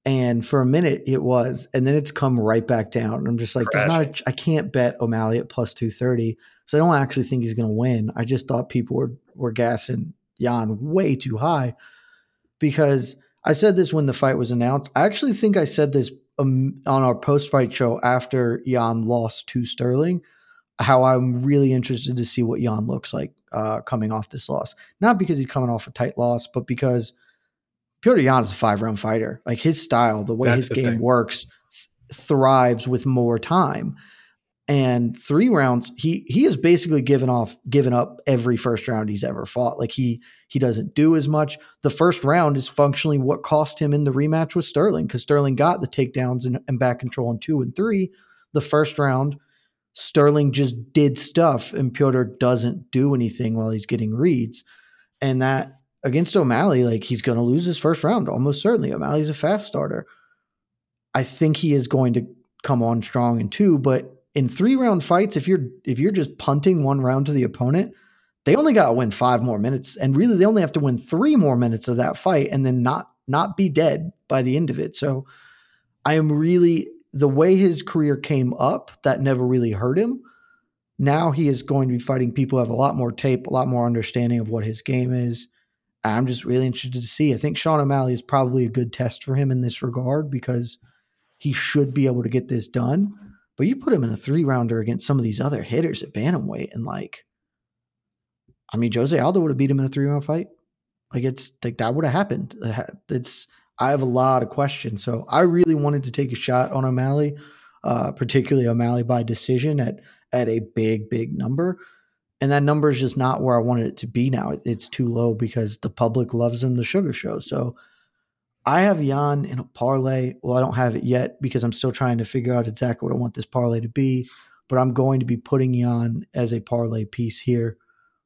And 0.05 0.45
for 0.45 0.61
a 0.61 0.65
minute 0.65 1.03
it 1.05 1.22
was, 1.22 1.67
and 1.74 1.86
then 1.86 1.95
it's 1.95 2.11
come 2.11 2.39
right 2.39 2.65
back 2.65 2.91
down. 2.91 3.15
And 3.15 3.28
I'm 3.28 3.38
just 3.38 3.55
like, 3.55 3.67
there's 3.72 3.88
not 3.88 4.22
a, 4.22 4.30
I 4.30 4.32
can't 4.32 4.72
bet 4.72 4.99
O'Malley 5.01 5.39
at 5.39 5.49
plus 5.49 5.74
230. 5.74 6.38
So 6.65 6.78
I 6.78 6.80
don't 6.80 7.01
actually 7.01 7.24
think 7.24 7.43
he's 7.43 7.55
gonna 7.55 7.74
win. 7.74 8.11
I 8.15 8.26
just 8.26 8.47
thought 8.47 8.70
people 8.70 8.97
were 8.97 9.13
were 9.36 9.51
gassing 9.51 10.13
Yan 10.40 10.78
way 10.82 11.16
too 11.16 11.38
high 11.38 11.76
because 12.60 13.16
I 13.46 13.54
said 13.54 13.76
this 13.76 13.94
when 13.94 14.06
the 14.06 14.14
fight 14.14 14.38
was 14.38 14.52
announced. 14.52 14.92
I 14.96 15.06
actually 15.06 15.34
think 15.34 15.56
I 15.56 15.66
said 15.66 15.94
this 15.94 16.12
um, 16.38 16.82
on 16.86 17.04
our 17.04 17.16
post 17.16 17.50
fight 17.52 17.72
show 17.72 18.00
after 18.02 18.62
Yan 18.66 19.04
lost 19.04 19.48
to 19.48 19.66
Sterling, 19.66 20.22
how 20.80 21.04
I'm 21.04 21.44
really 21.44 21.74
interested 21.74 22.18
to 22.18 22.26
see 22.26 22.44
what 22.44 22.62
Yan 22.62 22.88
looks 22.88 23.14
like 23.14 23.34
uh, 23.52 23.82
coming 23.82 24.12
off 24.12 24.30
this 24.30 24.50
loss. 24.50 24.76
Not 25.02 25.18
because 25.18 25.38
he's 25.38 25.48
coming 25.48 25.70
off 25.70 25.88
a 25.88 25.92
tight 25.92 26.18
loss, 26.18 26.48
but 26.48 26.68
because 26.68 27.14
Petr 28.02 28.22
Yan 28.22 28.44
is 28.44 28.52
a 28.52 28.56
five 28.56 28.82
round 28.82 29.00
fighter. 29.00 29.42
Like 29.46 29.60
his 29.60 29.82
style, 29.82 30.24
the 30.24 30.36
way 30.36 30.48
That's 30.48 30.68
his 30.68 30.70
the 30.70 30.76
game 30.76 30.86
thing. 30.86 31.00
works, 31.00 31.46
thrives 32.12 32.88
with 32.88 33.06
more 33.06 33.38
time 33.38 33.96
and 34.70 35.20
three 35.20 35.49
rounds 35.49 35.91
he 35.97 36.24
he 36.28 36.43
has 36.43 36.55
basically 36.55 37.01
given 37.01 37.28
off 37.28 37.57
given 37.70 37.91
up 37.91 38.22
every 38.26 38.55
first 38.55 38.88
round 38.88 39.09
he's 39.09 39.24
ever 39.24 39.45
fought 39.45 39.80
like 39.80 39.91
he 39.91 40.22
he 40.47 40.59
doesn't 40.59 40.95
do 40.95 41.17
as 41.17 41.28
much 41.28 41.57
the 41.82 41.89
first 41.89 42.24
round 42.24 42.55
is 42.55 42.70
functionally 42.70 43.17
what 43.17 43.43
cost 43.43 43.80
him 43.80 43.93
in 43.93 44.05
the 44.05 44.11
rematch 44.11 44.55
with 44.55 44.63
sterling 44.63 45.07
because 45.07 45.24
sterling 45.24 45.55
got 45.55 45.82
the 45.82 45.88
takedowns 45.88 46.45
and, 46.45 46.59
and 46.67 46.80
back 46.80 46.99
control 46.99 47.32
in 47.32 47.39
two 47.39 47.61
and 47.61 47.76
three 47.76 48.11
the 48.53 48.61
first 48.61 48.97
round 48.97 49.36
Sterling 49.93 50.53
just 50.53 50.93
did 50.93 51.17
stuff 51.17 51.74
and 51.74 51.93
Petr 51.93 52.38
doesn't 52.39 52.91
do 52.91 53.13
anything 53.13 53.57
while 53.57 53.70
he's 53.70 53.86
getting 53.86 54.13
reads. 54.13 54.63
And 55.20 55.41
that 55.41 55.80
against 56.03 56.38
O'Malley, 56.38 56.84
like 56.84 57.03
he's 57.03 57.22
going 57.22 57.38
to 57.38 57.43
lose 57.43 57.65
his 57.65 57.78
first 57.78 58.03
round 58.03 58.30
almost 58.30 58.61
certainly. 58.61 58.93
O'Malley's 58.93 59.30
a 59.30 59.34
fast 59.34 59.67
starter. 59.67 60.05
I 61.13 61.24
think 61.24 61.57
he 61.57 61.74
is 61.74 61.88
going 61.88 62.13
to 62.13 62.28
come 62.63 62.84
on 62.84 63.01
strong 63.01 63.41
in 63.41 63.49
two, 63.49 63.78
but 63.78 64.18
in 64.36 64.47
three 64.47 64.75
round 64.75 65.03
fights, 65.03 65.36
if 65.38 65.47
you're 65.47 65.65
if 65.86 65.99
you're 65.99 66.11
just 66.11 66.38
punting 66.38 66.84
one 66.84 67.01
round 67.01 67.25
to 67.25 67.32
the 67.32 67.43
opponent, 67.43 67.93
they 68.45 68.55
only 68.55 68.73
got 68.73 68.88
to 68.88 68.93
win 68.93 69.11
five 69.11 69.43
more 69.43 69.59
minutes, 69.59 69.95
and 69.95 70.15
really 70.15 70.38
they 70.38 70.45
only 70.45 70.61
have 70.61 70.71
to 70.73 70.80
win 70.80 70.97
three 70.97 71.36
more 71.36 71.55
minutes 71.55 71.88
of 71.88 71.97
that 71.97 72.17
fight, 72.17 72.49
and 72.51 72.65
then 72.65 72.84
not 72.84 73.11
not 73.27 73.57
be 73.57 73.69
dead 73.69 74.11
by 74.27 74.41
the 74.41 74.55
end 74.55 74.69
of 74.69 74.80
it. 74.80 74.95
So 74.95 75.25
I 76.05 76.13
am 76.15 76.32
really 76.32 76.88
the 77.11 77.30
way 77.30 77.55
his 77.55 77.82
career 77.82 78.15
came 78.15 78.53
up 78.53 78.91
that 79.03 79.21
never 79.21 79.45
really 79.45 79.71
hurt 79.71 79.97
him. 79.97 80.21
Now 80.97 81.32
he 81.32 81.47
is 81.47 81.63
going 81.63 81.88
to 81.88 81.93
be 81.93 81.99
fighting 81.99 82.32
people 82.32 82.57
who 82.57 82.65
have 82.65 82.69
a 82.69 82.75
lot 82.75 82.95
more 82.95 83.11
tape, 83.11 83.47
a 83.47 83.53
lot 83.53 83.67
more 83.67 83.86
understanding 83.86 84.39
of 84.39 84.49
what 84.49 84.65
his 84.65 84.82
game 84.82 85.13
is. 85.13 85.47
I'm 86.03 86.27
just 86.27 86.45
really 86.45 86.65
interested 86.65 87.01
to 87.01 87.07
see. 87.07 87.34
I 87.34 87.38
think 87.38 87.57
Sean 87.57 87.80
O'Malley 87.80 88.13
is 88.13 88.21
probably 88.21 88.65
a 88.65 88.69
good 88.69 88.93
test 88.93 89.23
for 89.23 89.36
him 89.36 89.51
in 89.51 89.61
this 89.61 89.82
regard 89.82 90.30
because 90.30 90.77
he 91.38 91.53
should 91.53 91.93
be 91.93 92.05
able 92.05 92.23
to 92.23 92.30
get 92.30 92.47
this 92.47 92.67
done. 92.67 93.28
But 93.60 93.68
you 93.68 93.76
put 93.76 93.91
him 93.91 94.05
in 94.05 94.14
a 94.14 94.16
three 94.16 94.45
rounder 94.45 94.80
against 94.80 95.05
some 95.05 95.18
of 95.18 95.24
these 95.24 95.41
other 95.41 95.62
hitters 95.62 96.01
at 96.01 96.14
Bantamweight, 96.14 96.70
and 96.72 96.86
like, 96.86 97.26
I 98.74 98.78
mean, 98.78 98.89
Jose 98.93 99.20
Aldo 99.20 99.41
would 99.41 99.51
have 99.51 99.57
beat 99.57 99.70
him 99.70 99.80
in 99.80 99.86
a 99.86 99.89
three 99.89 100.05
round 100.05 100.24
fight. 100.24 100.47
Like, 101.14 101.26
it's 101.26 101.51
like 101.62 101.78
that 101.80 101.93
would 101.93 102.05
have 102.05 102.14
happened. 102.14 102.55
It's, 103.10 103.47
I 103.78 103.89
have 103.89 104.01
a 104.01 104.05
lot 104.05 104.43
of 104.43 104.49
questions. 104.49 105.03
So 105.03 105.26
I 105.28 105.41
really 105.41 105.76
wanted 105.76 106.05
to 106.05 106.12
take 106.14 106.32
a 106.32 106.36
shot 106.36 106.72
on 106.72 106.86
O'Malley, 106.86 107.36
uh, 107.84 108.14
particularly 108.14 108.66
O'Malley 108.66 109.03
by 109.03 109.24
decision 109.24 109.82
at, 109.82 109.99
at 110.32 110.47
a 110.47 110.60
big, 110.60 111.10
big 111.10 111.38
number. 111.38 111.80
And 112.39 112.53
that 112.53 112.64
number 112.64 112.88
is 112.88 113.01
just 113.01 113.18
not 113.18 113.41
where 113.41 113.57
I 113.57 113.62
wanted 113.62 113.88
it 113.88 113.97
to 113.97 114.07
be 114.07 114.30
now. 114.30 114.53
It's 114.64 114.88
too 114.88 115.10
low 115.10 115.34
because 115.34 115.80
the 115.80 115.89
public 115.89 116.34
loves 116.34 116.64
him 116.64 116.78
the 116.78 116.86
sugar 116.86 117.12
show. 117.12 117.39
So 117.39 117.76
I 118.66 118.82
have 118.82 119.01
Yan 119.01 119.45
in 119.45 119.60
a 119.60 119.64
parlay. 119.64 120.36
Well, 120.41 120.57
I 120.57 120.60
don't 120.60 120.76
have 120.76 120.95
it 120.95 121.03
yet 121.03 121.41
because 121.41 121.64
I'm 121.64 121.72
still 121.72 121.91
trying 121.91 122.18
to 122.20 122.26
figure 122.26 122.53
out 122.53 122.68
exactly 122.68 123.07
what 123.07 123.16
I 123.16 123.20
want 123.20 123.34
this 123.34 123.45
parlay 123.45 123.80
to 123.80 123.89
be. 123.89 124.28
But 124.68 124.78
I'm 124.78 124.93
going 124.93 125.20
to 125.20 125.26
be 125.26 125.38
putting 125.38 125.74
Yan 125.74 126.28
as 126.34 126.53
a 126.53 126.60
parlay 126.60 127.05
piece 127.05 127.39
here 127.39 127.78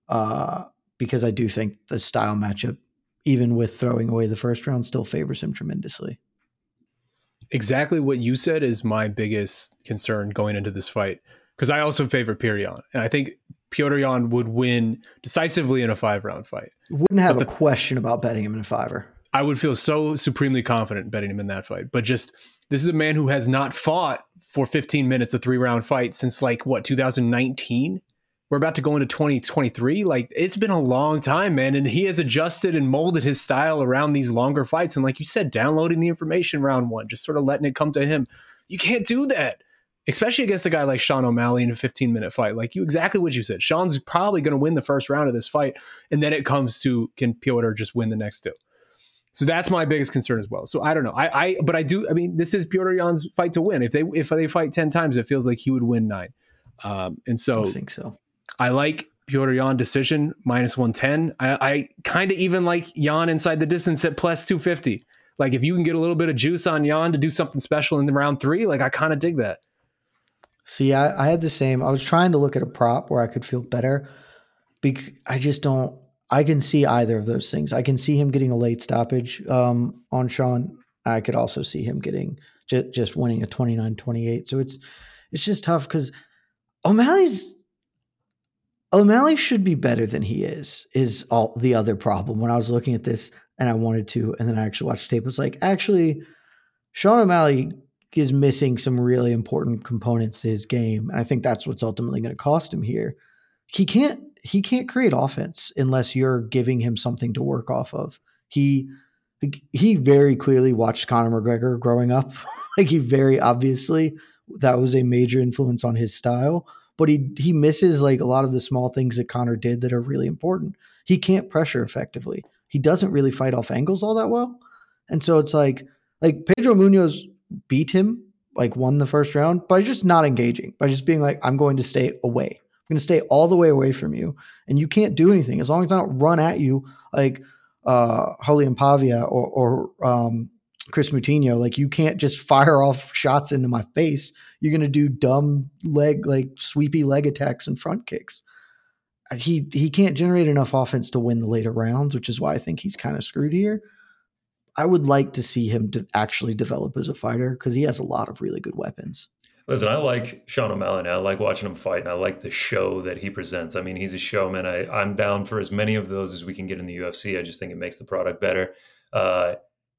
uh, 0.09 0.65
because 0.97 1.23
I 1.23 1.31
do 1.31 1.47
think 1.47 1.77
the 1.87 1.99
style 1.99 2.35
matchup, 2.35 2.77
even 3.25 3.55
with 3.55 3.79
throwing 3.79 4.09
away 4.09 4.27
the 4.27 4.35
first 4.35 4.67
round, 4.67 4.85
still 4.85 5.05
favors 5.05 5.41
him 5.41 5.53
tremendously. 5.53 6.19
Exactly 7.51 7.99
what 7.99 8.17
you 8.17 8.35
said 8.35 8.63
is 8.63 8.83
my 8.83 9.07
biggest 9.07 9.73
concern 9.85 10.29
going 10.31 10.55
into 10.55 10.71
this 10.71 10.89
fight 10.89 11.21
because 11.55 11.69
I 11.69 11.79
also 11.81 12.07
favor 12.07 12.35
Petr 12.35 12.61
Yan, 12.61 12.81
and 12.93 13.03
I 13.03 13.07
think 13.07 13.31
Petr 13.71 13.99
Yan 13.99 14.29
would 14.29 14.47
win 14.47 15.03
decisively 15.21 15.81
in 15.81 15.89
a 15.89 15.95
five 15.95 16.25
round 16.25 16.47
fight. 16.47 16.71
Wouldn't 16.89 17.19
have 17.19 17.37
the, 17.37 17.43
a 17.43 17.47
question 17.47 17.97
about 17.97 18.21
betting 18.21 18.43
him 18.43 18.53
in 18.53 18.59
a 18.59 18.63
fiver. 18.63 19.07
I 19.33 19.41
would 19.41 19.59
feel 19.59 19.75
so 19.75 20.15
supremely 20.15 20.61
confident 20.61 21.11
betting 21.11 21.31
him 21.31 21.39
in 21.39 21.47
that 21.47 21.65
fight. 21.65 21.91
But 21.91 22.03
just 22.03 22.33
this 22.69 22.81
is 22.81 22.87
a 22.87 22.93
man 22.93 23.15
who 23.15 23.27
has 23.29 23.47
not 23.47 23.73
fought 23.73 24.25
for 24.41 24.65
15 24.65 25.07
minutes 25.07 25.33
a 25.33 25.39
three 25.39 25.57
round 25.57 25.85
fight 25.85 26.13
since 26.13 26.41
like 26.41 26.65
what 26.65 26.85
2019. 26.85 28.01
We're 28.49 28.57
about 28.57 28.75
to 28.75 28.81
go 28.81 28.95
into 28.95 29.07
2023. 29.07 30.03
Like 30.03 30.31
it's 30.35 30.57
been 30.57 30.69
a 30.69 30.79
long 30.79 31.19
time, 31.19 31.55
man, 31.55 31.73
and 31.73 31.87
he 31.87 32.03
has 32.03 32.19
adjusted 32.19 32.75
and 32.75 32.87
molded 32.87 33.23
his 33.23 33.41
style 33.41 33.81
around 33.81 34.13
these 34.13 34.31
longer 34.31 34.63
fights. 34.63 34.95
And 34.95 35.03
like 35.03 35.19
you 35.19 35.25
said, 35.25 35.49
downloading 35.49 35.99
the 35.99 36.07
information 36.07 36.61
round 36.61 36.91
one, 36.91 37.07
just 37.07 37.25
sort 37.25 37.37
of 37.37 37.45
letting 37.45 37.65
it 37.65 37.75
come 37.75 37.91
to 37.93 38.05
him. 38.05 38.27
You 38.67 38.77
can't 38.77 39.05
do 39.05 39.25
that 39.27 39.63
especially 40.07 40.43
against 40.43 40.65
a 40.65 40.69
guy 40.69 40.83
like 40.83 40.99
Sean 40.99 41.25
O'Malley 41.25 41.63
in 41.63 41.71
a 41.71 41.75
15 41.75 42.11
minute 42.11 42.33
fight. 42.33 42.55
Like 42.55 42.75
you, 42.75 42.83
exactly 42.83 43.21
what 43.21 43.33
you 43.33 43.43
said. 43.43 43.61
Sean's 43.61 43.97
probably 43.99 44.41
going 44.41 44.51
to 44.51 44.57
win 44.57 44.73
the 44.73 44.81
first 44.81 45.09
round 45.09 45.27
of 45.27 45.33
this 45.33 45.47
fight. 45.47 45.77
And 46.11 46.21
then 46.21 46.33
it 46.33 46.45
comes 46.45 46.81
to 46.81 47.11
can 47.15 47.33
Petr 47.33 47.75
just 47.75 47.95
win 47.95 48.09
the 48.09 48.15
next 48.15 48.41
two? 48.41 48.53
So 49.33 49.45
that's 49.45 49.69
my 49.69 49.83
biggest 49.85 50.11
concern 50.11 50.39
as 50.39 50.47
well. 50.49 50.65
So 50.65 50.83
I 50.83 50.93
don't 50.93 51.03
know. 51.03 51.11
I, 51.11 51.45
I 51.45 51.57
but 51.63 51.75
I 51.75 51.83
do. 51.83 52.07
I 52.09 52.13
mean, 52.13 52.37
this 52.37 52.53
is 52.53 52.65
Petr 52.65 52.95
Yan's 52.95 53.27
fight 53.35 53.53
to 53.53 53.61
win. 53.61 53.81
If 53.81 53.91
they 53.91 54.03
if 54.13 54.29
they 54.29 54.47
fight 54.47 54.71
ten 54.71 54.89
times, 54.89 55.17
it 55.17 55.25
feels 55.25 55.47
like 55.47 55.59
he 55.59 55.71
would 55.71 55.83
win 55.83 56.07
nine. 56.07 56.29
Um, 56.83 57.21
and 57.27 57.39
so 57.39 57.65
I 57.65 57.71
think 57.71 57.89
so. 57.89 58.15
I 58.59 58.69
like 58.69 59.07
Petr 59.27 59.55
Yan 59.55 59.75
decision 59.75 60.33
minus 60.45 60.77
one 60.77 60.93
ten. 60.93 61.33
I, 61.39 61.57
I 61.61 61.89
kind 62.03 62.31
of 62.31 62.37
even 62.37 62.63
like 62.63 62.95
Yan 62.95 63.29
inside 63.29 63.59
the 63.59 63.65
distance 63.65 64.05
at 64.05 64.17
plus 64.17 64.45
two 64.45 64.59
fifty. 64.59 65.03
Like 65.39 65.53
if 65.53 65.63
you 65.63 65.73
can 65.73 65.83
get 65.83 65.95
a 65.95 65.99
little 65.99 66.15
bit 66.15 66.29
of 66.29 66.35
juice 66.35 66.67
on 66.67 66.83
Yan 66.83 67.11
to 67.11 67.17
do 67.17 67.31
something 67.31 67.59
special 67.59 67.99
in 67.99 68.05
the 68.05 68.13
round 68.13 68.39
three, 68.39 68.67
like 68.67 68.81
I 68.81 68.89
kind 68.89 69.13
of 69.13 69.19
dig 69.19 69.37
that. 69.37 69.59
See, 70.65 70.93
I, 70.93 71.25
I 71.25 71.29
had 71.29 71.41
the 71.41 71.49
same. 71.49 71.83
I 71.83 71.89
was 71.89 72.03
trying 72.03 72.33
to 72.33 72.37
look 72.37 72.55
at 72.55 72.61
a 72.61 72.67
prop 72.67 73.09
where 73.09 73.21
I 73.23 73.27
could 73.27 73.45
feel 73.45 73.61
better. 73.61 74.09
Because 74.81 75.09
I 75.25 75.39
just 75.39 75.63
don't. 75.63 75.97
I 76.33 76.43
can 76.43 76.61
see 76.61 76.83
either 76.83 77.19
of 77.19 77.27
those 77.27 77.51
things. 77.51 77.71
I 77.73 77.83
can 77.83 77.95
see 77.95 78.17
him 78.17 78.31
getting 78.31 78.49
a 78.49 78.57
late 78.57 78.81
stoppage 78.81 79.45
um, 79.47 80.01
on 80.11 80.27
Sean. 80.27 80.75
I 81.05 81.21
could 81.21 81.35
also 81.35 81.61
see 81.61 81.83
him 81.83 81.99
getting 81.99 82.39
just, 82.67 82.91
just 82.91 83.15
winning 83.15 83.43
a 83.43 83.47
29-28. 83.47 84.47
So 84.47 84.57
it's 84.57 84.79
it's 85.31 85.45
just 85.45 85.63
tough 85.63 85.87
because 85.87 86.11
O'Malley's 86.85 87.53
O'Malley 88.91 89.35
should 89.35 89.63
be 89.63 89.75
better 89.75 90.07
than 90.07 90.23
he 90.23 90.43
is. 90.43 90.87
Is 90.95 91.23
all 91.29 91.55
the 91.55 91.75
other 91.75 91.95
problem. 91.95 92.39
When 92.39 92.49
I 92.49 92.55
was 92.55 92.71
looking 92.71 92.95
at 92.95 93.03
this 93.03 93.29
and 93.59 93.69
I 93.69 93.73
wanted 93.73 94.07
to, 94.09 94.35
and 94.39 94.49
then 94.49 94.57
I 94.57 94.65
actually 94.65 94.87
watched 94.87 95.07
the 95.07 95.15
tape, 95.15 95.25
was 95.25 95.37
like, 95.37 95.59
actually, 95.61 96.23
Sean 96.93 97.19
O'Malley 97.19 97.69
is 98.15 98.33
missing 98.33 98.79
some 98.79 98.99
really 98.99 99.33
important 99.33 99.83
components 99.83 100.41
to 100.41 100.47
his 100.47 100.65
game, 100.65 101.11
and 101.11 101.19
I 101.19 101.23
think 101.23 101.43
that's 101.43 101.67
what's 101.67 101.83
ultimately 101.83 102.21
going 102.21 102.33
to 102.33 102.43
cost 102.43 102.73
him 102.73 102.81
here. 102.81 103.17
He 103.67 103.85
can't 103.85 104.21
he 104.43 104.61
can't 104.61 104.89
create 104.89 105.13
offense 105.15 105.71
unless 105.77 106.15
you're 106.15 106.41
giving 106.41 106.81
him 106.81 106.97
something 106.97 107.33
to 107.33 107.43
work 107.43 107.71
off 107.71 107.93
of. 107.93 108.19
He 108.47 108.89
he 109.71 109.95
very 109.95 110.35
clearly 110.35 110.73
watched 110.73 111.07
Conor 111.07 111.41
McGregor 111.41 111.79
growing 111.79 112.11
up. 112.11 112.31
like 112.77 112.87
he 112.87 112.99
very 112.99 113.39
obviously 113.39 114.17
that 114.59 114.79
was 114.79 114.95
a 114.95 115.03
major 115.03 115.39
influence 115.39 115.83
on 115.83 115.95
his 115.95 116.13
style, 116.13 116.67
but 116.97 117.09
he 117.09 117.29
he 117.37 117.53
misses 117.53 118.01
like 118.01 118.19
a 118.19 118.25
lot 118.25 118.45
of 118.45 118.51
the 118.51 118.61
small 118.61 118.89
things 118.89 119.17
that 119.17 119.29
Conor 119.29 119.55
did 119.55 119.81
that 119.81 119.93
are 119.93 120.01
really 120.01 120.27
important. 120.27 120.75
He 121.05 121.17
can't 121.17 121.49
pressure 121.49 121.83
effectively. 121.83 122.43
He 122.67 122.79
doesn't 122.79 123.11
really 123.11 123.31
fight 123.31 123.53
off 123.53 123.71
angles 123.71 124.03
all 124.03 124.15
that 124.15 124.29
well. 124.29 124.59
And 125.09 125.21
so 125.21 125.37
it's 125.39 125.53
like 125.53 125.85
like 126.21 126.45
Pedro 126.45 126.73
Munhoz 126.73 127.19
beat 127.67 127.91
him, 127.91 128.23
like 128.55 128.75
won 128.75 128.97
the 128.97 129.05
first 129.05 129.35
round 129.35 129.67
by 129.67 129.81
just 129.81 130.05
not 130.05 130.25
engaging, 130.25 130.73
by 130.79 130.87
just 130.87 131.05
being 131.05 131.21
like 131.21 131.39
I'm 131.43 131.57
going 131.57 131.77
to 131.77 131.83
stay 131.83 132.19
away. 132.23 132.59
Going 132.93 132.99
to 132.99 133.03
stay 133.03 133.21
all 133.21 133.47
the 133.47 133.55
way 133.55 133.69
away 133.69 133.91
from 133.91 134.13
you, 134.13 134.35
and 134.67 134.77
you 134.77 134.87
can't 134.87 135.15
do 135.15 135.31
anything 135.31 135.59
as 135.59 135.67
long 135.67 135.83
as 135.83 135.91
I 135.91 135.97
don't 135.97 136.19
run 136.19 136.39
at 136.39 136.59
you 136.59 136.85
like 137.11 137.41
uh, 137.87 138.35
Raulian 138.35 138.75
Paiva 138.75 139.23
or, 139.23 139.89
or 139.97 140.07
um, 140.07 140.51
Kris 140.91 141.09
Moutinho. 141.09 141.57
Like 141.57 141.79
you 141.79 141.89
can't 141.89 142.17
just 142.17 142.37
fire 142.47 142.83
off 142.83 143.11
shots 143.15 143.51
into 143.51 143.67
my 143.67 143.83
face. 143.95 144.31
You're 144.59 144.69
going 144.69 144.81
to 144.81 144.87
do 144.87 145.09
dumb 145.09 145.71
leg, 145.83 146.27
like 146.27 146.49
sweepy 146.59 147.03
leg 147.03 147.25
attacks 147.25 147.65
and 147.65 147.79
front 147.79 148.05
kicks. 148.05 148.43
He 149.37 149.67
he 149.73 149.89
can't 149.89 150.15
generate 150.15 150.47
enough 150.47 150.75
offense 150.75 151.09
to 151.09 151.19
win 151.19 151.39
the 151.39 151.47
later 151.47 151.71
rounds, 151.71 152.13
which 152.13 152.29
is 152.29 152.39
why 152.39 152.53
I 152.53 152.59
think 152.59 152.79
he's 152.79 152.95
kind 152.95 153.17
of 153.17 153.23
screwed 153.23 153.53
here. 153.53 153.81
I 154.77 154.85
would 154.85 155.07
like 155.07 155.33
to 155.33 155.41
see 155.41 155.67
him 155.67 155.89
to 155.91 156.05
actually 156.13 156.53
develop 156.53 156.95
as 156.95 157.07
a 157.07 157.15
fighter 157.15 157.49
because 157.53 157.73
he 157.73 157.81
has 157.83 157.97
a 157.97 158.03
lot 158.03 158.29
of 158.29 158.39
really 158.39 158.59
good 158.59 158.75
weapons. 158.75 159.29
Listen, 159.67 159.87
I 159.87 159.95
like 159.95 160.43
Sean 160.45 160.71
O'Malley. 160.71 161.09
I 161.09 161.15
like 161.15 161.39
watching 161.39 161.69
him 161.69 161.75
fight, 161.75 162.01
and 162.01 162.09
I 162.09 162.13
like 162.13 162.41
the 162.41 162.51
show 162.51 163.01
that 163.01 163.17
he 163.17 163.29
presents. 163.29 163.75
I 163.75 163.81
mean, 163.81 163.95
he's 163.95 164.13
a 164.13 164.19
showman. 164.19 164.65
I, 164.65 164.85
I'm 164.89 165.15
down 165.15 165.45
for 165.45 165.59
as 165.59 165.71
many 165.71 165.95
of 165.95 166.09
those 166.09 166.33
as 166.33 166.43
we 166.43 166.53
can 166.53 166.67
get 166.67 166.79
in 166.79 166.85
the 166.85 166.97
UFC. 166.97 167.39
I 167.39 167.43
just 167.43 167.59
think 167.59 167.71
it 167.71 167.77
makes 167.77 167.97
the 167.97 168.03
product 168.03 168.41
better. 168.41 168.73
Uh, 169.13 169.55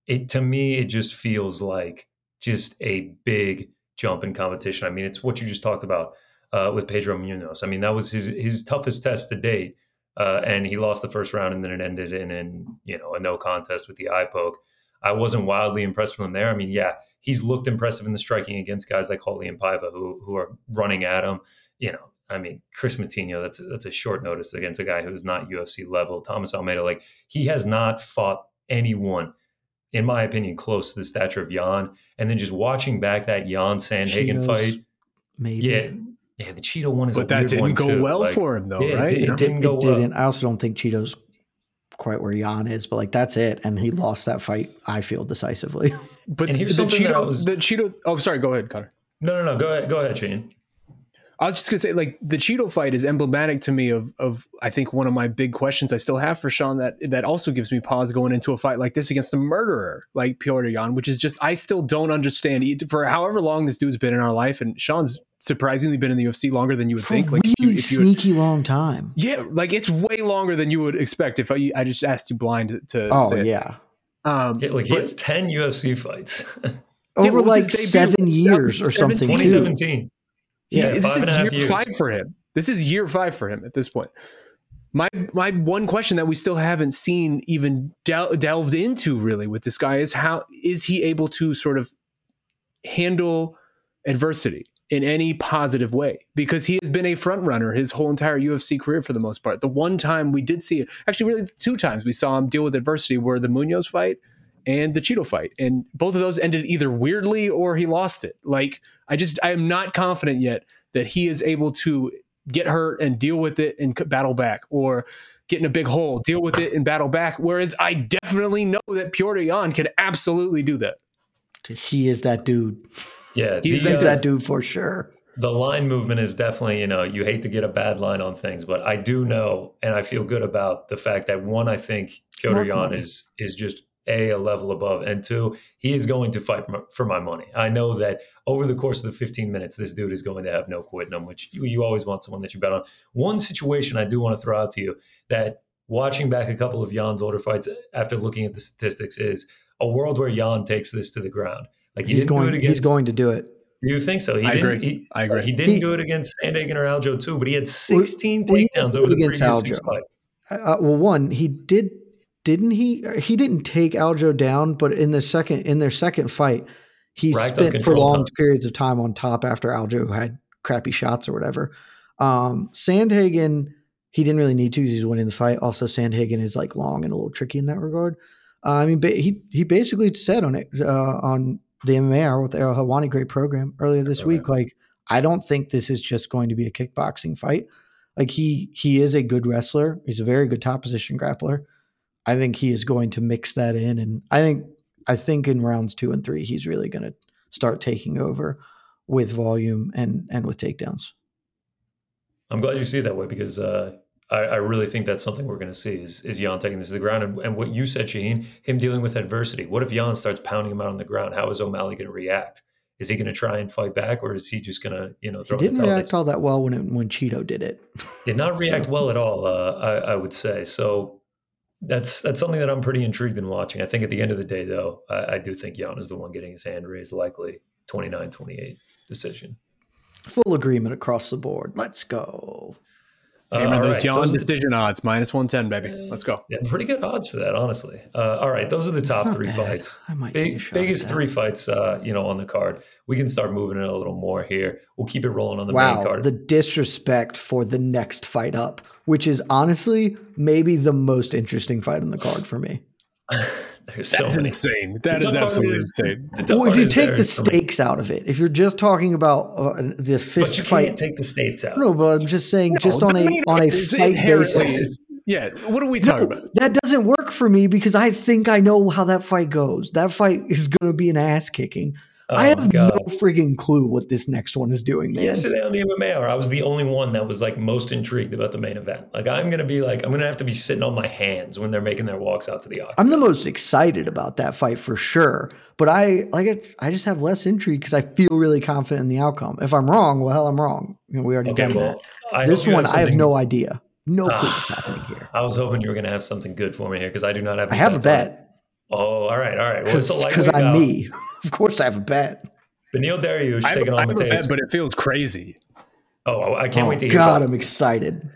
it 0.06 0.28
to 0.30 0.42
me, 0.42 0.74
it 0.74 0.84
just 0.84 1.14
feels 1.14 1.62
like 1.62 2.06
just 2.40 2.80
a 2.82 3.14
big 3.24 3.70
jump 3.96 4.22
in 4.22 4.34
competition. 4.34 4.86
I 4.86 4.90
mean, 4.90 5.06
it's 5.06 5.22
what 5.22 5.40
you 5.40 5.46
just 5.46 5.62
talked 5.62 5.82
about 5.82 6.12
uh, 6.52 6.70
with 6.74 6.86
Pedro 6.86 7.16
Munhoz. 7.16 7.64
I 7.64 7.66
mean, 7.66 7.80
that 7.80 7.94
was 7.94 8.10
his 8.10 8.26
his 8.26 8.64
toughest 8.64 9.02
test 9.02 9.30
to 9.30 9.36
date, 9.36 9.76
uh, 10.18 10.42
and 10.44 10.66
he 10.66 10.76
lost 10.76 11.00
the 11.00 11.08
first 11.08 11.32
round, 11.32 11.54
and 11.54 11.64
then 11.64 11.72
it 11.72 11.80
ended 11.80 12.12
in, 12.12 12.30
in 12.30 12.76
you 12.84 12.98
know 12.98 13.14
a 13.14 13.20
no 13.20 13.38
contest 13.38 13.88
with 13.88 13.96
the 13.96 14.10
eye 14.10 14.26
poke. 14.30 14.58
I 15.02 15.12
wasn't 15.12 15.46
wildly 15.46 15.82
impressed 15.82 16.18
with 16.18 16.26
him 16.26 16.32
there. 16.32 16.50
I 16.50 16.54
mean, 16.54 16.70
yeah, 16.70 16.92
he's 17.24 17.42
looked 17.42 17.66
impressive 17.66 18.06
in 18.06 18.12
the 18.12 18.18
striking 18.18 18.58
against 18.58 18.86
guys 18.86 19.08
like 19.08 19.20
Raulian 19.20 19.56
Paiva 19.56 19.90
who 19.90 20.20
who 20.24 20.36
are 20.36 20.56
running 20.68 21.04
at 21.04 21.24
him. 21.24 21.40
You 21.78 21.92
know, 21.92 22.10
I 22.28 22.38
mean, 22.38 22.60
Kris 22.74 22.96
Moutinho, 22.96 23.42
that's 23.42 23.60
that's 23.70 23.86
a 23.86 23.90
short 23.90 24.22
notice 24.22 24.52
against 24.52 24.78
a 24.78 24.84
guy 24.84 25.02
who's 25.02 25.24
not 25.24 25.48
UFC 25.48 25.88
level. 25.88 26.20
Thomas 26.20 26.54
Almeida, 26.54 26.84
like 26.84 27.02
he 27.28 27.46
has 27.46 27.64
not 27.64 28.00
fought 28.00 28.44
anyone, 28.68 29.32
in 29.94 30.04
my 30.04 30.22
opinion, 30.22 30.56
close 30.56 30.92
to 30.92 31.00
the 31.00 31.04
stature 31.04 31.42
of 31.42 31.50
Yan. 31.50 31.90
And 32.18 32.28
then 32.28 32.36
just 32.36 32.52
watching 32.52 33.00
back 33.00 33.26
that 33.26 33.48
Yan 33.48 33.78
Sandhagen 33.78 34.44
fight, 34.44 34.84
maybe. 35.38 35.66
Yeah, 35.66 35.90
yeah, 36.36 36.52
the 36.52 36.60
Chito 36.60 36.92
one 36.92 37.08
is, 37.08 37.16
a 37.16 37.20
good 37.20 37.30
one. 37.30 37.42
but 37.42 37.48
that 37.48 37.48
didn't 37.48 37.74
go 37.74 37.88
too. 37.88 38.02
well 38.02 38.20
like, 38.20 38.34
for 38.34 38.56
him 38.56 38.66
though, 38.66 38.82
yeah, 38.82 38.96
right? 38.96 39.12
It, 39.12 39.30
it, 39.30 39.36
didn't 39.38 39.62
go 39.62 39.78
it 39.78 39.84
well. 39.84 39.94
Didn't. 39.94 40.12
I 40.12 40.24
also 40.24 40.46
don't 40.46 40.58
think 40.58 40.76
Chito's 40.76 41.16
quite 41.98 42.20
where 42.20 42.34
Yan 42.34 42.66
is, 42.66 42.86
but 42.86 42.96
like 42.96 43.12
that's 43.12 43.36
it. 43.36 43.60
And 43.64 43.78
he 43.78 43.90
lost 43.90 44.26
that 44.26 44.42
fight, 44.42 44.72
I 44.86 45.00
feel, 45.00 45.24
decisively. 45.24 45.92
But 46.26 46.48
here's 46.56 46.76
the 46.76 46.82
something 46.88 47.02
that 47.04 47.14
Chito, 47.14 47.26
was- 47.26 47.44
the 47.44 47.56
Chito. 47.56 47.94
Oh, 48.06 48.16
sorry. 48.16 48.38
Go 48.38 48.52
ahead, 48.54 48.70
Connor. 48.70 48.92
No, 49.20 49.42
no, 49.44 49.52
no. 49.52 49.58
Go 49.58 49.72
ahead, 49.72 49.88
go 49.88 49.98
ahead, 50.00 50.16
Shane. 50.18 50.54
I 51.40 51.46
was 51.46 51.54
just 51.54 51.70
gonna 51.70 51.78
say, 51.80 51.92
like 51.92 52.18
the 52.22 52.36
Chito 52.36 52.70
fight 52.70 52.94
is 52.94 53.04
emblematic 53.04 53.60
to 53.62 53.72
me 53.72 53.88
of 53.90 54.12
of 54.18 54.46
I 54.62 54.70
think 54.70 54.92
one 54.92 55.06
of 55.06 55.12
my 55.12 55.28
big 55.28 55.52
questions 55.52 55.92
I 55.92 55.96
still 55.96 56.16
have 56.18 56.38
for 56.38 56.48
Sean 56.50 56.78
that 56.78 56.94
that 57.10 57.24
also 57.24 57.50
gives 57.50 57.72
me 57.72 57.80
pause 57.80 58.12
going 58.12 58.32
into 58.32 58.52
a 58.52 58.56
fight 58.56 58.78
like 58.78 58.94
this 58.94 59.10
against 59.10 59.34
a 59.34 59.36
murderer 59.36 60.06
like 60.14 60.38
Petr 60.38 60.72
Yan, 60.72 60.94
which 60.94 61.08
is 61.08 61.18
just 61.18 61.38
I 61.42 61.54
still 61.54 61.82
don't 61.82 62.10
understand 62.10 62.64
for 62.88 63.04
however 63.04 63.40
long 63.40 63.64
this 63.64 63.78
dude's 63.78 63.96
been 63.98 64.14
in 64.14 64.20
our 64.20 64.32
life, 64.32 64.60
and 64.60 64.80
Sean's 64.80 65.18
surprisingly 65.40 65.96
been 65.98 66.10
in 66.10 66.16
the 66.16 66.24
UFC 66.24 66.50
longer 66.50 66.74
than 66.76 66.88
you 66.88 66.96
would 66.96 67.04
For 67.04 67.14
think. 67.14 67.30
Like 67.32 67.42
really 67.42 67.52
if 67.52 67.60
you, 67.60 67.70
if 67.78 67.92
you 67.92 67.98
would- 67.98 68.04
sneaky 68.18 68.32
long 68.32 68.62
time. 68.62 69.12
yeah, 69.16 69.44
like 69.50 69.72
it's 69.72 69.90
way 69.90 70.18
longer 70.22 70.56
than 70.56 70.70
you 70.70 70.80
would 70.82 70.94
expect 70.96 71.38
if 71.38 71.50
I, 71.50 71.70
I 71.76 71.84
just 71.84 72.02
asked 72.04 72.30
you 72.30 72.36
blind 72.36 72.70
to, 72.70 72.80
to 72.88 73.08
Oh 73.12 73.28
say 73.28 73.44
yeah, 73.44 73.74
Um, 74.24 74.58
Yeah, 74.60 74.70
like 74.70 74.86
he 74.86 74.92
but- 74.92 75.00
has 75.00 75.12
10 75.14 75.48
UFC 75.50 75.98
fights. 75.98 76.44
Over 77.16 77.36
what 77.42 77.46
like 77.46 77.64
seven 77.64 78.26
years 78.26 78.80
or 78.80 78.90
something. 78.90 79.28
2017. 79.28 80.08
Yeah, 80.74 80.88
Yeah, 80.88 80.92
this 81.00 81.16
is 81.16 81.22
and 81.22 81.30
a 81.30 81.32
half 81.34 81.42
year 81.44 81.60
years. 81.60 81.70
five 81.70 81.96
for 81.96 82.10
him. 82.10 82.34
This 82.54 82.68
is 82.68 82.84
year 82.84 83.06
five 83.08 83.34
for 83.34 83.48
him 83.50 83.64
at 83.64 83.74
this 83.74 83.88
point. 83.88 84.10
My 84.92 85.08
my 85.32 85.50
one 85.50 85.86
question 85.88 86.16
that 86.18 86.26
we 86.28 86.34
still 86.36 86.54
haven't 86.56 86.92
seen 86.92 87.40
even 87.48 87.92
del- 88.04 88.34
delved 88.36 88.74
into 88.74 89.18
really 89.18 89.46
with 89.48 89.64
this 89.64 89.76
guy 89.76 89.96
is 89.96 90.12
how 90.12 90.44
is 90.62 90.84
he 90.84 91.02
able 91.02 91.26
to 91.28 91.52
sort 91.54 91.78
of 91.78 91.90
handle 92.84 93.56
adversity 94.06 94.66
in 94.90 95.02
any 95.02 95.34
positive 95.34 95.94
way 95.94 96.18
because 96.34 96.66
he 96.66 96.78
has 96.82 96.90
been 96.90 97.06
a 97.06 97.14
front 97.14 97.42
runner 97.42 97.72
his 97.72 97.92
whole 97.92 98.10
entire 98.10 98.38
UFC 98.38 98.78
career 98.78 99.02
for 99.02 99.14
the 99.14 99.18
most 99.20 99.42
part. 99.42 99.60
The 99.62 99.68
one 99.68 99.96
time 99.96 100.30
we 100.30 100.42
did 100.42 100.62
see 100.62 100.80
it, 100.80 100.88
actually 101.08 101.32
really 101.32 101.48
two 101.58 101.76
times 101.76 102.04
we 102.04 102.12
saw 102.12 102.36
him 102.38 102.48
deal 102.48 102.62
with 102.62 102.74
adversity 102.74 103.16
were 103.18 103.40
the 103.40 103.48
Munhoz 103.48 103.88
fight 103.88 104.18
and 104.66 104.94
the 104.94 105.00
Chito 105.00 105.26
fight. 105.26 105.52
And 105.58 105.86
both 105.94 106.14
of 106.14 106.20
those 106.20 106.38
ended 106.38 106.66
either 106.66 106.90
weirdly 106.90 107.48
or 107.48 107.76
he 107.76 107.86
lost 107.86 108.24
it. 108.24 108.36
Like 108.44 108.80
I 109.08 109.16
just 109.16 109.38
I 109.42 109.52
am 109.52 109.68
not 109.68 109.94
confident 109.94 110.40
yet 110.40 110.64
that 110.92 111.06
he 111.06 111.28
is 111.28 111.42
able 111.42 111.70
to 111.72 112.12
get 112.48 112.66
hurt 112.66 113.00
and 113.00 113.18
deal 113.18 113.36
with 113.36 113.58
it 113.58 113.76
and 113.78 113.94
battle 114.08 114.34
back 114.34 114.62
or 114.70 115.06
get 115.48 115.60
in 115.60 115.64
a 115.64 115.70
big 115.70 115.86
hole, 115.86 116.20
deal 116.20 116.42
with 116.42 116.58
it 116.58 116.72
and 116.72 116.84
battle 116.84 117.08
back. 117.08 117.38
Whereas 117.38 117.74
I 117.78 117.94
definitely 117.94 118.64
know 118.64 118.80
that 118.88 119.12
Petr 119.12 119.44
Yan 119.44 119.72
can 119.72 119.88
absolutely 119.98 120.62
do 120.62 120.76
that. 120.78 120.96
He 121.68 122.08
is 122.08 122.22
that 122.22 122.44
dude. 122.44 122.76
Yeah, 123.34 123.60
He's 123.62 123.84
the, 123.84 123.90
He's 123.90 124.00
uh, 124.00 124.04
that 124.04 124.22
dude 124.22 124.44
for 124.44 124.60
sure. 124.62 125.10
the 125.38 125.50
line 125.50 125.88
movement 125.88 126.20
is 126.20 126.34
definitely, 126.34 126.80
you 126.80 126.86
know, 126.86 127.02
you 127.02 127.24
hate 127.24 127.42
to 127.42 127.48
get 127.48 127.64
a 127.64 127.68
bad 127.68 127.98
line 127.98 128.20
on 128.20 128.36
things, 128.36 128.64
but 128.64 128.82
I 128.82 128.96
do 128.96 129.24
know 129.24 129.74
and 129.82 129.94
I 129.94 130.02
feel 130.02 130.22
good 130.24 130.42
about 130.42 130.88
the 130.88 130.96
fact 130.96 131.26
that 131.26 131.42
one, 131.42 131.66
I 131.68 131.76
think 131.76 132.22
Petr 132.42 132.50
Smart 132.50 132.66
Yan 132.66 132.92
is 132.92 133.28
is 133.38 133.54
just 133.54 133.82
a 134.06 134.30
a 134.30 134.38
level 134.38 134.70
above, 134.72 135.02
and 135.02 135.24
two, 135.24 135.56
he 135.78 135.94
is 135.94 136.06
going 136.06 136.30
to 136.32 136.40
fight 136.40 136.64
for 136.94 137.04
my, 137.06 137.20
money. 137.20 137.46
I 137.54 137.68
know 137.68 137.94
that 137.94 138.20
over 138.46 138.66
the 138.66 138.74
course 138.74 139.02
of 139.02 139.10
the 139.10 139.16
15 139.16 139.50
minutes, 139.50 139.76
this 139.76 139.94
dude 139.94 140.12
is 140.12 140.22
going 140.22 140.44
to 140.44 140.52
have 140.52 140.68
no 140.68 140.82
quit 140.82 141.08
in 141.08 141.14
him, 141.14 141.24
which 141.24 141.48
you, 141.52 141.64
you 141.64 141.82
always 141.84 142.04
want 142.04 142.22
someone 142.22 142.42
that 142.42 142.52
you 142.54 142.60
bet 142.60 142.72
on. 142.72 142.82
One 143.12 143.40
situation 143.40 143.96
I 143.96 144.04
do 144.04 144.20
want 144.20 144.36
to 144.36 144.42
throw 144.42 144.60
out 144.60 144.72
to 144.72 144.80
you 144.82 144.96
that 145.28 145.62
watching 145.88 146.28
back 146.30 146.48
a 146.48 146.54
couple 146.54 146.82
of 146.82 146.92
Yan's 146.92 147.22
older 147.22 147.38
fights 147.38 147.68
after 147.92 148.16
looking 148.16 148.44
at 148.44 148.54
the 148.54 148.60
statistics 148.60 149.18
is 149.18 149.46
a 149.80 149.86
world 149.86 150.18
where 150.18 150.28
Yan 150.28 150.64
takes 150.64 150.90
this 150.90 151.10
to 151.12 151.20
the 151.20 151.30
ground. 151.30 151.66
Like 151.96 152.06
he 152.06 152.14
He's 152.14 152.24
going. 152.24 152.48
against 152.48 152.66
He's 152.78 152.80
going 152.80 153.04
to 153.06 153.12
do 153.12 153.30
it. 153.30 153.48
you 153.82 154.00
think 154.00 154.22
so? 154.22 154.36
He 154.36 154.46
I 154.46 154.54
didn't, 154.54 154.70
agree. 154.72 154.86
He, 154.86 155.08
I 155.12 155.24
agree. 155.24 155.42
He 155.44 155.52
didn't 155.52 155.74
He- 155.74 155.80
do 155.80 155.92
it 155.94 156.00
against 156.00 156.34
Sandhagen 156.42 156.74
or 156.74 156.84
Aljo 156.84 157.22
too, 157.22 157.38
but 157.38 157.46
he 157.48 157.54
had 157.54 157.68
16 157.68 158.46
well, 158.48 158.56
takedowns 158.58 158.92
did 158.92 159.00
over 159.00 159.08
the 159.08 159.14
against 159.14 159.40
previous 159.40 159.60
six 159.60 159.78
Aljo. 159.80 159.84
fights. 159.84 160.06
Uh, 160.50 160.76
well, 160.80 160.96
one 160.96 161.30
he 161.30 161.48
did, 161.48 161.90
didn't 162.44 162.72
he? 162.72 163.04
He 163.18 163.36
didn't 163.36 163.62
take 163.62 163.92
Aljo 163.92 164.36
down, 164.36 164.74
but 164.74 164.92
in 164.92 165.10
the 165.10 165.22
second 165.22 165.62
in 165.62 165.78
their 165.78 165.90
second 165.90 166.30
fight, 166.30 166.66
he 167.14 167.32
Racked 167.32 167.56
spent 167.56 167.82
prolonged 167.82 168.28
time. 168.28 168.34
periods 168.36 168.66
of 168.66 168.72
time 168.72 169.00
on 169.00 169.14
top 169.14 169.44
after 169.44 169.70
Aljo 169.70 170.14
had 170.14 170.38
crappy 170.62 170.90
shots 170.90 171.28
or 171.28 171.32
whatever. 171.32 171.72
Um, 172.18 172.70
Sandhagen, 172.72 173.72
he 174.10 174.22
didn't 174.22 174.38
really 174.38 174.54
need 174.54 174.72
to. 174.74 174.82
He's 174.82 175.06
winning 175.06 175.26
the 175.26 175.32
fight. 175.32 175.58
Also, 175.58 175.86
Sandhagen 175.86 176.40
is 176.40 176.54
like 176.54 176.76
long 176.76 177.04
and 177.04 177.12
a 177.12 177.16
little 177.16 177.30
tricky 177.30 177.58
in 177.58 177.66
that 177.66 177.80
regard. 177.80 178.16
Uh, 178.64 178.74
I 178.74 178.86
mean, 178.86 179.00
ba- 179.00 179.10
he 179.10 179.40
he 179.50 179.64
basically 179.64 180.12
said 180.14 180.44
on 180.44 180.54
it 180.54 180.68
uh, 180.80 181.18
on 181.22 181.60
the 181.84 181.94
MMA 181.94 182.42
with 182.42 182.52
the 182.52 182.60
El 182.60 182.74
Hawani 182.74 183.10
Great 183.10 183.28
program 183.28 183.74
earlier 183.78 184.02
this 184.02 184.24
week, 184.24 184.48
like 184.48 184.74
I 185.10 185.20
don't 185.20 185.46
think 185.46 185.70
this 185.70 185.90
is 185.90 186.00
just 186.00 186.30
going 186.30 186.48
to 186.48 186.54
be 186.54 186.66
a 186.66 186.70
kickboxing 186.70 187.38
fight. 187.38 187.66
Like 188.16 188.30
he 188.30 188.70
he 188.74 189.00
is 189.00 189.14
a 189.14 189.22
good 189.22 189.46
wrestler. 189.46 190.00
He's 190.06 190.20
a 190.20 190.24
very 190.24 190.46
good 190.46 190.62
top 190.62 190.82
position 190.82 191.18
grappler. 191.18 191.64
I 192.26 192.36
think 192.36 192.56
he 192.56 192.70
is 192.70 192.84
going 192.84 193.10
to 193.10 193.20
mix 193.20 193.54
that 193.54 193.76
in, 193.76 193.98
and 193.98 194.22
I 194.30 194.40
think 194.40 194.64
I 195.06 195.16
think 195.16 195.48
in 195.48 195.60
rounds 195.60 195.94
two 195.94 196.12
and 196.12 196.24
three, 196.24 196.44
he's 196.44 196.66
really 196.66 196.88
going 196.88 197.02
to 197.02 197.14
start 197.50 197.80
taking 197.80 198.20
over 198.20 198.58
with 199.06 199.32
volume 199.32 199.92
and 199.94 200.28
and 200.30 200.46
with 200.46 200.56
takedowns. 200.58 201.10
I'm 202.50 202.60
glad 202.60 202.76
you 202.78 202.84
see 202.84 202.98
it 202.98 203.02
that 203.02 203.16
way 203.16 203.26
because 203.26 203.58
uh, 203.58 203.96
I, 204.30 204.36
I 204.38 204.56
really 204.56 204.86
think 204.86 205.06
that's 205.06 205.24
something 205.24 205.46
we're 205.46 205.58
going 205.58 205.72
to 205.72 205.78
see 205.78 205.94
is, 205.96 206.24
is 206.24 206.38
Yan 206.40 206.58
taking 206.58 206.78
this 206.78 206.88
to 206.88 206.94
the 206.94 207.00
ground. 207.00 207.22
And, 207.22 207.38
and 207.40 207.56
what 207.56 207.68
you 207.74 207.86
said, 207.86 208.06
Shaheen, 208.06 208.44
him 208.62 208.78
dealing 208.78 209.00
with 209.00 209.16
adversity. 209.16 209.66
What 209.66 209.82
if 209.82 209.92
Yan 209.92 210.14
starts 210.14 210.40
pounding 210.40 210.72
him 210.72 210.80
out 210.80 210.88
on 210.88 210.98
the 210.98 211.04
ground? 211.04 211.34
How 211.34 211.48
is 211.50 211.60
O'Malley 211.60 211.96
going 211.96 212.06
to 212.06 212.12
react? 212.12 212.62
Is 213.00 213.08
he 213.08 213.16
going 213.16 213.26
to 213.26 213.32
try 213.32 213.58
and 213.58 213.70
fight 213.72 213.94
back, 213.94 214.22
or 214.22 214.34
is 214.34 214.46
he 214.46 214.60
just 214.60 214.82
going 214.82 214.94
to, 214.94 215.14
you 215.20 215.32
know, 215.32 215.40
He 215.40 215.48
throw 215.48 215.58
the 215.58 215.64
didn't 215.64 215.82
react 215.82 216.14
all 216.14 216.24
that 216.24 216.40
well 216.40 216.62
when 216.62 216.74
it, 216.74 216.84
when 216.92 217.08
Chito 217.08 217.44
did 217.44 217.60
it. 217.62 217.82
did 218.24 218.36
not 218.36 218.56
react 218.58 218.84
So- 218.86 218.90
well 218.92 219.10
at 219.10 219.16
all. 219.16 219.46
Uh, 219.46 219.72
I, 219.72 220.12
I 220.12 220.16
would 220.16 220.32
say 220.32 220.64
so. 220.64 221.20
That's 221.86 222.22
that's 222.22 222.40
something 222.40 222.60
that 222.60 222.70
I'm 222.70 222.80
pretty 222.80 223.04
intrigued 223.04 223.38
in 223.38 223.48
watching. 223.48 223.82
I 223.82 223.86
think 223.86 224.04
at 224.04 224.10
the 224.10 224.20
end 224.20 224.30
of 224.30 224.38
the 224.38 224.44
day, 224.44 224.64
though, 224.64 225.02
I, 225.08 225.34
I 225.34 225.38
do 225.38 225.54
think 225.54 225.78
Yan 225.78 225.98
is 225.98 226.08
the 226.08 226.16
one 226.16 226.32
getting 226.32 226.52
his 226.52 226.64
hand 226.64 226.86
raised, 226.86 227.12
likely 227.12 227.60
29-28 227.88 228.76
decision. 229.06 229.56
Full 230.24 230.54
agreement 230.54 230.94
across 230.94 231.30
the 231.30 231.36
board. 231.36 231.72
Let's 231.76 232.02
go. 232.04 232.76
Uh, 233.54 233.60
Hammer 233.60 233.82
those 233.82 233.94
right, 233.96 234.04
Yan 234.04 234.14
those 234.16 234.30
are 234.30 234.32
the- 234.32 234.38
decision 234.44 234.72
odds 234.72 235.04
minus 235.04 235.32
one 235.32 235.46
ten, 235.46 235.68
baby. 235.68 235.90
Let's 236.10 236.22
go. 236.24 236.44
Yeah, 236.50 236.58
pretty 236.66 236.84
good 236.84 237.02
odds 237.04 237.28
for 237.28 237.36
that, 237.36 237.54
honestly. 237.54 238.00
Uh, 238.14 238.38
all 238.38 238.50
right, 238.50 238.68
those 238.68 238.88
are 238.88 238.90
the 238.90 239.00
top 239.02 239.34
three 239.34 239.46
bad. 239.46 239.56
fights. 239.56 239.98
I 240.08 240.14
might 240.14 240.34
take 240.34 240.42
a 240.42 240.50
Big, 240.54 240.60
shot. 240.60 240.76
at 240.76 240.82
biggest 240.82 241.06
that. 241.08 241.14
three 241.14 241.26
fights, 241.26 241.68
uh, 241.68 242.00
you 242.02 242.12
know, 242.12 242.26
on 242.26 242.36
the 242.36 242.44
card. 242.44 242.82
We 243.06 243.16
can 243.16 243.28
start 243.28 243.52
moving 243.52 243.78
it 243.78 243.88
a 243.88 243.96
little 243.96 244.16
more 244.16 244.42
here. 244.42 244.80
We'll 244.96 245.06
keep 245.06 245.24
it 245.24 245.30
rolling 245.30 245.60
on 245.60 245.66
the 245.68 245.72
main 245.72 245.96
Wow, 245.96 246.02
card. 246.04 246.24
the 246.24 246.32
disrespect 246.32 247.36
for 247.36 247.64
the 247.64 247.78
next 247.78 248.26
fight 248.26 248.54
up, 248.54 248.80
which 249.04 249.26
is 249.26 249.40
honestly 249.50 250.16
maybe 250.36 250.76
the 250.76 250.92
most 250.92 251.32
interesting 251.34 251.80
fight 251.80 252.02
on 252.02 252.10
the 252.10 252.18
card 252.18 252.44
for 252.46 252.58
me. 252.58 252.82
There's 253.94 254.08
so 254.08 254.24
That's 254.24 254.36
many. 254.36 254.46
insane. 254.48 254.98
That 255.02 255.20
The 255.22 255.28
is 255.28 255.34
absolutely 255.36 255.76
is- 255.76 255.92
insane. 255.98 256.30
Well, 256.48 256.64
if 256.66 256.76
you 256.76 256.88
take 256.88 257.10
the 257.10 257.16
is 257.22 257.36
for 257.38 257.44
stakes 257.44 257.80
out 257.80 258.00
of 258.00 258.10
it, 258.10 258.22
if 258.26 258.38
you're 258.38 258.48
just 258.48 258.78
talking 258.78 259.12
about 259.14 259.52
uh, 259.56 259.74
the 259.98 260.12
but 260.14 260.20
fist 260.20 260.58
you 260.58 260.64
fight, 260.64 260.86
can't 260.86 260.98
take 260.98 261.16
the 261.16 261.24
stakes 261.24 261.64
out. 261.64 261.76
no, 261.78 261.92
but 261.92 262.20
I'm 262.20 262.26
just 262.26 262.50
saying, 262.50 262.76
just 262.80 263.02
on 263.02 263.16
a 263.16 263.26
on 263.46 263.62
a 263.62 263.70
fight 263.70 264.00
inherently- 264.10 264.64
basis. 264.64 264.98
Yeah. 265.26 265.50
What 265.68 265.82
are 265.82 265.86
we 265.86 266.00
talking 266.00 266.28
No, 266.28 266.36
about? 266.36 266.54
that 266.56 266.74
doesn't 266.82 267.04
work 267.06 267.30
for 267.30 267.48
me 267.48 267.66
because 267.66 267.94
I 267.94 268.10
think 268.10 268.46
I 268.46 268.60
know 268.60 268.90
how 268.90 269.04
that 269.04 269.24
fight 269.24 269.48
goes. 269.48 269.90
That 269.92 270.12
fight 270.12 270.42
is 270.48 270.68
going 270.68 270.92
to 270.92 270.96
be 270.96 271.08
an 271.08 271.16
ass 271.16 271.48
kicking. 271.48 271.96
Oh, 272.30 272.36
I 272.36 272.46
have 272.46 272.70
God. 272.70 272.94
no 272.94 273.16
freaking 273.16 273.56
clue 273.56 273.84
what 273.84 274.08
this 274.08 274.28
next 274.28 274.56
one 274.56 274.70
is 274.70 274.82
doing, 274.82 275.12
man. 275.12 275.24
Yesterday 275.24 275.60
on 275.62 275.72
the 275.72 275.82
MMA 275.82 276.14
hour, 276.14 276.26
I 276.26 276.34
was 276.34 276.48
the 276.48 276.62
only 276.62 276.84
one 276.84 277.12
that 277.12 277.28
was 277.28 277.42
like 277.42 277.58
most 277.58 277.92
intrigued 277.92 278.32
about 278.32 278.50
the 278.50 278.56
main 278.56 278.78
event. 278.78 279.12
Like 279.12 279.28
I'm 279.28 279.50
gonna 279.50 279.64
be 279.64 279.82
like, 279.82 280.04
I'm 280.04 280.10
gonna 280.10 280.26
have 280.26 280.38
to 280.38 280.44
be 280.44 280.52
sitting 280.52 280.82
on 280.82 280.94
my 280.94 281.06
hands 281.06 281.58
when 281.58 281.70
they're 281.70 281.82
making 281.82 282.06
their 282.06 282.16
walks 282.16 282.48
out 282.48 282.62
to 282.62 282.68
the 282.70 282.80
octagon. 282.80 282.94
I'm 282.96 283.10
the 283.10 283.18
most 283.18 283.46
excited 283.46 284.08
about 284.08 284.38
that 284.38 284.54
fight 284.54 284.78
for 284.78 284.96
sure. 284.96 285.50
But 285.76 285.90
I 285.90 286.28
like 286.30 286.46
it. 286.46 286.74
I 286.78 286.90
just 286.90 287.04
have 287.04 287.20
less 287.20 287.44
intrigue 287.44 287.80
because 287.80 287.92
I 287.92 288.00
feel 288.00 288.30
really 288.30 288.60
confident 288.60 289.02
in 289.02 289.08
the 289.08 289.18
outcome. 289.18 289.58
If 289.60 289.74
I'm 289.74 289.90
wrong, 289.90 290.20
well, 290.20 290.32
hell, 290.32 290.46
I'm 290.46 290.58
wrong. 290.58 290.96
You 291.08 291.18
know, 291.18 291.24
we 291.24 291.34
already 291.34 291.50
Okay, 291.50 291.64
done 291.66 291.74
well, 291.74 292.00
that. 292.32 292.36
I 292.36 292.46
This 292.46 292.66
one, 292.66 292.86
I 292.86 293.00
have 293.00 293.12
no 293.12 293.34
idea, 293.34 293.82
no 294.06 294.28
clue 294.28 294.48
what's 294.48 294.68
happening 294.68 295.02
here. 295.02 295.28
I 295.34 295.42
was 295.42 295.56
hoping 295.56 295.82
you 295.82 295.88
were 295.88 295.94
gonna 295.94 296.08
have 296.08 296.22
something 296.22 296.54
good 296.54 296.74
for 296.74 296.88
me 296.88 297.00
here 297.00 297.08
because 297.08 297.24
I 297.24 297.34
do 297.34 297.42
not 297.42 297.58
have. 297.58 297.70
I 297.70 297.74
have 297.74 297.94
a 297.94 297.98
bet 297.98 298.43
Oh, 298.96 299.28
all 299.28 299.38
right, 299.38 299.58
all 299.58 299.72
right. 299.72 299.84
Well, 299.84 299.96
it's 299.96 300.10
a 300.10 300.26
because 300.28 300.46
lightweight 300.46 300.64
I'm 300.64 300.72
bout. 300.74 300.80
me. 300.80 301.08
Of 301.44 301.50
course, 301.50 301.78
I 301.78 301.84
have 301.84 301.98
a 301.98 302.00
bet. 302.00 302.48
Beneil 302.94 303.22
Dariush 303.22 303.64
I 303.64 303.68
have, 303.68 303.78
taking 303.78 303.92
I 303.92 304.02
on 304.02 304.08
have 304.08 304.10
a 304.10 304.14
bet, 304.14 304.48
but 304.48 304.58
it 304.60 304.70
feels 304.70 304.94
crazy. 304.94 305.58
oh, 306.24 306.54
I 306.54 306.68
can't 306.68 306.86
oh 306.86 306.88
wait 306.88 307.00
to 307.00 307.06
hear. 307.06 307.18
God, 307.18 307.42
about 307.42 307.48
I'm 307.48 307.54
excited. 307.54 308.30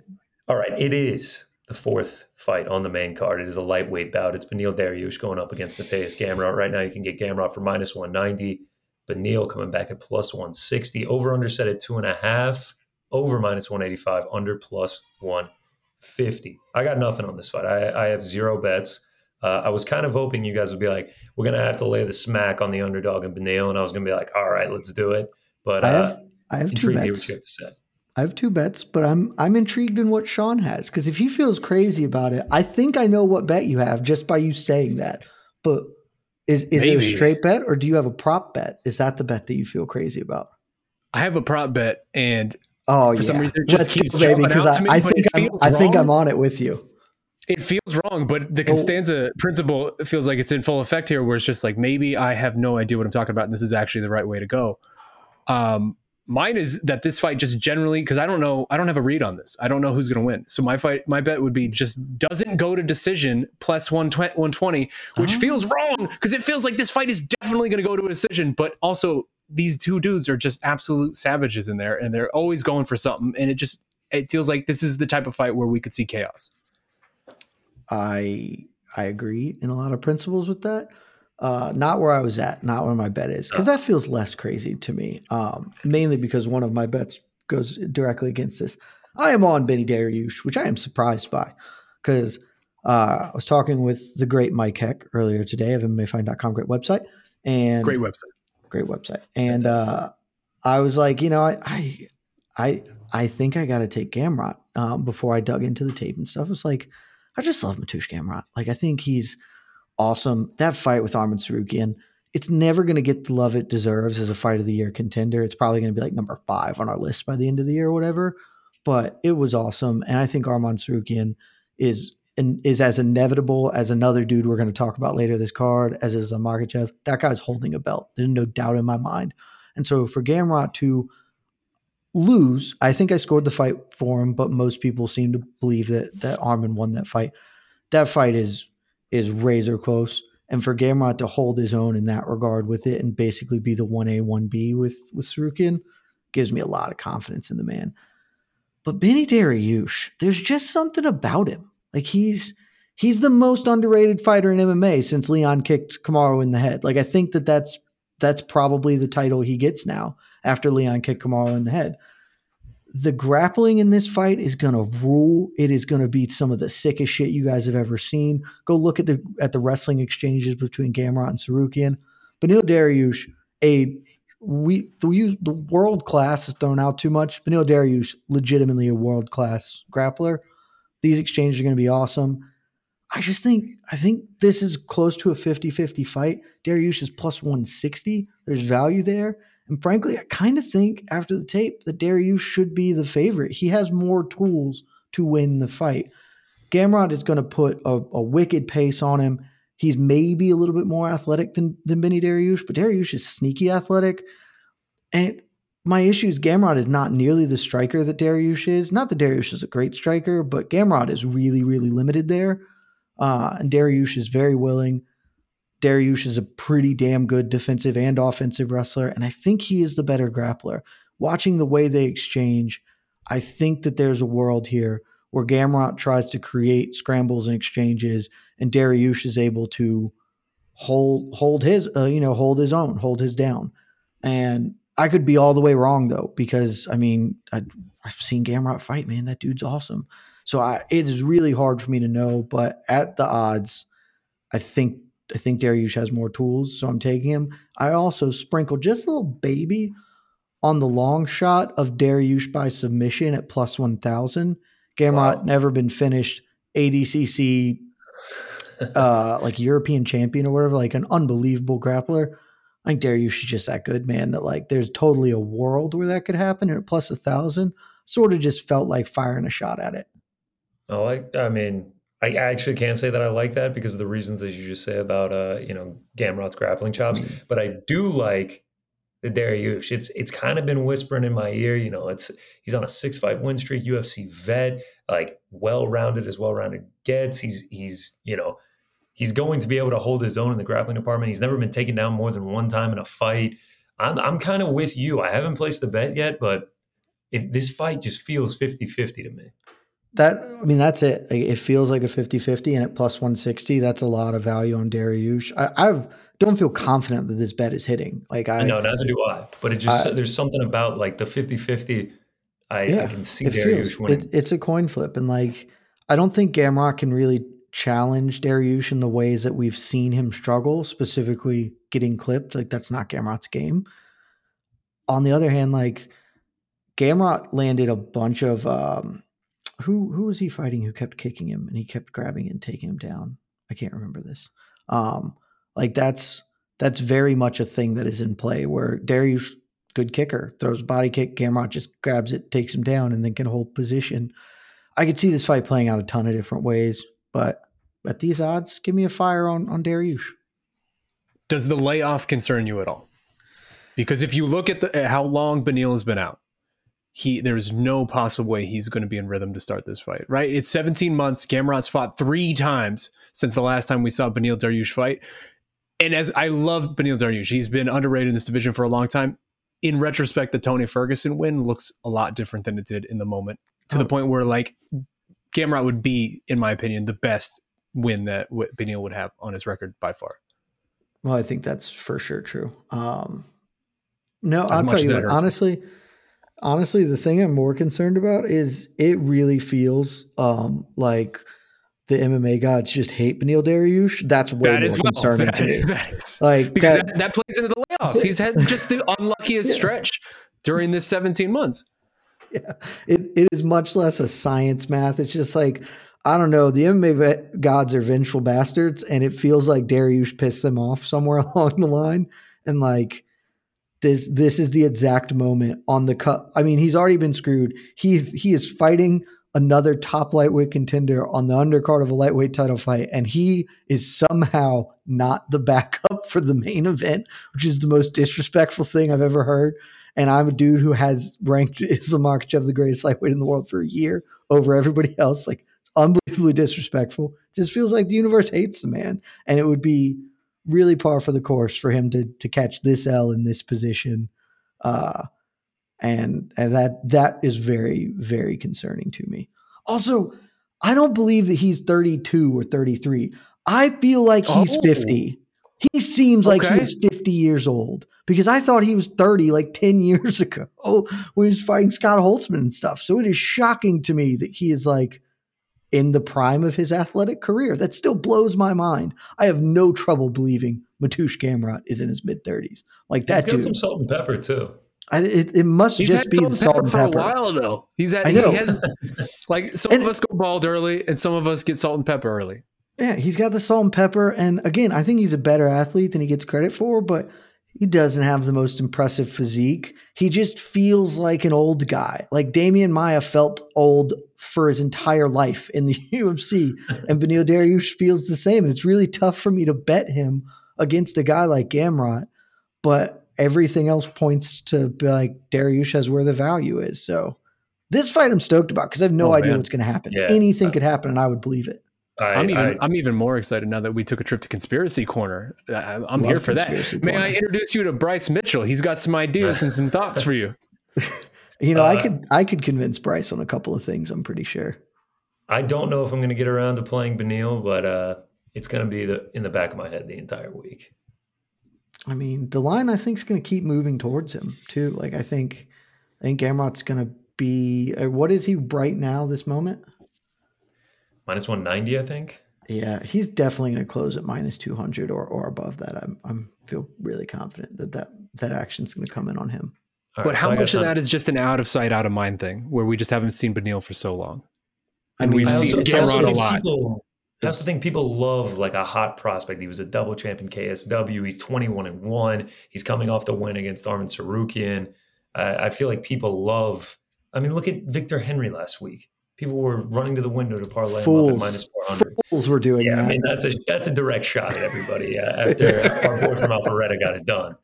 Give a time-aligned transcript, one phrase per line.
[0.47, 3.41] All right, it is the fourth fight on the main card.
[3.41, 4.35] It is a lightweight bout.
[4.35, 6.55] It's Beneil Dariush going up against Mateusz Gamrot.
[6.55, 8.61] Right now, you can get Gamrot for minus 190.
[9.09, 11.07] Beneil coming back at plus 160.
[11.07, 12.75] Over under set at two and a half.
[13.11, 14.25] Over minus 185.
[14.33, 16.59] Under plus 150.
[16.75, 17.65] I got nothing on this fight.
[17.65, 19.01] I, I have zero bets.
[19.43, 21.77] Uh, I was kind of hoping you guys would be like, we're going to have
[21.79, 23.69] to lay the smack on the underdog and Beneil.
[23.69, 25.29] And I was going to be like, all right, let's do it.
[25.65, 26.21] But I uh, have
[26.51, 27.23] I have two intrigued to hear bets.
[27.23, 27.69] what you have to say.
[28.17, 31.29] I have two bets, but I'm I'm intrigued in what Sean has because if he
[31.29, 34.53] feels crazy about it, I think I know what bet you have just by you
[34.53, 35.23] saying that.
[35.63, 35.85] But
[36.49, 38.81] is is it a straight bet or do you have a prop bet?
[38.85, 40.49] Is that the bet that you feel crazy about?
[41.15, 42.57] I have a prop bet, and
[42.89, 44.79] Oh For yeah, some reason, it just Let's keeps go, baby, jumping because out I,
[44.79, 46.89] to me, I think it I'm, feels I think I'm on it with you.
[47.49, 48.67] It feels wrong, but the Oh.
[48.73, 52.35] Costanza principle feels like it's in full effect here, where it's just like maybe I
[52.35, 54.47] have no idea what I'm talking about, and this is actually the right way to
[54.47, 54.79] go.
[55.47, 55.97] Um,
[56.27, 59.03] mine is that this fight just generally because I don't know, I don't have a
[59.03, 59.57] read on this.
[59.61, 60.45] I don't know who's going to win.
[60.47, 64.91] So my fight, my bet would be just doesn't go to decision plus 120, 120
[65.17, 65.39] which Oh.
[65.41, 68.09] feels wrong because it feels like this fight is definitely going to go to a
[68.09, 72.63] decision, but also these two dudes are just absolute savages in there, and they're always
[72.63, 73.81] going for something, and it just
[74.11, 76.51] it feels like this is the type of fight where we could see chaos.
[77.91, 78.65] I
[78.97, 80.89] I agree in a lot of principles with that.
[81.41, 84.35] Uh, not where I was at, not where my bet is, because that feels less
[84.35, 85.23] crazy to me.
[85.31, 88.77] Um, mainly because one of my bets goes directly against this.
[89.17, 91.53] I am on Benny Dariush, which I am surprised by,
[92.03, 92.41] because
[92.85, 97.05] uh, I was talking with the great Mike Heck earlier today of MMAFighting.com, great website,
[97.45, 98.33] and Great website.
[98.69, 99.23] great website.
[99.37, 100.11] And uh,
[100.65, 102.09] I was like, you know, I I
[102.57, 102.83] I,
[103.13, 106.27] I think I got to take Gamrot um, before I dug into the tape and
[106.29, 106.51] stuff.
[106.51, 106.89] It's like
[107.39, 108.43] I just love Mateusz Gamrot.
[108.57, 109.37] Like I think he's
[109.97, 110.53] awesome.
[110.59, 111.95] That fight with Arman Tsarukyan,
[112.35, 114.91] it's never going to get the love it deserves as a fight of the year
[114.91, 115.45] contender.
[115.45, 117.67] It's probably going to be like number five on our list by the end of
[117.67, 118.37] the year or whatever.
[118.85, 121.37] But it was awesome, and I think Arman Tsarukyan
[121.79, 125.53] is and is as inevitable as another dude we're going to talk about later this
[125.53, 126.91] card, as is Makhachev.
[127.05, 128.11] That guy's holding a belt.
[128.17, 129.33] There's no doubt in my mind.
[129.77, 131.09] And so for Gamrot to
[132.19, 135.89] lose, I think I scored the fight for him, but most people seem to believe
[135.89, 137.33] that that Arman won that fight.
[137.91, 138.67] That fight is
[139.11, 140.23] is razor close.
[140.51, 143.75] And for Gamrot to hold his own in that regard with it and basically be
[143.75, 145.81] the one A, one B with with Tsarukyan
[146.33, 147.95] gives me a lot of confidence in the man.
[148.85, 151.71] But Benny Dariush, there's just something about him.
[151.93, 152.55] Like he's
[152.95, 156.85] he's the most underrated fighter in MMA since Leon kicked Kamaru in the head.
[156.85, 157.79] Like I think that that's
[158.21, 161.97] that's probably the title he gets now after Leon kicked Kamaru in the head.
[162.95, 165.51] The grappling in this fight is gonna rule.
[165.59, 168.43] It is gonna be some of the sickest shit you guys have ever seen.
[168.65, 171.99] Go look at the at the wrestling exchanges between Gamrot and Tsarukyan.
[172.41, 173.29] Beneil Dariush,
[173.63, 173.95] a
[174.41, 177.45] we the, the world class is thrown out too much.
[177.45, 180.39] Beneil Dariush, legitimately a world class grappler.
[181.03, 182.41] These exchanges are going to be awesome.
[183.11, 186.41] I just think I think this is close to a 50-50 fight.
[186.65, 188.29] Dariush is plus 160.
[188.47, 189.39] There's value there.
[189.69, 193.53] And frankly, I kind of think after the tape that Dariush should be the favorite.
[193.53, 194.83] He has more tools
[195.13, 196.11] to win the fight.
[196.71, 199.41] Gamrot is going to put a, a wicked pace on him.
[199.77, 203.71] He's maybe a little bit more athletic than, than Benny Dariush, but Dariush is sneaky
[203.71, 204.23] athletic.
[205.13, 205.41] And
[205.85, 208.93] my issue is Gamrot is not nearly the striker that Dariush is.
[208.93, 212.61] Not that Dariush is a great striker, but Gamrot is really, really limited there.
[213.19, 215.03] Uh, and Dariush is very willing.
[215.81, 219.97] Dariush is a pretty damn good defensive and offensive wrestler, and I think he is
[219.97, 220.81] the better grappler.
[221.19, 222.83] Watching the way they exchange,
[223.29, 228.29] I think that there's a world here where Gamrot tries to create scrambles and exchanges,
[228.59, 230.13] and Dariush is able to
[230.73, 233.73] hold hold his uh, you know hold his own, hold his down.
[234.23, 237.65] And I could be all the way wrong though, because I mean I,
[238.05, 239.27] I've seen Gamrot fight, man.
[239.27, 240.07] That dude's awesome.
[240.49, 243.85] So I, it is really hard for me to know, but at the odds,
[244.51, 244.99] I think
[245.35, 247.51] I think Dariush has more tools, so I'm taking him.
[247.77, 249.93] I also sprinkle just a little baby
[250.63, 254.57] on the long shot of Dariush by submission at plus one thousand.
[254.97, 255.43] Gamrot Wow.
[255.43, 256.41] never been finished
[256.75, 257.81] ADCC
[258.97, 262.37] uh like European champion or whatever, like an unbelievable grappler.
[262.87, 266.07] I think Dariush is just that good, man, that like there's totally a world where
[266.07, 267.75] that could happen and at plus a thousand.
[268.07, 270.07] Sort of just felt like firing a shot at it.
[270.89, 271.37] I like.
[271.37, 274.51] I mean, I actually can't say that I like that because of the reasons that
[274.51, 277.21] you just say about uh, you know, Gamrot's grappling chops.
[277.47, 278.65] But I do like
[279.23, 279.93] the Dariush.
[279.93, 281.77] It's it's kind of been whispering in my ear.
[281.77, 282.31] You know, it's
[282.63, 286.85] he's on a six fight win streak, UFC vet, like well rounded as well rounded
[287.05, 287.39] gets.
[287.39, 288.59] He's he's you know
[289.13, 291.29] he's going to be able to hold his own in the grappling department.
[291.29, 293.57] He's never been taken down more than one time in a fight.
[293.99, 295.21] I'm I'm kind of with you.
[295.21, 296.73] I haven't placed the bet yet, but
[297.31, 299.51] if this fight just feels 50-50 to me.
[300.15, 301.27] That I mean, that's it.
[301.31, 304.91] It feels like a 50-50 and at plus 160, that's a lot of value on
[304.91, 305.53] Dariush.
[305.57, 306.07] I I've,
[306.39, 308.25] don't feel confident that this bet is hitting.
[308.31, 309.47] Like I, I know, neither do I.
[309.61, 312.13] But it just I- there's something about like the 50-50.
[312.71, 314.21] I, I can see it Dariush winning.
[314.21, 315.69] it, it's a coin flip, and like
[316.09, 320.33] I don't think Gamrot can really challenge Dariush in the ways that we've seen him
[320.33, 322.55] struggle, specifically getting clipped.
[322.55, 323.87] Like that's not Gamrot's game.
[325.07, 326.09] On the other hand, like
[326.99, 329.23] Gamrot landed a bunch of um,
[329.83, 332.89] who who was he fighting who kept kicking him and he kept grabbing and taking
[332.89, 333.37] him down.
[333.71, 334.49] I can't remember this.
[334.89, 335.37] Um,
[335.77, 336.43] like that's
[336.79, 339.53] that's very much a thing that is in play where Dariush
[339.95, 340.55] good kicker.
[340.61, 341.37] Throws body kick.
[341.37, 344.33] Gamrot just grabs it, takes him down, and then can hold position.
[344.97, 347.63] I could see this fight playing out a ton of different ways, but
[348.07, 350.25] at these odds, give me a fire on on Dariush.
[351.49, 353.09] Does the layoff concern you at all?
[353.97, 356.39] Because if you look at, the, at how long Beneil has been out,
[357.19, 360.25] he there's no possible way he's going to be in rhythm to start this fight.
[360.29, 360.49] Right?
[360.49, 361.47] It's 17 months.
[361.47, 365.25] Gamrot's fought three times since the last time we saw Beneil Dariush fight.
[365.99, 369.09] And as I love Beneil Dariush, he's been underrated in this division for a long
[369.09, 369.37] time.
[369.83, 373.27] In retrospect, the Tony Ferguson win looks a lot different than it did in the
[373.27, 373.59] moment,
[373.89, 373.99] to oh.
[373.99, 374.77] the point where like
[375.53, 377.61] Gamrot would be, in my opinion, the best
[377.95, 380.37] win that Beneil would have on his record by far.
[381.25, 382.73] Well, I think that's for sure true.
[382.93, 383.45] Um,
[384.41, 385.83] no, as I'll tell you, what, honestly,
[386.63, 391.41] honestly, the thing I'm more concerned about is it really feels um, like
[392.09, 394.27] the MMA gods just hate Beneil Dariush.
[394.29, 395.13] That's way that more well.
[395.13, 395.83] concerning that, to me.
[395.83, 398.23] That is, like because that, that, plays into the layoff.
[398.23, 399.77] He's had just the unluckiest yeah.
[399.77, 400.21] stretch
[400.65, 401.85] during this 17 months.
[402.51, 402.73] Yeah,
[403.07, 405.21] it, it is much less a science math.
[405.21, 405.83] It's just like
[406.25, 406.71] I don't know.
[406.71, 411.39] The MMA gods are vengeful bastards, and it feels like Dariush pissed them off somewhere
[411.55, 412.29] along the line.
[412.67, 413.25] And like
[414.01, 416.51] this, this is the exact moment on the cut.
[416.55, 417.75] I mean, he's already been screwed.
[417.97, 419.25] He he is fighting
[419.55, 424.17] another top lightweight contender on the undercard of a lightweight title fight, and he is
[424.17, 429.21] somehow not the backup for the main event, which is the most disrespectful thing I've
[429.21, 429.75] ever heard.
[430.17, 433.81] And I'm a dude who has ranked Islam the greatest lightweight in the world for
[433.81, 435.47] a year over everybody else.
[435.47, 435.65] Like
[435.97, 437.35] unbelievably disrespectful.
[437.57, 440.17] Just feels like the universe hates the man, and it would be
[440.69, 444.29] really par for the course for him to to catch this L in this position,
[444.83, 445.25] uh,
[446.01, 449.49] and and that that is very very concerning to me.
[449.87, 450.33] Also,
[450.83, 453.33] I don't believe that he's 32 or 33.
[453.67, 454.83] I feel like he's oh.
[454.83, 455.41] 50.
[455.93, 456.81] He seems like okay.
[456.81, 460.67] he's 50 years old because I thought he was 30 like 10 years ago
[461.35, 463.01] when he was fighting Scott Holtzman and stuff.
[463.01, 465.23] So it is shocking to me that he is like
[465.93, 467.77] in the prime of his athletic career.
[467.77, 469.15] That still blows my mind.
[469.39, 472.85] I have no trouble believing Mateusz Gamrot is in his mid thirties.
[473.09, 473.45] Like that.
[473.45, 473.63] He's got dude.
[473.63, 474.75] some salt and pepper too.
[475.11, 477.53] I, it, it must He's just be salt the salt and pepper, for a while
[477.53, 477.89] though.
[477.97, 478.27] He's had.
[478.27, 478.51] I know.
[478.51, 478.75] He has,
[479.49, 482.07] like some and, of us go bald early, and some of us get salt and
[482.07, 482.63] pepper early.
[482.99, 486.13] Yeah, he's got the salt and pepper, and again, I think he's a better athlete
[486.13, 487.01] than he gets credit for.
[487.01, 487.31] But
[487.79, 489.95] he doesn't have the most impressive physique.
[490.15, 492.27] He just feels like an old guy.
[492.33, 496.73] Like Demian Maia felt old for his entire life in the UFC,
[497.09, 498.65] and Beneil Dariush feels the same.
[498.65, 500.45] And it's really tough for me to bet him
[500.79, 502.27] against a guy like Gamrot,
[502.83, 507.05] but everything else points to be like Dariush has where the value is.
[507.05, 507.37] So
[507.91, 509.59] this fight I'm stoked about because I have no oh, idea man.
[509.59, 510.13] what's going to happen.
[510.13, 510.27] Yeah.
[510.29, 511.83] Anything uh, could happen, and I would believe it.
[512.21, 514.49] I, am even I, am even more excited now that we took a trip to
[514.49, 515.55] Conspiracy Corner.
[515.69, 516.69] I, am here for that.
[516.69, 517.05] Corner.
[517.05, 518.63] May I introduce you to Bryce Mitchell?
[518.63, 520.55] He's got some ideas and some thoughts for you.
[521.61, 524.11] you know, uh, I could I could convince Bryce on a couple of things.
[524.11, 524.79] I'm pretty sure.
[525.49, 528.17] I don't know if I'm going to get around to playing Beneil, but uh,
[528.55, 530.93] it's going to be the, in the back of my head the entire week.
[532.07, 534.91] I mean, the line I think is going to keep moving towards him too.
[534.91, 535.69] Like I think,
[536.21, 537.95] I think Gamrot's going to be.
[537.95, 539.27] Uh, what is he right now?
[539.27, 539.85] This moment
[541.29, 542.43] minus 190, I think.
[542.69, 546.03] Yeah, he's definitely going to close at minus 200 or, or above that.
[546.03, 549.73] I'm, I'm feel really confident that that, that action's going to come in on him.
[550.17, 552.05] All but right, how so much of that is just an out of sight, out
[552.05, 554.43] of mind thing where we just haven't seen Beneil for so long?
[555.21, 556.57] And I mean, we've seen Gamrot a lot.
[556.57, 557.05] People,
[557.41, 557.81] that's the thing.
[557.81, 559.61] People love like a hot prospect.
[559.61, 561.25] He was a double champion KSW.
[561.25, 562.49] He's 21 and one.
[562.71, 564.93] He's coming off the win against Arman Tsarukyan.
[565.35, 566.97] Uh, I feel like people love.
[567.33, 569.09] I mean, look at Victor Henry last week
[569.39, 571.31] people were running to the window to parlay Fools.
[571.31, 572.17] him minus 400.
[572.29, 573.05] Fools were doing yeah, that.
[573.07, 576.51] I mean, that's a that's a direct shot at everybody uh, after our boy from
[576.51, 577.57] Alpharetta got it done.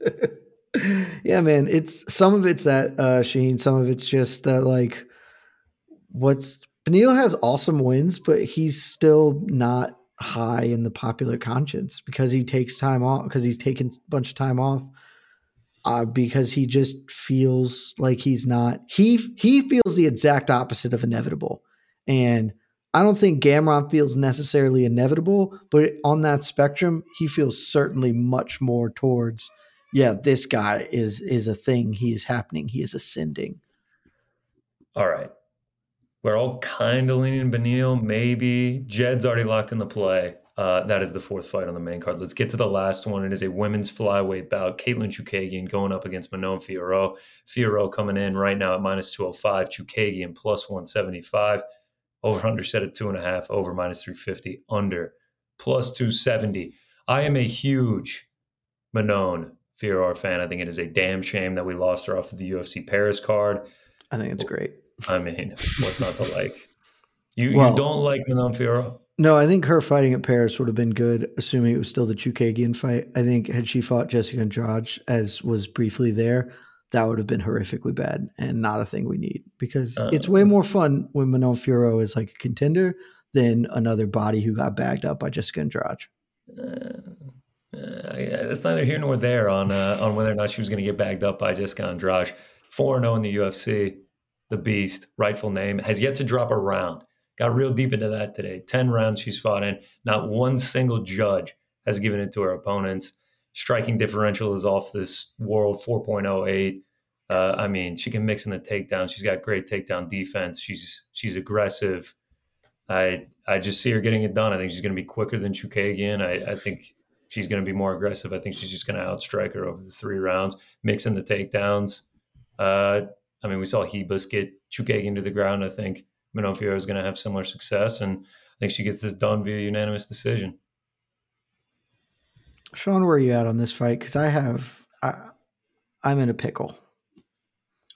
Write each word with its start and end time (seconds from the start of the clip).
yeah, 1.24 1.40
man. 1.42 1.68
It's 1.68 2.10
some 2.12 2.32
of 2.32 2.46
it's 2.46 2.64
that 2.64 2.98
uh 2.98 3.22
Sheen, 3.22 3.58
some 3.58 3.74
of 3.74 3.90
it's 3.90 4.06
just 4.06 4.44
that 4.44 4.62
like 4.62 5.04
what's 6.12 6.60
Beneil 6.88 7.14
has 7.14 7.34
awesome 7.42 7.80
wins, 7.80 8.20
but 8.20 8.44
he's 8.44 8.82
still 8.82 9.42
not 9.46 9.98
high 10.20 10.62
in 10.62 10.84
the 10.84 10.90
popular 10.90 11.36
conscience 11.36 12.00
because 12.00 12.30
he 12.32 12.42
takes 12.42 12.78
time 12.78 13.02
off 13.02 13.24
because 13.24 13.42
he's 13.42 13.58
taken 13.58 13.88
a 13.88 14.10
bunch 14.10 14.28
of 14.28 14.34
time 14.36 14.60
off 14.60 14.82
uh, 15.86 16.04
because 16.04 16.52
he 16.52 16.66
just 16.66 16.96
feels 17.10 17.94
like 17.98 18.20
he's 18.20 18.46
not 18.46 18.80
he 18.88 19.16
he 19.36 19.66
feels 19.68 19.96
the 19.96 20.06
exact 20.06 20.50
opposite 20.50 20.92
of 20.92 21.04
inevitable. 21.04 21.62
And 22.06 22.52
i 22.94 23.02
don't 23.02 23.18
think 23.18 23.42
gamrot 23.42 23.90
feels 23.90 24.16
necessarily 24.16 24.84
inevitable 24.84 25.58
but 25.70 25.92
on 26.04 26.22
that 26.22 26.44
spectrum 26.44 27.02
he 27.18 27.26
feels 27.26 27.66
certainly 27.66 28.12
much 28.12 28.60
more 28.60 28.88
towards 28.88 29.50
yeah 29.92 30.14
this 30.14 30.46
guy 30.46 30.86
is 30.92 31.20
is 31.20 31.48
a 31.48 31.54
thing. 31.54 31.92
He 31.92 32.12
is 32.12 32.24
happening. 32.24 32.68
He 32.68 32.82
is 32.82 32.94
ascending. 32.94 33.60
All 34.94 35.08
right. 35.08 35.30
We're 36.22 36.36
all 36.36 36.58
kind 36.58 37.08
of 37.10 37.18
leaning 37.18 37.50
Beneil, 37.50 38.02
maybe. 38.02 38.82
Jed's 38.86 39.24
already 39.24 39.44
locked 39.44 39.72
in 39.72 39.78
the 39.78 39.86
play. 39.86 40.34
Uh, 40.56 40.84
that 40.86 41.02
is 41.02 41.12
the 41.12 41.20
fourth 41.20 41.46
fight 41.48 41.68
on 41.68 41.74
the 41.74 41.80
main 41.80 42.00
card. 42.00 42.18
Let's 42.18 42.32
get 42.32 42.48
to 42.50 42.56
the 42.56 42.66
last 42.66 43.06
one. 43.06 43.24
It 43.26 43.32
is 43.32 43.42
a 43.42 43.50
women's 43.50 43.90
flyweight 43.90 44.48
bout. 44.48 44.78
Katlyn 44.78 45.10
Chookagian 45.10 45.70
going 45.70 45.92
up 45.92 46.06
against 46.06 46.32
Manon 46.32 46.58
Fiorot. 46.58 47.16
Fiorot 47.46 47.92
coming 47.92 48.16
in 48.16 48.34
right 48.36 48.56
now 48.56 48.74
at 48.74 48.80
minus 48.80 49.10
205. 49.12 49.68
Chookagian 49.68 50.34
plus 50.34 50.70
175. 50.70 51.62
Over 52.22 52.46
under 52.46 52.64
set 52.64 52.82
at 52.82 52.94
two 52.94 53.10
and 53.10 53.18
a 53.18 53.20
half. 53.20 53.50
Over 53.50 53.74
minus 53.74 54.02
350. 54.02 54.62
Under 54.70 55.12
plus 55.58 55.92
270. 55.92 56.72
I 57.06 57.20
am 57.22 57.36
a 57.36 57.42
huge 57.44 58.26
Manon 58.94 59.52
Fiorot 59.78 60.16
fan. 60.16 60.40
I 60.40 60.46
think 60.48 60.62
it 60.62 60.68
is 60.68 60.78
a 60.78 60.86
damn 60.86 61.20
shame 61.20 61.54
that 61.56 61.66
we 61.66 61.74
lost 61.74 62.06
her 62.06 62.16
off 62.16 62.32
of 62.32 62.38
the 62.38 62.50
UFC 62.52 62.86
Paris 62.86 63.20
card. 63.20 63.66
I 64.10 64.16
think 64.16 64.32
it's 64.32 64.44
great. 64.44 64.72
I 65.06 65.18
mean, 65.18 65.50
what's 65.80 66.00
not 66.00 66.16
to 66.16 66.22
like? 66.34 66.66
You 67.34 67.54
Well- 67.58 67.70
you 67.72 67.76
don't 67.76 68.02
like 68.02 68.22
Manon 68.26 68.54
Fiorot? 68.54 69.00
No, 69.18 69.36
I 69.36 69.46
think 69.46 69.64
her 69.64 69.80
fighting 69.80 70.12
at 70.12 70.22
Paris 70.22 70.58
would 70.58 70.68
have 70.68 70.74
been 70.74 70.92
good, 70.92 71.30
assuming 71.38 71.74
it 71.74 71.78
was 71.78 71.88
still 71.88 72.04
the 72.04 72.14
Chookagian 72.14 72.76
fight. 72.76 73.08
I 73.16 73.22
think 73.22 73.48
had 73.48 73.66
she 73.66 73.80
fought 73.80 74.08
Jessica 74.08 74.40
Andrade, 74.40 74.90
as 75.08 75.42
was 75.42 75.66
briefly 75.66 76.10
there, 76.10 76.52
that 76.92 77.04
would 77.04 77.18
have 77.18 77.26
been 77.26 77.40
horrifically 77.40 77.94
bad 77.94 78.28
and 78.38 78.60
not 78.60 78.80
a 78.80 78.84
thing 78.84 79.08
we 79.08 79.18
need 79.18 79.44
because 79.58 79.98
it's 80.12 80.28
way 80.28 80.44
more 80.44 80.62
fun 80.62 81.08
when 81.12 81.30
Manon 81.30 81.54
Fiorot 81.54 82.02
is 82.02 82.14
like 82.14 82.30
a 82.30 82.38
contender 82.38 82.94
than 83.32 83.66
another 83.70 84.06
body 84.06 84.40
who 84.40 84.54
got 84.54 84.76
bagged 84.76 85.04
up 85.04 85.18
by 85.18 85.30
Jessica 85.30 85.60
Andrade. 85.60 86.04
Uh, 87.76 88.16
yeah, 88.16 88.44
that's 88.44 88.64
neither 88.64 88.84
here 88.84 88.98
nor 88.98 89.16
there 89.16 89.48
on 89.48 89.70
uh, 89.72 89.98
on 90.00 90.14
whether 90.14 90.30
or 90.30 90.34
not 90.34 90.50
she 90.50 90.60
was 90.60 90.70
going 90.70 90.78
to 90.78 90.84
get 90.84 90.96
bagged 90.96 91.24
up 91.24 91.38
by 91.38 91.52
Jessica 91.52 91.84
Andrade. 91.84 92.32
Four 92.70 93.00
zero 93.00 93.14
in 93.16 93.22
the 93.22 93.36
UFC. 93.36 93.96
The 94.48 94.56
Beast, 94.56 95.08
rightful 95.18 95.50
name, 95.50 95.80
has 95.80 95.98
yet 95.98 96.14
to 96.16 96.24
drop 96.24 96.52
a 96.52 96.56
round. 96.56 97.02
Got 97.38 97.54
real 97.54 97.70
deep 97.70 97.92
into 97.92 98.08
that 98.08 98.34
today. 98.34 98.60
Ten 98.66 98.90
rounds 98.90 99.20
she's 99.20 99.38
fought 99.38 99.62
in. 99.62 99.78
Not 100.04 100.28
one 100.28 100.58
single 100.58 101.00
judge 101.02 101.54
has 101.84 101.98
given 101.98 102.20
it 102.20 102.32
to 102.32 102.42
her 102.42 102.52
opponents. 102.52 103.12
Striking 103.52 103.98
differential 103.98 104.54
is 104.54 104.64
off 104.64 104.92
this 104.92 105.32
world 105.38 105.80
4.08. 105.86 106.82
Uh, 107.28 107.54
I 107.58 107.68
mean, 107.68 107.96
she 107.96 108.10
can 108.10 108.24
mix 108.24 108.46
in 108.46 108.52
the 108.52 108.58
takedown. 108.58 109.10
She's 109.10 109.22
got 109.22 109.42
great 109.42 109.66
takedown 109.66 110.08
defense. 110.08 110.60
She's 110.60 111.06
she's 111.12 111.36
aggressive. 111.36 112.14
I 112.88 113.26
I 113.46 113.58
just 113.58 113.80
see 113.80 113.90
her 113.92 114.00
getting 114.00 114.22
it 114.22 114.34
done. 114.34 114.52
I 114.52 114.58
think 114.58 114.70
she's 114.70 114.80
going 114.80 114.94
to 114.94 115.00
be 115.00 115.06
quicker 115.06 115.38
than 115.38 115.52
Chookagian. 115.52 116.22
I, 116.22 116.52
I 116.52 116.54
think 116.54 116.94
she's 117.28 117.48
going 117.48 117.62
to 117.62 117.66
be 117.66 117.76
more 117.76 117.94
aggressive. 117.94 118.32
I 118.32 118.38
think 118.38 118.54
she's 118.54 118.70
just 118.70 118.86
going 118.86 118.98
to 118.98 119.04
outstrike 119.04 119.54
her 119.54 119.66
over 119.66 119.82
the 119.82 119.90
three 119.90 120.18
rounds, 120.18 120.56
mix 120.82 121.06
in 121.06 121.14
the 121.14 121.22
takedowns. 121.22 122.02
Uh, 122.58 123.02
I 123.42 123.48
mean, 123.48 123.58
we 123.58 123.66
saw 123.66 123.84
Hebus 123.84 124.30
get 124.30 124.52
Chookagian 124.70 125.14
to 125.16 125.22
the 125.22 125.30
ground. 125.30 125.64
I 125.64 125.68
think 125.68 126.04
Manon 126.34 126.54
Fiorot 126.54 126.76
is 126.76 126.86
going 126.86 126.96
to 126.96 127.02
have 127.02 127.18
similar 127.18 127.44
success, 127.44 128.00
and 128.00 128.18
I 128.18 128.56
think 128.60 128.72
she 128.72 128.82
gets 128.82 129.00
this 129.00 129.12
done 129.12 129.42
via 129.44 129.58
unanimous 129.60 130.06
decision. 130.06 130.58
Sean, 132.74 133.04
where 133.06 133.14
are 133.16 133.18
you 133.18 133.32
at 133.32 133.46
on 133.46 133.56
this 133.56 133.72
fight? 133.72 133.98
Because 133.98 134.16
I 134.16 134.28
have, 134.28 134.80
I, 135.02 135.14
I'm 136.02 136.18
in 136.18 136.28
a 136.28 136.34
pickle. 136.34 136.76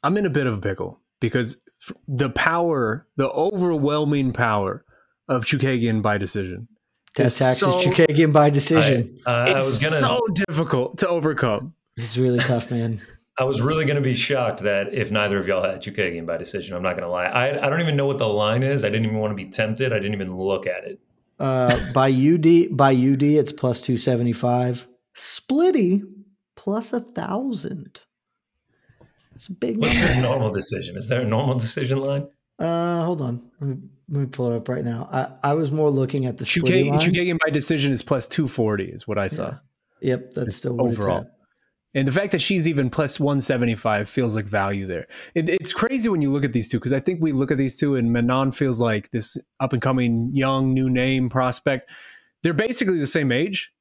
I'm 0.03 0.17
in 0.17 0.25
a 0.25 0.31
bit 0.31 0.47
of 0.47 0.57
a 0.57 0.61
pickle 0.61 1.01
because 1.21 1.61
the 2.09 2.31
power, 2.31 3.07
the 3.17 3.29
overwhelming 3.31 4.33
power 4.33 4.85
of 5.29 5.45
Chookagian 5.45 6.01
by 6.01 6.17
decision. 6.17 6.69
Death 7.15 7.37
taxes 7.39 7.59
so- 7.59 7.81
Chookagian 7.81 8.33
by 8.33 8.49
decision. 8.51 9.19
I, 9.27 9.31
uh, 9.31 9.35
I 9.49 9.51
It's 9.57 9.67
was 9.67 9.79
gonna. 9.83 9.97
so 10.01 10.27
difficult 10.49 10.99
to 10.99 11.09
overcome. 11.09 11.75
It's 11.97 12.17
really 12.17 12.39
tough, 12.39 12.71
man. 12.71 13.01
I 13.41 13.45
was 13.45 13.63
really 13.63 13.87
going 13.87 13.97
to 13.97 14.03
be 14.03 14.15
shocked 14.15 14.61
that 14.65 14.93
if 14.93 15.11
neither 15.11 15.39
of 15.39 15.49
y'all 15.49 15.63
had 15.63 15.81
Chookagian 15.81 16.27
by 16.27 16.37
decision. 16.37 16.77
I'm 16.77 16.83
not 16.83 16.93
going 16.93 17.05
to 17.05 17.09
lie. 17.09 17.25
I, 17.25 17.67
I 17.67 17.71
don't 17.71 17.81
even 17.81 17.97
know 17.97 18.05
what 18.05 18.19
the 18.19 18.29
line 18.29 18.63
is. 18.63 18.85
I 18.85 18.91
didn't 18.91 19.07
even 19.07 19.17
want 19.17 19.31
to 19.31 19.35
be 19.35 19.51
tempted. 19.51 19.95
I 19.95 19.97
didn't 19.97 20.13
even 20.13 20.37
look 20.37 20.67
at 20.67 20.85
it. 20.85 21.01
Uh, 21.39 21.75
by 21.95 22.11
UD, 22.11 22.77
by 22.77 22.93
UD, 22.93 23.23
it's 23.23 23.51
plus 23.51 23.81
two 23.81 23.97
seventy 23.97 24.35
five. 24.35 24.87
Splitty 25.17 26.03
plus 26.55 26.93
a 26.93 27.01
thousand. 27.01 28.03
It's 29.35 29.47
a 29.49 29.53
big 29.53 29.79
What's 29.79 29.95
his 29.95 30.17
number. 30.17 30.29
normal 30.29 30.53
decision? 30.53 30.99
Is 30.99 31.09
there 31.09 31.23
a 31.23 31.25
normal 31.25 31.59
decision 31.59 31.99
line? 31.99 32.29
Uh, 32.59 33.05
hold 33.07 33.23
on. 33.23 33.51
Let 33.59 33.71
me, 33.71 33.77
let 34.11 34.21
me 34.21 34.27
pull 34.27 34.53
it 34.53 34.57
up 34.57 34.69
right 34.69 34.85
now. 34.85 35.09
I, 35.11 35.53
I 35.53 35.55
was 35.55 35.71
more 35.71 35.89
looking 35.89 36.27
at 36.27 36.37
the 36.37 36.45
Splitty 36.45 36.61
Chookagian, 36.61 36.91
line. 36.91 37.01
Chookagian 37.01 37.39
by 37.39 37.49
decision 37.49 37.91
is 37.91 38.03
plus 38.03 38.29
240 38.29 38.85
is 38.85 39.09
what 39.09 39.17
I 39.17 39.29
saw. 39.29 39.55
Yep, 40.03 40.35
that's 40.35 40.57
still 40.57 40.75
what 40.75 40.93
overall. 40.93 41.27
It's 41.95 41.97
at. 41.97 42.01
And 42.01 42.09
the 42.09 42.13
fact 42.13 42.33
that 42.33 42.41
she's 42.43 42.69
even 42.69 42.91
plus 42.91 43.21
175 43.21 44.09
feels 44.09 44.37
like 44.37 44.45
value 44.47 44.87
there. 44.87 45.07
It, 45.35 45.49
it's 45.49 45.73
crazy 45.73 46.09
when 46.09 46.23
you 46.23 46.31
look 46.33 46.45
at 46.45 46.53
these 46.53 46.69
two 46.69 46.79
because 46.79 46.93
I 46.93 47.01
think 47.01 47.21
we 47.21 47.33
look 47.33 47.51
at 47.51 47.59
these 47.59 47.77
two 47.77 47.97
and 47.97 48.13
Manon 48.13 48.53
feels 48.53 48.81
like 48.81 49.11
this 49.11 49.37
up 49.61 49.73
and 49.73 49.83
coming 49.83 50.31
young 50.33 50.73
new 50.75 50.89
name 50.91 51.29
prospect. 51.29 51.91
They're 52.43 52.53
basically 52.53 52.99
the 52.99 53.07
same 53.07 53.33
age. 53.33 53.73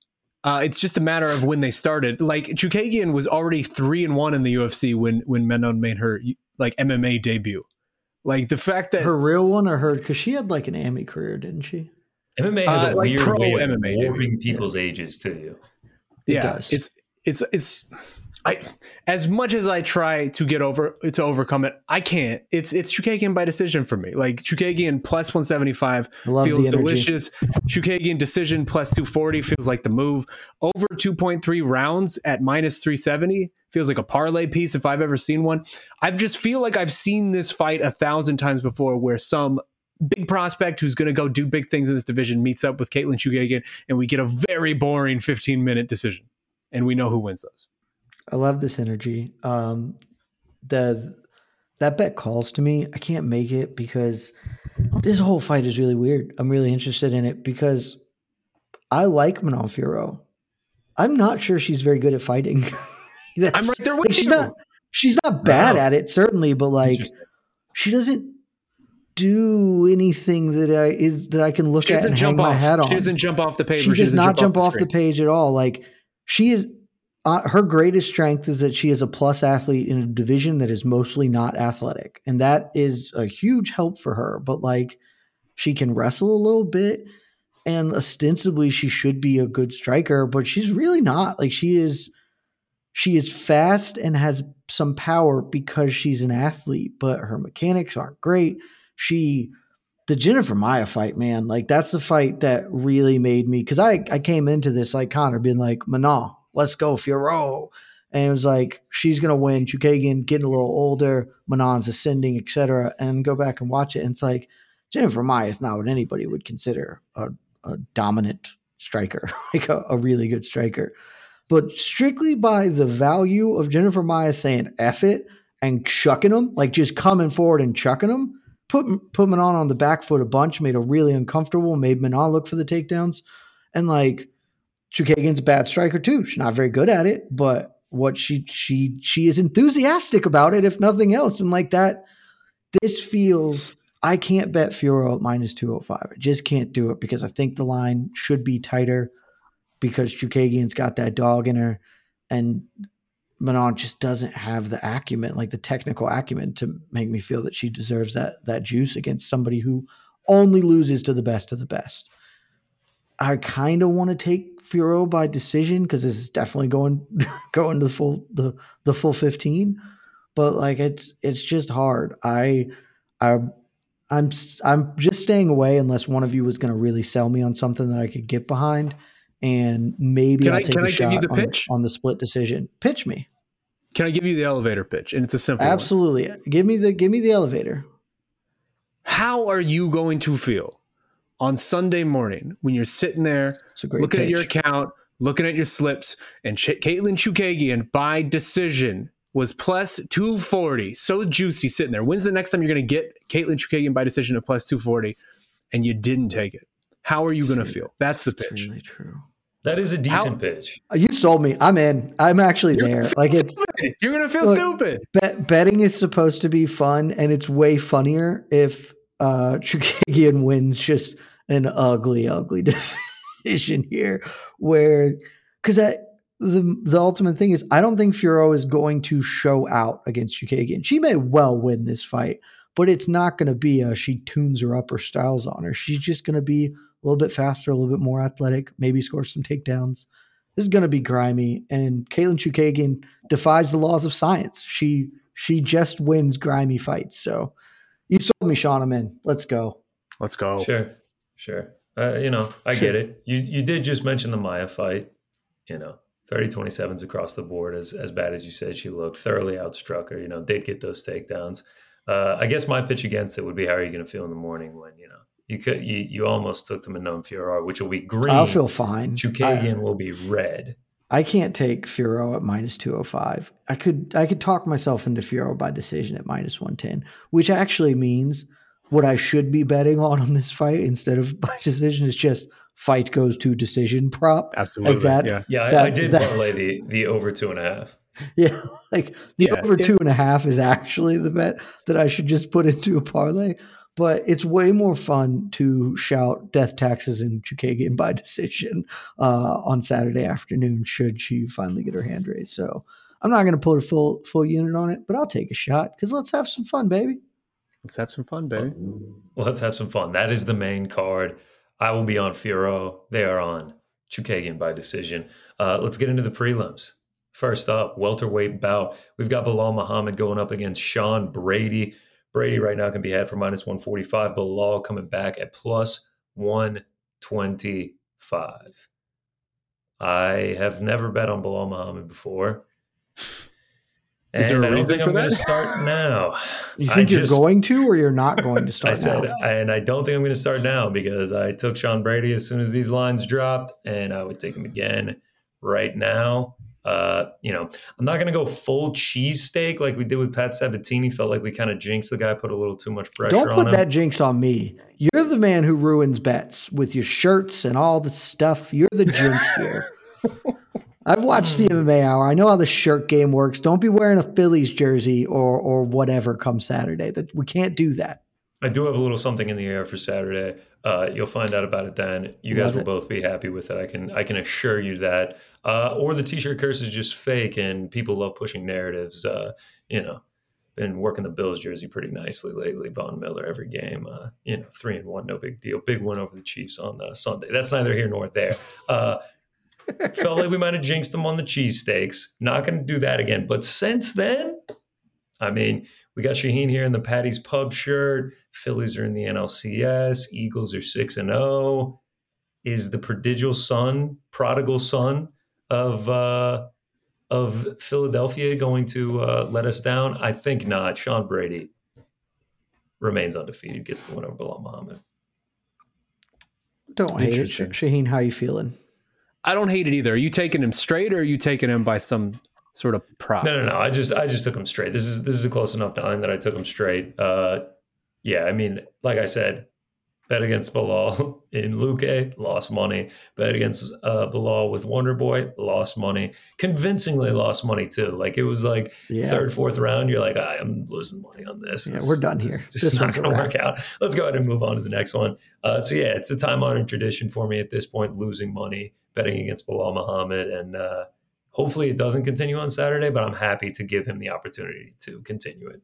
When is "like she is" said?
75.52-76.68, 91.40-92.12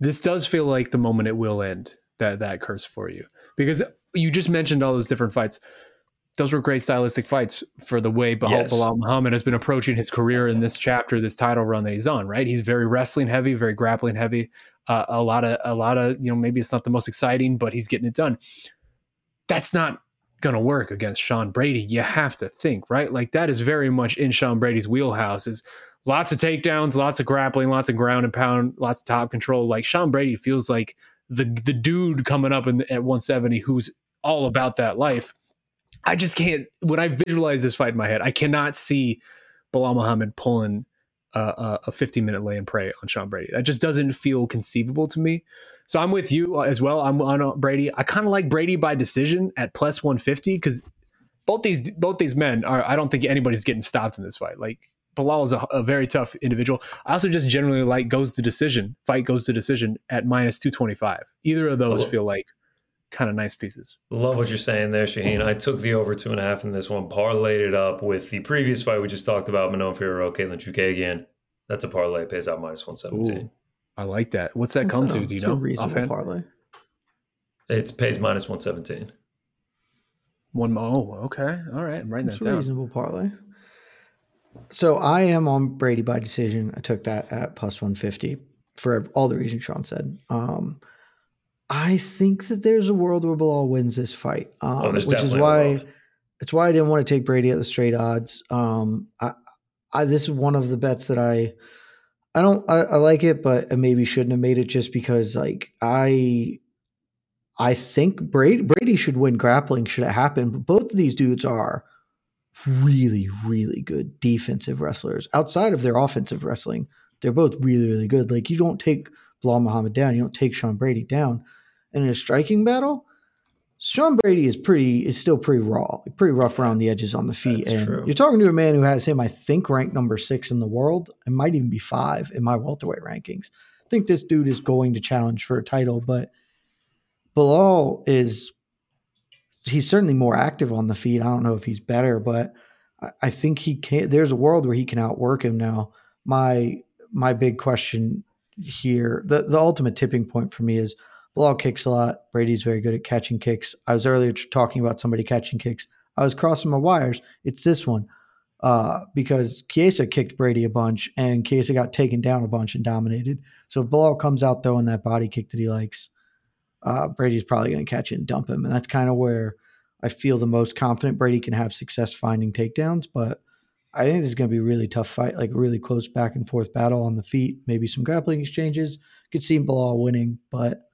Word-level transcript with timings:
This 0.00 0.18
does 0.20 0.46
feel 0.46 0.64
like 0.64 0.90
the 0.90 0.98
moment 0.98 1.28
it 1.28 1.36
will 1.36 1.60
end 1.60 1.96
that 2.18 2.38
that 2.40 2.60
curse 2.60 2.84
for 2.84 3.08
you 3.10 3.26
because 3.58 3.82
you 4.14 4.30
just 4.30 4.48
mentioned 4.48 4.82
all 4.82 4.94
those 4.94 5.06
different 5.06 5.34
fights. 5.34 5.60
those 6.38 6.52
were 6.52 6.60
great 6.60 6.80
stylistic 6.80 7.26
fights 7.26 7.64
for 7.84 8.00
the 8.00 8.10
way 8.10 8.34
Belal, 8.36 8.50
Yes. 8.50 8.72
Belal 8.72 8.96
Muhammad 8.96 9.32
has 9.32 9.42
been 9.42 9.54
approaching 9.54 9.96
his 9.96 10.08
career 10.08 10.46
in 10.46 10.60
this 10.60 10.78
chapter, 10.78 11.20
this 11.20 11.34
title 11.36 11.64
run 11.64 11.82
that 11.84 11.92
he's 11.92 12.06
on. 12.06 12.26
Right, 12.28 12.46
he's 12.46 12.62
very 12.62 12.86
wrestling 12.86 13.26
heavy, 13.26 13.54
very 13.54 13.74
grappling 13.74 14.14
heavy. 14.16 14.50
Uh, 14.86 15.04
a 15.08 15.22
lot 15.22 15.44
of 15.44 15.58
a 15.64 15.74
lot 15.74 15.98
of 15.98 16.16
you 16.20 16.30
know 16.30 16.36
maybe 16.36 16.60
it's 16.60 16.72
not 16.72 16.84
the 16.84 16.90
most 16.90 17.08
exciting, 17.08 17.58
but 17.58 17.72
he's 17.74 17.88
getting 17.88 18.06
it 18.06 18.14
done. 18.14 18.38
That's 19.48 19.74
not 19.74 20.00
going 20.40 20.54
to 20.54 20.60
work 20.60 20.92
against 20.92 21.20
Sean 21.20 21.50
Brady. 21.50 21.80
You 21.80 22.02
have 22.02 22.36
to 22.36 22.48
think 22.48 22.88
right, 22.88 23.12
like 23.12 23.32
that 23.32 23.50
is 23.50 23.60
very 23.60 23.90
much 23.90 24.16
in 24.16 24.30
Sean 24.30 24.58
Brady's 24.60 24.86
wheelhouse. 24.86 25.46
Is 25.48 25.62
lots 26.06 26.30
of 26.30 26.38
takedowns, 26.38 26.94
lots 26.94 27.18
of 27.18 27.26
grappling, 27.26 27.68
lots 27.68 27.88
of 27.88 27.96
ground 27.96 28.24
and 28.24 28.32
pound, 28.32 28.74
lots 28.78 29.00
of 29.02 29.06
top 29.06 29.30
control. 29.32 29.66
Like 29.68 29.84
Sean 29.84 30.10
Brady 30.12 30.36
feels 30.36 30.70
like 30.70 30.94
the 31.28 31.44
the 31.44 31.72
dude 31.72 32.24
coming 32.24 32.52
up 32.52 32.66
in, 32.66 32.82
at 32.82 33.04
170 33.04 33.58
who's 33.60 33.90
all 34.22 34.46
about 34.46 34.76
that 34.76 34.98
life. 34.98 35.32
I 36.04 36.16
just 36.16 36.36
can't. 36.36 36.66
When 36.82 37.00
I 37.00 37.08
visualize 37.08 37.62
this 37.62 37.74
fight 37.74 37.90
in 37.90 37.96
my 37.96 38.08
head, 38.08 38.22
I 38.22 38.30
cannot 38.30 38.76
see 38.76 39.20
Belal 39.72 39.94
Muhammad 39.94 40.36
pulling 40.36 40.86
uh, 41.34 41.78
a 41.86 41.92
15 41.92 42.24
minute 42.24 42.42
lay 42.42 42.56
and 42.56 42.66
pray 42.66 42.92
on 43.02 43.08
Sean 43.08 43.28
Brady. 43.28 43.50
That 43.52 43.62
just 43.62 43.80
doesn't 43.80 44.12
feel 44.12 44.46
conceivable 44.46 45.06
to 45.08 45.20
me. 45.20 45.44
So 45.86 46.00
I'm 46.00 46.10
with 46.10 46.32
you 46.32 46.62
as 46.62 46.80
well. 46.82 47.00
I'm 47.00 47.20
on 47.22 47.40
uh, 47.40 47.52
Brady. 47.52 47.90
I 47.94 48.02
kind 48.02 48.26
of 48.26 48.32
like 48.32 48.48
Brady 48.48 48.76
by 48.76 48.94
decision 48.94 49.52
at 49.56 49.72
plus 49.74 50.02
150 50.02 50.56
because 50.56 50.84
both 51.46 51.62
these 51.62 51.90
both 51.92 52.18
these 52.18 52.36
men 52.36 52.64
are. 52.64 52.86
I 52.86 52.96
don't 52.96 53.10
think 53.10 53.24
anybody's 53.24 53.64
getting 53.64 53.80
stopped 53.80 54.18
in 54.18 54.24
this 54.24 54.36
fight. 54.36 54.58
Like 54.58 54.80
Belal 55.18 55.44
is 55.44 55.52
a, 55.52 55.58
a 55.70 55.82
very 55.82 56.06
tough 56.06 56.34
individual. 56.36 56.82
I 57.04 57.12
also 57.12 57.28
just 57.28 57.48
generally 57.48 57.82
like 57.82 58.08
goes 58.08 58.34
to 58.36 58.42
decision. 58.42 58.96
Fight 59.06 59.24
goes 59.24 59.44
to 59.46 59.52
decision 59.52 59.96
at 60.08 60.24
minus 60.26 60.58
225. 60.58 61.20
Either 61.44 61.68
of 61.68 61.78
those 61.78 62.02
Oh. 62.02 62.06
feel 62.06 62.24
like 62.24 62.46
kind 63.10 63.28
of 63.30 63.36
nice 63.36 63.54
pieces. 63.54 63.98
Love 64.10 64.36
what 64.36 64.48
you're 64.48 64.58
saying 64.58 64.92
there, 64.92 65.04
Shaheen. 65.06 65.42
I 65.44 65.54
took 65.54 65.80
the 65.80 65.94
over 65.94 66.14
two 66.14 66.30
and 66.30 66.38
a 66.38 66.42
half 66.42 66.62
in 66.64 66.72
this 66.72 66.88
one, 66.90 67.08
parlayed 67.08 67.66
it 67.66 67.74
up 67.74 68.02
with 68.02 68.30
the 68.30 68.40
previous 68.40 68.82
fight 68.82 69.00
we 69.00 69.08
just 69.08 69.24
talked 69.26 69.48
about, 69.48 69.70
Manon 69.72 69.94
Fiorot, 69.94 70.36
Katlyn 70.36 70.58
Chookagian. 70.58 71.26
That's 71.68 71.84
a 71.84 71.88
parlay, 71.88 72.26
pays 72.26 72.48
out 72.48 72.60
minus 72.60 72.86
117. 72.86 73.46
Ooh, 73.46 73.50
I 73.96 74.04
like 74.04 74.30
that. 74.32 74.54
What's 74.56 74.74
that 74.74 74.88
come 74.88 75.06
to? 75.08 75.24
Do 75.26 75.34
you 75.34 75.38
it's 75.38 75.44
a 75.44 75.48
know? 75.48 75.54
reasonable 75.54 75.90
Offhand? 75.92 76.08
parlay. 76.10 76.42
It 77.70 77.96
pays 77.98 78.18
minus 78.18 78.48
117. 78.48 79.12
One 80.52 80.76
oh, 80.78 81.12
okay. 81.24 81.60
All 81.74 81.84
right. 81.84 82.00
I'm 82.00 82.08
writing 82.08 82.28
It's 82.30 82.38
that 82.38 82.44
a 82.46 82.48
down. 82.48 82.56
reasonable 82.56 82.88
parlay. 82.88 83.30
So 84.70 84.98
I 84.98 85.22
am 85.22 85.48
on 85.48 85.76
Brady 85.76 86.02
by 86.02 86.18
decision. 86.18 86.72
I 86.76 86.80
took 86.80 87.04
that 87.04 87.30
at 87.32 87.56
plus 87.56 87.80
150 87.80 88.36
for 88.76 89.06
all 89.14 89.28
the 89.28 89.36
reasons 89.36 89.62
Sean 89.62 89.84
said. 89.84 90.18
Um, 90.28 90.80
I 91.70 91.98
think 91.98 92.48
that 92.48 92.62
there's 92.62 92.88
a 92.88 92.94
world 92.94 93.24
where 93.24 93.36
Belal 93.36 93.68
wins 93.68 93.96
this 93.96 94.14
fight, 94.14 94.54
um, 94.60 94.82
Oh, 94.84 94.92
which 94.92 95.12
is 95.12 95.34
why 95.34 95.78
it's 96.40 96.52
why 96.52 96.68
I 96.68 96.72
didn't 96.72 96.88
want 96.88 97.06
to 97.06 97.14
take 97.14 97.24
Brady 97.24 97.50
at 97.50 97.58
the 97.58 97.64
straight 97.64 97.94
odds. 97.94 98.42
Um, 98.50 99.08
I, 99.20 99.32
I 99.92 100.04
this 100.04 100.22
is 100.22 100.30
one 100.30 100.54
of 100.54 100.68
the 100.68 100.76
bets 100.76 101.08
that 101.08 101.18
I 101.18 101.52
I 102.34 102.42
don't 102.42 102.68
I, 102.70 102.82
I 102.82 102.96
like 102.96 103.24
it, 103.24 103.42
but 103.42 103.72
I 103.72 103.76
maybe 103.76 104.04
shouldn't 104.04 104.30
have 104.30 104.40
made 104.40 104.58
it 104.58 104.68
just 104.68 104.92
because 104.92 105.36
like 105.36 105.72
I 105.82 106.60
I 107.58 107.74
think 107.74 108.22
Brady 108.22 108.62
Brady 108.62 108.96
should 108.96 109.16
win 109.16 109.36
grappling 109.36 109.84
should 109.84 110.04
it 110.04 110.12
happen, 110.12 110.50
but 110.50 110.64
both 110.64 110.90
of 110.90 110.96
these 110.96 111.14
dudes 111.14 111.44
are 111.44 111.84
really 112.66 113.28
really 113.44 113.82
good 113.82 114.18
defensive 114.20 114.80
wrestlers 114.80 115.28
outside 115.34 115.72
of 115.72 115.82
their 115.82 115.96
offensive 115.96 116.44
wrestling. 116.44 116.88
They're 117.20 117.32
both 117.32 117.56
really 117.60 117.88
really 117.88 118.08
good. 118.08 118.30
Like 118.30 118.50
you 118.50 118.56
don't 118.56 118.80
take 118.80 119.08
Belal 119.44 119.62
Muhammad 119.62 119.92
down, 119.92 120.14
you 120.14 120.22
don't 120.22 120.34
take 120.34 120.54
Sean 120.54 120.76
Brady 120.76 121.04
down. 121.04 121.44
And 121.92 122.04
in 122.04 122.10
a 122.10 122.14
striking 122.14 122.64
battle, 122.64 123.06
Sean 123.78 124.16
Brady 124.16 124.46
is 124.46 124.56
pretty 124.56 125.06
is 125.06 125.18
still 125.18 125.38
pretty 125.38 125.62
raw, 125.62 125.98
pretty 126.16 126.32
rough 126.32 126.58
around 126.58 126.78
the 126.78 126.88
edges 126.88 127.14
on 127.14 127.26
the 127.26 127.34
feet. 127.34 127.64
That's 127.64 127.76
and 127.76 127.86
true. 127.86 128.02
you're 128.04 128.14
talking 128.14 128.40
to 128.40 128.48
a 128.48 128.52
man 128.52 128.74
who 128.74 128.82
has 128.82 129.04
him, 129.04 129.20
I 129.20 129.28
think, 129.28 129.70
ranked 129.70 129.94
number 129.94 130.18
six 130.18 130.50
in 130.50 130.58
the 130.58 130.66
world. 130.66 131.10
It 131.26 131.30
might 131.30 131.54
even 131.54 131.70
be 131.70 131.78
five 131.78 132.32
in 132.34 132.42
my 132.42 132.56
welterweight 132.56 133.02
rankings. 133.02 133.50
I 133.86 133.88
think 133.88 134.06
this 134.06 134.24
dude 134.24 134.48
is 134.48 134.60
going 134.60 134.94
to 134.94 135.00
challenge 135.00 135.44
for 135.44 135.58
a 135.58 135.64
title, 135.64 136.00
but 136.00 136.30
Belal 137.36 138.02
is 138.08 138.52
he's 139.64 139.88
certainly 139.88 140.14
more 140.14 140.36
active 140.36 140.72
on 140.72 140.86
the 140.86 140.94
feet. 140.94 141.20
I 141.20 141.26
don't 141.26 141.42
know 141.42 141.54
if 141.54 141.64
he's 141.64 141.80
better, 141.80 142.20
but 142.20 142.52
I, 143.00 143.10
I 143.22 143.30
think 143.30 143.58
he 143.58 143.76
can 143.76 144.08
there's 144.08 144.32
a 144.32 144.36
world 144.36 144.66
where 144.66 144.74
he 144.74 144.84
can 144.84 144.98
outwork 144.98 145.44
him 145.44 145.56
now. 145.56 145.92
My 146.24 146.82
my 147.12 147.32
big 147.32 147.58
question 147.58 148.24
here, 148.60 149.22
the, 149.24 149.42
the 149.42 149.58
ultimate 149.58 149.96
tipping 149.96 150.24
point 150.24 150.52
for 150.52 150.62
me 150.62 150.76
is 150.76 150.94
Belal 151.36 151.58
kicks 151.58 151.84
a 151.84 151.90
lot. 151.90 152.22
Brady's 152.32 152.62
very 152.62 152.80
good 152.80 152.94
at 152.94 153.04
catching 153.04 153.38
kicks. 153.38 153.74
I 153.86 153.94
was 153.94 154.06
earlier 154.06 154.32
talking 154.32 154.82
about 154.82 155.00
somebody 155.00 155.22
catching 155.22 155.58
kicks. 155.58 155.86
I 156.16 156.24
was 156.24 156.34
crossing 156.34 156.70
my 156.70 156.76
wires. 156.76 157.22
It's 157.44 157.62
this 157.62 157.86
one 157.86 158.08
uh, 158.60 159.04
because 159.14 159.62
Chiesa 159.68 160.06
kicked 160.06 160.36
Brady 160.36 160.64
a 160.64 160.70
bunch 160.70 161.08
and 161.16 161.46
Chiesa 161.46 161.72
got 161.72 161.92
taken 161.92 162.20
down 162.20 162.42
a 162.42 162.48
bunch 162.48 162.74
and 162.74 162.82
dominated. 162.82 163.40
So 163.68 163.82
if 163.82 163.88
Belal 163.88 164.18
comes 164.18 164.42
out 164.42 164.62
throwing 164.62 164.86
that 164.86 165.04
body 165.04 165.28
kick 165.28 165.50
that 165.50 165.60
he 165.60 165.68
likes, 165.68 166.10
uh, 166.82 167.08
Brady's 167.08 167.44
probably 167.44 167.70
going 167.70 167.84
to 167.84 167.90
catch 167.90 168.12
it 168.12 168.16
and 168.16 168.26
dump 168.26 168.48
him. 168.48 168.64
And 168.64 168.74
that's 168.74 168.86
kind 168.86 169.08
of 169.08 169.16
where 169.16 169.56
I 170.02 170.08
feel 170.08 170.38
the 170.38 170.46
most 170.46 170.76
confident 170.76 171.18
Brady 171.18 171.40
can 171.40 171.52
have 171.52 171.72
success 171.72 172.12
finding 172.12 172.52
takedowns. 172.52 173.06
But 173.12 173.42
I 173.94 174.04
think 174.04 174.20
this 174.20 174.28
is 174.28 174.34
going 174.34 174.50
to 174.50 174.54
be 174.54 174.58
a 174.58 174.62
really 174.62 174.88
tough 174.88 175.08
fight, 175.08 175.36
like 175.36 175.50
really 175.52 175.78
close 175.78 176.08
back 176.08 176.36
and 176.36 176.48
forth 176.48 176.72
battle 176.72 177.02
on 177.02 177.16
the 177.16 177.22
feet, 177.22 177.58
maybe 177.66 177.86
some 177.86 178.04
grappling 178.04 178.40
exchanges. 178.40 178.98
Could 179.32 179.42
see 179.42 179.58
Belal 179.58 179.98
winning, 179.98 180.38
but 180.50 180.88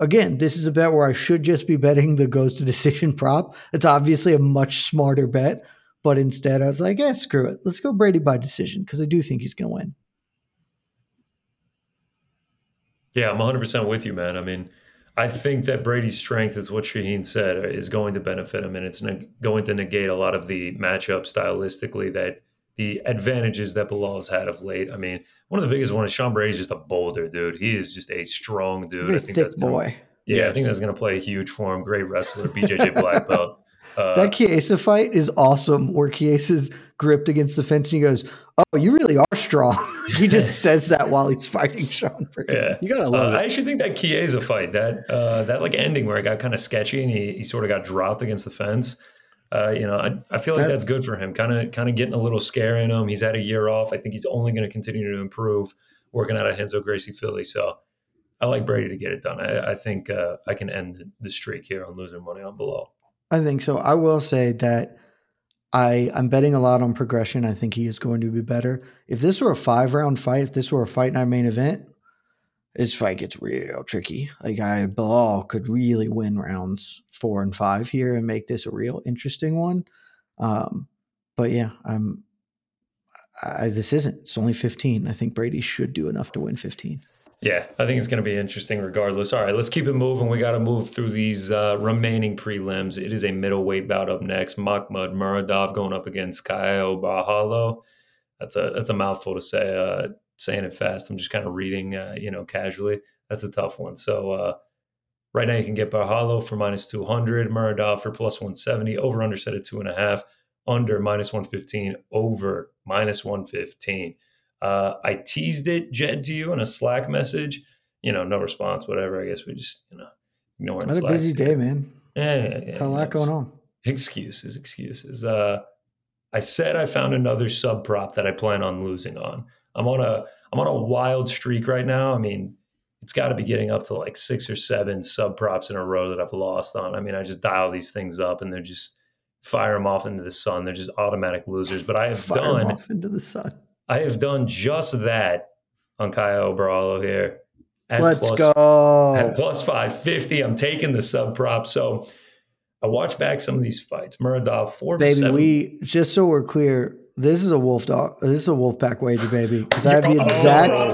again, 0.00 0.38
this 0.38 0.56
is 0.56 0.66
a 0.66 0.72
bet 0.72 0.92
where 0.92 1.06
I 1.06 1.12
should 1.12 1.42
just 1.42 1.66
be 1.66 1.76
betting 1.76 2.16
the 2.16 2.26
goes 2.26 2.54
to 2.54 2.64
decision 2.64 3.12
prop. 3.12 3.56
It's 3.72 3.84
obviously 3.84 4.34
a 4.34 4.38
much 4.38 4.82
smarter 4.82 5.26
bet, 5.26 5.64
but 6.02 6.18
instead 6.18 6.62
I 6.62 6.66
was 6.66 6.80
like, 6.80 6.98
yeah, 6.98 7.12
screw 7.12 7.46
it. 7.46 7.60
Let's 7.64 7.80
go 7.80 7.92
Brady 7.92 8.18
by 8.18 8.36
decision 8.36 8.82
because 8.82 9.00
I 9.00 9.06
do 9.06 9.22
think 9.22 9.42
he's 9.42 9.54
going 9.54 9.70
to 9.70 9.74
win. 9.74 9.94
Yeah, 13.14 13.30
I'm 13.30 13.38
100% 13.38 13.88
with 13.88 14.04
you, 14.04 14.12
man. 14.12 14.36
I 14.36 14.40
mean, 14.40 14.68
I 15.16 15.28
think 15.28 15.64
that 15.66 15.84
Brady's 15.84 16.18
strength 16.18 16.56
is 16.56 16.70
what 16.70 16.84
Shaheen 16.84 17.24
said 17.24 17.56
uh, 17.56 17.68
is 17.68 17.88
going 17.88 18.14
to 18.14 18.20
benefit 18.20 18.64
him, 18.64 18.74
and 18.74 18.84
it's 18.84 19.00
neg- 19.00 19.28
going 19.40 19.64
to 19.64 19.74
negate 19.74 20.08
a 20.08 20.14
lot 20.14 20.34
of 20.34 20.48
the 20.48 20.76
matchup 20.76 21.22
stylistically 21.22 22.12
that 22.14 22.42
the 22.76 23.00
advantages 23.06 23.74
that 23.74 23.88
Belal's 23.88 24.28
had 24.28 24.48
of 24.48 24.62
late. 24.62 24.90
I 24.90 24.96
mean, 24.96 25.22
one 25.48 25.62
of 25.62 25.68
the 25.68 25.72
biggest 25.72 25.92
ones, 25.92 26.10
is 26.10 26.14
Sean 26.14 26.32
Brady's 26.32 26.58
just 26.58 26.72
a 26.72 26.76
boulder, 26.76 27.28
dude. 27.28 27.58
He 27.58 27.76
is 27.76 27.94
just 27.94 28.10
a 28.10 28.24
strong 28.24 28.88
dude. 28.88 29.06
Very 29.06 29.16
I 29.16 29.20
think 29.20 29.36
thick 29.36 29.44
that's 29.44 29.54
gonna, 29.54 29.72
boy. 29.72 29.94
Yeah, 30.26 30.48
I 30.48 30.52
think 30.52 30.66
that's 30.66 30.80
going 30.80 30.92
to 30.92 30.98
play 30.98 31.16
a 31.16 31.20
huge 31.20 31.50
for 31.50 31.74
him. 31.74 31.84
Great 31.84 32.08
wrestler, 32.08 32.48
BJJ 32.48 32.94
black 32.94 33.28
belt. 33.28 33.60
Uh, 33.96 34.14
that 34.14 34.32
Chiesa 34.32 34.76
fight 34.78 35.12
is 35.14 35.30
awesome 35.36 35.92
where 35.92 36.08
Chiesa's 36.08 36.70
gripped 36.98 37.28
against 37.28 37.56
the 37.56 37.62
fence 37.62 37.92
and 37.92 37.96
he 37.96 38.00
goes, 38.02 38.24
Oh, 38.58 38.76
you 38.78 38.92
really 38.92 39.16
are 39.16 39.24
strong. 39.36 39.76
he 40.16 40.28
just 40.28 40.60
says 40.62 40.88
that 40.88 41.10
while 41.10 41.28
he's 41.28 41.46
fighting 41.46 41.86
Sean 41.88 42.28
Brady. 42.32 42.52
yeah. 42.54 42.76
You 42.80 42.88
gotta 42.88 43.04
Uh, 43.06 43.10
love 43.10 43.34
I 43.34 43.42
it. 43.42 43.44
actually 43.46 43.64
think 43.64 43.80
that 43.80 43.96
Chiesa 43.96 44.40
fight, 44.40 44.72
that 44.72 45.08
uh, 45.10 45.42
that 45.44 45.60
like 45.60 45.74
ending 45.74 46.06
where 46.06 46.16
it 46.16 46.22
got 46.22 46.38
kind 46.38 46.54
of 46.54 46.60
sketchy 46.60 47.02
and 47.02 47.10
he, 47.10 47.32
he 47.32 47.42
sort 47.42 47.64
of 47.64 47.68
got 47.68 47.84
dropped 47.84 48.22
against 48.22 48.44
the 48.44 48.50
fence. 48.50 48.96
Uh, 49.52 49.70
you 49.70 49.86
know, 49.86 49.96
I, 49.98 50.18
I 50.34 50.38
feel 50.38 50.54
like 50.56 50.64
That- 50.66 50.72
that's 50.72 50.84
good 50.84 51.04
for 51.04 51.16
him. 51.16 51.32
Kind 51.34 51.52
of 51.52 51.70
kind 51.72 51.88
of 51.88 51.94
getting 51.94 52.14
a 52.14 52.18
little 52.18 52.40
scare 52.40 52.76
in 52.76 52.90
him. 52.90 53.08
He's 53.08 53.20
had 53.22 53.36
a 53.36 53.40
year 53.40 53.68
off. 53.68 53.92
I 53.92 53.98
think 53.98 54.12
he's 54.12 54.24
only 54.26 54.52
going 54.52 54.64
to 54.64 54.72
continue 54.72 55.12
to 55.14 55.20
improve 55.20 55.74
working 56.12 56.36
out 56.36 56.46
of 56.46 56.58
Renzo 56.58 56.80
Gracie 56.80 57.12
Philly. 57.12 57.44
So 57.44 57.78
I 58.40 58.46
like 58.46 58.66
Brady 58.66 58.88
to 58.88 58.96
get 58.96 59.12
it 59.12 59.22
done. 59.22 59.40
I, 59.40 59.70
I 59.72 59.74
think 59.74 60.10
uh, 60.10 60.36
I 60.48 60.54
can 60.54 60.70
end 60.70 61.04
the 61.20 61.30
streak 61.30 61.64
here 61.64 61.84
on 61.84 61.94
losing 61.96 62.22
money 62.24 62.40
on 62.42 62.56
Belal. 62.58 62.86
I 63.34 63.42
think 63.42 63.62
so. 63.62 63.78
I 63.78 63.94
will 63.94 64.20
say 64.20 64.52
that 64.52 64.96
I 65.72 66.08
I'm 66.14 66.28
betting 66.28 66.54
a 66.54 66.60
lot 66.60 66.82
on 66.82 66.94
progression. 66.94 67.44
I 67.44 67.52
think 67.52 67.74
he 67.74 67.86
is 67.86 67.98
going 67.98 68.20
to 68.20 68.30
be 68.30 68.42
better. 68.42 68.80
If 69.08 69.20
this 69.20 69.40
were 69.40 69.50
a 69.50 69.56
five 69.56 69.92
round 69.92 70.20
fight, 70.20 70.44
if 70.44 70.52
this 70.52 70.70
were 70.70 70.82
a 70.82 70.86
fight 70.86 71.12
night 71.12 71.24
main 71.24 71.44
event, 71.44 71.88
this 72.76 72.94
fight 72.94 73.18
gets 73.18 73.42
real 73.42 73.82
tricky. 73.82 74.30
Like 74.40 74.60
I 74.60 74.86
Belal 74.86 75.48
could 75.48 75.68
really 75.68 76.08
win 76.08 76.38
rounds 76.38 77.02
four 77.10 77.42
and 77.42 77.54
five 77.54 77.88
here 77.88 78.14
and 78.14 78.24
make 78.24 78.46
this 78.46 78.66
a 78.66 78.70
real 78.70 79.02
interesting 79.04 79.56
one. 79.56 79.84
Um, 80.38 80.86
but 81.36 81.50
yeah, 81.50 81.70
I'm. 81.84 82.22
I, 83.42 83.68
this 83.68 83.92
isn't. 83.92 84.20
It's 84.20 84.38
only 84.38 84.52
15. 84.52 85.08
I 85.08 85.12
think 85.12 85.34
Brady 85.34 85.60
should 85.60 85.92
do 85.92 86.08
enough 86.08 86.30
to 86.32 86.40
win 86.40 86.54
15. 86.54 87.04
Yeah, 87.44 87.66
I 87.78 87.84
think 87.84 87.98
it's 87.98 88.06
going 88.06 88.24
to 88.24 88.30
be 88.30 88.38
interesting 88.38 88.80
regardless. 88.80 89.34
All 89.34 89.44
right, 89.44 89.54
let's 89.54 89.68
keep 89.68 89.86
it 89.86 89.92
moving. 89.92 90.28
We 90.28 90.38
got 90.38 90.52
to 90.52 90.58
move 90.58 90.88
through 90.88 91.10
these 91.10 91.50
uh, 91.50 91.76
remaining 91.78 92.38
prelims. 92.38 92.96
It 92.96 93.12
is 93.12 93.22
a 93.22 93.32
middleweight 93.32 93.86
bout 93.86 94.08
up 94.08 94.22
next. 94.22 94.56
Mahmoud 94.56 95.12
Muradov 95.12 95.74
going 95.74 95.92
up 95.92 96.06
against 96.06 96.46
Caio 96.46 96.98
Borralho. 96.98 97.82
That's 98.40 98.56
a 98.56 98.72
that's 98.74 98.88
a 98.88 98.94
mouthful 98.94 99.34
to 99.34 99.42
say. 99.42 99.76
Uh, 99.76 100.08
saying 100.38 100.64
it 100.64 100.72
fast. 100.72 101.10
I'm 101.10 101.18
just 101.18 101.28
kind 101.28 101.46
of 101.46 101.52
reading, 101.52 101.94
uh, 101.94 102.14
you 102.16 102.30
know, 102.30 102.46
casually. 102.46 103.02
That's 103.28 103.44
a 103.44 103.50
tough 103.50 103.78
one. 103.78 103.94
So 103.96 104.32
uh, 104.32 104.54
right 105.34 105.46
now 105.46 105.56
you 105.56 105.64
can 105.64 105.74
get 105.74 105.90
Borralho 105.90 106.42
for 106.42 106.56
minus 106.56 106.86
200, 106.86 107.50
Muradov 107.50 108.00
for 108.00 108.10
plus 108.10 108.40
170, 108.40 108.96
over 108.96 109.22
under 109.22 109.36
set 109.36 109.52
at 109.52 109.64
two 109.64 109.80
and 109.80 109.88
a 109.88 109.94
half, 109.94 110.22
under 110.66 110.98
minus 110.98 111.30
115, 111.30 111.96
over 112.10 112.72
minus 112.86 113.22
115. 113.22 114.14
Uh, 114.64 114.98
I 115.04 115.16
teased 115.16 115.68
it, 115.68 115.92
Jed, 115.92 116.24
to 116.24 116.32
you 116.32 116.54
in 116.54 116.60
a 116.60 116.64
Slack 116.64 117.10
message. 117.10 117.62
You 118.02 118.12
know, 118.12 118.24
no 118.24 118.38
response, 118.38 118.88
whatever. 118.88 119.22
I 119.22 119.26
guess 119.26 119.44
we 119.44 119.52
just, 119.52 119.84
you 119.90 119.98
know, 119.98 120.08
ignoring 120.58 120.86
What 120.86 120.96
a 120.96 121.00
Slacks 121.00 121.22
busy 121.22 121.34
day, 121.34 121.54
man. 121.54 121.92
Yeah, 122.16 122.36
yeah, 122.36 122.60
yeah, 122.66 122.72
Had 122.72 122.80
a 122.80 122.88
lot 122.88 123.10
going 123.10 123.28
on. 123.28 123.52
Excuses, 123.84 124.56
excuses. 124.56 125.22
Uh, 125.22 125.60
I 126.32 126.40
said 126.40 126.76
I 126.76 126.86
found 126.86 127.12
another 127.12 127.50
sub 127.50 127.84
prop 127.84 128.14
that 128.14 128.26
I 128.26 128.30
plan 128.30 128.62
on 128.62 128.84
losing 128.84 129.18
on. 129.18 129.44
I'm 129.74 129.86
on 129.86 130.00
a 130.00 130.24
I'm 130.50 130.58
on 130.58 130.66
a 130.66 130.74
wild 130.74 131.28
streak 131.28 131.68
right 131.68 131.84
now. 131.84 132.14
I 132.14 132.18
mean, 132.18 132.56
it's 133.02 133.12
got 133.12 133.28
to 133.28 133.34
be 133.34 133.44
getting 133.44 133.70
up 133.70 133.82
to 133.84 133.94
like 133.94 134.16
six 134.16 134.48
or 134.48 134.56
seven 134.56 135.02
sub 135.02 135.36
props 135.36 135.68
in 135.68 135.76
a 135.76 135.84
row 135.84 136.08
that 136.08 136.20
I've 136.20 136.32
lost 136.32 136.74
on. 136.74 136.94
I 136.94 137.00
mean, 137.00 137.14
I 137.14 137.22
just 137.22 137.42
dial 137.42 137.70
these 137.70 137.90
things 137.90 138.18
up 138.18 138.40
and 138.40 138.50
they're 138.50 138.62
just 138.62 138.98
fire 139.42 139.74
them 139.74 139.86
off 139.86 140.06
into 140.06 140.22
the 140.22 140.30
sun. 140.30 140.64
They're 140.64 140.72
just 140.72 140.90
automatic 140.96 141.44
losers. 141.46 141.82
But 141.82 141.96
I 141.96 142.08
have 142.08 142.26
done 142.28 142.70
off 142.72 142.88
into 142.88 143.10
the 143.10 143.20
sun. 143.20 143.50
I 143.88 144.00
have 144.00 144.18
done 144.18 144.46
just 144.46 144.98
that 145.04 145.50
on 145.98 146.10
Caio 146.12 146.56
Borralho 146.56 147.02
here. 147.02 147.40
At 147.90 148.00
Let's 148.00 148.18
plus- 148.26 148.38
go. 148.38 149.14
At 149.16 149.36
plus 149.36 149.62
550, 149.62 150.40
I'm 150.40 150.56
taking 150.56 150.92
the 150.92 151.02
sub 151.02 151.34
prop. 151.36 151.66
So 151.66 152.08
I 152.82 152.86
watch 152.86 153.18
back 153.18 153.40
some 153.40 153.54
of 153.56 153.62
these 153.62 153.80
fights. 153.80 154.16
Muradov, 154.16 154.70
four 154.70 154.96
Baby, 154.98 155.14
seven. 155.20 155.34
we 155.34 155.78
just 155.82 156.14
so 156.14 156.24
we're 156.26 156.42
clear, 156.42 156.96
this 157.16 157.44
is 157.44 157.50
a 157.50 157.58
wolf 157.58 157.84
dog. 157.86 158.16
This 158.22 158.30
is 158.42 158.48
a 158.48 158.54
wolf 158.54 158.78
pack 158.78 159.02
wager, 159.02 159.28
baby. 159.28 159.60
Because 159.62 159.86
I 159.86 159.94
have 159.94 160.02
the 160.04 160.18
Oh, 160.18 160.24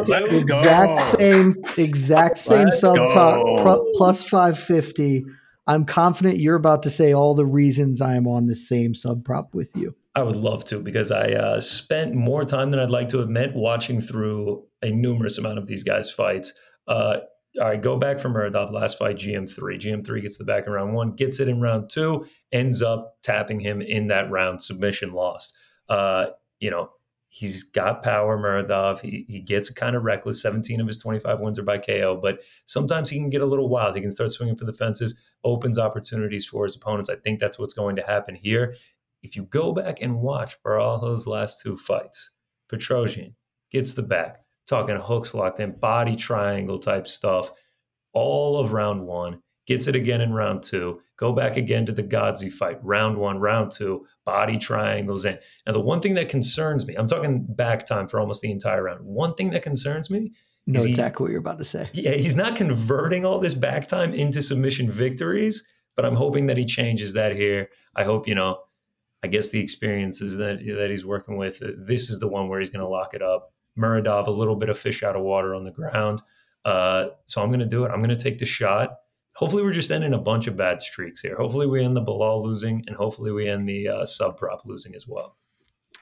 exact 0.00 0.08
go. 0.08 0.24
exact 0.26 0.98
same 0.98 1.54
exact 1.78 2.38
same 2.38 2.64
Let's 2.66 2.80
sub 2.80 2.96
prop 2.96 3.86
plus 3.94 4.24
550. 4.24 5.24
I'm 5.66 5.84
confident 5.84 6.38
you're 6.38 6.56
about 6.56 6.82
to 6.82 6.90
say 6.90 7.12
all 7.12 7.34
the 7.34 7.46
reasons 7.46 8.00
I 8.00 8.16
am 8.16 8.26
on 8.26 8.46
the 8.46 8.56
same 8.56 8.94
sub 8.94 9.24
prop 9.24 9.54
with 9.54 9.70
you. 9.76 9.94
I 10.14 10.22
would 10.22 10.36
love 10.36 10.64
to 10.66 10.80
because 10.80 11.10
I 11.12 11.32
uh, 11.32 11.60
spent 11.60 12.14
more 12.14 12.44
time 12.44 12.70
than 12.70 12.80
I'd 12.80 12.90
like 12.90 13.08
to 13.10 13.20
admit 13.20 13.54
watching 13.54 14.00
through 14.00 14.64
a 14.82 14.90
numerous 14.90 15.38
amount 15.38 15.58
of 15.58 15.66
these 15.66 15.84
guys' 15.84 16.10
fights. 16.10 16.52
Uh, 16.88 17.18
all 17.60 17.68
right, 17.68 17.80
go 17.80 17.96
back 17.96 18.18
from 18.18 18.34
Muradov 18.34 18.72
last 18.72 18.98
fight, 18.98 19.16
GM3. 19.16 19.78
GM3 19.78 20.22
gets 20.22 20.38
the 20.38 20.44
back 20.44 20.66
in 20.66 20.72
round 20.72 20.94
one, 20.94 21.12
gets 21.12 21.40
it 21.40 21.48
in 21.48 21.60
round 21.60 21.90
two, 21.90 22.26
ends 22.52 22.82
up 22.82 23.16
tapping 23.22 23.60
him 23.60 23.82
in 23.82 24.08
that 24.08 24.30
round, 24.30 24.62
submission 24.62 25.12
lost. 25.12 25.56
Uh, 25.88 26.26
you 26.60 26.70
know, 26.70 26.90
he's 27.28 27.62
got 27.62 28.02
power, 28.02 28.38
Muradov. 28.38 29.00
He, 29.00 29.24
he 29.28 29.40
gets 29.40 29.70
kind 29.70 29.96
of 29.96 30.04
reckless. 30.04 30.42
17 30.42 30.80
of 30.80 30.86
his 30.86 30.98
25 30.98 31.40
wins 31.40 31.58
are 31.58 31.64
by 31.64 31.78
KO, 31.78 32.20
but 32.20 32.40
sometimes 32.66 33.08
he 33.08 33.18
can 33.18 33.30
get 33.30 33.42
a 33.42 33.46
little 33.46 33.68
wild. 33.68 33.94
He 33.94 34.00
can 34.00 34.10
start 34.10 34.32
swinging 34.32 34.56
for 34.56 34.64
the 34.64 34.72
fences, 34.72 35.20
opens 35.42 35.78
opportunities 35.78 36.46
for 36.46 36.64
his 36.64 36.76
opponents. 36.76 37.10
I 37.10 37.16
think 37.16 37.40
that's 37.40 37.58
what's 37.58 37.74
going 37.74 37.96
to 37.96 38.02
happen 38.02 38.34
here. 38.34 38.76
If 39.22 39.36
you 39.36 39.44
go 39.44 39.72
back 39.72 40.00
and 40.00 40.20
watch 40.20 40.56
Borralho's 40.62 41.26
last 41.26 41.60
two 41.60 41.76
fights, 41.76 42.30
Petrosyan 42.72 43.34
gets 43.70 43.92
the 43.92 44.02
back, 44.02 44.38
talking 44.66 44.96
hooks 44.96 45.34
locked 45.34 45.60
in, 45.60 45.72
body 45.72 46.16
triangle 46.16 46.78
type 46.78 47.06
stuff, 47.06 47.52
all 48.12 48.58
of 48.58 48.72
round 48.72 49.06
one, 49.06 49.40
gets 49.66 49.86
it 49.86 49.94
again 49.94 50.20
in 50.20 50.32
round 50.32 50.62
two, 50.62 51.00
go 51.16 51.32
back 51.32 51.56
again 51.56 51.86
to 51.86 51.92
the 51.92 52.02
Gadzhi 52.02 52.50
fight, 52.50 52.82
round 52.82 53.16
one, 53.18 53.38
round 53.38 53.70
two, 53.70 54.06
body 54.24 54.58
triangles 54.58 55.24
in. 55.24 55.38
Now, 55.66 55.72
the 55.72 55.80
one 55.80 56.00
thing 56.00 56.14
that 56.14 56.28
concerns 56.28 56.86
me, 56.86 56.94
I'm 56.94 57.06
talking 57.06 57.44
back 57.48 57.86
time 57.86 58.08
for 58.08 58.18
almost 58.20 58.40
the 58.42 58.50
entire 58.50 58.82
round. 58.82 59.04
One 59.04 59.34
thing 59.34 59.50
that 59.50 59.62
concerns 59.62 60.10
me 60.10 60.32
Know 60.66 60.78
Is 60.80 60.84
he- 60.84 60.90
exactly 60.90 61.24
what 61.24 61.30
you're 61.30 61.40
about 61.40 61.58
to 61.58 61.64
say. 61.64 61.88
yeah, 61.94 62.12
he's 62.12 62.36
not 62.36 62.54
converting 62.56 63.24
all 63.24 63.38
this 63.38 63.54
back 63.54 63.88
time 63.88 64.12
into 64.12 64.42
submission 64.42 64.90
victories, 64.90 65.66
but 65.96 66.04
I'm 66.04 66.14
hoping 66.14 66.46
that 66.46 66.56
he 66.58 66.64
changes 66.64 67.12
that 67.14 67.34
here. 67.34 67.68
I 67.96 68.04
hope, 68.04 68.28
you 68.28 68.34
know, 68.34 68.58
I 69.22 69.28
guess 69.28 69.50
the 69.50 69.60
experiences 69.60 70.36
that 70.38 70.58
that 70.78 70.90
he's 70.90 71.04
working 71.04 71.36
with, 71.36 71.62
uh, 71.62 71.68
this 71.76 72.10
is 72.10 72.18
the 72.18 72.28
one 72.28 72.48
where 72.48 72.60
he's 72.60 72.70
going 72.70 72.84
to 72.84 72.88
lock 72.88 73.14
it 73.14 73.22
up. 73.22 73.52
Muradov, 73.78 74.26
a 74.26 74.30
little 74.30 74.56
bit 74.56 74.68
of 74.68 74.78
fish 74.78 75.02
out 75.02 75.16
of 75.16 75.22
water 75.22 75.54
on 75.54 75.64
the 75.64 75.70
ground. 75.70 76.20
Uh, 76.64 77.08
so 77.26 77.42
I'm 77.42 77.48
going 77.48 77.60
to 77.60 77.66
do 77.66 77.84
it. 77.84 77.90
I'm 77.90 78.00
going 78.00 78.10
to 78.10 78.16
take 78.16 78.38
the 78.38 78.46
shot. 78.46 78.96
Hopefully, 79.36 79.62
we're 79.62 79.72
just 79.72 79.90
ending 79.90 80.12
a 80.12 80.18
bunch 80.18 80.46
of 80.46 80.56
bad 80.56 80.82
streaks 80.82 81.20
here. 81.20 81.36
Hopefully, 81.36 81.66
we 81.66 81.82
end 81.82 81.96
the 81.96 82.02
Belal 82.02 82.42
losing, 82.42 82.84
and 82.86 82.96
hopefully, 82.96 83.32
we 83.32 83.48
end 83.48 83.68
the 83.68 83.88
uh, 83.88 84.04
sub 84.04 84.36
prop 84.36 84.62
losing 84.66 84.94
as 84.94 85.06
well. 85.06 85.36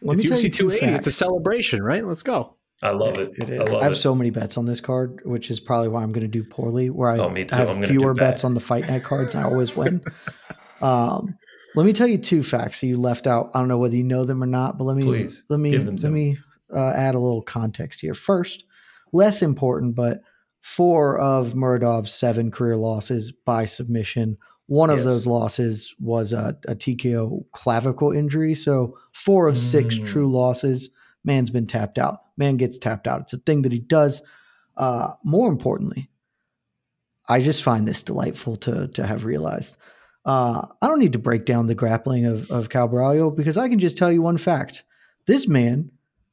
Let 0.00 0.14
it's 0.14 0.24
me 0.24 0.28
tell 0.28 0.40
you 0.40 0.48
UFC 0.48 0.54
280. 0.54 0.96
It's 0.96 1.06
a 1.06 1.12
celebration, 1.12 1.82
right? 1.82 2.04
Let's 2.04 2.22
go. 2.22 2.56
I 2.82 2.90
love 2.90 3.18
it. 3.18 3.32
It 3.36 3.60
I 3.60 3.64
love 3.64 3.74
I 3.74 3.84
have 3.84 3.92
it. 3.92 3.96
so 3.96 4.14
many 4.14 4.30
bets 4.30 4.56
on 4.56 4.64
this 4.64 4.80
card, 4.80 5.20
which 5.24 5.50
is 5.50 5.58
probably 5.58 5.88
why 5.88 6.02
I'm 6.02 6.12
going 6.12 6.22
to 6.22 6.28
do 6.28 6.44
poorly. 6.44 6.90
Where 6.90 7.10
I 7.10 7.18
Oh, 7.18 7.28
me 7.28 7.44
too. 7.44 7.56
I'm 7.56 7.78
have 7.78 7.86
fewer 7.86 8.14
bets 8.14 8.44
on 8.44 8.54
the 8.54 8.60
fight 8.60 8.88
night 8.88 9.02
cards, 9.02 9.34
I 9.34 9.42
always 9.42 9.74
win. 9.74 10.00
um, 10.80 11.36
let 11.78 11.86
me 11.86 11.92
tell 11.92 12.08
you 12.08 12.18
two 12.18 12.42
facts 12.42 12.80
that 12.80 12.88
you 12.88 12.98
left 12.98 13.28
out. 13.28 13.50
I 13.54 13.60
don't 13.60 13.68
know 13.68 13.78
whether 13.78 13.94
you 13.94 14.02
know 14.02 14.24
them 14.24 14.42
or 14.42 14.46
not, 14.46 14.76
but 14.78 14.84
let 14.84 14.96
me 14.96 15.04
Please, 15.04 15.44
let 15.48 15.60
me 15.60 15.70
give 15.70 15.84
them 15.84 15.94
let 15.96 16.12
me 16.12 16.36
uh, 16.74 16.90
add 16.90 17.14
a 17.14 17.20
little 17.20 17.40
context 17.40 18.00
here. 18.00 18.14
First, 18.14 18.64
less 19.12 19.42
important, 19.42 19.94
but 19.94 20.20
four 20.60 21.18
of 21.20 21.52
Muradov's 21.52 22.12
seven 22.12 22.50
career 22.50 22.76
losses 22.76 23.30
by 23.30 23.64
submission. 23.64 24.36
One 24.66 24.90
of 24.90 25.04
those 25.04 25.24
losses 25.26 25.94
was 26.00 26.32
a, 26.32 26.58
a 26.66 26.74
TKO 26.74 27.44
clavicle 27.52 28.10
injury. 28.12 28.54
So 28.54 28.98
four 29.12 29.46
of 29.46 29.56
six 29.56 29.98
Mm. 29.98 30.06
true 30.06 30.30
losses. 30.30 30.90
Man's 31.24 31.50
been 31.50 31.66
tapped 31.66 31.96
out. 31.96 32.22
Man 32.36 32.56
gets 32.56 32.76
tapped 32.76 33.06
out. 33.06 33.20
It's 33.22 33.32
a 33.32 33.38
thing 33.38 33.62
that 33.62 33.72
he 33.72 33.78
does. 33.78 34.20
Uh, 34.76 35.12
more 35.24 35.48
importantly, 35.48 36.10
I 37.28 37.40
just 37.40 37.62
find 37.62 37.86
this 37.86 38.02
delightful 38.02 38.56
to 38.56 38.88
to 38.88 39.06
have 39.06 39.24
realized. 39.24 39.76
Uh, 40.28 40.66
I 40.82 40.86
don't 40.88 40.98
need 40.98 41.14
to 41.14 41.18
break 41.18 41.46
down 41.46 41.68
the 41.68 41.74
grappling 41.74 42.26
of 42.26 42.50
of 42.50 42.68
Caio 42.68 42.86
Borralho 42.86 43.34
because 43.34 43.56
I 43.56 43.68
can 43.70 43.78
just 43.78 43.96
tell 43.96 44.12
you 44.12 44.20
one 44.20 44.36
fact. 44.36 44.84
This 45.24 45.48
man 45.48 45.90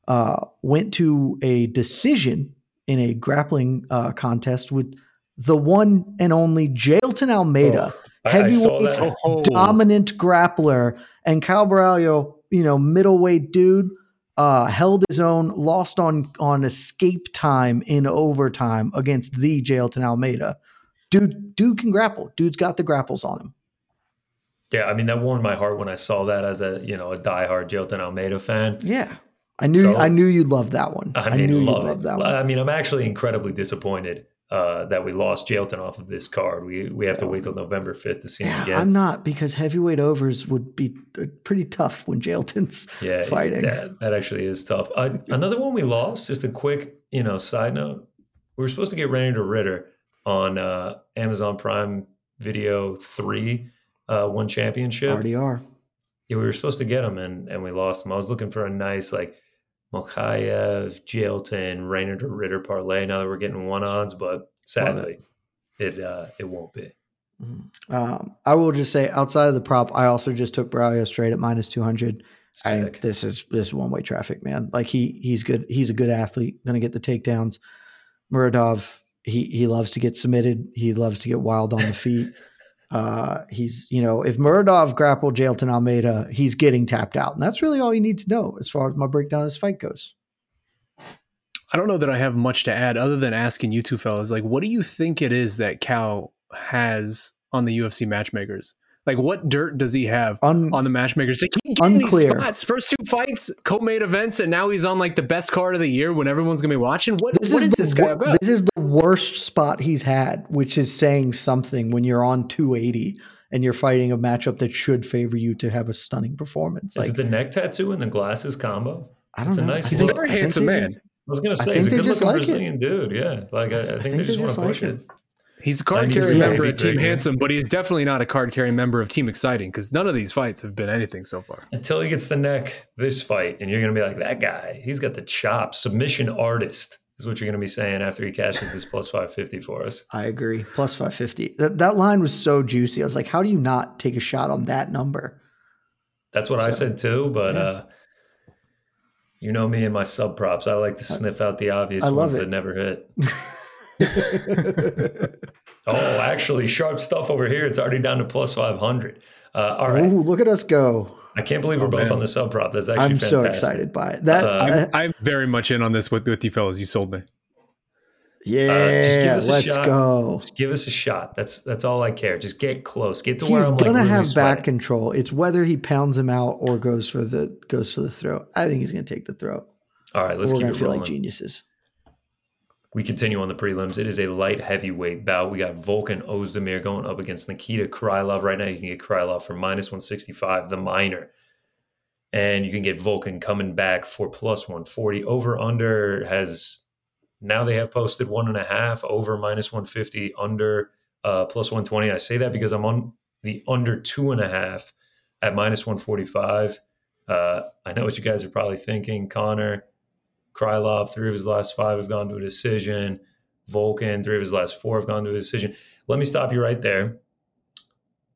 uh, 0.09 0.45
went 0.61 0.93
to 0.95 1.39
a 1.41 1.67
decision 1.67 2.53
in 2.87 2.99
a 2.99 3.13
grappling 3.13 3.85
uh, 3.89 4.11
contest 4.11 4.69
with 4.69 4.93
the 5.37 5.55
one 5.55 6.15
and 6.19 6.33
only 6.33 6.67
Jailton 6.67 7.29
Almeida, 7.29 7.93
Oh, 8.25 8.29
heavyweight. 8.29 8.99
Oh, 9.23 9.41
dominant 9.43 10.17
grappler, 10.17 10.99
and 11.25 11.41
Caio 11.41 11.65
Borralho, 11.65 12.35
you 12.51 12.63
know, 12.63 12.77
middleweight 12.77 13.53
dude, 13.53 13.91
uh, 14.37 14.65
held 14.65 15.05
his 15.07 15.21
own, 15.21 15.49
lost 15.49 16.01
on 16.01 16.29
on 16.37 16.65
escape 16.65 17.27
time 17.33 17.81
in 17.85 18.07
overtime 18.07 18.91
against 18.93 19.39
the 19.39 19.61
Jailton 19.61 20.03
Almeida. 20.03 20.57
Dude, 21.11 21.55
dude 21.55 21.77
can 21.77 21.91
grapple. 21.91 22.33
Dude's 22.35 22.57
got 22.57 22.75
the 22.75 22.83
grapples 22.83 23.23
on 23.23 23.39
him. 23.39 23.53
Yeah, 24.75 24.85
I 24.85 24.93
mean 24.93 25.05
that 25.07 25.21
warmed 25.21 25.43
my 25.43 25.55
heart 25.55 25.79
when 25.79 25.89
I 25.89 25.95
saw 25.95 26.25
that 26.25 26.43
as 26.45 26.61
a 26.61 26.81
you 26.83 26.97
know 26.97 27.11
a 27.11 27.17
diehard 27.17 27.69
Jailton 27.69 27.99
Almeida 27.99 28.39
fan. 28.39 28.77
Yeah, 28.81 29.15
I 29.59 29.67
knew 29.67 29.81
So- 29.81 29.97
I 29.97 30.07
knew 30.09 30.25
you'd 30.25 30.47
love 30.47 30.71
that 30.71 30.93
one. 30.93 31.11
I 31.15 31.29
I, 31.29 31.37
mean, 31.37 31.47
knew 31.47 31.59
you'd 31.59 31.65
love, 31.65 31.83
love 31.83 32.01
that 32.03 32.17
one. 32.17 32.27
I 32.27 32.43
mean, 32.43 32.57
I'm 32.57 32.69
actually 32.69 33.05
incredibly 33.05 33.51
disappointed 33.51 34.25
uh, 34.51 34.85
that 34.85 35.03
we 35.03 35.11
lost 35.11 35.47
Jailton 35.47 35.79
off 35.79 35.97
of 35.97 36.07
this 36.07 36.27
card. 36.27 36.65
We 36.65 36.89
we 36.89 37.05
have 37.07 37.17
to 37.19 37.27
wait 37.27 37.43
till 37.43 37.55
November 37.55 37.93
5th 37.93 38.21
to 38.21 38.29
see 38.29 38.43
him 38.43 38.61
again. 38.63 38.79
I'm 38.79 38.93
not 38.93 39.23
because 39.25 39.53
heavyweight 39.55 39.99
overs 39.99 40.47
would 40.47 40.75
be 40.75 40.95
uh, 41.17 41.25
pretty 41.43 41.65
tough 41.65 42.07
when 42.07 42.19
Jailton's 42.21 42.87
yeah, 43.01 43.23
fighting. 43.23 43.61
That, 43.63 43.99
that 44.01 44.13
actually 44.13 44.45
is 44.45 44.63
tough. 44.63 44.89
Uh, 44.95 45.17
another 45.29 45.59
one 45.59 45.73
we 45.73 45.83
lost. 45.83 46.27
Just 46.27 46.43
a 46.43 46.49
quick, 46.49 46.95
you 47.11 47.23
know, 47.23 47.37
side 47.37 47.73
note. 47.73 48.07
We 48.57 48.63
were 48.63 48.69
supposed 48.69 48.91
to 48.91 48.95
get 48.95 49.09
Randy 49.09 49.39
Ritter 49.39 49.87
on 50.25 50.57
uh, 50.57 50.95
Amazon 51.15 51.57
Prime 51.57 52.07
Video 52.39 52.95
three, 52.95 53.69
uh, 54.07 54.27
one 54.27 54.47
championship. 54.47 55.17
RDR. 55.17 55.61
Yeah, 56.27 56.37
we 56.37 56.43
were 56.43 56.53
supposed 56.53 56.79
to 56.79 56.85
get 56.85 57.03
him, 57.03 57.17
and 57.17 57.49
and 57.49 57.63
we 57.63 57.71
lost 57.71 58.05
him. 58.05 58.11
I 58.11 58.15
was 58.15 58.29
looking 58.29 58.51
for 58.51 58.65
a 58.65 58.69
nice 58.69 59.13
like 59.13 59.35
Mokaev, 59.93 61.03
Jailton, 61.05 61.89
Rainer 61.89 62.17
Ritter 62.17 62.59
parlay. 62.59 63.05
Now 63.05 63.19
that 63.19 63.27
we're 63.27 63.37
getting 63.37 63.67
one 63.67 63.83
odds, 63.83 64.13
but 64.13 64.51
sadly, 64.63 65.19
it 65.79 65.99
uh, 65.99 66.27
it 66.39 66.45
won't 66.45 66.73
be. 66.73 66.91
Um, 67.89 68.35
I 68.45 68.55
will 68.55 68.71
just 68.71 68.91
say, 68.91 69.09
outside 69.09 69.49
of 69.49 69.55
the 69.55 69.61
prop, 69.61 69.93
I 69.93 70.05
also 70.05 70.31
just 70.31 70.53
took 70.53 70.71
Borralho 70.71 71.05
straight 71.07 71.33
at 71.33 71.39
minus 71.39 71.67
two 71.67 71.83
hundred. 71.83 72.23
I 72.65 72.89
this 73.01 73.23
is 73.23 73.45
this 73.51 73.73
one 73.73 73.91
way 73.91 74.01
traffic, 74.01 74.43
man. 74.43 74.69
Like 74.71 74.87
he 74.87 75.19
he's 75.21 75.43
good. 75.43 75.65
He's 75.69 75.89
a 75.89 75.93
good 75.93 76.09
athlete. 76.09 76.63
Going 76.65 76.79
to 76.79 76.79
get 76.79 76.93
the 76.93 76.99
takedowns. 76.99 77.59
Muradov, 78.33 78.99
he 79.23 79.45
he 79.45 79.67
loves 79.67 79.91
to 79.91 79.99
get 79.99 80.15
submitted. 80.15 80.69
He 80.73 80.93
loves 80.93 81.19
to 81.19 81.27
get 81.27 81.41
wild 81.41 81.73
on 81.73 81.81
the 81.81 81.93
feet. 81.93 82.33
uh, 82.95 83.43
he's 83.49 83.87
you 83.91 84.01
know 84.01 84.21
if 84.21 84.37
Muradov 84.37 84.95
grappled 84.95 85.35
Jailton 85.35 85.69
Almeida, 85.69 86.29
he's 86.31 86.55
getting 86.55 86.85
tapped 86.85 87.17
out, 87.17 87.33
and 87.33 87.41
that's 87.41 87.61
really 87.61 87.81
all 87.81 87.93
you 87.93 87.99
need 87.99 88.19
to 88.19 88.29
know 88.29 88.55
as 88.57 88.69
far 88.69 88.89
as 88.89 88.95
my 88.95 89.05
breakdown 89.05 89.41
of 89.41 89.47
this 89.47 89.57
fight 89.57 89.79
goes. 89.79 90.15
I 91.73 91.77
don't 91.77 91.87
know 91.87 91.97
that 91.97 92.09
I 92.09 92.17
have 92.17 92.35
much 92.35 92.63
to 92.63 92.73
add 92.73 92.95
other 92.95 93.17
than 93.17 93.33
asking 93.33 93.73
you 93.73 93.81
two 93.81 93.97
fellas, 93.97 94.31
like, 94.31 94.45
what 94.45 94.63
do 94.63 94.69
you 94.69 94.81
think 94.81 95.21
it 95.21 95.33
is 95.33 95.57
that 95.57 95.81
Caio 95.81 96.31
has 96.53 97.33
on 97.51 97.65
the 97.65 97.77
UFC 97.77 98.07
matchmakers? 98.07 98.75
Like, 99.05 99.17
what 99.19 99.49
dirt 99.49 99.77
does 99.77 99.93
he 99.93 100.05
have 100.05 100.39
Un- 100.41 100.71
on 100.73 100.83
the 100.83 100.89
matchmakers 100.89 101.37
to 101.37 101.47
keep 101.49 101.75
getting 101.75 102.01
Unclear. 102.01 102.33
these 102.33 102.41
spots? 102.41 102.63
First 102.63 102.89
two 102.89 103.05
fights, 103.05 103.51
co-made 103.63 104.01
events, 104.01 104.39
and 104.39 104.49
now 104.49 104.69
he's 104.69 104.83
on 104.85 104.97
like 104.97 105.15
the 105.15 105.21
best 105.23 105.51
card 105.51 105.75
of 105.75 105.81
the 105.81 105.87
year 105.87 106.11
when 106.11 106.27
everyone's 106.27 106.61
gonna 106.61 106.71
be 106.73 106.77
watching. 106.77 107.15
What, 107.17 107.35
what 107.39 107.61
is 107.63 107.71
the 107.73 107.83
this 107.83 107.93
guy 107.93 108.05
wor- 108.05 108.13
about? 108.13 108.39
This 108.41 108.49
is 108.49 108.63
the 108.63 108.81
worst 108.81 109.45
spot 109.45 109.79
he's 109.79 110.01
had, 110.01 110.45
which 110.49 110.77
is 110.77 110.91
saying 110.93 111.33
something 111.33 111.91
when 111.91 112.03
you're 112.03 112.23
on 112.23 112.47
280 112.47 113.15
and 113.51 113.63
you're 113.63 113.73
fighting 113.73 114.11
a 114.11 114.17
matchup 114.17 114.57
that 114.57 114.73
should 114.73 115.05
favor 115.05 115.37
you 115.37 115.53
to 115.55 115.69
have 115.69 115.87
a 115.87 115.93
stunning 115.93 116.35
performance. 116.35 116.95
Is 116.95 117.01
Like 117.03 117.11
it 117.11 117.17
the 117.17 117.23
neck 117.29 117.51
tattoo 117.51 117.91
and 117.91 118.01
the 118.01 118.07
glasses 118.07 118.55
combo? 118.55 119.07
I 119.35 119.43
don't 119.43 119.51
it's 119.51 119.59
a 119.59 119.61
know. 119.61 119.73
nice 119.73 119.85
I 119.85 119.89
He's 119.89 120.01
a 120.01 120.07
very 120.07 120.29
handsome 120.29 120.65
man. 120.65 120.83
just- 120.83 120.97
I 120.97 121.31
was 121.31 121.39
gonna 121.41 121.55
say 121.55 121.75
he's 121.75 121.87
a 121.87 121.89
good-looking 121.89 122.27
like 122.27 122.35
it. 122.35 122.37
Brazilian 122.37 122.79
dude. 122.79 123.11
Yeah, 123.11 123.45
like 123.51 123.71
I, 123.73 123.79
I, 123.81 123.99
think, 123.99 124.17
they 124.17 124.23
just 124.23 124.39
want 124.39 124.51
to 124.53 124.61
push 124.61 124.83
it. 124.83 124.99
He's 125.61 125.81
a 125.81 125.83
card 125.83 126.11
carrying 126.11 126.37
member 126.37 126.65
of 126.65 126.77
Team 126.77 126.95
Greg. 126.95 127.05
Handsome, 127.05 127.37
but 127.37 127.49
he's 127.49 127.69
definitely 127.69 128.05
not 128.05 128.21
a 128.21 128.25
card 128.25 128.51
carrying 128.51 128.75
member 128.75 129.01
of 129.01 129.09
Team 129.09 129.29
Exciting 129.29 129.71
because 129.71 129.91
none 129.91 130.07
of 130.07 130.13
these 130.13 130.31
fights 130.31 130.61
have 130.61 130.75
been 130.75 130.89
anything 130.89 131.23
so 131.23 131.41
far. 131.41 131.59
Until 131.71 132.01
he 132.01 132.09
gets 132.09 132.27
the 132.27 132.35
neck 132.35 132.87
this 132.97 133.21
fight, 133.21 133.57
and 133.59 133.69
you're 133.69 133.81
going 133.81 133.93
to 133.93 133.99
be 133.99 134.05
like, 134.05 134.17
that 134.17 134.39
guy, 134.39 134.81
he's 134.83 134.99
got 134.99 135.13
the 135.13 135.21
chops. 135.21 135.79
Submission 135.79 136.29
artist 136.29 136.99
is 137.19 137.25
what 137.25 137.39
you're 137.39 137.45
going 137.45 137.59
to 137.59 137.63
be 137.63 137.67
saying 137.67 138.01
after 138.01 138.25
he 138.25 138.31
cashes 138.31 138.71
this 138.73 138.85
plus 138.85 139.09
550 139.09 139.61
for 139.61 139.83
us. 139.83 140.03
I 140.11 140.25
agree. 140.25 140.65
Plus 140.73 140.93
550. 140.93 141.55
That, 141.57 141.77
that 141.77 141.95
line 141.95 142.19
was 142.19 142.33
so 142.33 142.61
juicy. 142.61 143.01
I 143.01 143.05
was 143.05 143.15
like, 143.15 143.27
how 143.27 143.41
do 143.41 143.49
you 143.49 143.59
not 143.59 143.99
take 143.99 144.17
a 144.17 144.19
shot 144.19 144.51
on 144.51 144.65
that 144.65 144.91
number? 144.91 145.41
That's 146.33 146.49
what 146.49 146.59
I 146.59 146.69
said 146.69 146.97
too, 146.97 147.29
but 147.33 147.55
yeah. 147.55 147.61
uh, 147.61 147.83
you 149.39 149.53
know 149.53 149.69
me 149.69 149.85
and 149.85 149.93
my 149.93 150.03
sub 150.03 150.35
props. 150.35 150.67
I 150.67 150.73
like 150.73 150.97
to 150.97 151.05
sniff 151.05 151.39
out 151.39 151.57
the 151.57 151.69
obvious 151.69 152.03
I 152.03 152.09
love 152.09 152.31
ones 152.31 152.35
it. 152.35 152.39
that 152.39 152.49
never 152.49 152.73
hit. 152.73 153.09
Oh, 155.87 156.19
actually, 156.19 156.65
sharp 156.65 156.99
stuff 156.99 157.29
over 157.29 157.47
here. 157.47 157.63
It's 157.63 157.77
already 157.77 157.99
down 157.99 158.17
to 158.17 158.23
plus 158.25 158.55
500. 158.55 159.21
Uh, 159.53 159.75
all 159.77 159.91
right. 159.91 160.03
Ooh, 160.03 160.19
look 160.21 160.39
at 160.41 160.47
us 160.47 160.63
go. 160.63 161.15
I 161.35 161.43
can't 161.43 161.61
believe 161.61 161.79
we're 161.79 161.85
Oh, 161.85 161.91
both 161.91 162.03
man. 162.05 162.13
on 162.13 162.19
the 162.19 162.27
sub 162.27 162.49
prop. 162.51 162.71
That's 162.71 162.89
actually 162.89 163.03
I'm 163.03 163.09
fantastic. 163.11 163.29
so 163.39 163.43
excited 163.45 163.93
by 163.93 164.11
it. 164.13 164.25
That, 164.25 164.43
Uh, 164.43 164.47
uh, 164.47 164.87
I'm, 164.93 165.05
I'm 165.09 165.13
very 165.21 165.45
much 165.45 165.69
in 165.69 165.83
on 165.83 165.91
this 165.91 166.09
with, 166.09 166.27
with 166.27 166.43
you 166.43 166.49
fellas. 166.49 166.79
You 166.79 166.87
sold 166.87 167.11
me. 167.11 167.21
yeah, 168.45 168.99
just 169.01 169.19
give 169.19 169.27
us 169.33 169.47
let's 169.49 169.65
shot. 169.65 169.85
go. 169.85 170.39
Just 170.41 170.55
give 170.55 170.71
us 170.71 170.87
a 170.87 170.91
shot. 170.91 171.35
That's 171.35 171.61
that's 171.61 171.83
all 171.85 172.01
I 172.01 172.09
care. 172.09 172.39
Just 172.39 172.59
get 172.59 172.83
close. 172.83 173.21
Get 173.21 173.37
to 173.39 173.45
where 173.45 173.61
I'm 173.63 173.77
gonna 173.77 173.91
like 173.91 174.01
really 174.01 174.09
have 174.09 174.33
back 174.33 174.63
control. 174.63 175.11
It's 175.11 175.31
whether 175.31 175.63
he 175.63 175.77
pounds 175.77 176.17
him 176.17 176.31
out 176.31 176.57
or 176.61 176.79
goes 176.79 177.07
for 177.07 177.23
the 177.23 177.55
goes 177.67 177.93
for 177.93 178.01
the 178.01 178.09
throat. 178.11 178.49
I 178.55 178.67
think 178.67 178.79
he's 178.81 178.91
gonna 178.91 179.03
take 179.03 179.25
the 179.25 179.33
throat. 179.33 179.67
All 180.15 180.23
right, 180.23 180.37
let's 180.39 180.51
We're 180.51 180.57
keep 180.59 180.67
gonna 180.67 180.73
it 180.73 180.77
feel 180.79 180.87
rolling. 180.87 181.01
like 181.01 181.07
geniuses. 181.07 181.61
We 182.95 183.03
continue 183.03 183.41
on 183.41 183.49
the 183.49 183.55
prelims. 183.55 183.97
It 183.97 184.07
is 184.07 184.19
a 184.19 184.27
light 184.27 184.61
heavyweight 184.61 185.25
bout. 185.25 185.51
We 185.51 185.57
got 185.57 185.75
Volkan 185.75 186.25
Ozdemir 186.29 186.81
going 186.81 187.05
up 187.05 187.19
against 187.19 187.49
Nikita 187.49 187.89
Krylov. 187.89 188.41
Right 188.41 188.57
now, 188.57 188.67
you 188.67 188.77
can 188.77 188.87
get 188.87 188.99
Krylov 188.99 189.43
for 189.43 189.53
minus 189.53 189.87
165, 189.87 190.69
the 190.69 190.77
minor. 190.77 191.31
And 192.31 192.65
you 192.65 192.71
can 192.71 192.81
get 192.81 192.97
Volkan 192.97 193.41
coming 193.41 193.75
back 193.75 194.05
for 194.05 194.29
plus 194.29 194.69
140. 194.69 195.25
Over 195.25 195.59
under 195.59 196.23
has 196.23 196.83
now 197.41 197.65
they 197.65 197.75
have 197.75 197.91
posted 197.91 198.29
one 198.29 198.47
and 198.47 198.55
a 198.55 198.63
half, 198.63 199.03
over 199.03 199.37
minus 199.37 199.73
150, 199.73 200.33
under 200.39 200.91
uh, 201.25 201.43
plus 201.47 201.73
120. 201.73 202.11
I 202.11 202.17
say 202.17 202.37
that 202.37 202.53
because 202.53 202.71
I'm 202.71 202.85
on 202.85 203.11
the 203.43 203.61
under 203.67 203.99
two 203.99 204.31
and 204.31 204.39
a 204.39 204.47
half 204.47 204.93
at 205.41 205.53
minus 205.53 205.85
145. 205.85 206.79
Uh, 207.27 207.63
I 207.85 207.91
know 207.91 208.05
what 208.05 208.17
you 208.17 208.23
guys 208.23 208.45
are 208.45 208.49
probably 208.49 208.77
thinking. 208.77 209.27
Connor, 209.27 209.83
Krylov, 210.55 211.13
three 211.13 211.27
of 211.27 211.33
his 211.33 211.45
last 211.45 211.75
five 211.75 211.97
have 211.97 212.09
gone 212.09 212.29
to 212.29 212.35
a 212.35 212.41
decision. 212.41 213.19
Volkan, 213.69 214.23
three 214.23 214.35
of 214.35 214.41
his 214.41 214.53
last 214.53 214.81
four 214.81 214.99
have 214.99 215.07
gone 215.07 215.23
to 215.23 215.31
a 215.31 215.33
decision. 215.33 215.75
Let 216.07 216.19
me 216.19 216.25
stop 216.25 216.53
you 216.53 216.61
right 216.61 216.81
there. 216.81 217.17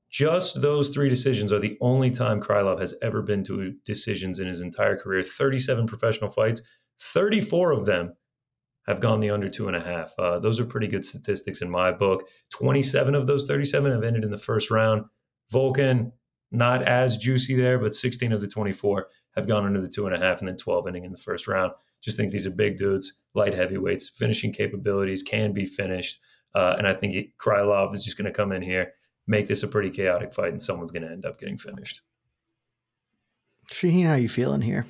Just 0.09 0.61
those 0.61 0.89
three 0.89 1.07
decisions 1.07 1.53
are 1.53 1.59
the 1.59 1.77
only 1.81 2.09
time 2.09 2.41
Krylov 2.41 2.79
has 2.79 2.95
ever 3.01 3.21
been 3.21 3.43
to 3.43 3.75
decisions 3.85 4.39
in 4.39 4.47
his 4.47 4.61
entire 4.61 4.97
career. 4.97 5.23
37 5.23 5.85
professional 5.85 6.31
fights, 6.31 6.61
34 6.99 7.71
of 7.71 7.85
them 7.85 8.13
have 8.87 8.99
gone 8.99 9.19
the 9.19 9.29
under 9.29 9.47
two 9.47 9.67
and 9.67 9.77
a 9.77 9.79
half. 9.79 10.13
Uh, 10.17 10.39
those 10.39 10.59
are 10.59 10.65
pretty 10.65 10.87
good 10.87 11.05
statistics 11.05 11.61
in 11.61 11.69
my 11.69 11.91
book. 11.91 12.27
27 12.49 13.13
of 13.13 13.27
those 13.27 13.45
37 13.45 13.91
have 13.91 14.03
ended 14.03 14.23
in 14.23 14.31
the 14.31 14.37
first 14.37 14.71
round. 14.71 15.05
Volkan, 15.53 16.11
not 16.51 16.81
as 16.81 17.17
juicy 17.17 17.55
there, 17.55 17.77
but 17.77 17.93
16 17.93 18.33
of 18.33 18.41
the 18.41 18.47
24 18.47 19.07
have 19.35 19.47
gone 19.47 19.65
under 19.65 19.79
the 19.79 19.87
two 19.87 20.07
and 20.07 20.15
a 20.15 20.19
half, 20.19 20.39
and 20.39 20.47
then 20.47 20.57
12 20.57 20.87
ending 20.87 21.03
in 21.03 21.11
the 21.11 21.17
first 21.19 21.47
round. 21.47 21.71
Just 22.01 22.17
think 22.17 22.31
these 22.31 22.47
are 22.47 22.51
big 22.51 22.77
dudes, 22.77 23.19
light 23.34 23.53
heavyweights, 23.53 24.09
finishing 24.09 24.53
capabilities 24.53 25.23
can 25.23 25.53
be 25.53 25.65
finished. 25.65 26.21
Uh, 26.55 26.76
and 26.77 26.88
I 26.88 26.93
think 26.93 27.15
Krylov 27.38 27.93
is 27.93 28.03
just 28.03 28.17
going 28.17 28.26
to 28.26 28.31
come 28.31 28.51
in 28.51 28.61
here, 28.61 28.93
make 29.27 29.47
this 29.47 29.63
a 29.63 29.67
pretty 29.67 29.89
chaotic 29.89 30.34
fight, 30.34 30.51
and 30.51 30.61
someone's 30.61 30.91
going 30.91 31.03
to 31.03 31.11
end 31.11 31.26
up 31.26 31.39
getting 31.39 31.57
finished. 31.57 32.01
Shaheen, 33.71 34.07
how 34.07 34.15
you 34.15 34.30
feeling 34.30 34.61
here? 34.61 34.85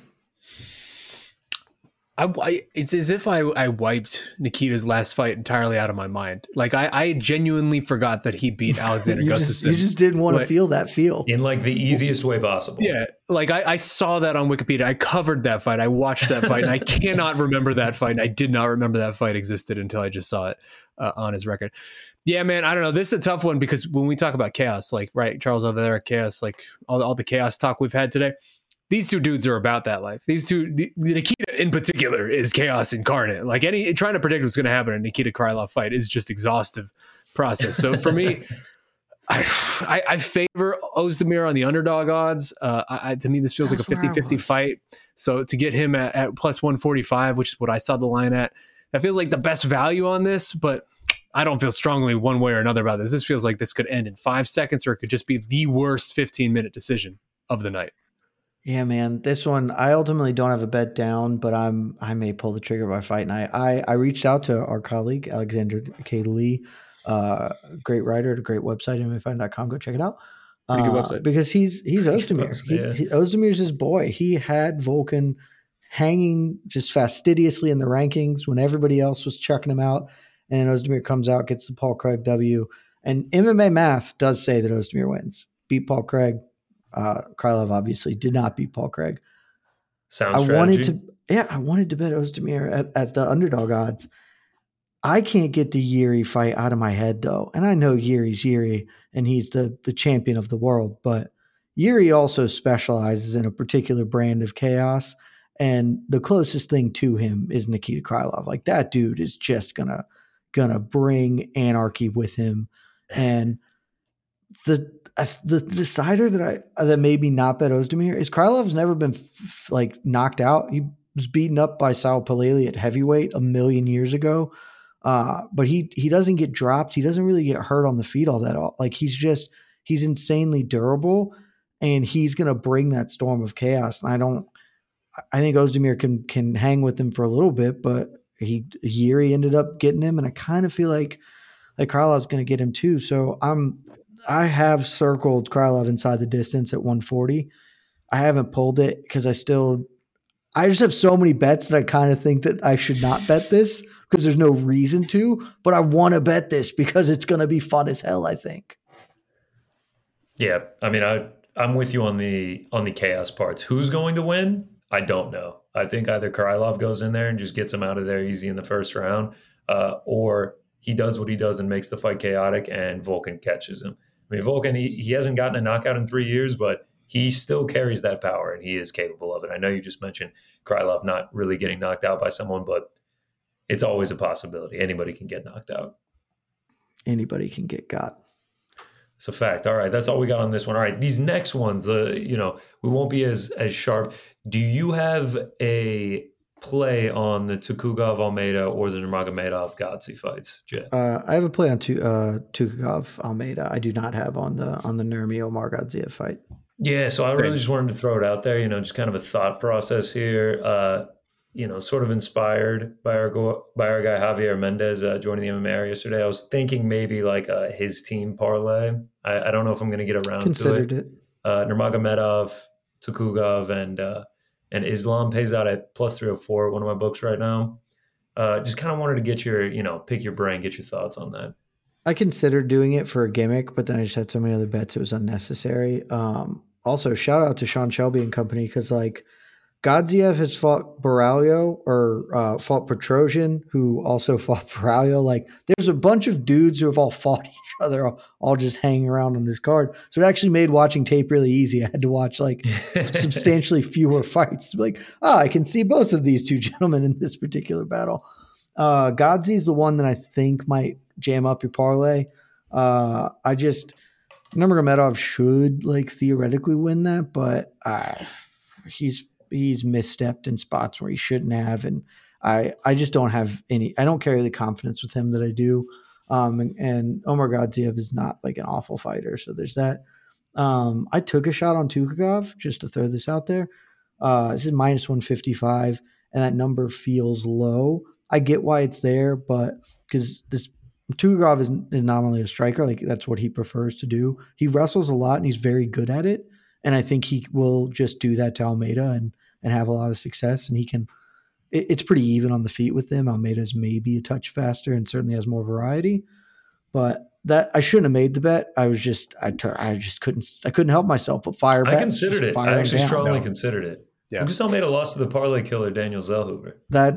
I, 2.20 2.32
I- 2.42 2.60
it's 2.74 2.92
as 2.92 3.10
if 3.10 3.26
I, 3.26 3.40
I 3.40 3.68
wiped 3.68 4.30
Nikita's 4.38 4.86
last 4.86 5.14
fight 5.14 5.36
entirely 5.36 5.78
out 5.78 5.88
of 5.90 5.96
my 5.96 6.06
mind. 6.06 6.46
Like 6.54 6.74
I, 6.74 6.88
I 6.92 7.12
genuinely 7.14 7.80
forgot 7.80 8.24
that 8.24 8.34
he 8.34 8.50
beat 8.50 8.78
Alexander 8.80 9.22
you, 9.22 9.30
Gustafsson. 9.30 9.46
just, 9.46 9.64
you 9.64 9.74
just 9.76 9.96
didn't 9.98 10.20
want 10.20 10.38
to 10.38 10.44
feel 10.46 10.68
that 10.68 10.90
feel. 10.90 11.24
In 11.28 11.42
like 11.42 11.62
the 11.62 11.72
easiest 11.74 12.22
way 12.24 12.38
possible. 12.38 12.78
Yeah, 12.80 13.06
like 13.28 13.50
I, 13.50 13.62
I 13.72 13.76
saw 13.76 14.18
that 14.18 14.36
on 14.36 14.48
Wikipedia. 14.48 14.82
I 14.82 14.94
covered 14.94 15.44
that 15.44 15.62
fight. 15.62 15.80
I 15.80 15.88
watched 15.88 16.28
that 16.28 16.44
fight, 16.44 16.62
and 16.64 16.70
I 16.72 16.78
cannot 17.00 17.36
remember 17.36 17.72
that 17.74 17.96
fight. 17.96 18.12
And 18.12 18.20
I 18.20 18.26
did 18.26 18.50
not 18.50 18.66
remember 18.66 18.98
that 18.98 19.14
fight 19.14 19.34
existed 19.36 19.78
until 19.78 20.00
I 20.00 20.10
just 20.10 20.28
saw 20.28 20.50
it 20.50 20.58
uh, 20.98 21.12
on 21.16 21.32
his 21.32 21.46
record. 21.46 21.72
Yeah, 22.26 22.42
man, 22.42 22.66
I 22.66 22.74
don't 22.74 22.82
know. 22.82 22.90
This 22.92 23.14
is 23.14 23.18
a 23.18 23.22
tough 23.22 23.44
one 23.44 23.58
because 23.58 23.88
when 23.88 24.06
we 24.06 24.14
talk 24.14 24.34
about 24.34 24.52
chaos, 24.52 24.92
like 24.92 25.10
right, 25.14 25.40
Charles 25.40 25.64
over 25.64 25.80
there, 25.80 25.98
chaos, 26.00 26.42
like 26.42 26.60
all, 26.86 27.02
all 27.02 27.14
the 27.14 27.24
chaos 27.24 27.56
talk 27.56 27.80
we've 27.80 27.94
had 27.94 28.12
today. 28.12 28.32
These 28.90 29.08
two 29.08 29.20
dudes 29.20 29.46
are 29.46 29.56
about 29.56 29.84
that 29.84 30.02
life. 30.02 30.24
These 30.26 30.44
two, 30.44 30.74
the, 30.74 30.92
Nikita 30.96 31.62
in 31.62 31.70
particular, 31.70 32.28
is 32.28 32.52
chaos 32.52 32.92
incarnate. 32.92 33.46
Like 33.46 33.62
any 33.62 33.94
trying 33.94 34.14
to 34.14 34.20
predict 34.20 34.42
what's 34.42 34.56
going 34.56 34.64
to 34.64 34.70
happen 34.70 34.92
in 34.92 35.00
a 35.00 35.02
Nikita 35.02 35.30
Krylov 35.30 35.70
fight 35.70 35.92
is 35.92 36.08
just 36.08 36.28
exhaustive 36.28 36.90
process. 37.32 37.76
So 37.76 37.96
for 37.96 38.10
me, 38.10 38.42
I, 39.28 39.44
I, 39.82 40.02
I 40.08 40.16
favor 40.16 40.76
Ozdemir 40.96 41.48
on 41.48 41.54
the 41.54 41.62
underdog 41.62 42.08
odds. 42.08 42.52
Uh, 42.60 42.82
I, 42.88 43.14
to 43.14 43.28
me, 43.28 43.38
this 43.38 43.54
feels 43.54 43.70
like 43.70 43.78
a 43.78 43.84
That's 43.84 44.00
50 44.02 44.20
50 44.20 44.36
fight. 44.38 44.80
So 45.14 45.44
to 45.44 45.56
get 45.56 45.72
him 45.72 45.94
at, 45.94 46.14
at 46.16 46.34
plus 46.34 46.60
145, 46.60 47.38
which 47.38 47.50
is 47.50 47.60
what 47.60 47.70
I 47.70 47.78
saw 47.78 47.96
the 47.96 48.06
line 48.06 48.32
at, 48.32 48.52
that 48.90 49.02
feels 49.02 49.16
like 49.16 49.30
the 49.30 49.38
best 49.38 49.64
value 49.64 50.08
on 50.08 50.24
this, 50.24 50.52
but 50.52 50.88
I 51.32 51.44
don't 51.44 51.60
feel 51.60 51.70
strongly 51.70 52.16
one 52.16 52.40
way 52.40 52.52
or 52.52 52.58
another 52.58 52.82
about 52.82 52.96
this. 52.96 53.12
This 53.12 53.24
feels 53.24 53.44
like 53.44 53.58
this 53.58 53.72
could 53.72 53.86
end 53.86 54.08
in 54.08 54.16
five 54.16 54.48
seconds 54.48 54.84
or 54.84 54.94
it 54.94 54.96
could 54.96 55.10
just 55.10 55.28
be 55.28 55.38
the 55.38 55.66
worst 55.66 56.12
15 56.12 56.52
minute 56.52 56.72
decision 56.72 57.20
of 57.48 57.62
the 57.62 57.70
night. 57.70 57.92
Yeah, 58.70 58.84
man. 58.84 59.22
This 59.22 59.44
one, 59.46 59.70
I 59.72 59.92
ultimately 59.92 60.32
don't 60.32 60.50
have 60.50 60.62
a 60.62 60.66
bet 60.68 60.94
down, 60.94 61.38
but 61.38 61.54
I'm 61.54 61.96
I 62.00 62.14
may 62.14 62.32
pull 62.32 62.52
the 62.52 62.60
trigger 62.60 62.86
by 62.86 63.00
fight 63.00 63.26
night. 63.26 63.50
I 63.52 63.82
I 63.88 63.94
reached 63.94 64.24
out 64.24 64.44
to 64.44 64.64
our 64.64 64.80
colleague 64.80 65.26
Alexander 65.28 65.80
K. 66.04 66.22
Lee, 66.22 66.64
uh, 67.04 67.54
great 67.82 68.02
writer 68.04 68.32
at 68.32 68.38
a 68.38 68.42
great 68.42 68.60
website, 68.60 69.00
MFN.com. 69.02 69.68
Go 69.70 69.78
check 69.78 69.94
it 69.96 70.00
out. 70.00 70.18
Pretty 70.68 70.84
good 70.84 70.94
Uh, 70.96 71.02
website. 71.02 71.22
because 71.24 71.50
he's 71.50 71.80
he's 71.82 72.06
Ozdemir. 72.06 72.56
He, 72.68 72.76
yeah. 72.76 72.92
he, 72.92 73.06
Ozdemir's 73.08 73.58
his 73.58 73.72
boy. 73.72 74.12
He 74.12 74.34
had 74.34 74.78
Volkan 74.80 75.34
hanging 75.90 76.60
just 76.68 76.92
fastidiously 76.92 77.70
in 77.70 77.78
the 77.78 77.86
rankings 77.86 78.46
when 78.46 78.58
everybody 78.60 79.00
else 79.00 79.24
was 79.24 79.36
chucking 79.38 79.72
him 79.72 79.80
out, 79.80 80.08
and 80.48 80.68
Ozdemir 80.68 81.02
comes 81.02 81.28
out, 81.28 81.48
gets 81.48 81.66
the 81.66 81.72
Paul 81.74 81.96
Craig 81.96 82.22
W. 82.24 82.66
And 83.02 83.24
MMA 83.32 83.72
math 83.72 84.16
does 84.18 84.44
say 84.44 84.60
that 84.60 84.70
Ozdemir 84.70 85.08
wins. 85.08 85.46
Beat 85.68 85.88
Paul 85.88 86.02
Craig. 86.04 86.36
Uh, 86.92 87.22
Krylov 87.36 87.70
obviously 87.70 88.14
did 88.14 88.32
not 88.32 88.56
beat 88.56 88.72
Paul 88.72 88.88
Craig. 88.88 89.20
Sound 90.08 90.36
I 90.36 90.42
strategy. 90.42 90.58
wanted 90.58 90.84
to, 90.84 91.34
yeah, 91.34 91.46
I 91.48 91.58
wanted 91.58 91.90
to 91.90 91.96
bet 91.96 92.12
Ozdemir 92.12 92.72
at, 92.72 92.90
at 92.96 93.14
the 93.14 93.28
underdog 93.28 93.70
odds. 93.70 94.08
I 95.02 95.22
can't 95.22 95.52
get 95.52 95.70
the 95.70 95.82
Jiri 95.82 96.26
fight 96.26 96.56
out 96.56 96.72
of 96.72 96.78
my 96.78 96.90
head 96.90 97.22
though, 97.22 97.50
and 97.54 97.66
I 97.66 97.74
know 97.74 97.96
Jiri's 97.96 98.42
Jiri, 98.42 98.86
and 99.14 99.26
he's 99.26 99.50
the 99.50 99.78
the 99.84 99.92
champion 99.92 100.36
of 100.36 100.48
the 100.48 100.58
world. 100.58 100.98
But 101.02 101.32
Jiri 101.78 102.14
also 102.14 102.46
specializes 102.46 103.34
in 103.34 103.46
a 103.46 103.50
particular 103.50 104.04
brand 104.04 104.42
of 104.42 104.54
chaos, 104.54 105.16
and 105.58 106.00
the 106.08 106.20
closest 106.20 106.68
thing 106.68 106.92
to 106.94 107.16
him 107.16 107.48
is 107.50 107.68
Nikita 107.68 108.02
Krylov. 108.02 108.46
Like 108.46 108.64
that 108.66 108.90
dude 108.90 109.20
is 109.20 109.36
just 109.36 109.74
gonna 109.74 110.04
gonna 110.52 110.78
bring 110.78 111.50
anarchy 111.56 112.10
with 112.10 112.34
him, 112.36 112.68
and 113.08 113.58
the 114.66 114.99
the 115.44 115.60
decider 115.60 116.30
that 116.30 116.62
I 116.78 116.84
that 116.84 116.98
made 116.98 117.20
me 117.20 117.30
not 117.30 117.58
bet 117.58 117.70
Ozdemir 117.70 118.14
is 118.14 118.30
Krylov's 118.30 118.74
never 118.74 118.94
been 118.94 119.14
f- 119.14 119.70
like 119.70 119.98
knocked 120.04 120.40
out. 120.40 120.70
He 120.70 120.82
was 121.14 121.26
beaten 121.26 121.58
up 121.58 121.78
by 121.78 121.92
Soa 121.92 122.22
Palelei 122.22 122.68
at 122.68 122.76
heavyweight 122.76 123.34
a 123.34 123.40
million 123.40 123.86
years 123.86 124.14
ago. 124.14 124.52
Uh, 125.02 125.42
but 125.52 125.66
he 125.66 125.90
he 125.96 126.08
doesn't 126.08 126.36
get 126.36 126.52
dropped. 126.52 126.94
He 126.94 127.02
doesn't 127.02 127.24
really 127.24 127.44
get 127.44 127.56
hurt 127.56 127.86
on 127.86 127.96
the 127.96 128.04
feet 128.04 128.28
all 128.28 128.40
that. 128.40 128.56
All. 128.56 128.76
Like 128.78 128.94
he's 128.94 129.16
just 129.16 129.50
he's 129.82 130.02
insanely 130.02 130.62
durable, 130.62 131.34
and 131.80 132.04
he's 132.04 132.34
gonna 132.34 132.54
bring 132.54 132.90
that 132.90 133.10
storm 133.10 133.42
of 133.42 133.54
chaos. 133.54 134.02
And 134.02 134.12
I 134.12 134.16
don't. 134.16 134.46
I 135.32 135.40
think 135.40 135.56
Ozdemir 135.56 135.98
can 135.98 136.24
can 136.24 136.54
hang 136.54 136.82
with 136.82 137.00
him 137.00 137.10
for 137.10 137.24
a 137.24 137.30
little 137.30 137.50
bit, 137.50 137.82
but 137.82 138.10
he 138.38 138.66
Jiri 138.84 139.32
ended 139.32 139.54
up 139.54 139.80
getting 139.80 140.02
him, 140.02 140.18
and 140.18 140.26
I 140.26 140.30
kind 140.30 140.66
of 140.66 140.72
feel 140.72 140.90
like 140.90 141.18
like 141.78 141.88
Krylov's 141.88 142.26
going 142.26 142.44
to 142.44 142.48
get 142.48 142.60
him 142.60 142.72
too. 142.72 142.98
So 142.98 143.38
I'm 143.40 143.82
I 144.28 144.46
have 144.46 144.86
circled 144.86 145.50
Krylov 145.50 145.88
inside 145.88 146.20
the 146.20 146.26
distance 146.26 146.72
at 146.72 146.82
140. 146.82 147.50
I 148.12 148.16
haven't 148.16 148.52
pulled 148.52 148.78
it 148.78 149.02
because 149.02 149.26
I 149.26 149.32
still 149.32 149.84
I 150.56 150.68
just 150.68 150.80
have 150.80 150.92
so 150.92 151.16
many 151.16 151.32
bets 151.32 151.68
that 151.68 151.76
I 151.76 151.82
kind 151.82 152.10
of 152.10 152.20
think 152.20 152.42
that 152.42 152.64
I 152.64 152.74
should 152.76 153.00
not 153.00 153.26
bet 153.28 153.50
this 153.50 153.82
because 154.10 154.24
there's 154.24 154.38
no 154.38 154.50
reason 154.50 155.06
to, 155.08 155.46
but 155.62 155.74
I 155.74 155.80
want 155.80 156.14
to 156.14 156.20
bet 156.20 156.50
this 156.50 156.72
because 156.72 157.08
it's 157.08 157.24
going 157.24 157.40
to 157.40 157.46
be 157.46 157.60
fun 157.60 157.86
as 157.88 158.00
hell, 158.00 158.26
I 158.26 158.34
think. 158.34 158.76
Yeah, 160.38 160.60
I 160.82 160.90
mean, 160.90 161.04
I 161.04 161.28
I'm 161.56 161.74
with 161.74 161.94
you 161.94 162.02
on 162.02 162.16
the 162.16 162.66
on 162.72 162.84
the 162.84 162.90
chaos 162.90 163.30
parts. 163.30 163.62
Who's 163.62 163.90
going 163.90 164.14
to 164.16 164.22
win? 164.22 164.68
I 164.90 165.02
don't 165.02 165.30
know. 165.30 165.60
I 165.74 165.86
think 165.86 166.08
either 166.08 166.30
Krylov 166.30 166.78
goes 166.78 167.02
in 167.02 167.12
there 167.12 167.28
and 167.28 167.38
just 167.38 167.54
gets 167.54 167.72
him 167.72 167.84
out 167.84 167.98
of 167.98 168.06
there 168.06 168.24
easy 168.24 168.48
in 168.48 168.56
the 168.56 168.64
first 168.64 168.96
round, 168.96 169.34
uh, 169.68 169.98
or 170.04 170.56
he 170.80 170.94
does 170.94 171.18
what 171.18 171.28
he 171.28 171.36
does 171.36 171.60
and 171.60 171.68
makes 171.68 171.88
the 171.88 171.96
fight 171.96 172.18
chaotic, 172.18 172.68
and 172.70 173.04
Volkan 173.04 173.40
catches 173.40 173.82
him. 173.82 173.96
I 174.30 174.34
mean, 174.34 174.44
Volkan, 174.44 174.76
he, 174.76 174.96
he 174.96 175.12
hasn't 175.12 175.36
gotten 175.36 175.56
a 175.56 175.60
knockout 175.60 175.96
in 175.96 176.06
three 176.06 176.26
years, 176.26 176.56
but 176.56 176.86
he 177.06 177.30
still 177.30 177.64
carries 177.64 178.02
that 178.02 178.20
power 178.20 178.52
and 178.52 178.62
he 178.62 178.76
is 178.76 178.92
capable 178.92 179.34
of 179.34 179.42
it. 179.42 179.50
I 179.52 179.56
know 179.56 179.68
you 179.68 179.80
just 179.80 180.00
mentioned 180.00 180.30
Krylov 180.64 181.04
not 181.04 181.34
really 181.34 181.56
getting 181.56 181.80
knocked 181.80 182.04
out 182.04 182.20
by 182.20 182.28
someone, 182.28 182.64
but 182.64 182.92
it's 183.68 183.82
always 183.82 184.10
a 184.10 184.16
possibility. 184.16 184.78
Anybody 184.78 185.12
can 185.12 185.26
get 185.26 185.44
knocked 185.44 185.70
out. 185.70 185.96
Anybody 187.06 187.48
can 187.48 187.66
get 187.66 187.88
got. 187.88 188.20
It's 189.16 189.28
a 189.28 189.32
fact. 189.32 189.66
All 189.66 189.76
right, 189.76 189.92
that's 189.92 190.08
all 190.08 190.18
we 190.18 190.26
got 190.26 190.40
on 190.40 190.50
this 190.50 190.66
one. 190.66 190.76
All 190.76 190.82
right, 190.82 191.00
these 191.00 191.18
next 191.18 191.54
ones, 191.54 191.88
uh, 191.88 192.12
you 192.12 192.36
know, 192.36 192.58
we 192.82 192.88
won't 192.88 193.10
be 193.10 193.24
as 193.24 193.50
as 193.50 193.74
sharp. 193.74 194.14
Do 194.48 194.58
you 194.58 194.92
have 194.92 195.36
a 195.60 196.29
play 196.60 197.10
on 197.10 197.46
the 197.46 197.56
Tukhugov 197.56 198.18
Almeida 198.18 198.64
or 198.66 198.90
the 198.90 198.98
Nurmagomedov 198.98 199.76
Gadzhi 199.78 200.16
fights, 200.16 200.62
Jay? 200.66 200.84
Uh, 200.92 201.20
I 201.26 201.34
have 201.34 201.44
a 201.44 201.50
play 201.50 201.70
on 201.70 201.78
tu- 201.78 202.00
uh, 202.02 202.38
Tukhugov 202.52 203.18
Almeida. 203.20 203.68
I 203.70 203.78
do 203.78 203.92
not 203.92 204.14
have 204.14 204.36
on 204.36 204.56
the 204.56 204.80
on 204.84 204.96
the 204.96 205.04
Nurmi 205.04 205.38
Omargadzhiev 205.38 206.10
fight. 206.10 206.40
Yeah, 206.78 207.10
so 207.10 207.24
I 207.24 207.34
really 207.34 207.56
just 207.58 207.68
wanted 207.68 207.88
to 207.88 207.94
throw 207.94 208.16
it 208.18 208.24
out 208.24 208.42
there. 208.42 208.58
You 208.58 208.68
know, 208.68 208.80
just 208.80 208.94
kind 208.94 209.08
of 209.08 209.14
a 209.14 209.20
thought 209.20 209.60
process 209.60 210.12
here. 210.12 210.60
Uh, 210.64 211.04
you 211.52 211.66
know, 211.66 211.80
sort 211.80 212.04
of 212.04 212.10
inspired 212.12 213.02
by 213.02 213.16
our 213.18 213.28
go- 213.28 213.64
by 213.76 213.88
our 213.88 214.02
guy 214.02 214.18
Javier 214.18 214.58
Mendez 214.58 215.02
uh, 215.02 215.18
joining 215.18 215.42
the 215.62 215.68
MMA 215.70 215.88
yesterday. 215.88 216.22
I 216.22 216.26
was 216.26 216.46
thinking 216.46 216.88
maybe 216.88 217.22
like 217.22 217.48
a 217.48 217.72
his 217.76 218.02
team 218.02 218.36
parlay. 218.36 218.92
I, 219.24 219.40
I 219.48 219.50
don't 219.50 219.64
know 219.64 219.72
if 219.72 219.80
I'm 219.80 219.90
going 219.90 219.98
to 219.98 220.04
get 220.04 220.26
around 220.26 220.42
Considered 220.42 220.88
to 220.90 220.96
it. 220.96 220.98
it. 221.00 221.06
Uh, 221.44 221.64
Nurmagomedov, 221.66 222.52
Tukhugov, 223.04 223.68
and 223.70 223.98
uh, 223.98 224.24
and 224.72 224.84
Islam 224.84 225.30
pays 225.30 225.52
out 225.52 225.66
at 225.66 225.94
plus 225.94 226.18
three 226.18 226.28
hundred 226.28 226.40
four. 226.40 226.70
One 226.70 226.82
of 226.82 226.88
my 226.88 226.94
books 226.94 227.22
right 227.22 227.38
now. 227.38 227.80
Uh, 228.36 228.60
just 228.60 228.76
kind 228.76 228.92
of 228.92 228.98
wanted 228.98 229.16
to 229.16 229.22
get 229.22 229.44
your 229.44 229.66
you 229.66 229.82
know 229.82 229.98
pick 229.98 230.22
your 230.22 230.32
brain, 230.32 230.60
get 230.60 230.78
your 230.78 230.84
thoughts 230.84 231.16
on 231.16 231.32
that. 231.32 231.54
I 232.06 232.14
considered 232.14 232.68
doing 232.68 232.94
it 232.94 233.06
for 233.06 233.24
a 233.24 233.30
gimmick, 233.30 233.74
but 233.74 233.86
then 233.86 234.00
I 234.00 234.04
just 234.04 234.14
had 234.14 234.30
so 234.30 234.40
many 234.40 234.54
other 234.54 234.66
bets 234.66 234.96
it 234.96 235.00
was 235.00 235.12
unnecessary. 235.12 236.08
Um, 236.10 236.62
also, 236.84 237.14
shout 237.14 237.46
out 237.46 237.58
to 237.58 237.66
Sean 237.66 237.90
Shelby 237.90 238.20
and 238.20 238.32
company 238.32 238.66
because 238.66 238.90
like 238.90 239.24
Godziev 239.82 240.36
has 240.36 240.54
fought 240.54 241.00
Borralho 241.00 241.80
or 241.86 242.26
uh, 242.34 242.58
fought 242.58 242.86
Petrosyan, 242.86 243.62
who 243.70 244.04
also 244.04 244.36
fought 244.38 244.68
Borralho. 244.68 245.22
Like, 245.22 245.48
there's 245.66 245.88
a 245.88 245.94
bunch 245.94 246.26
of 246.26 246.44
dudes 246.44 246.80
who 246.80 246.86
have 246.86 246.98
all 246.98 247.10
fought 247.10 247.46
each 247.46 247.74
other, 247.82 248.06
all, 248.06 248.20
all 248.40 248.56
just 248.56 248.76
hanging 248.76 249.08
around 249.08 249.36
on 249.36 249.44
this 249.44 249.58
card. 249.58 249.96
So 250.10 250.20
it 250.20 250.24
actually 250.24 250.50
made 250.50 250.70
watching 250.70 251.04
tape 251.04 251.30
really 251.30 251.50
easy. 251.50 251.82
I 251.84 251.88
had 251.90 252.02
to 252.02 252.08
watch 252.08 252.40
like 252.40 252.64
substantially 253.12 253.82
fewer 253.82 254.22
fights. 254.22 254.74
Like, 254.74 255.00
ah, 255.22 255.38
I 255.38 255.48
can 255.48 255.64
see 255.64 255.82
both 255.82 256.12
of 256.12 256.24
these 256.24 256.46
two 256.46 256.58
gentlemen 256.58 257.04
in 257.04 257.18
this 257.18 257.36
particular 257.36 257.84
battle. 257.84 258.24
Uh, 258.76 259.10
Gadzhi 259.10 259.54
is 259.54 259.66
the 259.66 259.74
one 259.74 259.96
that 259.96 260.06
I 260.06 260.14
think 260.14 260.68
might 260.68 260.98
jam 261.18 261.46
up 261.46 261.62
your 261.62 261.70
parlay. 261.70 262.26
Uh, 262.70 263.30
I 263.44 263.54
just 263.54 263.94
Nurmagomedov 264.54 265.16
should 265.16 265.84
like 265.84 266.10
theoretically 266.10 266.74
win 266.74 267.04
that, 267.04 267.32
but 267.32 267.74
uh, 267.84 268.24
he's 268.86 269.24
he's 269.50 269.84
misstepped 269.84 270.46
in 270.46 270.58
spots 270.58 271.00
where 271.00 271.10
he 271.10 271.16
shouldn't 271.16 271.52
have, 271.52 271.84
and 271.84 272.02
I 272.42 272.74
I 272.84 272.94
just 272.94 273.12
don't 273.12 273.30
have 273.30 273.62
any. 273.70 273.94
I 273.98 274.04
don't 274.04 274.22
carry 274.22 274.42
the 274.42 274.50
confidence 274.50 275.02
with 275.02 275.12
him 275.12 275.32
that 275.32 275.42
I 275.42 275.50
do. 275.50 275.86
Um, 276.28 276.60
and, 276.60 276.76
and 276.78 277.24
Omar 277.26 277.48
Gadziev 277.48 277.98
is 277.98 278.12
not 278.12 278.38
like 278.44 278.56
an 278.56 278.64
awful 278.64 278.96
fighter, 278.96 279.36
so 279.36 279.52
there's 279.52 279.74
that. 279.74 280.04
Um, 280.54 281.08
I 281.12 281.20
took 281.20 281.46
a 281.46 281.52
shot 281.52 281.76
on 281.76 281.88
Tukhugov 281.88 282.56
just 282.56 282.80
to 282.82 282.88
throw 282.88 283.08
this 283.08 283.28
out 283.28 283.46
there. 283.46 283.68
Uh, 284.20 284.52
this 284.52 284.66
is 284.66 284.72
minus 284.72 285.08
155, 285.08 286.00
and 286.32 286.42
that 286.42 286.54
number 286.54 286.88
feels 286.88 287.44
low. 287.44 288.02
I 288.30 288.38
get 288.38 288.62
why 288.62 288.80
it's 288.80 289.00
there, 289.00 289.34
but 289.34 289.74
because 290.06 290.44
this 290.50 290.68
Tukhugov 291.16 291.60
is, 291.60 291.70
is 291.90 292.04
not 292.04 292.24
only 292.24 292.40
a 292.40 292.46
striker, 292.46 292.86
like 292.86 293.00
that's 293.00 293.26
what 293.26 293.38
he 293.38 293.48
prefers 293.48 293.96
to 293.96 294.06
do. 294.06 294.38
He 294.56 294.66
wrestles 294.66 295.08
a 295.08 295.14
lot 295.14 295.36
and 295.36 295.46
he's 295.46 295.56
very 295.56 295.86
good 295.86 296.10
at 296.10 296.26
it. 296.26 296.46
And 296.84 296.94
I 296.94 297.02
think 297.02 297.24
he 297.24 297.46
will 297.52 297.88
just 297.88 298.20
do 298.20 298.36
that 298.36 298.54
to 298.56 298.64
Almeida 298.64 299.10
and 299.10 299.32
and 299.62 299.72
have 299.72 299.88
a 299.88 299.92
lot 299.92 300.10
of 300.10 300.18
success. 300.18 300.68
And 300.68 300.76
he 300.78 300.84
can. 300.84 301.06
It, 301.70 301.86
it's 301.90 302.02
pretty 302.02 302.24
even 302.24 302.50
on 302.52 302.62
the 302.62 302.68
feet 302.68 302.94
with 302.94 303.08
them. 303.08 303.28
Almeida's 303.28 303.74
maybe 303.74 304.16
a 304.16 304.20
touch 304.22 304.50
faster 304.50 304.92
and 304.92 305.08
certainly 305.08 305.34
has 305.34 305.46
more 305.46 305.62
variety. 305.64 306.24
But 306.92 307.26
that 307.44 307.70
I 307.74 307.80
shouldn't 307.80 308.04
have 308.06 308.12
made 308.12 308.34
the 308.34 308.40
bet. 308.40 308.68
I 308.76 308.86
was 308.88 309.00
just 309.00 309.34
I 309.40 309.52
I 309.76 309.94
just 309.96 310.20
couldn't 310.20 310.50
I 310.64 310.70
couldn't 310.70 310.90
help 310.90 311.06
myself 311.06 311.42
but 311.44 311.56
fire. 311.56 311.86
I 311.86 311.96
considered 311.96 312.42
it. 312.44 312.54
fire 312.54 312.70
I 312.70 312.80
actually 312.80 312.98
down. 312.98 313.06
strongly 313.06 313.38
No. 313.38 313.42
considered 313.42 313.84
it. 313.84 314.06
Yeah. 314.30 314.40
Lucas 314.40 314.60
Almeida 314.60 314.88
lost 314.88 315.14
to 315.14 315.18
the 315.20 315.26
parlay 315.26 315.62
killer 315.62 315.90
Daniel 315.90 316.22
Zellhuber. 316.22 316.74
that 316.90 317.14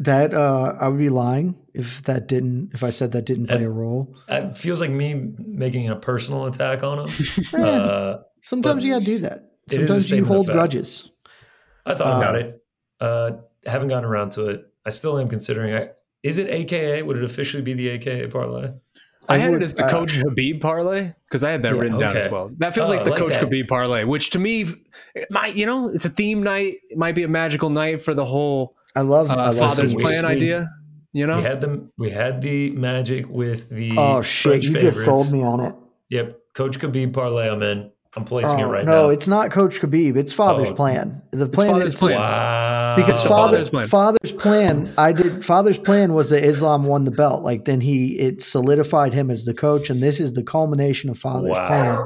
that 0.00 0.34
uh 0.34 0.74
I 0.80 0.88
would 0.88 0.98
be 0.98 1.08
lying 1.08 1.56
if 1.72 2.02
that 2.04 2.28
didn't 2.28 2.70
if 2.74 2.84
I 2.84 2.90
said 2.90 3.12
that 3.12 3.24
didn't 3.26 3.46
play 3.48 3.60
Yeah. 3.62 3.66
a 3.66 3.70
role. 3.70 4.14
It 4.28 4.56
feels 4.56 4.80
like 4.80 4.90
me 4.90 5.32
making 5.38 5.88
a 5.88 5.96
personal 5.96 6.46
attack 6.46 6.82
on 6.84 7.00
him. 7.08 7.08
Uh, 7.54 8.18
Sometimes 8.42 8.84
you 8.84 8.92
gotta 8.92 9.04
do 9.04 9.18
that. 9.20 9.50
it 9.70 9.74
is 9.74 9.84
a 9.84 9.86
Sometimes 9.86 9.90
you 9.96 10.00
statement 10.02 10.22
of 10.22 10.28
hold 10.28 10.46
fact. 10.46 10.54
grudges. 10.54 11.10
I 11.86 11.94
thought 11.94 12.22
about 12.22 12.34
Uh, 12.34 12.38
it. 12.38 12.62
Uh, 13.00 13.30
haven't 13.66 13.88
gotten 13.88 14.04
around 14.04 14.30
to 14.32 14.46
it. 14.48 14.66
I 14.86 14.90
still 14.90 15.18
am 15.18 15.28
considering. 15.28 15.74
I, 15.74 15.90
is 16.22 16.38
it 16.38 16.48
AKA? 16.48 17.02
Would 17.02 17.16
it 17.18 17.24
officially 17.24 17.62
be 17.62 17.74
the 17.74 17.88
AKA 17.90 18.28
parlay? 18.28 18.70
I, 19.28 19.34
I 19.36 19.38
had 19.38 19.52
would, 19.52 19.62
it 19.62 19.64
as 19.64 19.74
the 19.74 19.84
uh, 19.86 19.90
Coach 19.90 20.18
Khabib 20.18 20.60
parlay 20.60 21.12
because 21.26 21.44
I 21.44 21.50
had 21.50 21.62
that 21.62 21.74
Yeah. 21.74 21.80
written 21.80 21.98
down 21.98 22.16
as 22.16 22.30
well. 22.30 22.50
That 22.58 22.74
feels 22.74 22.90
Oh, 22.90 22.94
like 22.94 23.04
the 23.04 23.10
like 23.10 23.18
Coach 23.18 23.34
that. 23.34 23.48
Khabib 23.48 23.68
parlay, 23.68 24.04
which 24.04 24.30
to 24.30 24.38
me, 24.38 24.66
it 25.14 25.28
might 25.30 25.54
you 25.56 25.64
know, 25.66 25.88
it's 25.88 26.04
a 26.04 26.10
theme 26.10 26.42
night. 26.42 26.76
It 26.90 26.98
might 26.98 27.14
be 27.14 27.22
a 27.22 27.28
magical 27.28 27.70
night 27.70 28.02
for 28.02 28.12
the 28.14 28.24
whole 28.24 28.76
I 28.94 29.00
love, 29.00 29.30
I 29.30 29.34
uh, 29.34 29.36
love 29.52 29.56
father's 29.56 29.92
some- 29.92 30.00
plan 30.00 30.24
we- 30.24 30.30
idea. 30.30 30.68
You 31.16 31.26
know, 31.28 31.36
We 31.36 31.42
had 31.44 31.60
them. 31.60 31.92
We 31.96 32.10
had 32.10 32.42
the 32.42 32.70
magic 32.72 33.28
with 33.28 33.68
the. 33.70 33.92
Oh 33.96 34.20
shit! 34.20 34.50
French 34.50 34.64
You 34.64 34.78
just 34.80 35.04
sold 35.04 35.30
me 35.32 35.42
on 35.44 35.60
it. 35.60 35.74
Yep, 36.10 36.38
Coach 36.54 36.78
Khabib 36.80 37.12
parlay. 37.12 37.48
I'm 37.48 37.62
in. 37.62 37.90
I'm 38.16 38.24
placing 38.24 38.60
it 38.60 38.62
Oh, 38.62 38.70
right 38.70 38.84
no, 38.84 38.90
now. 38.92 39.02
No, 39.04 39.08
it's 39.10 39.26
not 39.26 39.50
Coach 39.50 39.80
Khabib. 39.80 40.16
It's 40.16 40.32
Father's 40.32 40.68
Oh. 40.70 40.74
plan. 40.74 41.20
The 41.32 41.48
plan 41.48 41.66
Father's 41.72 41.94
is 41.94 41.98
plan. 41.98 42.18
wow. 42.20 42.94
because 42.96 43.22
the 43.22 43.28
father, 43.28 43.52
Father's 43.56 43.68
plan. 43.70 43.86
father's 43.88 44.32
plan. 44.32 44.94
I 44.96 45.12
did. 45.12 45.44
Father's 45.44 45.78
plan 45.78 46.14
was 46.14 46.30
that 46.30 46.44
Islam 46.44 46.84
won 46.84 47.04
the 47.04 47.10
belt. 47.10 47.42
Like 47.42 47.64
then 47.64 47.80
he 47.80 48.18
it 48.20 48.40
solidified 48.42 49.14
him 49.14 49.30
as 49.30 49.44
the 49.44 49.54
coach, 49.54 49.90
and 49.90 50.00
this 50.02 50.20
is 50.20 50.32
the 50.34 50.44
culmination 50.44 51.10
of 51.10 51.18
Father's 51.18 51.50
Wow. 51.50 51.66
plan. 51.66 52.04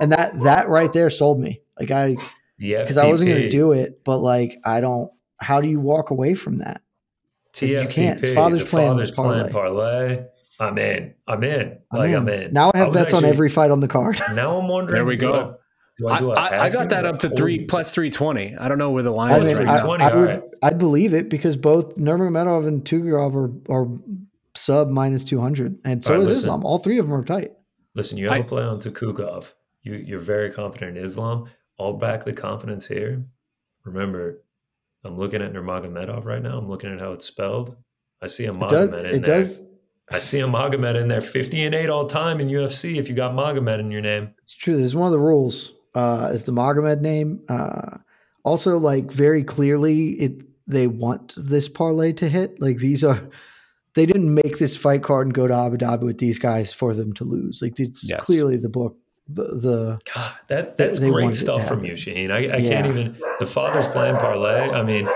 And 0.00 0.12
that 0.12 0.40
that 0.42 0.68
right 0.68 0.92
there 0.92 1.08
sold 1.08 1.38
me. 1.38 1.60
Like 1.78 1.90
I 1.92 2.16
yeah, 2.58 2.82
because 2.82 2.96
I 2.96 3.06
wasn't 3.06 3.30
going 3.30 3.42
to 3.42 3.48
do 3.48 3.70
it, 3.72 4.00
but 4.04 4.18
like 4.18 4.58
I 4.64 4.80
don't. 4.80 5.10
How 5.40 5.60
do 5.60 5.68
you 5.68 5.78
walk 5.80 6.10
away 6.10 6.34
from 6.34 6.58
that? 6.58 6.80
TFPP, 7.52 7.82
You 7.82 7.88
can't. 7.88 8.24
It's 8.24 8.32
Father's 8.34 8.60
the 8.64 8.66
Plan 8.66 8.88
Father's 8.94 9.10
plan 9.12 9.50
parlay. 9.50 9.52
parlay. 9.52 10.24
I'm 10.60 10.78
in. 10.78 11.14
I'm 11.26 11.42
in. 11.44 11.78
I'm 11.92 11.98
Like 11.98 12.10
in. 12.10 12.14
I'm 12.16 12.28
in. 12.28 12.52
Now 12.52 12.70
I 12.74 12.78
have 12.78 12.88
was 12.88 13.02
bets 13.02 13.14
on 13.14 13.24
every 13.24 13.48
fight 13.50 13.70
on 13.70 13.80
the 13.80 13.88
card. 13.88 14.20
Now 14.34 14.56
I'm 14.58 14.68
wondering. 14.68 14.94
There 14.96 15.04
we 15.04 15.16
do 15.16 15.22
go. 15.28 15.34
I- 15.34 15.54
do 15.96 16.08
I, 16.08 16.14
I, 16.16 16.18
do 16.18 16.32
a 16.32 16.34
I, 16.34 16.46
I 16.46 16.64
half 16.64 16.72
got 16.72 16.88
that 16.88 17.06
up 17.06 17.20
to 17.20 17.28
three 17.30 17.66
plus 17.66 17.94
three 17.94 18.10
twenty. 18.10 18.56
I 18.56 18.66
don't 18.66 18.78
know 18.78 18.90
where 18.90 19.04
the 19.04 19.12
line 19.12 19.32
I 19.32 19.38
is 19.38 19.46
mean, 19.48 19.58
right 19.58 19.68
I, 19.68 19.74
now. 19.76 19.86
320, 19.86 20.04
I 20.04 20.16
would, 20.16 20.28
alright. 20.30 20.50
I'd 20.64 20.78
believe 20.78 21.14
it 21.14 21.28
because 21.28 21.56
both 21.56 21.94
Nurmagomedov 21.94 22.66
and 22.66 22.84
Tukhugov 22.84 23.68
are, 23.70 23.72
are 23.72 23.88
sub 24.56 24.88
minus 24.88 25.22
200. 25.22 25.78
And 25.84 26.04
so 26.04 26.14
Alright, 26.14 26.24
is 26.24 26.28
listen. 26.30 26.42
Islam. 26.46 26.64
All 26.64 26.78
three 26.78 26.98
of 26.98 27.06
them 27.06 27.14
are 27.14 27.22
tight. 27.24 27.52
Listen, 27.94 28.18
you 28.18 28.24
have 28.24 28.34
I- 28.34 28.38
a 28.38 28.44
play 28.44 28.64
on 28.64 28.80
Tukhugov. 28.80 29.52
You 29.82 29.94
you're 29.94 30.18
very 30.18 30.50
confident 30.50 30.98
in 30.98 31.04
Islam. 31.04 31.48
I'll 31.78 31.92
back 31.92 32.24
the 32.24 32.32
confidence 32.32 32.86
here. 32.86 33.24
Remember, 33.84 34.42
I'm 35.04 35.16
looking 35.16 35.42
at 35.42 35.52
Nurmagomedov 35.52 36.24
right 36.24 36.42
now. 36.42 36.58
I'm 36.58 36.68
looking 36.68 36.92
at 36.92 36.98
how 36.98 37.12
it's 37.12 37.26
spelled. 37.26 37.76
I 38.20 38.26
see 38.26 38.46
a 38.46 38.50
It 38.52 38.58
Magomed 38.58 38.98
in 38.98 39.06
it 39.06 39.24
there. 39.24 39.42
does. 39.42 39.62
I 40.10 40.18
see 40.18 40.40
a 40.40 40.46
Magomed 40.46 41.00
in 41.00 41.08
there. 41.08 41.20
50 41.20 41.64
and 41.64 41.74
8 41.74 41.88
all 41.88 42.06
time 42.06 42.40
in 42.40 42.48
UFC 42.48 42.96
if 42.98 43.08
you 43.08 43.14
got 43.14 43.32
Magomed 43.32 43.78
in 43.80 43.90
your 43.90 44.02
name. 44.02 44.34
It's 44.42 44.54
true. 44.54 44.76
There's 44.76 44.94
one 44.94 45.06
of 45.06 45.12
the 45.12 45.18
rules 45.20 45.72
uh, 45.94 46.30
is 46.32 46.44
the 46.44 46.52
Magomed 46.52 47.00
name. 47.00 47.40
Uh, 47.48 47.98
also, 48.42 48.76
like 48.78 49.10
very 49.10 49.42
clearly, 49.42 50.10
it 50.20 50.32
they 50.66 50.86
want 50.86 51.34
this 51.36 51.68
parlay 51.68 52.12
to 52.14 52.28
hit. 52.28 52.60
Like 52.60 52.78
these 52.78 53.02
are, 53.04 53.18
they 53.94 54.06
didn't 54.06 54.32
make 54.34 54.58
this 54.58 54.76
fight 54.76 55.02
card 55.02 55.26
and 55.26 55.34
go 55.34 55.46
to 55.46 55.54
Abu 55.54 55.76
Dhabi 55.78 56.02
with 56.02 56.18
these 56.18 56.38
guys 56.38 56.72
for 56.72 56.94
them 56.94 57.12
to 57.14 57.24
lose. 57.24 57.60
Like 57.62 57.78
it's 57.80 58.04
Yes. 58.04 58.24
clearly 58.26 58.56
the 58.56 58.68
book. 58.68 58.96
The, 59.26 59.44
the 59.56 60.00
God, 60.14 60.32
that 60.48 60.76
that's 60.76 60.98
great 60.98 61.10
wanted 61.12 61.28
it 61.28 61.30
to 61.30 61.36
stuff 61.54 61.66
from 61.66 61.82
you, 61.86 61.94
Shaheen. 61.94 62.30
I, 62.30 62.36
I 62.36 62.40
Yeah. 62.58 62.82
can't 62.82 62.86
even 62.88 63.16
the 63.40 63.46
father's 63.46 63.88
plan 63.88 64.16
parlay. 64.16 64.68
I 64.68 64.82
mean, 64.82 65.06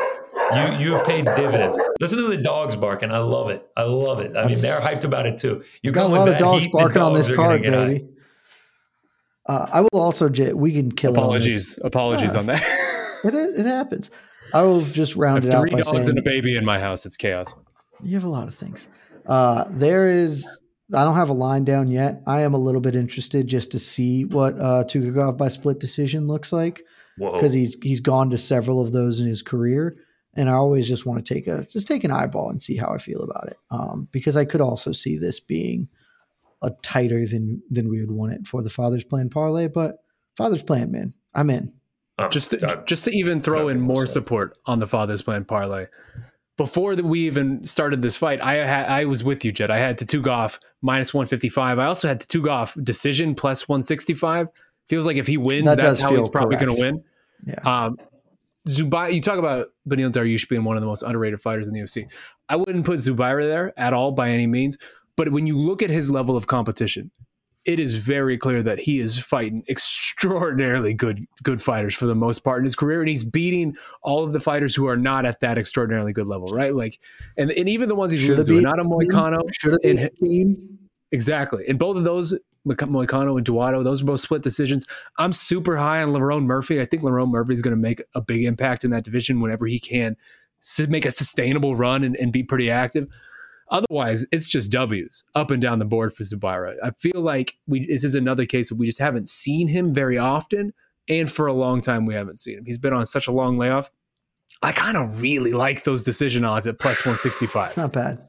you 0.54 0.78
you 0.86 0.92
have 0.94 1.06
paid 1.06 1.24
dividends. 1.24 1.78
Listen 2.00 2.18
to 2.22 2.28
the 2.36 2.42
dogs 2.42 2.76
barking. 2.76 3.10
I 3.10 3.18
love 3.18 3.50
it. 3.50 3.66
I 3.76 3.82
love 3.84 4.20
it. 4.20 4.36
I 4.36 4.46
mean, 4.48 4.60
they're 4.60 4.80
hyped 4.80 5.04
about 5.04 5.26
it 5.26 5.38
too. 5.38 5.62
You 5.82 5.92
got 5.92 6.10
a 6.10 6.14
lot 6.14 6.28
of 6.28 6.36
dogs 6.38 6.64
heat, 6.64 6.72
the 6.72 6.78
barking 6.78 7.02
on 7.02 7.12
this 7.14 7.28
are 7.28 7.36
gonna 7.36 7.58
card, 7.58 7.62
baby. 7.62 8.06
Uh, 9.46 9.66
I 9.72 9.80
will 9.80 10.00
also. 10.00 10.28
j- 10.28 10.52
We 10.52 10.72
can 10.72 10.92
kill 10.92 11.14
it. 11.14 11.18
on 11.18 11.32
this. 11.32 11.78
Apologies, 11.78 11.78
apologies 11.84 12.36
Ah. 12.36 12.38
on 12.40 12.46
that. 12.46 12.62
It, 13.24 13.34
it 13.34 13.66
happens. 13.66 14.10
I 14.54 14.62
will 14.62 14.82
just 14.82 15.16
round 15.16 15.44
it 15.44 15.52
out 15.52 15.62
three 15.62 15.70
dogs 15.70 15.88
saying 15.88 16.08
and 16.08 16.18
a 16.18 16.22
baby 16.22 16.56
in 16.56 16.64
my 16.64 16.78
house. 16.78 17.04
It's 17.04 17.16
chaos. 17.16 17.52
you 18.02 18.14
have 18.14 18.24
a 18.24 18.28
lot 18.28 18.46
of 18.46 18.54
things. 18.54 18.88
Uh, 19.26 19.64
there 19.70 20.08
is. 20.08 20.46
I 20.94 21.04
don't 21.04 21.16
have 21.16 21.28
a 21.28 21.34
line 21.34 21.64
down 21.64 21.88
yet. 21.88 22.22
I 22.26 22.42
am 22.42 22.54
a 22.54 22.58
little 22.58 22.80
bit 22.80 22.94
interested 22.96 23.46
just 23.46 23.72
to 23.72 23.78
see 23.78 24.24
what 24.24 24.54
uh, 24.58 24.84
Tukhugov 24.84 25.36
by 25.36 25.48
split 25.48 25.80
decision 25.80 26.26
looks 26.28 26.52
like 26.52 26.82
because 27.18 27.52
he's 27.52 27.76
he's 27.82 28.00
gone 28.00 28.30
to 28.30 28.38
several 28.38 28.80
of 28.80 28.92
those 28.92 29.18
in 29.20 29.26
his 29.26 29.42
career, 29.42 29.96
and 30.38 30.48
I 30.48 30.54
always 30.54 30.88
just 30.88 31.04
want 31.04 31.24
to 31.24 31.34
take 31.34 31.46
a 31.46 31.64
just 31.64 31.86
take 31.86 32.04
an 32.04 32.10
eyeball 32.10 32.48
and 32.48 32.62
see 32.62 32.76
how 32.76 32.88
I 32.88 32.98
feel 32.98 33.22
about 33.22 33.48
it. 33.48 33.58
Um, 33.70 34.08
because 34.12 34.36
I 34.36 34.44
could 34.46 34.60
also 34.62 34.92
see 34.92 35.18
this 35.18 35.40
being 35.40 35.88
a 36.62 36.70
tighter 36.82 37.26
than 37.26 37.62
than 37.70 37.88
we 37.90 38.00
would 38.00 38.10
want 38.10 38.32
it 38.32 38.46
for 38.46 38.62
the 38.62 38.70
Father's 38.70 39.04
Plan 39.04 39.28
parlay, 39.28 39.68
but 39.68 39.98
Father's 40.36 40.62
Plan, 40.62 40.90
man, 40.90 41.12
I'm 41.34 41.50
in. 41.50 41.74
I'm- 42.18 42.30
just 42.30 42.50
to, 42.52 42.68
I'm- 42.68 42.82
just 42.86 43.04
to 43.04 43.10
even 43.12 43.40
throw 43.40 43.68
in 43.68 43.80
more 43.80 44.02
upset. 44.02 44.12
support 44.14 44.58
on 44.66 44.78
the 44.80 44.86
father's 44.88 45.22
plan 45.22 45.44
parlay. 45.44 45.86
Before 46.56 46.96
that 46.96 47.04
we 47.04 47.20
even 47.26 47.62
started 47.62 48.02
this 48.02 48.16
fight, 48.16 48.40
I 48.40 48.54
had 48.54 48.88
I 48.88 49.04
was 49.04 49.22
with 49.22 49.44
you, 49.44 49.52
Jed. 49.52 49.70
I 49.70 49.76
had 49.78 49.96
Tukhugov 49.96 50.58
minus 50.82 51.14
one 51.14 51.26
fifty 51.26 51.48
five. 51.48 51.78
I 51.78 51.84
also 51.84 52.08
had 52.08 52.20
Tukhugov 52.20 52.82
decision 52.82 53.36
plus 53.36 53.68
one 53.68 53.82
sixty 53.82 54.14
five. 54.14 54.48
Feels 54.88 55.06
like 55.06 55.16
if 55.16 55.28
he 55.28 55.36
wins, 55.36 55.66
That 55.66 55.76
that's 55.78 56.00
how 56.00 56.10
he's 56.10 56.18
feel 56.26 56.30
probably 56.30 56.56
going 56.56 56.74
to 56.74 56.80
win. 56.80 57.04
Yeah. 57.46 57.60
Um, 57.60 57.98
Zubai, 58.68 59.14
you 59.14 59.20
talk 59.20 59.38
about 59.38 59.68
Beneil 59.88 60.12
Dariush 60.12 60.48
being 60.48 60.64
one 60.64 60.76
of 60.76 60.82
the 60.82 60.86
most 60.86 61.02
underrated 61.02 61.40
fighters 61.40 61.66
in 61.66 61.74
the 61.74 61.80
UFC. 61.80 62.06
I 62.48 62.56
wouldn't 62.56 62.84
put 62.84 62.98
Zubaira 62.98 63.42
there 63.42 63.78
at 63.78 63.92
all 63.92 64.12
by 64.12 64.30
any 64.30 64.46
means, 64.46 64.76
but 65.16 65.32
when 65.32 65.46
you 65.46 65.58
look 65.58 65.82
at 65.82 65.90
his 65.90 66.10
level 66.10 66.36
of 66.36 66.46
competition, 66.46 67.10
it 67.64 67.80
is 67.80 67.96
very 67.96 68.38
clear 68.38 68.62
that 68.62 68.78
he 68.78 69.00
is 69.00 69.18
fighting 69.18 69.64
extraordinarily 69.68 70.94
good 70.94 71.26
good 71.42 71.60
fighters 71.60 71.94
for 71.94 72.06
the 72.06 72.14
most 72.14 72.40
part 72.40 72.58
in 72.58 72.64
his 72.64 72.76
career, 72.76 73.00
and 73.00 73.08
he's 73.08 73.24
beating 73.24 73.76
all 74.02 74.22
of 74.24 74.32
the 74.32 74.40
fighters 74.40 74.74
who 74.74 74.86
are 74.86 74.96
not 74.96 75.26
at 75.26 75.40
that 75.40 75.58
extraordinarily 75.58 76.12
good 76.12 76.26
level, 76.26 76.48
right? 76.48 76.74
Like, 76.74 77.00
and, 77.36 77.50
and 77.50 77.68
even 77.68 77.88
the 77.88 77.94
ones 77.94 78.12
he's 78.12 78.28
losing 78.28 78.62
not 78.62 78.78
a 78.78 78.84
Moicano, 78.84 79.40
Should 79.52 79.72
have 79.72 80.12
been. 80.20 80.78
Exactly. 81.10 81.64
And 81.68 81.78
both 81.78 81.96
of 81.96 82.04
those, 82.04 82.38
Moicano 82.66 83.36
and 83.36 83.46
Duato, 83.46 83.82
those 83.82 84.02
are 84.02 84.06
both 84.06 84.20
split 84.20 84.42
decisions. 84.42 84.86
I'm 85.18 85.32
super 85.32 85.76
high 85.76 86.02
on 86.02 86.10
Lerone 86.10 86.44
Murphy. 86.44 86.80
I 86.80 86.84
think 86.84 87.02
Lerone 87.02 87.30
Murphy 87.30 87.52
is 87.52 87.62
going 87.62 87.76
to 87.76 87.80
make 87.80 88.02
a 88.14 88.20
big 88.20 88.44
impact 88.44 88.84
in 88.84 88.90
that 88.90 89.04
division 89.04 89.40
whenever 89.40 89.66
he 89.66 89.80
can 89.80 90.16
make 90.88 91.06
a 91.06 91.10
sustainable 91.10 91.76
run 91.76 92.04
and, 92.04 92.16
and 92.16 92.32
be 92.32 92.42
pretty 92.42 92.70
active. 92.70 93.06
Otherwise, 93.70 94.26
it's 94.32 94.48
just 94.48 94.72
W's 94.72 95.24
up 95.34 95.50
and 95.50 95.60
down 95.60 95.78
the 95.78 95.84
board 95.84 96.12
for 96.12 96.22
Zubaira. 96.22 96.76
I 96.82 96.90
feel 96.92 97.20
like 97.20 97.58
we 97.66 97.86
this 97.86 98.02
is 98.02 98.14
another 98.14 98.46
case 98.46 98.70
of 98.70 98.78
we 98.78 98.86
just 98.86 98.98
haven't 98.98 99.28
seen 99.28 99.68
him 99.68 99.92
very 99.92 100.16
often, 100.16 100.72
and 101.06 101.30
for 101.30 101.46
a 101.46 101.52
long 101.52 101.80
time 101.80 102.06
we 102.06 102.14
haven't 102.14 102.38
seen 102.38 102.58
him. 102.58 102.64
He's 102.64 102.78
been 102.78 102.94
on 102.94 103.04
such 103.04 103.26
a 103.26 103.32
long 103.32 103.58
layoff. 103.58 103.90
I 104.62 104.72
kind 104.72 104.96
of 104.96 105.20
really 105.20 105.52
like 105.52 105.84
those 105.84 106.02
decision 106.02 106.44
odds 106.44 106.66
at 106.66 106.78
plus 106.78 107.04
one 107.04 107.16
sixty 107.16 107.46
five. 107.46 107.66
It's 107.66 107.76
not 107.76 107.92
bad. 107.92 108.26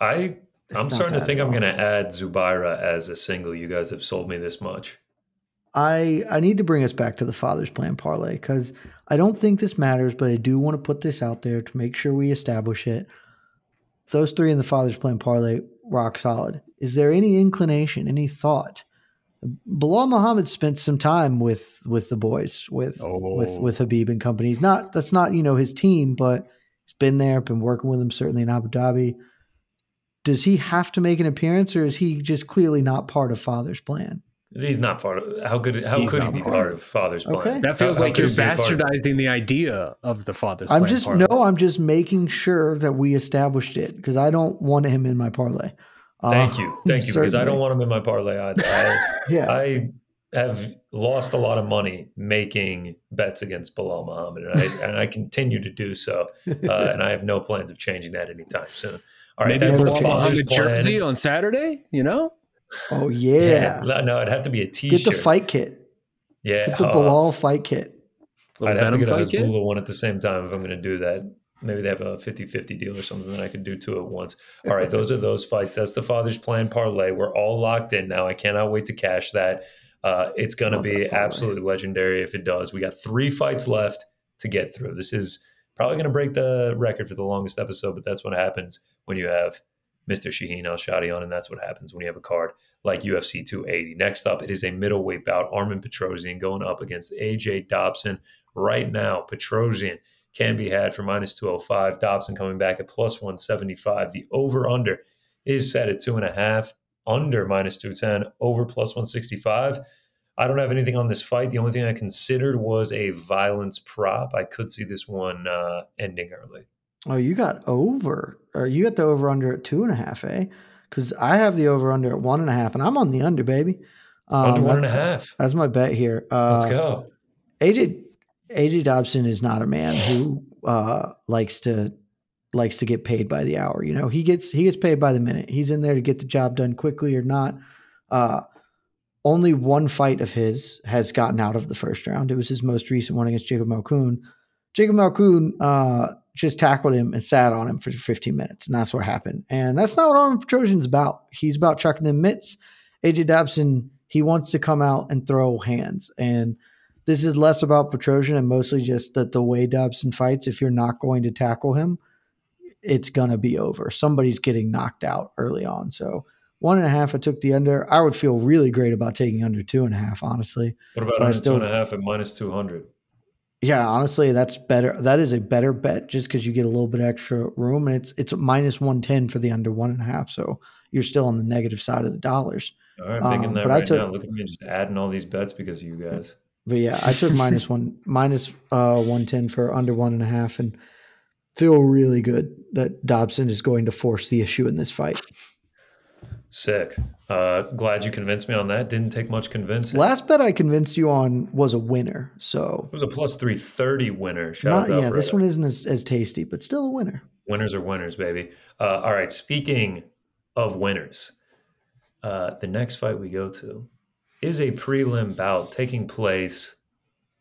I 0.00 0.38
It's 0.70 0.78
I'm 0.78 0.90
starting 0.90 1.18
to 1.18 1.24
think 1.24 1.40
I'm 1.40 1.50
going 1.50 1.62
to 1.62 1.80
add 1.80 2.06
Zubaira 2.06 2.80
as 2.80 3.08
a 3.08 3.16
single. 3.16 3.54
You 3.54 3.68
guys 3.68 3.90
have 3.90 4.02
sold 4.02 4.28
me 4.28 4.36
this 4.36 4.60
much. 4.60 4.98
I 5.74 6.24
I 6.30 6.40
need 6.40 6.58
to 6.58 6.64
bring 6.64 6.82
us 6.84 6.92
back 6.92 7.16
to 7.16 7.24
the 7.24 7.32
Father's 7.32 7.70
Plan 7.70 7.96
parlay 7.96 8.32
because 8.32 8.72
I 9.08 9.16
don't 9.16 9.38
think 9.38 9.60
this 9.60 9.78
matters, 9.78 10.14
but 10.14 10.30
I 10.30 10.36
do 10.36 10.58
want 10.58 10.74
to 10.74 10.82
put 10.82 11.02
this 11.02 11.22
out 11.22 11.42
there 11.42 11.60
to 11.62 11.76
make 11.76 11.94
sure 11.96 12.12
we 12.14 12.30
establish 12.32 12.86
it. 12.86 13.06
Those 14.10 14.32
three 14.32 14.50
in 14.50 14.58
the 14.58 14.64
Father's 14.64 14.96
Plan 14.96 15.18
parlay 15.18 15.60
rock 15.84 16.18
solid. 16.18 16.62
Is 16.78 16.94
there 16.94 17.12
any 17.12 17.40
inclination, 17.40 18.08
any 18.08 18.26
thought? 18.26 18.84
Belal 19.68 20.08
Muhammad 20.08 20.48
spent 20.48 20.78
some 20.78 20.98
time 20.98 21.38
with 21.38 21.78
with 21.86 22.08
the 22.08 22.16
boys, 22.16 22.66
with 22.70 22.96
with 23.00 23.02
Oh. 23.02 23.60
with 23.60 23.78
Khabib 23.78 24.08
and 24.08 24.20
company. 24.20 24.48
He's 24.48 24.60
not 24.62 24.92
that's 24.92 25.12
not 25.12 25.34
you 25.34 25.42
know 25.42 25.56
his 25.56 25.74
team, 25.74 26.14
but 26.14 26.46
he's 26.86 26.94
been 26.98 27.18
there, 27.18 27.40
been 27.40 27.60
working 27.60 27.90
with 27.90 27.98
them 28.00 28.10
certainly 28.10 28.42
in 28.42 28.48
Abu 28.48 28.68
Dhabi. 28.68 29.14
Does 30.26 30.42
he 30.44 30.56
have 30.56 30.90
to 30.92 31.00
make 31.00 31.20
an 31.20 31.26
appearance, 31.26 31.76
or 31.76 31.84
is 31.84 31.96
he 31.96 32.20
just 32.20 32.48
clearly 32.48 32.82
not 32.82 33.06
part 33.06 33.30
of 33.30 33.40
Father's 33.40 33.80
Plan? 33.80 34.22
He's 34.58 34.78
not 34.78 35.00
part 35.00 35.18
of. 35.18 35.42
How 35.48 35.58
could 35.60 35.84
how 35.84 35.98
He's 35.98 36.10
could 36.12 36.22
he 36.22 36.30
be 36.30 36.40
part. 36.40 36.52
part 36.54 36.72
of 36.72 36.82
Father's 36.82 37.24
plan? 37.24 37.36
Okay. 37.36 37.60
That 37.60 37.78
feels 37.78 37.96
How- 37.98 38.02
how 38.02 38.06
like 38.06 38.14
could 38.14 38.22
you're 38.22 38.30
he 38.30 38.36
be 38.36 38.42
part 38.42 38.58
of- 38.58 38.78
bastardizing 38.78 39.16
the 39.18 39.28
idea 39.28 39.94
of 40.02 40.24
the 40.24 40.34
father's. 40.34 40.70
I'm 40.70 40.80
plan 40.80 40.90
just 40.90 41.04
parlay. 41.04 41.26
no, 41.30 41.42
I'm 41.42 41.56
just 41.56 41.78
making 41.78 42.26
sure 42.28 42.76
that 42.78 42.92
we 42.94 43.14
established 43.14 43.76
it 43.76 43.94
because 43.96 44.16
I 44.16 44.30
don't 44.30 44.60
want 44.60 44.86
him 44.86 45.06
in 45.06 45.16
my 45.16 45.30
parlay. 45.30 45.70
Uh, 46.22 46.30
Thank 46.30 46.58
you, 46.58 46.76
thank 46.88 47.06
you, 47.06 47.12
because 47.14 47.34
I 47.34 47.44
don't 47.44 47.58
want 47.60 47.72
him 47.72 47.82
in 47.82 47.88
my 47.88 48.00
parlay 48.00 48.36
either. 48.38 48.62
I, 48.64 48.96
Yeah, 49.30 49.50
I 49.52 49.90
have 50.32 50.74
lost 50.90 51.34
a 51.34 51.36
lot 51.36 51.58
of 51.58 51.66
money 51.68 52.08
making 52.16 52.96
bets 53.12 53.42
against 53.42 53.76
Belal 53.76 54.06
Muhammad, 54.06 54.44
and 54.44 54.58
I 54.60 54.86
and 54.88 54.96
I 54.96 55.06
continue 55.06 55.60
to 55.62 55.70
do 55.70 55.94
so, 55.94 56.28
uh, 56.48 56.52
and 56.92 57.02
I 57.02 57.10
have 57.10 57.22
no 57.24 57.40
plans 57.40 57.70
of 57.70 57.76
changing 57.78 58.12
that 58.12 58.30
anytime 58.30 58.66
soon. 58.72 59.00
All 59.38 59.46
right, 59.46 59.60
Maybe 59.60 59.66
that's 59.66 59.80
never 59.82 59.90
the 59.90 59.96
change. 59.96 60.06
on 60.06 60.20
father's 60.20 60.38
the 60.38 60.44
plan. 60.44 60.58
jersey 60.58 61.00
on 61.00 61.16
Saturday. 61.16 61.84
You 61.90 62.02
know, 62.02 62.32
oh 62.90 63.08
yeah. 63.08 63.82
no, 63.84 64.00
no, 64.00 64.16
it'd 64.22 64.32
have 64.32 64.42
to 64.42 64.50
be 64.50 64.62
a 64.62 64.66
T-shirt. 64.66 65.04
Get 65.04 65.04
the 65.04 65.18
fight 65.18 65.46
kit. 65.48 65.90
Yeah, 66.42 66.66
Get 66.66 66.78
the 66.78 66.86
uh, 66.86 66.94
Belal 66.94 67.34
fight 67.34 67.64
kit. 67.64 67.92
I'd 68.62 68.68
have 68.68 68.76
to 68.76 68.84
Venom 68.84 69.00
get 69.00 69.08
a 69.08 69.12
fight 69.12 69.28
kid. 69.28 69.42
Hezbollah 69.42 69.64
one 69.64 69.78
at 69.78 69.86
the 69.86 69.94
same 69.94 70.20
time 70.20 70.46
if 70.46 70.52
I'm 70.52 70.58
going 70.58 70.70
to 70.70 70.80
do 70.80 70.98
that. 70.98 71.30
Maybe 71.62 71.82
they 71.82 71.88
have 71.88 72.02
a 72.02 72.16
50-50 72.18 72.78
deal 72.78 72.96
or 72.96 73.02
something 73.02 73.30
that 73.30 73.40
I 73.40 73.48
could 73.48 73.64
do 73.64 73.76
two 73.76 73.98
at 73.98 74.04
once. 74.04 74.36
All 74.68 74.76
right, 74.76 74.88
those 74.88 75.10
are 75.10 75.16
those 75.16 75.44
fights. 75.44 75.74
That's 75.74 75.92
the 75.92 76.02
father's 76.02 76.38
plan 76.38 76.68
parlay. 76.68 77.10
We're 77.10 77.34
all 77.34 77.58
locked 77.60 77.92
in 77.92 78.08
now. 78.08 78.26
I 78.26 78.34
cannot 78.34 78.70
wait 78.70 78.86
to 78.86 78.92
cash 78.92 79.32
that. 79.32 79.64
Uh, 80.04 80.30
it's 80.36 80.54
going 80.54 80.72
to 80.72 80.82
be 80.82 81.10
absolutely 81.10 81.62
legendary 81.62 82.22
if 82.22 82.34
it 82.34 82.44
does. 82.44 82.72
We 82.72 82.80
got 82.80 82.94
three 83.02 83.30
fights 83.30 83.66
left 83.66 84.04
to 84.40 84.48
get 84.48 84.74
through. 84.74 84.94
This 84.94 85.12
is 85.12 85.42
probably 85.76 85.96
going 85.96 86.04
to 86.04 86.10
break 86.10 86.34
the 86.34 86.74
record 86.76 87.08
for 87.08 87.14
the 87.14 87.24
longest 87.24 87.58
episode, 87.58 87.94
but 87.94 88.04
that's 88.04 88.22
what 88.22 88.34
happens 88.34 88.80
when 89.06 89.16
you 89.16 89.26
have 89.26 89.60
Mr. 90.08 90.28
Shaheen 90.28 90.66
Al-Shatti 90.66 91.14
on, 91.14 91.22
and 91.22 91.32
that's 91.32 91.50
what 91.50 91.62
happens 91.62 91.92
when 91.92 92.02
you 92.02 92.06
have 92.06 92.16
a 92.16 92.20
card 92.20 92.52
like 92.84 93.02
UFC 93.02 93.44
280. 93.44 93.94
Next 93.96 94.26
up, 94.26 94.42
it 94.42 94.50
is 94.50 94.62
a 94.62 94.70
middleweight 94.70 95.24
bout. 95.24 95.50
Armen 95.52 95.80
Petrosyan 95.80 96.40
going 96.40 96.62
up 96.62 96.80
against 96.80 97.12
AJ 97.20 97.68
Dobson. 97.68 98.20
Right 98.54 98.90
now, 98.90 99.26
Petrosyan 99.30 99.98
can 100.32 100.56
be 100.56 100.70
had 100.70 100.94
for 100.94 101.02
minus 101.02 101.34
205. 101.34 101.98
Dobson 101.98 102.36
coming 102.36 102.58
back 102.58 102.78
at 102.78 102.88
plus 102.88 103.20
175. 103.20 104.12
The 104.12 104.26
over 104.30 104.68
under 104.68 105.00
is 105.44 105.72
set 105.72 105.88
at 105.88 106.00
two 106.00 106.16
and 106.16 106.24
a 106.24 106.32
half, 106.32 106.72
under 107.06 107.46
minus 107.46 107.78
210, 107.78 108.30
over 108.40 108.64
plus 108.64 108.90
165. 108.94 109.80
I 110.38 110.46
don't 110.46 110.58
have 110.58 110.70
anything 110.70 110.96
on 110.96 111.08
this 111.08 111.22
fight. 111.22 111.50
The 111.50 111.58
only 111.58 111.72
thing 111.72 111.84
I 111.84 111.94
considered 111.94 112.56
was 112.56 112.92
a 112.92 113.10
violence 113.10 113.78
prop. 113.78 114.34
I 114.34 114.44
could 114.44 114.70
see 114.70 114.84
this 114.84 115.08
one 115.08 115.46
uh, 115.48 115.82
ending 115.98 116.30
early. 116.32 116.66
Oh, 117.06 117.16
you 117.16 117.34
got 117.34 117.66
over, 117.66 118.38
or 118.54 118.66
you 118.66 118.84
got 118.84 118.96
the 118.96 119.04
over 119.04 119.30
under 119.30 119.52
at 119.54 119.64
two 119.64 119.82
and 119.82 119.92
a 119.92 119.96
half, 119.96 120.24
eh? 120.24 120.46
Because 120.88 121.12
I 121.14 121.36
have 121.36 121.56
the 121.56 121.68
over 121.68 121.92
under 121.92 122.10
at 122.10 122.20
one 122.20 122.40
and 122.40 122.50
a 122.50 122.52
half, 122.52 122.74
and 122.74 122.82
I'm 122.82 122.96
on 122.96 123.10
the 123.10 123.22
under, 123.22 123.44
baby. 123.44 123.78
Um, 124.28 124.46
Under 124.46 124.60
one 124.62 124.76
and 124.78 124.86
a 124.86 124.90
half. 124.90 125.36
That's 125.38 125.54
my 125.54 125.68
bet 125.68 125.92
here. 125.92 126.26
Uh, 126.30 126.58
Let's 126.58 126.70
go. 126.70 127.06
AJ 127.60 128.02
AJ 128.50 128.84
Dobson 128.84 129.24
is 129.24 129.40
not 129.40 129.62
a 129.62 129.66
man 129.66 129.94
who 129.94 130.42
uh, 130.64 131.12
likes 131.28 131.60
to 131.60 131.92
likes 132.52 132.76
to 132.78 132.86
get 132.86 133.04
paid 133.04 133.28
by 133.28 133.44
the 133.44 133.58
hour. 133.58 133.84
You 133.84 133.94
know, 133.94 134.08
he 134.08 134.22
gets 134.24 134.50
he 134.50 134.64
gets 134.64 134.76
paid 134.76 134.98
by 134.98 135.12
the 135.12 135.20
minute. 135.20 135.48
He's 135.48 135.70
in 135.70 135.80
there 135.80 135.94
to 135.94 136.00
get 136.00 136.18
the 136.18 136.24
job 136.24 136.56
done 136.56 136.74
quickly 136.74 137.14
or 137.14 137.22
not. 137.22 137.56
Uh, 138.10 138.42
only 139.24 139.54
one 139.54 139.88
fight 139.88 140.20
of 140.20 140.32
his 140.32 140.80
has 140.84 141.12
gotten 141.12 141.40
out 141.40 141.56
of 141.56 141.68
the 141.68 141.74
first 141.74 142.06
round. 142.06 142.30
It 142.30 142.36
was 142.36 142.48
his 142.48 142.62
most 142.62 142.90
recent 142.90 143.16
one 143.16 143.26
against 143.26 143.46
Jacob 143.46 143.68
Malkoon. 143.68 144.20
Jacob 144.74 144.96
Malkoon 144.96 145.52
uh, 145.60 146.14
just 146.36 146.58
tackled 146.58 146.94
him 146.94 147.14
and 147.14 147.24
sat 147.24 147.52
on 147.52 147.66
him 147.66 147.78
for 147.78 147.90
15 147.90 148.36
minutes, 148.36 148.66
and 148.66 148.74
that's 148.74 148.92
what 148.92 149.04
happened. 149.04 149.44
And 149.48 149.76
that's 149.76 149.96
not 149.96 150.08
what 150.08 150.18
Armen 150.18 150.38
Petrosyan's 150.38 150.84
about. 150.84 151.22
He's 151.32 151.56
about 151.56 151.78
chucking 151.78 152.04
them 152.04 152.20
mitts. 152.20 152.58
AJ 153.02 153.26
Dobson, 153.26 153.90
he 154.06 154.22
wants 154.22 154.50
to 154.50 154.58
come 154.58 154.82
out 154.82 155.10
and 155.10 155.26
throw 155.26 155.58
hands. 155.58 156.10
And 156.18 156.56
this 157.06 157.24
is 157.24 157.36
less 157.36 157.62
about 157.62 157.90
Petrosyan 157.90 158.36
and 158.36 158.46
mostly 158.48 158.82
just 158.82 159.14
that 159.14 159.32
the 159.32 159.42
way 159.42 159.66
Dobson 159.66 160.12
fights, 160.12 160.46
if 160.46 160.60
you're 160.60 160.70
not 160.70 161.00
going 161.00 161.22
to 161.22 161.30
tackle 161.30 161.72
him, 161.72 161.98
it's 162.82 163.10
going 163.10 163.30
to 163.30 163.38
be 163.38 163.58
over. 163.58 163.90
Somebody's 163.90 164.38
getting 164.38 164.70
knocked 164.70 165.04
out 165.04 165.32
early 165.38 165.64
on. 165.64 165.90
So 165.90 166.26
one 166.58 166.76
and 166.76 166.86
a 166.86 166.90
half, 166.90 167.14
I 167.14 167.18
took 167.18 167.40
the 167.40 167.54
under. 167.54 167.90
I 167.92 168.00
would 168.00 168.14
feel 168.14 168.38
really 168.38 168.70
great 168.70 168.92
about 168.92 169.14
taking 169.14 169.42
under 169.42 169.62
two 169.62 169.84
and 169.84 169.94
a 169.94 169.98
half, 169.98 170.22
honestly. 170.22 170.74
What 170.94 171.02
about 171.04 171.14
but 171.18 171.26
under 171.26 171.38
still- 171.38 171.58
two 171.58 171.64
and 171.64 171.72
a 171.72 171.74
half 171.74 171.92
at 171.92 172.00
minus 172.00 172.34
200? 172.36 172.86
Yeah, 173.62 173.86
honestly, 173.88 174.32
that's 174.32 174.58
better. 174.58 174.94
That 175.00 175.18
is 175.18 175.32
a 175.32 175.40
better 175.40 175.72
bet 175.72 176.08
just 176.08 176.28
because 176.28 176.46
you 176.46 176.52
get 176.52 176.66
a 176.66 176.68
little 176.68 176.88
bit 176.88 177.00
extra 177.00 177.48
room, 177.56 177.88
and 177.88 177.96
it's 177.96 178.12
it's 178.18 178.32
minus 178.34 178.80
one 178.80 179.00
ten 179.00 179.28
for 179.28 179.38
the 179.38 179.50
under 179.50 179.72
one 179.72 179.90
and 179.90 180.00
a 180.00 180.04
half. 180.04 180.28
So 180.30 180.60
you're 180.90 181.02
still 181.02 181.26
on 181.26 181.38
the 181.38 181.44
negative 181.44 181.80
side 181.80 182.04
of 182.04 182.12
the 182.12 182.18
dollars. 182.18 182.72
All 183.02 183.08
right, 183.08 183.22
making 183.22 183.46
Um, 183.46 183.54
that 183.54 183.66
right 183.66 183.84
took- 183.84 183.98
now. 183.98 184.10
Look 184.10 184.24
at 184.24 184.30
me 184.30 184.44
just 184.44 184.62
adding 184.62 184.96
all 184.98 185.08
these 185.08 185.24
bets 185.24 185.52
because 185.52 185.80
of 185.80 185.86
you 185.86 185.96
guys. 185.96 186.34
But 186.66 186.78
yeah, 186.78 186.98
I 187.02 187.12
took 187.12 187.32
minus 187.32 187.68
one 187.68 187.96
minus 188.04 188.52
uh 188.72 189.02
one 189.02 189.24
ten 189.26 189.48
for 189.48 189.72
under 189.72 189.94
one 189.94 190.12
and 190.12 190.22
a 190.22 190.26
half, 190.26 190.58
and 190.58 190.76
feel 191.56 191.82
really 191.82 192.20
good 192.20 192.54
that 192.72 193.04
Dobson 193.06 193.48
is 193.48 193.62
going 193.62 193.86
to 193.86 193.92
force 193.92 194.28
the 194.28 194.42
issue 194.42 194.66
in 194.68 194.76
this 194.76 194.90
fight. 194.90 195.20
Sick. 196.50 196.96
Uh, 197.28 197.62
glad 197.62 198.04
you 198.04 198.10
convinced 198.10 198.48
me 198.48 198.54
on 198.54 198.68
that. 198.68 198.88
Didn't 198.88 199.10
take 199.10 199.28
much 199.28 199.50
convincing. 199.50 199.98
Last 199.98 200.26
bet 200.28 200.40
I 200.40 200.52
convinced 200.52 200.96
you 200.96 201.10
on 201.10 201.50
was 201.52 201.74
a 201.74 201.78
winner, 201.78 202.32
so 202.38 202.84
it 202.86 202.92
was 202.92 203.02
a 203.02 203.08
plus 203.08 203.36
330 203.36 204.10
winner. 204.12 204.54
Shout 204.54 204.88
not 204.88 205.00
yeah. 205.00 205.10
This 205.10 205.32
one 205.32 205.42
isn't 205.42 205.64
as, 205.64 205.86
as 205.86 206.04
tasty, 206.04 206.44
but 206.44 206.62
still 206.62 206.86
a 206.86 206.90
winner. 206.90 207.22
Winners 207.48 207.74
are 207.74 207.80
winners, 207.80 208.16
baby. 208.16 208.50
Uh, 208.80 209.00
all 209.00 209.12
right. 209.12 209.30
Speaking 209.30 210.04
of 210.54 210.76
winners, 210.76 211.32
uh, 212.22 212.54
the 212.60 212.66
next 212.66 212.96
fight 212.96 213.18
we 213.18 213.28
go 213.28 213.50
to 213.50 213.88
is 214.42 214.60
a 214.60 214.70
prelim 214.72 215.34
bout 215.36 215.72
taking 215.72 216.06
place 216.06 216.76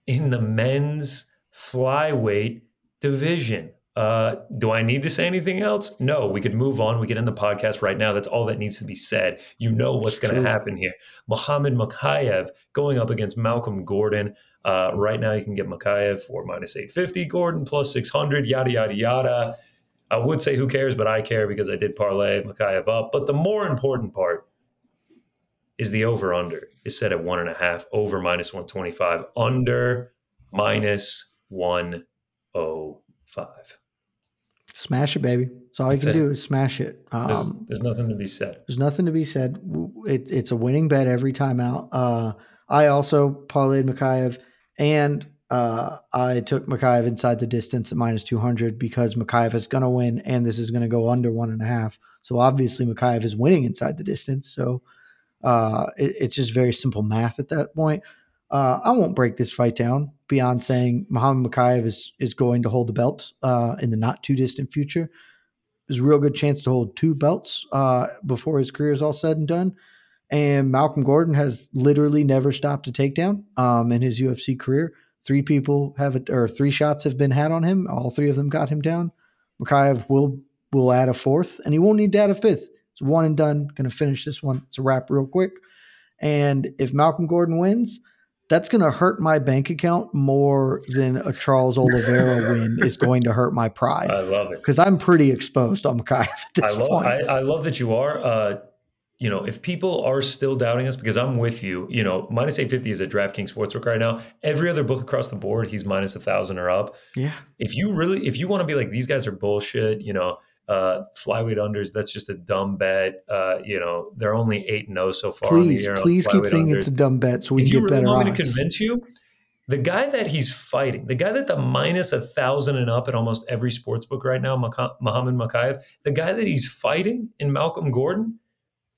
in 0.08 0.30
the 0.30 0.42
men's 0.42 1.32
flyweight 1.54 2.62
division. 3.00 3.72
Uh, 3.96 4.36
do 4.58 4.72
I 4.72 4.82
need 4.82 5.04
to 5.04 5.10
say 5.10 5.26
anything 5.26 5.62
else? 5.62 5.98
No, 6.02 6.28
we 6.28 6.42
could 6.42 6.54
move 6.54 6.82
on. 6.82 7.00
We 7.00 7.08
could 7.08 7.18
end 7.18 7.28
the 7.28 7.34
podcast 7.34 7.82
right 7.82 7.98
now. 7.98 8.12
That's 8.12 8.28
all 8.28 8.46
that 8.48 8.60
needs 8.60 8.78
to 8.80 8.84
be 8.84 8.96
said. 8.96 9.40
You 9.58 9.72
know 9.72 9.96
what's 9.96 10.20
going 10.20 10.36
to 10.36 10.42
happen 10.42 10.76
here. 10.76 10.94
Muhammad 11.28 11.74
Mokaev 11.74 12.50
going 12.74 13.00
up 13.00 13.10
against 13.10 13.38
Malcolm 13.38 13.86
Gordon. 13.86 14.36
Uh, 14.66 14.92
right 14.96 15.20
now, 15.20 15.32
you 15.32 15.44
can 15.44 15.54
get 15.54 15.68
Mokaev 15.68 16.22
for 16.22 16.44
minus 16.44 16.76
850, 16.76 17.26
Gordon 17.26 17.64
plus 17.64 17.94
600, 17.94 18.48
yada, 18.48 18.72
yada, 18.72 18.94
yada. 18.94 19.56
I 20.12 20.18
would 20.18 20.42
say 20.42 20.58
who 20.58 20.68
cares, 20.68 20.94
but 20.94 21.08
I 21.08 21.22
care 21.22 21.48
because 21.48 21.70
I 21.70 21.78
did 21.78 21.96
parlay 21.96 22.44
Mokaev 22.44 22.90
up. 22.90 23.12
But 23.14 23.28
the 23.28 23.34
more 23.34 23.66
important 23.66 24.14
part 24.14 24.50
is 25.78 25.92
the 25.92 26.06
over 26.06 26.34
under 26.34 26.68
is 26.84 27.00
set 27.00 27.14
at 27.14 27.24
one 27.24 27.40
and 27.40 27.50
a 27.50 27.54
half, 27.54 27.86
over 27.94 28.20
minus 28.20 28.54
125, 28.54 29.24
under 29.38 30.12
minus 30.52 31.32
105. 31.48 33.78
Smash 34.78 35.16
it, 35.16 35.22
baby. 35.22 35.46
That's 35.46 35.80
all 35.80 35.90
That's 35.90 36.04
you 36.04 36.12
can 36.12 36.22
it. 36.22 36.24
do 36.26 36.32
is 36.32 36.44
smash 36.44 36.82
it. 36.82 37.08
There's, 37.10 37.38
Um, 37.38 37.66
there's 37.70 37.82
nothing 37.82 38.10
to 38.10 38.16
be 38.16 38.28
said. 38.28 38.58
There's 38.68 38.78
nothing 38.78 39.06
to 39.06 39.12
be 39.14 39.24
said. 39.24 39.58
It, 40.06 40.30
it's 40.30 40.52
a 40.52 40.56
winning 40.58 40.90
bet 40.90 41.08
every 41.08 41.32
time 41.32 41.62
out. 41.62 41.88
Uh, 41.94 42.34
I 42.68 42.88
also 42.88 43.46
parlayed 43.48 43.86
Mokaev, 43.86 44.38
and 44.78 45.26
uh, 45.50 46.00
I 46.12 46.42
took 46.42 46.68
Mokaev 46.68 47.06
inside 47.06 47.40
the 47.40 47.48
distance 47.48 47.94
at 47.94 47.98
minus 47.98 48.26
200 48.26 48.78
because 48.78 49.16
Mokaev 49.16 49.54
is 49.54 49.66
going 49.66 49.84
to 49.84 49.90
win, 49.90 50.20
and 50.26 50.46
this 50.46 50.60
is 50.60 50.72
going 50.72 50.82
to 50.82 50.90
go 50.90 51.10
under 51.10 51.32
one 51.32 51.52
and 51.52 51.62
a 51.62 51.66
half. 51.66 51.98
So 52.22 52.40
obviously, 52.40 52.86
Mokaev 52.86 53.24
is 53.24 53.34
winning 53.34 53.64
inside 53.64 53.98
the 53.98 54.04
distance. 54.04 54.54
So 54.54 54.82
uh, 55.42 55.86
it, 55.96 56.16
it's 56.20 56.36
just 56.36 56.54
very 56.54 56.74
simple 56.74 57.02
math 57.02 57.40
at 57.40 57.48
that 57.48 57.74
point. 57.74 58.04
Uh, 58.52 58.82
I 58.84 58.92
won't 58.92 59.16
break 59.16 59.38
this 59.38 59.54
fight 59.54 59.78
down 59.78 60.12
beyond 60.28 60.64
saying 60.64 61.06
Muhammad 61.10 61.52
Mokaev 61.52 61.86
is 61.86 62.14
is 62.20 62.34
going 62.34 62.64
to 62.64 62.70
hold 62.70 62.88
the 62.88 62.94
belt 62.94 63.34
uh, 63.44 63.76
in 63.82 63.92
the 63.92 63.98
not 63.98 64.24
too 64.24 64.36
distant 64.36 64.72
future 64.72 65.10
there's 65.88 66.00
a 66.00 66.04
real 66.04 66.20
good 66.20 66.36
chance 66.36 66.64
to 66.64 66.70
hold 66.70 66.96
two 66.96 67.14
belts 67.14 67.66
uh, 67.72 68.08
before 68.26 68.60
his 68.60 68.72
career 68.72 68.92
is 68.92 69.02
all 69.02 69.14
said 69.14 69.38
and 69.38 69.48
done. 69.48 69.76
And 70.32 70.72
Malcolm 70.72 71.04
Gordon 71.04 71.36
has 71.36 71.70
literally 71.74 72.24
never 72.24 72.52
stopped 72.52 72.88
a 72.88 72.92
takedown 72.92 73.44
um, 73.58 73.92
in 73.92 74.02
his 74.02 74.20
UFC 74.20 74.60
career. 74.60 74.94
Three 75.20 75.44
people 75.44 75.94
have 75.98 76.16
it, 76.16 76.30
or 76.30 76.48
three 76.48 76.72
shots 76.72 77.04
have 77.04 77.18
been 77.18 77.32
had 77.32 77.52
on 77.52 77.64
him. 77.64 77.88
All 77.88 78.10
three 78.10 78.30
of 78.30 78.36
them 78.36 78.50
got 78.50 78.70
him 78.70 78.82
down. 78.82 79.12
Mokaev 79.62 80.10
will 80.10 80.40
will 80.74 80.92
add 80.92 81.10
a 81.10 81.14
fourth, 81.14 81.62
and 81.64 81.74
he 81.74 81.80
won't 81.80 81.98
need 81.98 82.12
to 82.12 82.18
add 82.18 82.32
a 82.32 82.36
fifth. 82.36 82.68
It's 82.92 83.02
one 83.02 83.26
and 83.26 83.38
done. 83.38 83.68
Going 83.76 83.90
to 83.90 83.96
finish 83.96 84.26
this 84.26 84.42
one. 84.42 84.64
It's 84.68 84.80
a 84.80 84.82
wrap 84.82 85.10
real 85.10 85.28
quick. 85.28 85.52
And 86.20 86.74
if 86.80 86.94
Malcolm 86.94 87.28
Gordon 87.28 87.60
wins, 87.60 88.00
that's 88.50 88.70
going 88.70 88.82
to 88.82 88.92
hurt 88.92 89.20
my 89.20 89.40
bank 89.40 89.70
account 89.70 90.14
more 90.14 90.82
than 90.90 91.18
a 91.18 91.34
Charles 91.34 91.78
Oliveira 91.78 92.52
win 92.52 92.78
is 92.82 92.96
going 92.98 93.24
to 93.24 93.34
hurt 93.34 93.54
my 93.54 93.70
pride 93.70 94.12
I 94.12 94.22
love 94.22 94.52
it. 94.52 94.58
because 94.60 94.78
I'm 94.80 94.98
pretty 94.98 95.32
exposed 95.32 95.86
on 95.86 96.00
Mokaev 96.00 96.28
at 96.58 96.64
I 96.64 96.68
this 96.68 96.78
love, 96.78 96.90
point. 96.90 97.08
I, 97.08 97.20
I 97.22 97.40
love 97.42 97.64
that 97.64 97.80
you 97.80 97.94
are. 97.96 98.24
Uh, 98.24 98.58
you 99.18 99.30
know, 99.30 99.46
if 99.46 99.62
people 99.62 100.04
are 100.04 100.22
still 100.22 100.58
doubting 100.58 100.88
us, 100.88 100.98
because 100.98 101.16
I'm 101.16 101.38
with 101.38 101.64
you, 101.64 101.88
you 101.90 102.04
know, 102.04 102.28
minus 102.30 102.60
850 102.60 102.92
is 102.92 103.00
a 103.00 103.08
DraftKings 103.08 103.54
Sportsbook 103.54 103.86
right 103.86 103.98
now. 103.98 104.22
Every 104.44 104.70
other 104.70 104.84
book 104.84 105.02
across 105.02 105.30
the 105.30 105.38
board, 105.38 105.70
he's 105.70 105.86
minus 105.86 106.18
a 106.18 106.20
thousand 106.20 106.60
or 106.60 106.70
up. 106.70 106.96
yeah, 107.16 107.32
If 107.58 107.78
you 107.78 107.94
really, 107.94 108.28
if 108.28 108.38
you 108.38 108.50
want 108.50 108.60
to 108.60 108.68
be 108.68 108.76
like, 108.76 108.90
these 108.92 109.08
guys 109.08 109.26
are 109.26 109.32
bullshit, 109.32 110.02
you 110.02 110.12
know, 110.12 110.38
uh, 110.68 111.04
flyweight 111.18 111.58
unders, 111.58 111.92
that's 111.94 112.12
just 112.12 112.30
a 112.30 112.34
dumb 112.34 112.78
bet. 112.78 113.24
Uh, 113.30 113.60
you 113.64 113.80
know, 113.80 114.12
they're 114.18 114.36
only 114.36 114.68
8 114.68 114.88
0 114.88 115.12
so 115.12 115.32
far. 115.32 115.50
please, 115.50 115.84
year 115.84 115.96
please 115.96 116.28
keep 116.28 116.46
thinking 116.46 116.76
it's 116.76 116.88
a 116.88 116.92
dumb 116.92 117.20
bet 117.20 117.44
so 117.44 117.56
we 117.56 117.62
if 117.62 117.68
can 117.68 117.74
get 117.74 117.84
really 117.84 117.96
better 117.98 118.08
want 118.08 118.30
odds. 118.30 118.38
to 118.38 118.44
convince 118.44 118.80
you, 118.80 119.02
the 119.68 119.78
guy 119.78 120.10
that 120.10 120.28
he's 120.28 120.54
fighting, 120.54 121.08
the 121.08 121.16
guy 121.16 121.32
that 121.32 121.48
the 121.48 121.56
minus 121.56 122.14
a 122.14 122.22
thousand 122.22 122.78
and 122.78 122.90
up 122.90 123.08
at 123.08 123.16
almost 123.16 123.46
every 123.50 123.72
sports 123.72 124.06
book 124.06 124.24
right 124.24 124.42
now, 124.42 124.56
Muhammad 124.56 125.36
Mokaev, 125.36 125.82
the 126.04 126.12
guy 126.12 126.34
that 126.34 126.46
he's 126.46 126.68
fighting 126.68 127.30
in 127.40 127.52
Malcolm 127.52 127.92
Gordon, 127.92 128.40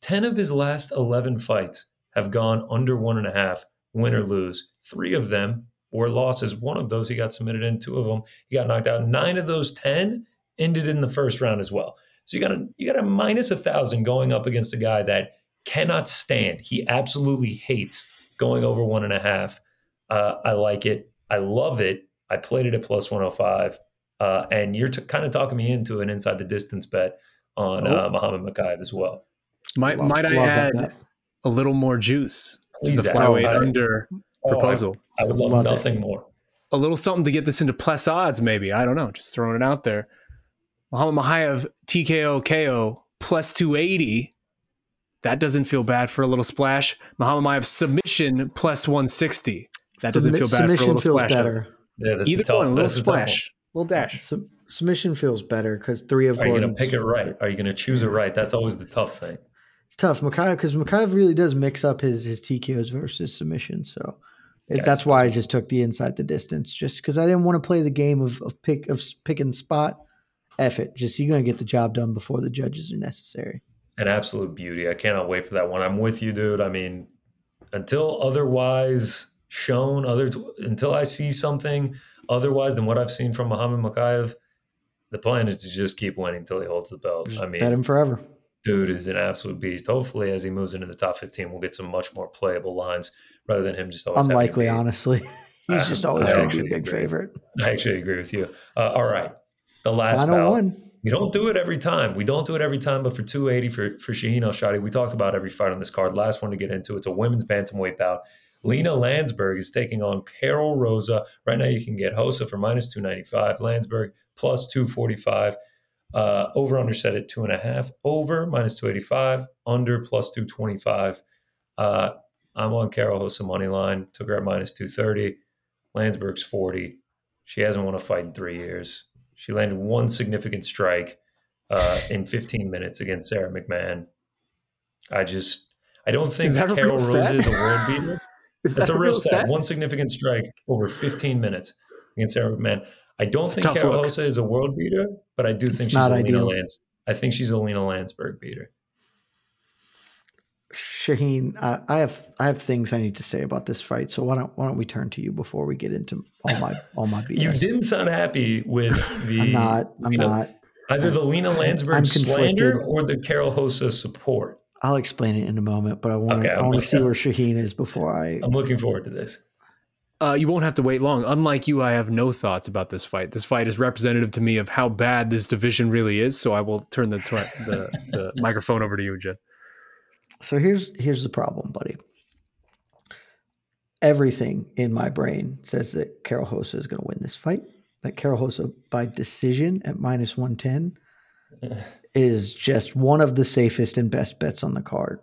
10 0.01 0.25
of 0.25 0.35
his 0.35 0.51
last 0.51 0.91
11 0.91 1.39
fights 1.39 1.87
have 2.11 2.31
gone 2.31 2.67
under 2.69 2.97
one 2.97 3.17
and 3.17 3.27
a 3.27 3.31
half, 3.31 3.65
win 3.93 4.13
or 4.13 4.23
lose. 4.23 4.71
Three 4.83 5.13
of 5.13 5.29
them 5.29 5.67
were 5.91 6.09
losses. 6.09 6.55
One 6.55 6.77
of 6.77 6.89
those 6.89 7.07
he 7.07 7.15
got 7.15 7.33
submitted 7.33 7.63
in, 7.63 7.79
two 7.79 7.97
of 7.97 8.05
them 8.05 8.23
he 8.47 8.55
got 8.55 8.67
knocked 8.67 8.87
out. 8.87 9.07
Nine 9.07 9.37
of 9.37 9.47
those 9.47 9.71
10 9.73 10.25
ended 10.59 10.87
in 10.87 11.01
the 11.01 11.07
first 11.09 11.41
round 11.41 11.59
as 11.61 11.71
well. 11.71 11.97
So 12.25 12.37
you 12.37 12.41
got 12.41 12.51
a 12.51 12.67
you 12.77 12.91
got 12.91 12.99
a 13.01 13.05
minus 13.05 13.51
a 13.51 13.55
thousand 13.55 14.03
going 14.03 14.31
up 14.33 14.45
against 14.45 14.73
a 14.73 14.77
guy 14.77 15.03
that 15.03 15.31
cannot 15.65 16.07
stand. 16.09 16.61
He 16.61 16.87
absolutely 16.87 17.53
hates 17.53 18.07
going 18.37 18.63
over 18.63 18.83
one 18.83 19.03
and 19.03 19.13
a 19.13 19.19
half. 19.19 19.59
Uh, 20.09 20.35
I 20.45 20.51
like 20.53 20.85
it. 20.85 21.11
I 21.29 21.37
love 21.37 21.81
it. 21.81 22.03
I 22.29 22.37
played 22.37 22.65
it 22.65 22.73
at 22.73 22.83
plus 22.83 23.09
105. 23.11 23.77
Uh, 24.19 24.45
and 24.51 24.75
you're 24.75 24.87
t- 24.87 25.01
kind 25.01 25.25
of 25.25 25.31
talking 25.31 25.57
me 25.57 25.71
into 25.71 26.01
an 26.01 26.09
inside 26.09 26.37
the 26.37 26.43
distance 26.43 26.85
bet 26.85 27.19
on 27.55 27.85
Oh. 27.87 28.05
uh, 28.05 28.09
Muhammad 28.09 28.41
Mokaev 28.41 28.79
as 28.81 28.91
well. 28.93 29.25
Might, 29.75 29.97
Love- 29.97 30.07
might 30.07 30.25
I 30.25 30.29
love 30.29 30.45
that 30.45 30.75
add 30.75 30.93
a 31.43 31.49
little 31.49 31.73
more 31.73 31.97
juice 31.97 32.57
to 32.85 32.91
the 32.93 33.09
add. 33.09 33.15
flyweight 33.15 33.45
I- 33.47 33.57
under 33.57 34.07
Oh, 34.43 34.49
proposal? 34.49 34.95
I, 35.19 35.23
would 35.25 35.35
love, 35.35 35.51
Love 35.51 35.65
it. 35.65 35.69
nothing 35.69 35.99
more. 35.99 36.25
a 36.71 36.77
little 36.77 36.97
something 36.97 37.23
to 37.25 37.31
get 37.31 37.45
this 37.45 37.61
into 37.61 37.73
plus 37.73 38.07
odds, 38.07 38.41
maybe. 38.41 38.71
I 38.73 38.85
don't 38.85 38.95
know. 38.95 39.11
Just 39.11 39.33
throwing 39.33 39.55
it 39.55 39.63
out 39.63 39.83
there. 39.83 40.07
Muhammad 40.91 41.23
Mokaev 41.23 41.65
TKO 41.87 42.43
KO 42.45 43.03
plus 43.19 43.53
280. 43.53 44.31
That 45.23 45.39
doesn't 45.39 45.65
feel 45.65 45.83
bad 45.83 46.09
for 46.09 46.21
a 46.21 46.27
little 46.27 46.43
splash. 46.43 46.95
Muhammad 47.17 47.43
Mokaev 47.43 47.65
submission 47.65 48.49
plus 48.55 48.87
160. 48.87 49.67
That 50.01 50.13
doesn't 50.13 50.33
Submi- 50.33 50.37
feel 50.37 50.47
bad 50.47 50.49
for 50.49 50.55
a 50.55 50.59
submission 50.59 50.87
little 50.87 51.01
feels 51.01 51.15
splash. 51.19 51.29
better. 51.29 51.67
Yeah, 51.97 52.15
Either 52.25 52.43
tough, 52.43 52.57
one, 52.57 52.67
a 52.67 52.69
little 52.69 52.83
that's 52.83 52.95
the 52.95 53.01
tough 53.01 53.05
splash, 53.29 53.51
little 53.73 53.85
dash. 53.87 54.21
Sub- 54.21 54.43
submission 54.69 55.15
feels 55.15 55.41
better 55.41 55.77
because 55.77 56.03
three 56.03 56.27
of 56.27 56.37
Are 56.39 56.45
you 56.47 56.59
going 56.59 56.67
to 56.67 56.73
pick 56.73 56.93
it 56.93 56.99
right? 57.01 57.35
Are 57.41 57.49
you 57.49 57.55
going 57.57 57.65
to 57.65 57.73
choose 57.73 58.03
it 58.03 58.07
right? 58.09 58.33
That's 58.33 58.53
always 58.53 58.77
the 58.77 58.85
tough 58.85 59.17
thing. 59.19 59.37
It's 59.87 59.95
tough, 59.95 60.21
Mokaev, 60.21 60.57
because 60.57 60.75
Mokaev 60.75 61.13
really 61.13 61.33
does 61.33 61.55
mix 61.55 61.83
up 61.83 62.01
his 62.01 62.23
his 62.25 62.39
TKOs 62.41 62.91
versus 62.91 63.35
submissions. 63.35 63.91
So 63.93 64.17
it, 64.67 64.83
that's 64.85 65.05
why 65.05 65.23
I 65.23 65.29
just 65.29 65.49
took 65.49 65.67
the 65.69 65.81
inside 65.81 66.15
the 66.17 66.23
distance, 66.23 66.71
just 66.73 66.97
because 66.97 67.17
I 67.17 67.25
didn't 67.25 67.43
want 67.45 67.61
to 67.61 67.65
play 67.65 67.81
the 67.81 67.89
game 67.89 68.21
of 68.21 68.39
of 68.43 68.61
pick 68.61 68.87
of 68.89 68.97
s- 68.99 69.13
picking 69.13 69.51
spot. 69.53 69.97
F 70.59 70.79
it, 70.79 70.95
just 70.95 71.17
you're 71.19 71.29
gonna 71.29 71.43
get 71.43 71.57
the 71.57 71.65
job 71.65 71.93
done 71.93 72.13
before 72.13 72.41
the 72.41 72.49
judges 72.49 72.91
are 72.91 72.97
necessary. 72.97 73.61
An 73.97 74.07
absolute 74.07 74.55
beauty. 74.55 74.89
I 74.89 74.93
cannot 74.93 75.27
wait 75.29 75.47
for 75.47 75.55
that 75.55 75.69
one. 75.69 75.81
I'm 75.81 75.97
with 75.97 76.21
you, 76.21 76.31
dude. 76.31 76.61
I 76.61 76.69
mean, 76.69 77.07
until 77.73 78.21
otherwise 78.23 79.31
shown, 79.47 80.05
other 80.05 80.29
until 80.59 80.93
I 80.93 81.03
see 81.03 81.31
something 81.31 81.95
otherwise 82.29 82.75
than 82.75 82.85
what 82.85 82.97
I've 82.97 83.11
seen 83.11 83.33
from 83.33 83.49
Muhammad 83.49 83.79
Mokaev, 83.79 84.35
the 85.11 85.17
plan 85.17 85.47
is 85.47 85.57
to 85.63 85.69
just 85.69 85.97
keep 85.97 86.17
winning 86.17 86.41
until 86.41 86.59
he 86.61 86.67
holds 86.67 86.89
the 86.89 86.97
belt. 86.97 87.29
Just 87.29 87.41
I 87.41 87.47
mean, 87.47 87.59
bet 87.61 87.71
him 87.73 87.83
forever. 87.83 88.19
dude 88.63 88.89
is 88.89 89.07
an 89.07 89.15
absolute 89.17 89.59
beast. 89.59 89.87
Hopefully, 89.87 90.31
as 90.31 90.43
he 90.43 90.49
moves 90.49 90.73
into 90.73 90.85
the 90.87 90.93
top 90.93 91.17
15, 91.17 91.49
we'll 91.51 91.61
get 91.61 91.73
some 91.75 91.89
much 91.89 92.13
more 92.13 92.27
playable 92.27 92.75
lines 92.75 93.11
rather 93.47 93.63
than 93.63 93.75
him 93.75 93.89
just 93.89 94.07
always 94.07 94.27
Unlikely, 94.27 94.67
honestly. 94.67 95.21
He's 95.67 95.87
just 95.87 96.05
always 96.05 96.29
going 96.29 96.49
to 96.49 96.55
be 96.55 96.67
a 96.67 96.69
big 96.69 96.87
agree. 96.87 96.99
favorite. 96.99 97.31
I 97.61 97.71
actually 97.71 97.99
agree 97.99 98.17
with 98.17 98.31
you. 98.33 98.53
Uh, 98.75 98.91
all 98.91 99.05
right, 99.05 99.31
the 99.83 99.93
last 99.93 100.19
Final 100.19 100.35
bout. 100.35 100.51
one. 100.51 100.83
We 101.03 101.11
don't 101.11 101.31
do 101.31 101.47
it 101.47 101.55
every 101.55 101.77
time. 101.77 102.15
We 102.15 102.23
don't 102.23 102.45
do 102.45 102.55
it 102.55 102.61
every 102.61 102.79
time, 102.79 103.03
but 103.03 103.15
for 103.15 103.21
280 103.21 103.69
for, 103.69 103.99
for 103.99 104.11
Shaheen 104.11 104.43
Al-Shatti, 104.43 104.81
we 104.81 104.89
talked 104.89 105.13
about 105.13 105.35
every 105.35 105.49
fight 105.49 105.71
on 105.71 105.79
this 105.79 105.89
card. 105.89 106.15
Last 106.15 106.41
one 106.41 106.51
to 106.51 106.57
get 106.57 106.71
into. 106.71 106.95
It's 106.97 107.07
a 107.07 107.11
women's 107.11 107.45
bantamweight 107.45 107.97
bout. 107.97 108.21
Lena 108.63 108.93
Landsberg 108.93 109.59
is 109.59 109.71
taking 109.71 110.01
on 110.01 110.23
Karol 110.41 110.75
Rosa. 110.75 111.25
Right 111.45 111.57
now, 111.57 111.65
you 111.65 111.83
can 111.83 111.95
get 111.95 112.17
Rosa 112.17 112.45
for 112.45 112.57
minus 112.57 112.91
295, 112.91 113.61
Landsberg 113.61 114.11
plus 114.35 114.67
245. 114.67 115.55
Uh, 116.13 116.47
over 116.55 116.77
under 116.79 116.93
set 116.93 117.15
at 117.15 117.27
two 117.27 117.43
and 117.43 117.53
a 117.53 117.57
half. 117.57 117.91
Over 118.03 118.47
minus 118.47 118.79
285. 118.79 119.47
Under 119.65 119.99
plus 120.01 120.31
225. 120.31 121.21
Uh, 121.77 122.09
I'm 122.55 122.73
on 122.73 122.89
Karol 122.89 123.19
Rosa 123.19 123.43
money 123.43 123.67
line. 123.67 124.07
Took 124.13 124.27
her 124.29 124.37
at 124.37 124.43
minus 124.43 124.73
230. 124.73 125.37
Landsberg's 125.93 126.43
40. 126.43 126.97
She 127.45 127.61
hasn't 127.61 127.85
won 127.85 127.95
a 127.95 127.99
fight 127.99 128.25
in 128.25 128.33
three 128.33 128.57
years. 128.57 129.05
She 129.37 129.53
landed 129.53 129.77
one 129.77 130.09
significant 130.09 130.65
strike 130.65 131.19
uh, 131.69 132.01
in 132.09 132.25
15 132.25 132.69
minutes 132.69 133.01
against 133.01 133.29
Sara 133.29 133.49
McMann. 133.51 134.07
I 135.11 135.23
just, 135.23 135.69
I 136.05 136.11
don't 136.11 136.31
think 136.33 136.53
that 136.53 136.75
Karol 136.75 136.91
Rosa 136.91 137.11
stat? 137.11 137.35
is 137.35 137.47
a 137.47 137.51
world 137.51 137.87
beater. 137.87 138.21
Is 138.63 138.75
That's 138.75 138.89
that 138.89 138.95
a 138.97 138.99
real 138.99 139.13
stat. 139.13 139.47
One 139.47 139.61
significant 139.63 140.11
strike 140.11 140.51
over 140.67 140.89
15 140.89 141.39
minutes 141.39 141.73
against 142.17 142.33
Sara 142.33 142.51
McMann. 142.57 142.85
I 143.19 143.25
don't 143.25 143.45
It's 143.45 143.55
think 143.55 143.71
Carol. 143.71 144.03
Hosa 144.03 144.23
is 144.25 144.37
a 144.37 144.43
world 144.43 144.75
beater, 144.75 145.05
but 145.37 145.45
I 145.45 145.53
do 145.53 145.67
think 145.67 145.81
It's 145.81 145.89
she's 145.89 145.93
not 145.93 146.11
a 146.11 146.15
Lena 146.15 146.27
ideal. 146.29 146.47
Lands. 146.47 146.79
I 147.07 147.13
think 147.13 147.33
she's 147.33 147.51
a 147.51 147.57
Lena 147.57 147.85
Landsberg 147.85 148.39
beater. 148.41 148.71
Shaheen, 150.73 151.55
I, 151.61 151.79
I 151.87 151.97
have 151.99 152.27
I 152.39 152.45
have 152.47 152.61
things 152.61 152.91
I 152.93 152.99
need 153.01 153.15
to 153.15 153.23
say 153.23 153.41
about 153.41 153.65
this 153.65 153.81
fight. 153.81 154.11
So 154.11 154.23
why 154.23 154.35
don't 154.35 154.51
why 154.57 154.67
don't 154.67 154.77
we 154.77 154.85
turn 154.85 155.09
to 155.11 155.21
you 155.21 155.31
before 155.31 155.65
we 155.65 155.75
get 155.75 155.93
into 155.93 156.25
all 156.43 156.59
my 156.59 156.73
all 156.95 157.07
my 157.07 157.21
BS? 157.23 157.37
You 157.39 157.53
didn't 157.53 157.83
sound 157.83 158.09
happy 158.09 158.63
with 158.65 158.95
the 159.27 159.39
I'm 159.41 159.51
not. 159.53 159.93
I'm 160.03 160.11
Lena- 160.11 160.27
not. 160.27 160.49
either 160.89 161.09
the 161.09 161.23
Lena 161.23 161.51
Landsberg 161.51 162.05
slander 162.05 162.83
or 162.83 163.03
the 163.03 163.17
Karol 163.17 163.51
Rosa 163.53 163.89
support. 163.91 164.59
I'll 164.83 164.97
explain 164.97 165.35
it 165.35 165.47
in 165.49 165.57
a 165.57 165.61
moment, 165.61 166.01
but 166.01 166.11
I 166.11 166.17
want 166.17 166.39
Okay, 166.39 166.49
to 166.49 166.55
I 166.55 166.61
want 166.61 166.79
to 166.79 166.85
see 166.85 166.99
where 167.01 167.13
Shaheen 167.13 167.55
is 167.55 167.73
before 167.73 168.15
I. 168.15 168.39
I'm 168.43 168.51
looking 168.51 168.77
forward 168.77 169.05
to 169.05 169.09
this. 169.09 169.41
uh, 170.21 170.35
you 170.37 170.47
won't 170.47 170.63
have 170.63 170.75
to 170.75 170.81
wait 170.83 171.01
long. 171.01 171.23
Unlike 171.25 171.67
you, 171.67 171.81
I 171.81 171.93
have 171.93 172.11
no 172.11 172.31
thoughts 172.31 172.67
about 172.67 172.89
this 172.89 173.03
fight. 173.05 173.31
This 173.31 173.43
fight 173.45 173.67
is 173.67 173.79
representative 173.79 174.31
to 174.31 174.41
me 174.41 174.57
of 174.57 174.69
how 174.69 174.87
bad 174.89 175.29
this 175.31 175.47
division 175.47 175.89
really 175.89 176.19
is. 176.19 176.39
So 176.39 176.51
I 176.53 176.61
will 176.61 176.81
turn 176.81 177.09
the 177.09 177.17
the, 177.19 177.89
the 178.11 178.33
microphone 178.41 178.83
over 178.83 178.97
to 178.97 179.03
you, 179.03 179.17
Jen. 179.17 179.37
So 180.41 180.57
here's 180.57 180.91
here's 180.99 181.23
the 181.23 181.29
problem, 181.29 181.71
buddy. 181.71 181.97
Everything 184.01 184.69
in 184.75 184.93
my 184.93 185.09
brain 185.09 185.57
says 185.63 185.91
that 185.93 186.23
Karol 186.23 186.47
Rosa 186.51 186.77
is 186.77 186.87
going 186.87 186.99
to 187.01 187.07
win 187.07 187.17
this 187.21 187.35
fight. 187.35 187.63
That 188.03 188.15
Karol 188.15 188.39
Rosa 188.39 188.69
by 188.89 189.07
decision 189.07 189.81
at 189.85 189.99
minus 189.99 190.37
one 190.37 190.55
ten 190.55 190.95
is 192.13 192.53
just 192.53 192.95
one 192.95 193.21
of 193.21 193.35
the 193.35 193.45
safest 193.45 193.97
and 193.97 194.11
best 194.11 194.39
bets 194.39 194.63
on 194.63 194.73
the 194.75 194.81
card. 194.81 195.19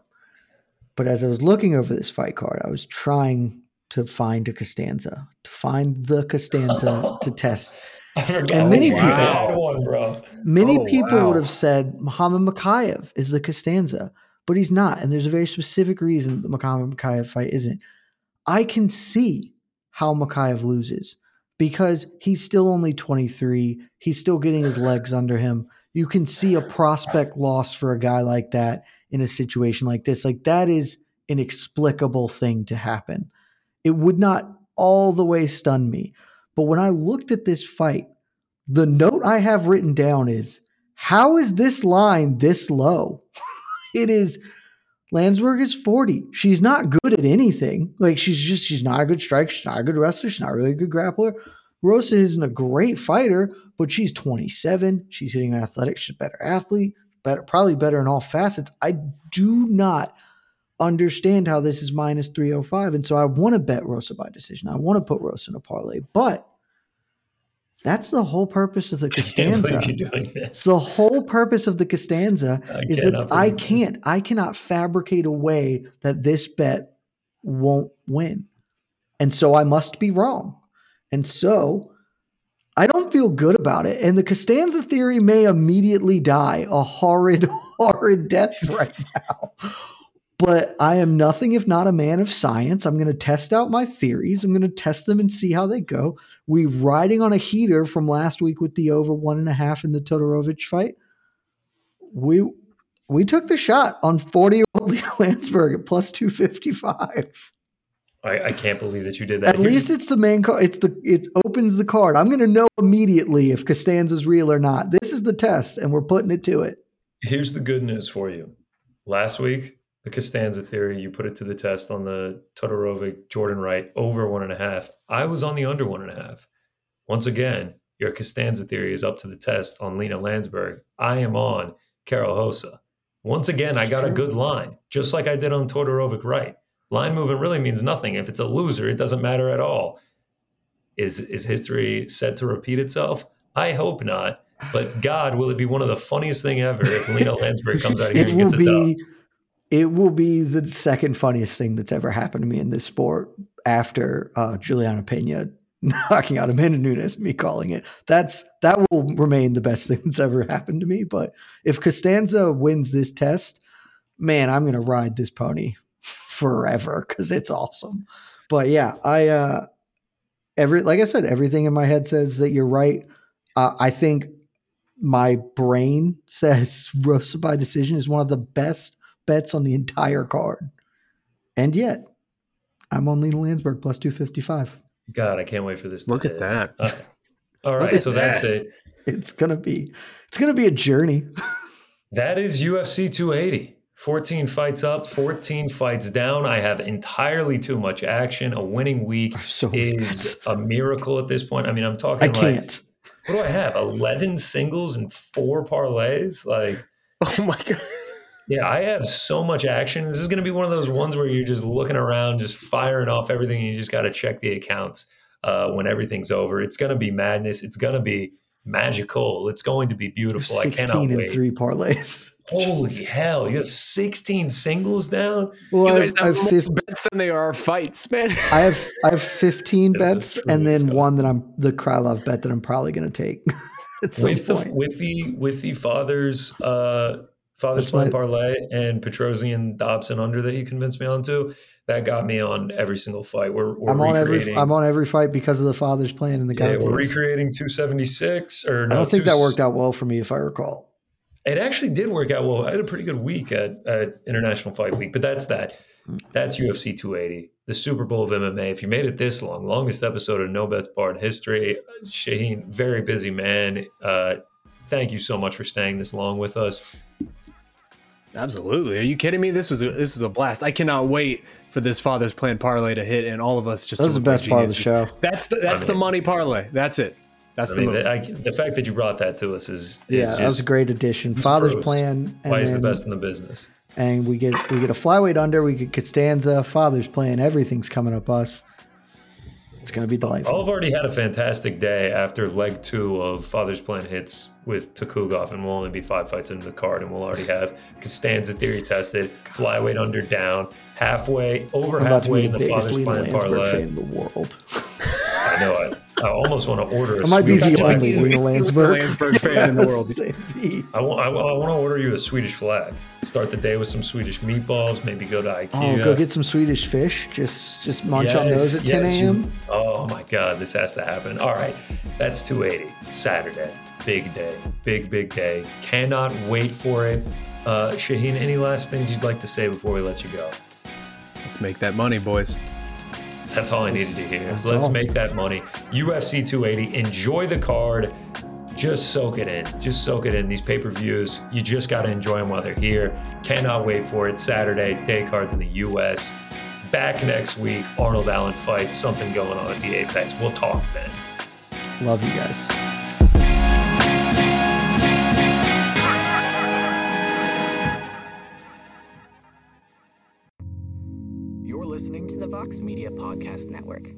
But 0.96 1.08
as 1.08 1.24
I 1.24 1.28
was 1.28 1.42
looking 1.42 1.74
over 1.74 1.94
this 1.94 2.10
fight 2.10 2.36
card, 2.36 2.60
I 2.64 2.70
was 2.70 2.86
trying 2.86 3.62
to 3.90 4.06
find 4.06 4.48
a 4.48 4.52
Costanza, 4.52 5.28
to 5.44 5.50
find 5.50 6.06
the 6.06 6.24
Costanza 6.24 7.18
to 7.22 7.30
test. 7.30 7.76
And 8.16 8.50
oh, 8.52 8.68
many 8.68 8.92
oh, 8.92 8.96
people, 8.96 9.60
one, 9.60 9.84
bro. 9.84 10.20
many 10.44 10.78
Oh, 10.78 10.84
people 10.84 11.18
wow. 11.18 11.26
would 11.28 11.36
have 11.36 11.50
said 11.50 11.94
Muhammad 12.00 12.42
Mokaev 12.42 13.12
is 13.16 13.30
the 13.30 13.40
Costanza, 13.40 14.12
but 14.46 14.56
he's 14.56 14.70
not. 14.70 15.00
And 15.00 15.12
there's 15.12 15.26
a 15.26 15.30
very 15.30 15.46
specific 15.46 16.00
reason 16.00 16.42
the 16.42 16.48
Muhammad 16.48 16.96
Mokaev 16.96 17.26
fight 17.26 17.52
isn't. 17.52 17.80
I 18.46 18.64
can 18.64 18.88
see 18.88 19.52
how 19.90 20.14
Mokaev 20.14 20.62
loses 20.62 21.16
because 21.58 22.06
he's 22.20 22.44
still 22.44 22.68
only 22.68 22.92
23. 22.92 23.80
He's 23.98 24.20
still 24.20 24.38
getting 24.38 24.64
his 24.64 24.78
legs 24.78 25.12
under 25.12 25.38
him. 25.38 25.68
You 25.92 26.06
can 26.06 26.26
see 26.26 26.54
a 26.54 26.60
prospect 26.60 27.36
loss 27.36 27.72
for 27.72 27.92
a 27.92 27.98
guy 27.98 28.20
like 28.22 28.50
that 28.50 28.84
in 29.10 29.20
a 29.20 29.28
situation 29.28 29.86
like 29.86 30.04
this. 30.04 30.24
Like 30.24 30.44
that 30.44 30.68
is 30.68 30.96
an 31.28 31.38
inexplicable 31.38 32.28
thing 32.28 32.64
to 32.66 32.76
happen. 32.76 33.30
It 33.84 33.92
would 33.92 34.18
not 34.18 34.50
all 34.76 35.12
the 35.12 35.24
way 35.24 35.46
stun 35.46 35.90
me. 35.90 36.12
But 36.56 36.64
when 36.64 36.78
I 36.78 36.88
looked 36.90 37.30
at 37.30 37.44
this 37.44 37.64
fight, 37.64 38.08
the 38.66 38.86
note 38.86 39.22
I 39.24 39.38
have 39.38 39.68
written 39.68 39.94
down 39.94 40.28
is 40.28 40.60
how 40.94 41.36
is 41.36 41.54
this 41.54 41.84
line 41.84 42.38
this 42.38 42.70
low? 42.70 43.22
it 43.94 44.10
is 44.10 44.38
Landsberg 45.12 45.60
is 45.60 45.74
40. 45.74 46.24
She's 46.32 46.60
not 46.60 46.90
good 46.90 47.14
at 47.14 47.24
anything. 47.24 47.94
Like 47.98 48.18
she's 48.18 48.40
just 48.40 48.66
she's 48.66 48.82
not 48.82 49.00
a 49.00 49.06
good 49.06 49.22
striker, 49.22 49.50
she's 49.50 49.64
not 49.64 49.78
a 49.78 49.84
good 49.84 49.96
wrestler, 49.96 50.30
she's 50.30 50.40
not 50.40 50.52
really 50.52 50.72
a 50.72 50.74
good 50.74 50.90
grappler. 50.90 51.34
Rosa 51.82 52.16
isn't 52.16 52.42
a 52.42 52.48
great 52.48 52.98
fighter, 52.98 53.54
but 53.76 53.92
she's 53.92 54.12
27. 54.12 55.06
She's 55.10 55.34
hitting 55.34 55.52
athletic. 55.52 55.98
She's 55.98 56.16
a 56.16 56.18
better 56.18 56.42
athlete, 56.42 56.94
better, 57.22 57.42
probably 57.42 57.74
better 57.74 58.00
in 58.00 58.08
all 58.08 58.20
facets. 58.20 58.70
I 58.80 58.96
do 59.30 59.66
not 59.68 60.16
understand 60.80 61.46
how 61.46 61.60
this 61.60 61.82
is 61.82 61.92
minus 61.92 62.28
305. 62.28 62.94
And 62.94 63.06
so 63.06 63.16
I 63.16 63.26
want 63.26 63.52
to 63.52 63.58
bet 63.58 63.86
Rosa 63.86 64.14
by 64.14 64.30
decision. 64.30 64.68
I 64.68 64.76
want 64.76 64.96
to 64.96 65.04
put 65.04 65.20
Rosa 65.20 65.50
in 65.50 65.56
a 65.56 65.60
parlay, 65.60 66.00
but 66.14 66.48
that's 67.84 68.10
the 68.10 68.24
whole 68.24 68.46
purpose 68.46 68.92
of 68.92 69.00
the 69.00 69.10
Costanza. 69.14 69.78
believe 69.78 70.00
you're 70.00 70.08
doing 70.08 70.32
this. 70.32 70.64
The 70.64 70.78
whole 70.78 71.22
purpose 71.22 71.66
of 71.66 71.78
the 71.78 71.86
Costanza 71.86 72.60
I 72.68 72.82
is 72.88 73.02
that 73.02 73.28
I 73.30 73.50
can't, 73.50 73.98
I 74.02 74.20
cannot 74.20 74.56
fabricate 74.56 75.26
a 75.26 75.30
way 75.30 75.84
that 76.00 76.22
this 76.22 76.48
bet 76.48 76.96
won't 77.42 77.92
win. 78.08 78.46
And 79.20 79.32
so 79.32 79.54
I 79.54 79.64
must 79.64 80.00
be 80.00 80.10
wrong. 80.10 80.58
And 81.12 81.26
so 81.26 81.84
I 82.76 82.86
don't 82.86 83.12
feel 83.12 83.28
good 83.28 83.54
about 83.54 83.86
it. 83.86 84.02
And 84.02 84.18
the 84.18 84.24
Costanza 84.24 84.82
theory 84.82 85.20
may 85.20 85.44
immediately 85.44 86.18
die 86.20 86.66
a 86.68 86.82
horrid, 86.82 87.48
horrid 87.78 88.28
death 88.28 88.56
right 88.70 88.98
now. 89.14 89.52
But 90.38 90.74
I 90.80 90.96
am 90.96 91.16
nothing 91.16 91.52
if 91.52 91.66
not 91.66 91.86
a 91.86 91.92
man 91.92 92.20
of 92.20 92.30
science. 92.30 92.86
I'm 92.86 92.96
going 92.96 93.06
to 93.06 93.14
test 93.14 93.52
out 93.52 93.70
my 93.70 93.86
theories. 93.86 94.42
I'm 94.42 94.52
going 94.52 94.62
to 94.62 94.68
test 94.68 95.06
them 95.06 95.20
and 95.20 95.32
see 95.32 95.52
how 95.52 95.66
they 95.66 95.80
go. 95.80 96.18
We 96.46 96.66
riding 96.66 97.22
on 97.22 97.32
a 97.32 97.36
heater 97.36 97.84
from 97.84 98.08
last 98.08 98.42
week 98.42 98.60
with 98.60 98.74
the 98.74 98.90
over 98.90 99.14
one 99.14 99.38
and 99.38 99.48
a 99.48 99.52
half 99.52 99.84
in 99.84 99.92
the 99.92 100.00
Todorovic 100.00 100.62
fight. 100.62 100.96
We 102.12 102.42
we 103.08 103.24
took 103.24 103.46
the 103.46 103.56
shot 103.56 103.98
on 104.02 104.18
40 104.18 104.56
year 104.56 104.64
old 104.74 104.90
Leo 104.90 105.10
Landsberg 105.18 105.78
at 105.78 105.86
plus 105.86 106.10
255. 106.10 107.52
I, 108.24 108.44
I 108.44 108.52
can't 108.52 108.78
believe 108.78 109.04
that 109.04 109.20
you 109.20 109.26
did 109.26 109.42
that. 109.42 109.54
At 109.54 109.60
least 109.60 109.90
it's 109.90 110.06
the 110.06 110.16
main 110.16 110.42
card. 110.42 110.64
It's 110.64 110.78
the 110.78 110.98
it 111.04 111.28
opens 111.44 111.76
the 111.76 111.84
card. 111.84 112.16
I'm 112.16 112.26
going 112.26 112.40
to 112.40 112.46
know 112.46 112.68
immediately 112.78 113.50
if 113.50 113.64
Costanza's 113.66 114.26
real 114.26 114.50
or 114.50 114.58
not. 114.58 114.90
This 114.90 115.12
is 115.12 115.22
the 115.24 115.34
test, 115.34 115.76
and 115.76 115.92
we're 115.92 116.02
putting 116.02 116.30
it 116.30 116.42
to 116.44 116.62
it. 116.62 116.78
Here's 117.20 117.52
the 117.52 117.60
good 117.60 117.82
news 117.82 118.08
for 118.08 118.30
you. 118.30 118.50
Last 119.06 119.38
week, 119.40 119.73
the 120.04 120.10
Costanza 120.10 120.62
theory, 120.62 121.00
you 121.00 121.10
put 121.10 121.26
it 121.26 121.34
to 121.36 121.44
the 121.44 121.54
test 121.54 121.90
on 121.90 122.04
the 122.04 122.42
Todorovic 122.56 123.28
Jordan 123.30 123.58
Wright 123.58 123.90
over 123.96 124.28
one 124.28 124.42
and 124.42 124.52
a 124.52 124.56
half. 124.56 124.90
I 125.08 125.24
was 125.24 125.42
on 125.42 125.54
the 125.54 125.64
under 125.64 125.86
one 125.86 126.02
and 126.02 126.10
a 126.10 126.14
half. 126.22 126.46
Once 127.08 127.26
again, 127.26 127.74
your 127.98 128.12
Costanza 128.12 128.64
theory 128.64 128.92
is 128.92 129.02
up 129.02 129.18
to 129.18 129.28
the 129.28 129.36
test 129.36 129.80
on 129.80 129.96
Lena 129.96 130.18
Landsberg. 130.18 130.80
I 130.98 131.16
am 131.18 131.36
on 131.36 131.74
Karol 132.06 132.36
Rosa. 132.36 132.80
Once 133.22 133.48
again, 133.48 133.78
I 133.78 133.82
It's 133.82 133.90
got 133.90 134.04
a 134.04 134.10
good 134.10 134.34
line, 134.34 134.76
just 134.90 135.14
like 135.14 135.26
I 135.26 135.36
did 135.36 135.52
on 135.52 135.68
Todorovic 135.68 136.22
Wright. 136.24 136.56
Line 136.90 137.14
movement 137.14 137.40
really 137.40 137.58
means 137.58 137.82
nothing. 137.82 138.14
If 138.14 138.28
it's 138.28 138.40
a 138.40 138.44
loser, 138.46 138.88
it 138.88 138.96
doesn't 138.98 139.22
matter 139.22 139.48
at 139.48 139.60
all. 139.60 140.00
Is 140.98 141.18
is 141.20 141.44
history 141.44 142.08
set 142.08 142.36
to 142.36 142.46
repeat 142.46 142.78
itself? 142.78 143.26
I 143.56 143.72
hope 143.72 144.04
not. 144.04 144.42
But 144.72 145.00
God, 145.00 145.34
will 145.34 145.50
it 145.50 145.56
be 145.58 145.64
one 145.64 145.82
of 145.82 145.88
the 145.88 145.96
funniest 145.96 146.42
thing 146.42 146.60
ever 146.60 146.82
if 146.84 147.08
Lena 147.08 147.34
Landsberg 147.40 147.80
comes 147.80 148.00
out 148.00 148.10
of 148.10 148.16
here 148.16 148.26
It 148.26 148.30
and 148.30 148.38
gets 148.38 148.52
a 148.52 148.56
dub? 148.58 148.86
be 148.86 149.02
it 149.74 149.90
will 149.90 150.10
be 150.10 150.42
the 150.42 150.70
second 150.70 151.16
funniest 151.16 151.58
thing 151.58 151.74
that's 151.74 151.90
ever 151.90 152.08
happened 152.08 152.42
to 152.42 152.48
me 152.48 152.60
in 152.60 152.70
this 152.70 152.84
sport 152.84 153.34
after 153.66 154.30
uh, 154.36 154.56
Julianna 154.56 155.02
Peña 155.02 155.52
knocking 155.82 156.38
out 156.38 156.48
Amanda 156.48 156.78
Nunes, 156.78 157.18
me 157.18 157.32
calling 157.32 157.70
it. 157.70 157.84
That's 158.06 158.44
that 158.62 158.78
will 158.88 159.02
remain 159.16 159.54
the 159.54 159.60
best 159.60 159.88
thing 159.88 160.00
that's 160.04 160.20
ever 160.20 160.44
happened 160.44 160.80
to 160.82 160.86
me. 160.86 161.02
But 161.02 161.34
if 161.64 161.80
Costanza 161.80 162.52
wins 162.52 162.92
this 162.92 163.10
test, 163.10 163.58
man, 164.16 164.48
I'm 164.48 164.64
gonna 164.64 164.78
ride 164.78 165.16
this 165.16 165.30
pony 165.30 165.74
forever 166.00 167.04
because 167.08 167.32
it's 167.32 167.50
awesome. 167.50 168.06
But 168.48 168.68
yeah, 168.68 168.94
I 169.04 169.26
uh 169.26 169.66
every 170.56 170.82
like 170.82 171.00
I 171.00 171.04
said, 171.04 171.24
everything 171.24 171.64
in 171.64 171.72
my 171.72 171.84
head 171.84 172.06
says 172.06 172.38
that 172.38 172.50
you're 172.50 172.64
right. 172.64 173.08
Uh, 173.56 173.74
I 173.80 173.90
think 173.90 174.26
my 175.00 175.38
brain 175.56 176.16
says 176.28 176.92
Rosa 177.00 177.38
by 177.38 177.56
decision 177.56 177.96
is 177.96 178.08
one 178.08 178.20
of 178.20 178.28
the 178.28 178.36
best 178.36 178.96
bets 179.26 179.54
on 179.54 179.64
the 179.64 179.74
entire 179.74 180.24
card. 180.24 180.70
And 181.56 181.74
yet, 181.76 182.04
I'm 182.90 183.08
on 183.08 183.20
Lena 183.20 183.38
Landsberg 183.40 183.80
plus 183.82 183.98
255. 183.98 184.82
God, 185.12 185.38
I 185.38 185.44
can't 185.44 185.64
wait 185.64 185.78
for 185.78 185.88
this. 185.88 186.04
to 186.04 186.10
Look 186.10 186.24
at 186.24 186.32
hit. 186.32 186.40
that. 186.40 186.74
Uh, 186.78 186.90
all 187.64 187.72
Look 187.72 187.80
right, 187.82 187.94
at 187.94 188.02
so 188.02 188.10
that's 188.10 188.42
that. 188.42 188.50
it. 188.50 188.66
It's 189.06 189.32
gonna 189.32 189.56
be 189.56 189.92
it's 190.28 190.38
gonna 190.38 190.54
be 190.54 190.66
a 190.66 190.70
journey. 190.70 191.24
That 192.12 192.38
is 192.38 192.62
UFC 192.62 193.12
280. 193.12 193.76
14 193.96 194.46
fights 194.46 194.84
up, 194.84 195.04
14 195.04 195.68
fights 195.68 196.10
down. 196.10 196.46
I 196.46 196.60
have 196.60 196.78
entirely 196.78 197.58
too 197.58 197.76
much 197.76 198.04
action. 198.04 198.52
A 198.52 198.62
winning 198.62 199.04
week 199.04 199.36
So 199.38 199.68
is 199.72 200.36
bets. 200.36 200.46
a 200.46 200.56
miracle 200.56 201.18
at 201.18 201.26
this 201.26 201.42
point. 201.42 201.66
I 201.66 201.72
mean, 201.72 201.82
I'm 201.82 201.94
I 201.94 201.96
talking 201.96 202.32
like 202.34 202.40
can't. 202.54 202.82
what 203.26 203.34
do 203.34 203.40
I 203.40 203.48
have? 203.48 203.74
11 203.74 204.38
singles 204.38 204.94
and 204.94 205.12
four 205.12 205.64
parlays? 205.64 206.46
Like 206.46 206.84
Oh 207.20 207.44
my 207.44 207.58
god. 207.64 207.80
Yeah, 208.48 208.68
I 208.68 208.82
have 208.82 209.06
so 209.06 209.42
much 209.42 209.64
action. 209.64 210.08
This 210.08 210.20
is 210.20 210.28
going 210.28 210.38
to 210.38 210.44
be 210.44 210.50
one 210.50 210.64
of 210.64 210.70
those 210.70 210.88
ones 210.88 211.16
where 211.16 211.26
you're 211.26 211.46
just 211.46 211.64
looking 211.64 211.96
around, 211.96 212.38
just 212.38 212.56
firing 212.56 213.08
off 213.08 213.30
everything, 213.30 213.60
and 213.60 213.68
you 213.68 213.76
just 213.76 213.90
got 213.90 214.02
to 214.02 214.12
check 214.12 214.40
the 214.40 214.52
accounts 214.52 215.06
uh, 215.44 215.70
when 215.70 215.86
everything's 215.86 216.30
over. 216.30 216.60
It's 216.60 216.76
going 216.76 216.90
to 216.90 216.96
be 216.96 217.10
madness. 217.10 217.62
It's 217.62 217.76
going 217.76 217.94
to 217.94 218.00
be 218.00 218.32
magical. 218.64 219.48
It's 219.48 219.62
going 219.62 219.88
to 219.88 219.94
be 219.94 220.08
beautiful. 220.08 220.58
I 220.58 220.64
16 220.64 220.86
cannot 220.86 221.02
and 221.04 221.16
wait. 221.16 221.32
three 221.32 221.50
parlays. 221.50 222.30
Holy 222.48 222.92
hell! 223.04 223.48
You 223.48 223.56
have 223.56 223.66
16 223.66 224.50
singles 224.50 225.08
down. 225.08 225.50
Well, 225.72 225.86
I 225.86 225.90
I 225.90 226.00
have 226.00 226.18
have, 226.18 226.36
more 226.36 226.44
15, 226.44 226.74
bets 226.74 227.08
than 227.10 227.18
they 227.18 227.30
are 227.30 227.54
fights, 227.54 228.10
man. 228.10 228.30
I 228.52 228.60
have 228.60 228.88
I 229.02 229.10
have 229.10 229.22
15 229.22 229.92
bets 229.92 230.36
and 230.48 230.66
then 230.66 230.74
disgusting. 230.74 230.94
one 230.94 231.16
that 231.16 231.24
I'm 231.24 231.54
the 231.56 231.72
Krylov 231.72 232.26
bet 232.26 232.42
that 232.42 232.52
I'm 232.52 232.60
probably 232.60 232.92
going 232.92 233.10
to 233.10 233.22
take 233.22 233.46
at 234.02 234.12
some 234.12 234.28
with 234.28 234.46
the 234.46 234.54
point. 234.56 234.74
with 234.74 234.98
the 234.98 235.34
with 235.38 235.62
the 235.62 235.72
father's 235.72 236.52
uh 236.60 237.22
father's 237.56 237.90
That's 237.90 238.06
my- 238.06 238.10
parlay 238.10 238.56
and 238.70 239.02
Petrosyan 239.02 239.76
Dobson 239.76 240.18
under 240.18 240.42
that 240.42 240.54
you 240.54 240.64
convinced 240.64 241.00
me 241.00 241.06
onto. 241.06 241.54
That 241.86 242.06
got 242.06 242.24
me 242.24 242.40
on 242.40 242.70
every 242.70 242.96
single 242.96 243.22
fight. 243.22 243.52
We're, 243.52 243.74
we're 243.78 243.90
I'm 243.90 244.00
on 244.00 244.16
every. 244.16 244.56
I'm 244.56 244.72
on 244.72 244.84
every 244.84 245.04
fight 245.04 245.32
because 245.32 245.60
of 245.60 245.66
the 245.66 245.74
father's 245.74 246.14
plan 246.14 246.40
and 246.40 246.48
the 246.48 246.54
yeah, 246.54 246.78
we're 246.80 246.96
recreating 246.96 247.52
276 247.52 248.64
or 248.64 248.86
no, 248.86 248.94
I 248.94 248.98
don't 248.98 249.10
think 249.10 249.24
that 249.24 249.36
worked 249.36 249.60
out 249.60 249.74
well 249.74 249.92
for 249.92 250.06
me 250.06 250.18
if 250.18 250.32
I 250.32 250.36
recall. 250.36 250.90
It 251.44 251.58
actually 251.58 251.90
did 251.90 252.08
work 252.08 252.30
out 252.30 252.44
well. 252.44 252.66
I 252.66 252.70
had 252.70 252.80
a 252.80 252.84
pretty 252.84 253.04
good 253.04 253.18
week 253.18 253.52
at, 253.52 253.86
at 253.86 254.14
International 254.26 254.74
Fight 254.74 254.94
Week, 254.94 255.12
but 255.12 255.20
that's 255.20 255.44
that. 255.46 255.78
That's 256.32 256.58
UFC 256.58 256.96
280, 256.96 257.50
the 257.66 257.74
Super 257.74 258.04
Bowl 258.04 258.22
of 258.24 258.30
MMA. 258.30 258.70
If 258.70 258.82
you 258.82 258.88
made 258.88 259.04
it 259.04 259.16
this 259.16 259.42
long, 259.42 259.66
longest 259.66 260.02
episode 260.02 260.40
of 260.40 260.50
No 260.50 260.66
Bets 260.66 260.88
in 260.96 261.16
history. 261.16 261.78
Shaheen, 262.06 262.66
very 262.66 263.02
busy 263.02 263.30
man. 263.30 263.86
Uh, 264.02 264.36
thank 264.88 265.12
you 265.12 265.18
so 265.18 265.38
much 265.38 265.56
for 265.56 265.64
staying 265.64 265.98
this 265.98 266.12
long 266.14 266.38
with 266.38 266.56
us. 266.56 266.96
Absolutely. 268.34 268.98
Are 268.98 269.02
you 269.02 269.16
kidding 269.16 269.40
me? 269.40 269.50
This 269.50 269.70
was 269.70 269.82
a, 269.82 269.90
this 269.90 270.14
was 270.14 270.22
a 270.22 270.28
blast. 270.28 270.62
I 270.62 270.70
cannot 270.70 271.08
wait 271.08 271.44
for 271.68 271.80
this 271.80 272.00
Father's 272.00 272.32
Plan 272.32 272.58
parlay 272.58 272.94
to 272.94 273.04
hit, 273.04 273.24
and 273.26 273.40
all 273.40 273.58
of 273.58 273.68
us 273.68 273.86
just 273.86 274.00
That 274.00 274.06
was 274.06 274.14
the 274.14 274.20
best 274.20 274.48
part 274.48 274.64
of 274.64 274.68
the 274.70 274.74
show. 274.74 275.06
That's 275.20 275.46
the 275.48 275.56
that's 275.56 275.84
I 275.84 275.86
the 275.86 275.94
money 275.94 276.20
parlay. 276.20 276.68
That's 276.72 276.98
it. 276.98 277.16
That's 277.56 277.72
I 277.72 277.74
the 277.76 277.80
mean, 277.82 277.92
move. 277.92 278.02
the, 278.04 278.10
I, 278.10 278.18
the 278.18 278.52
fact 278.52 278.74
that 278.74 278.86
you 278.86 278.92
brought 278.92 279.18
that 279.18 279.38
to 279.38 279.54
us 279.54 279.68
is, 279.68 280.00
is 280.08 280.18
Yeah, 280.20 280.34
that 280.36 280.44
was 280.46 280.58
a 280.58 280.64
great 280.64 280.90
addition. 280.90 281.36
Father's 281.36 281.72
proves 281.74 281.84
plan, 281.84 282.38
and 282.42 282.50
Why 282.50 282.60
he's 282.60 282.72
the 282.72 282.80
best 282.80 283.04
in 283.04 283.10
the 283.10 283.16
business. 283.16 283.68
and 283.96 284.26
we 284.26 284.38
get 284.38 284.54
we 284.70 284.80
get 284.80 284.90
a 284.90 284.94
flyweight 284.94 285.36
under. 285.36 285.62
We 285.62 285.74
get 285.74 285.92
Costanza, 285.92 286.64
Father's 286.64 287.06
plan. 287.06 287.38
Everything's 287.38 287.88
coming 287.88 288.12
up 288.14 288.28
us. 288.28 288.62
It's 289.84 289.90
gonna 289.90 290.06
be 290.06 290.16
delightful. 290.16 290.62
I've 290.62 290.66
already 290.66 290.90
had 290.90 291.04
a 291.04 291.12
fantastic 291.12 291.78
day 291.78 292.10
after 292.10 292.48
leg 292.48 292.82
two 292.82 293.20
of 293.20 293.44
Father's 293.44 293.82
Plan 293.82 294.02
hits 294.06 294.48
with 294.64 294.94
Tukhugov, 294.94 295.52
and 295.52 295.62
we'll 295.62 295.74
only 295.74 295.90
be 295.90 296.00
five 296.00 296.30
fights 296.30 296.50
into 296.50 296.64
the 296.64 296.72
card, 296.72 297.02
and 297.02 297.12
we'll 297.12 297.22
already 297.22 297.44
have 297.44 297.78
Costanza 298.00 298.54
theory 298.54 298.80
tested, 298.80 299.30
flyweight 299.44 300.00
under 300.00 300.22
down, 300.22 300.72
halfway, 300.94 301.68
over 301.74 301.98
I'm 301.98 302.04
to 302.04 302.08
halfway 302.08 302.46
in 302.46 302.52
the 302.52 302.58
the 302.60 302.68
Father's 302.70 303.04
Plan 303.04 303.30
parlay. 303.30 303.82
in 303.82 303.94
the 303.94 304.00
world. 304.00 304.56
I 305.54 305.60
know. 305.60 305.74
I, 305.74 306.26
I 306.26 306.30
almost 306.30 306.68
want 306.68 306.88
to 306.88 306.96
order 306.96 307.20
a 307.20 307.26
I 307.26 307.28
might 307.28 307.44
be 307.44 307.56
the 307.56 307.76
flag. 307.76 307.96
only 307.96 308.16
Lena 308.16 308.40
Landsberg, 308.40 309.00
Landsberg 309.00 309.40
fan 309.40 309.70
in 309.70 309.76
the 309.76 309.86
world. 309.86 310.06
I 310.94 311.00
want, 311.00 311.20
I, 311.20 311.28
want 311.28 311.68
to 311.68 311.74
order 311.74 311.98
you 311.98 312.14
a 312.14 312.18
Swedish 312.18 312.54
flag. 312.54 312.94
Start 313.24 313.50
the 313.50 313.56
day 313.56 313.76
with 313.76 313.88
some 313.88 314.02
Swedish 314.02 314.40
meatballs. 314.40 315.04
Maybe 315.04 315.26
go 315.26 315.42
to 315.42 315.48
IKEA. 315.48 316.00
Oh, 316.00 316.04
go 316.04 316.14
get 316.14 316.30
some 316.30 316.42
Swedish 316.44 316.86
fish. 316.86 317.28
Just 317.32 317.82
just 317.82 318.04
munch 318.04 318.34
on 318.34 318.48
those 318.48 318.76
at 318.76 318.86
10 318.86 319.02
yes, 319.02 319.16
you- 319.16 319.26
a.m. 319.26 319.52
oh 319.68 320.06
my 320.06 320.22
God, 320.24 320.58
this 320.58 320.72
has 320.74 320.92
to 320.94 321.04
happen. 321.04 321.38
All 321.38 321.54
right, 321.54 321.76
that's 322.18 322.46
280 322.46 322.92
Saturday. 323.12 323.72
Big 324.04 324.32
day, 324.34 324.56
big 324.84 325.10
big 325.10 325.34
day. 325.34 325.64
Cannot 325.82 326.32
wait 326.48 326.74
for 326.74 327.06
it. 327.06 327.26
Uh, 327.66 327.92
Shaheen, 327.92 328.34
any 328.34 328.56
last 328.56 328.90
things 328.90 329.10
you'd 329.10 329.22
like 329.22 329.40
to 329.40 329.46
say 329.46 329.68
before 329.68 329.94
we 329.94 330.00
let 330.00 330.22
you 330.22 330.28
go? 330.30 330.50
Let's 331.36 331.60
make 331.60 331.78
that 331.78 331.94
money, 331.94 332.18
boys. 332.18 332.58
That's 333.54 333.72
all 333.72 333.84
I 333.84 333.90
needed 333.90 334.16
to 334.16 334.26
hear. 334.26 334.40
That's 334.40 334.64
Let's 334.64 334.86
all. 334.86 334.92
make 334.92 335.12
that 335.12 335.34
money. 335.34 335.60
UFC 335.92 336.46
280. 336.46 336.94
Enjoy 336.94 337.46
the 337.46 337.58
card. 337.58 338.12
Just 338.76 339.10
soak 339.10 339.38
it 339.38 339.46
in. 339.46 339.64
Just 339.80 340.04
soak 340.04 340.26
it 340.26 340.34
in. 340.34 340.48
These 340.48 340.60
pay 340.60 340.78
per 340.78 340.90
views, 340.90 341.40
you 341.52 341.60
just 341.60 341.88
got 341.88 342.02
to 342.02 342.10
enjoy 342.10 342.38
them 342.38 342.48
while 342.48 342.60
they're 342.62 342.74
here. 342.74 343.16
Cannot 343.44 343.86
wait 343.86 344.04
for 344.04 344.28
it. 344.28 344.38
Saturday, 344.38 344.94
day 345.06 345.24
cards 345.26 345.52
in 345.52 345.60
the 345.60 345.66
US. 345.66 346.32
Back 346.90 347.22
next 347.24 347.56
week. 347.58 347.84
Arnold 347.98 348.28
Allen 348.28 348.52
fights. 348.52 348.96
Something 348.96 349.32
going 349.32 349.56
on 349.56 349.70
at 349.72 349.80
the 349.80 349.94
Apex. 349.94 350.34
We'll 350.40 350.52
talk 350.52 350.82
then. 350.92 351.10
Love 352.04 352.22
you 352.24 352.30
guys. 352.34 352.93
Vox 362.64 362.80
Media 362.80 363.10
Podcast 363.10 363.68
Network. 363.68 364.08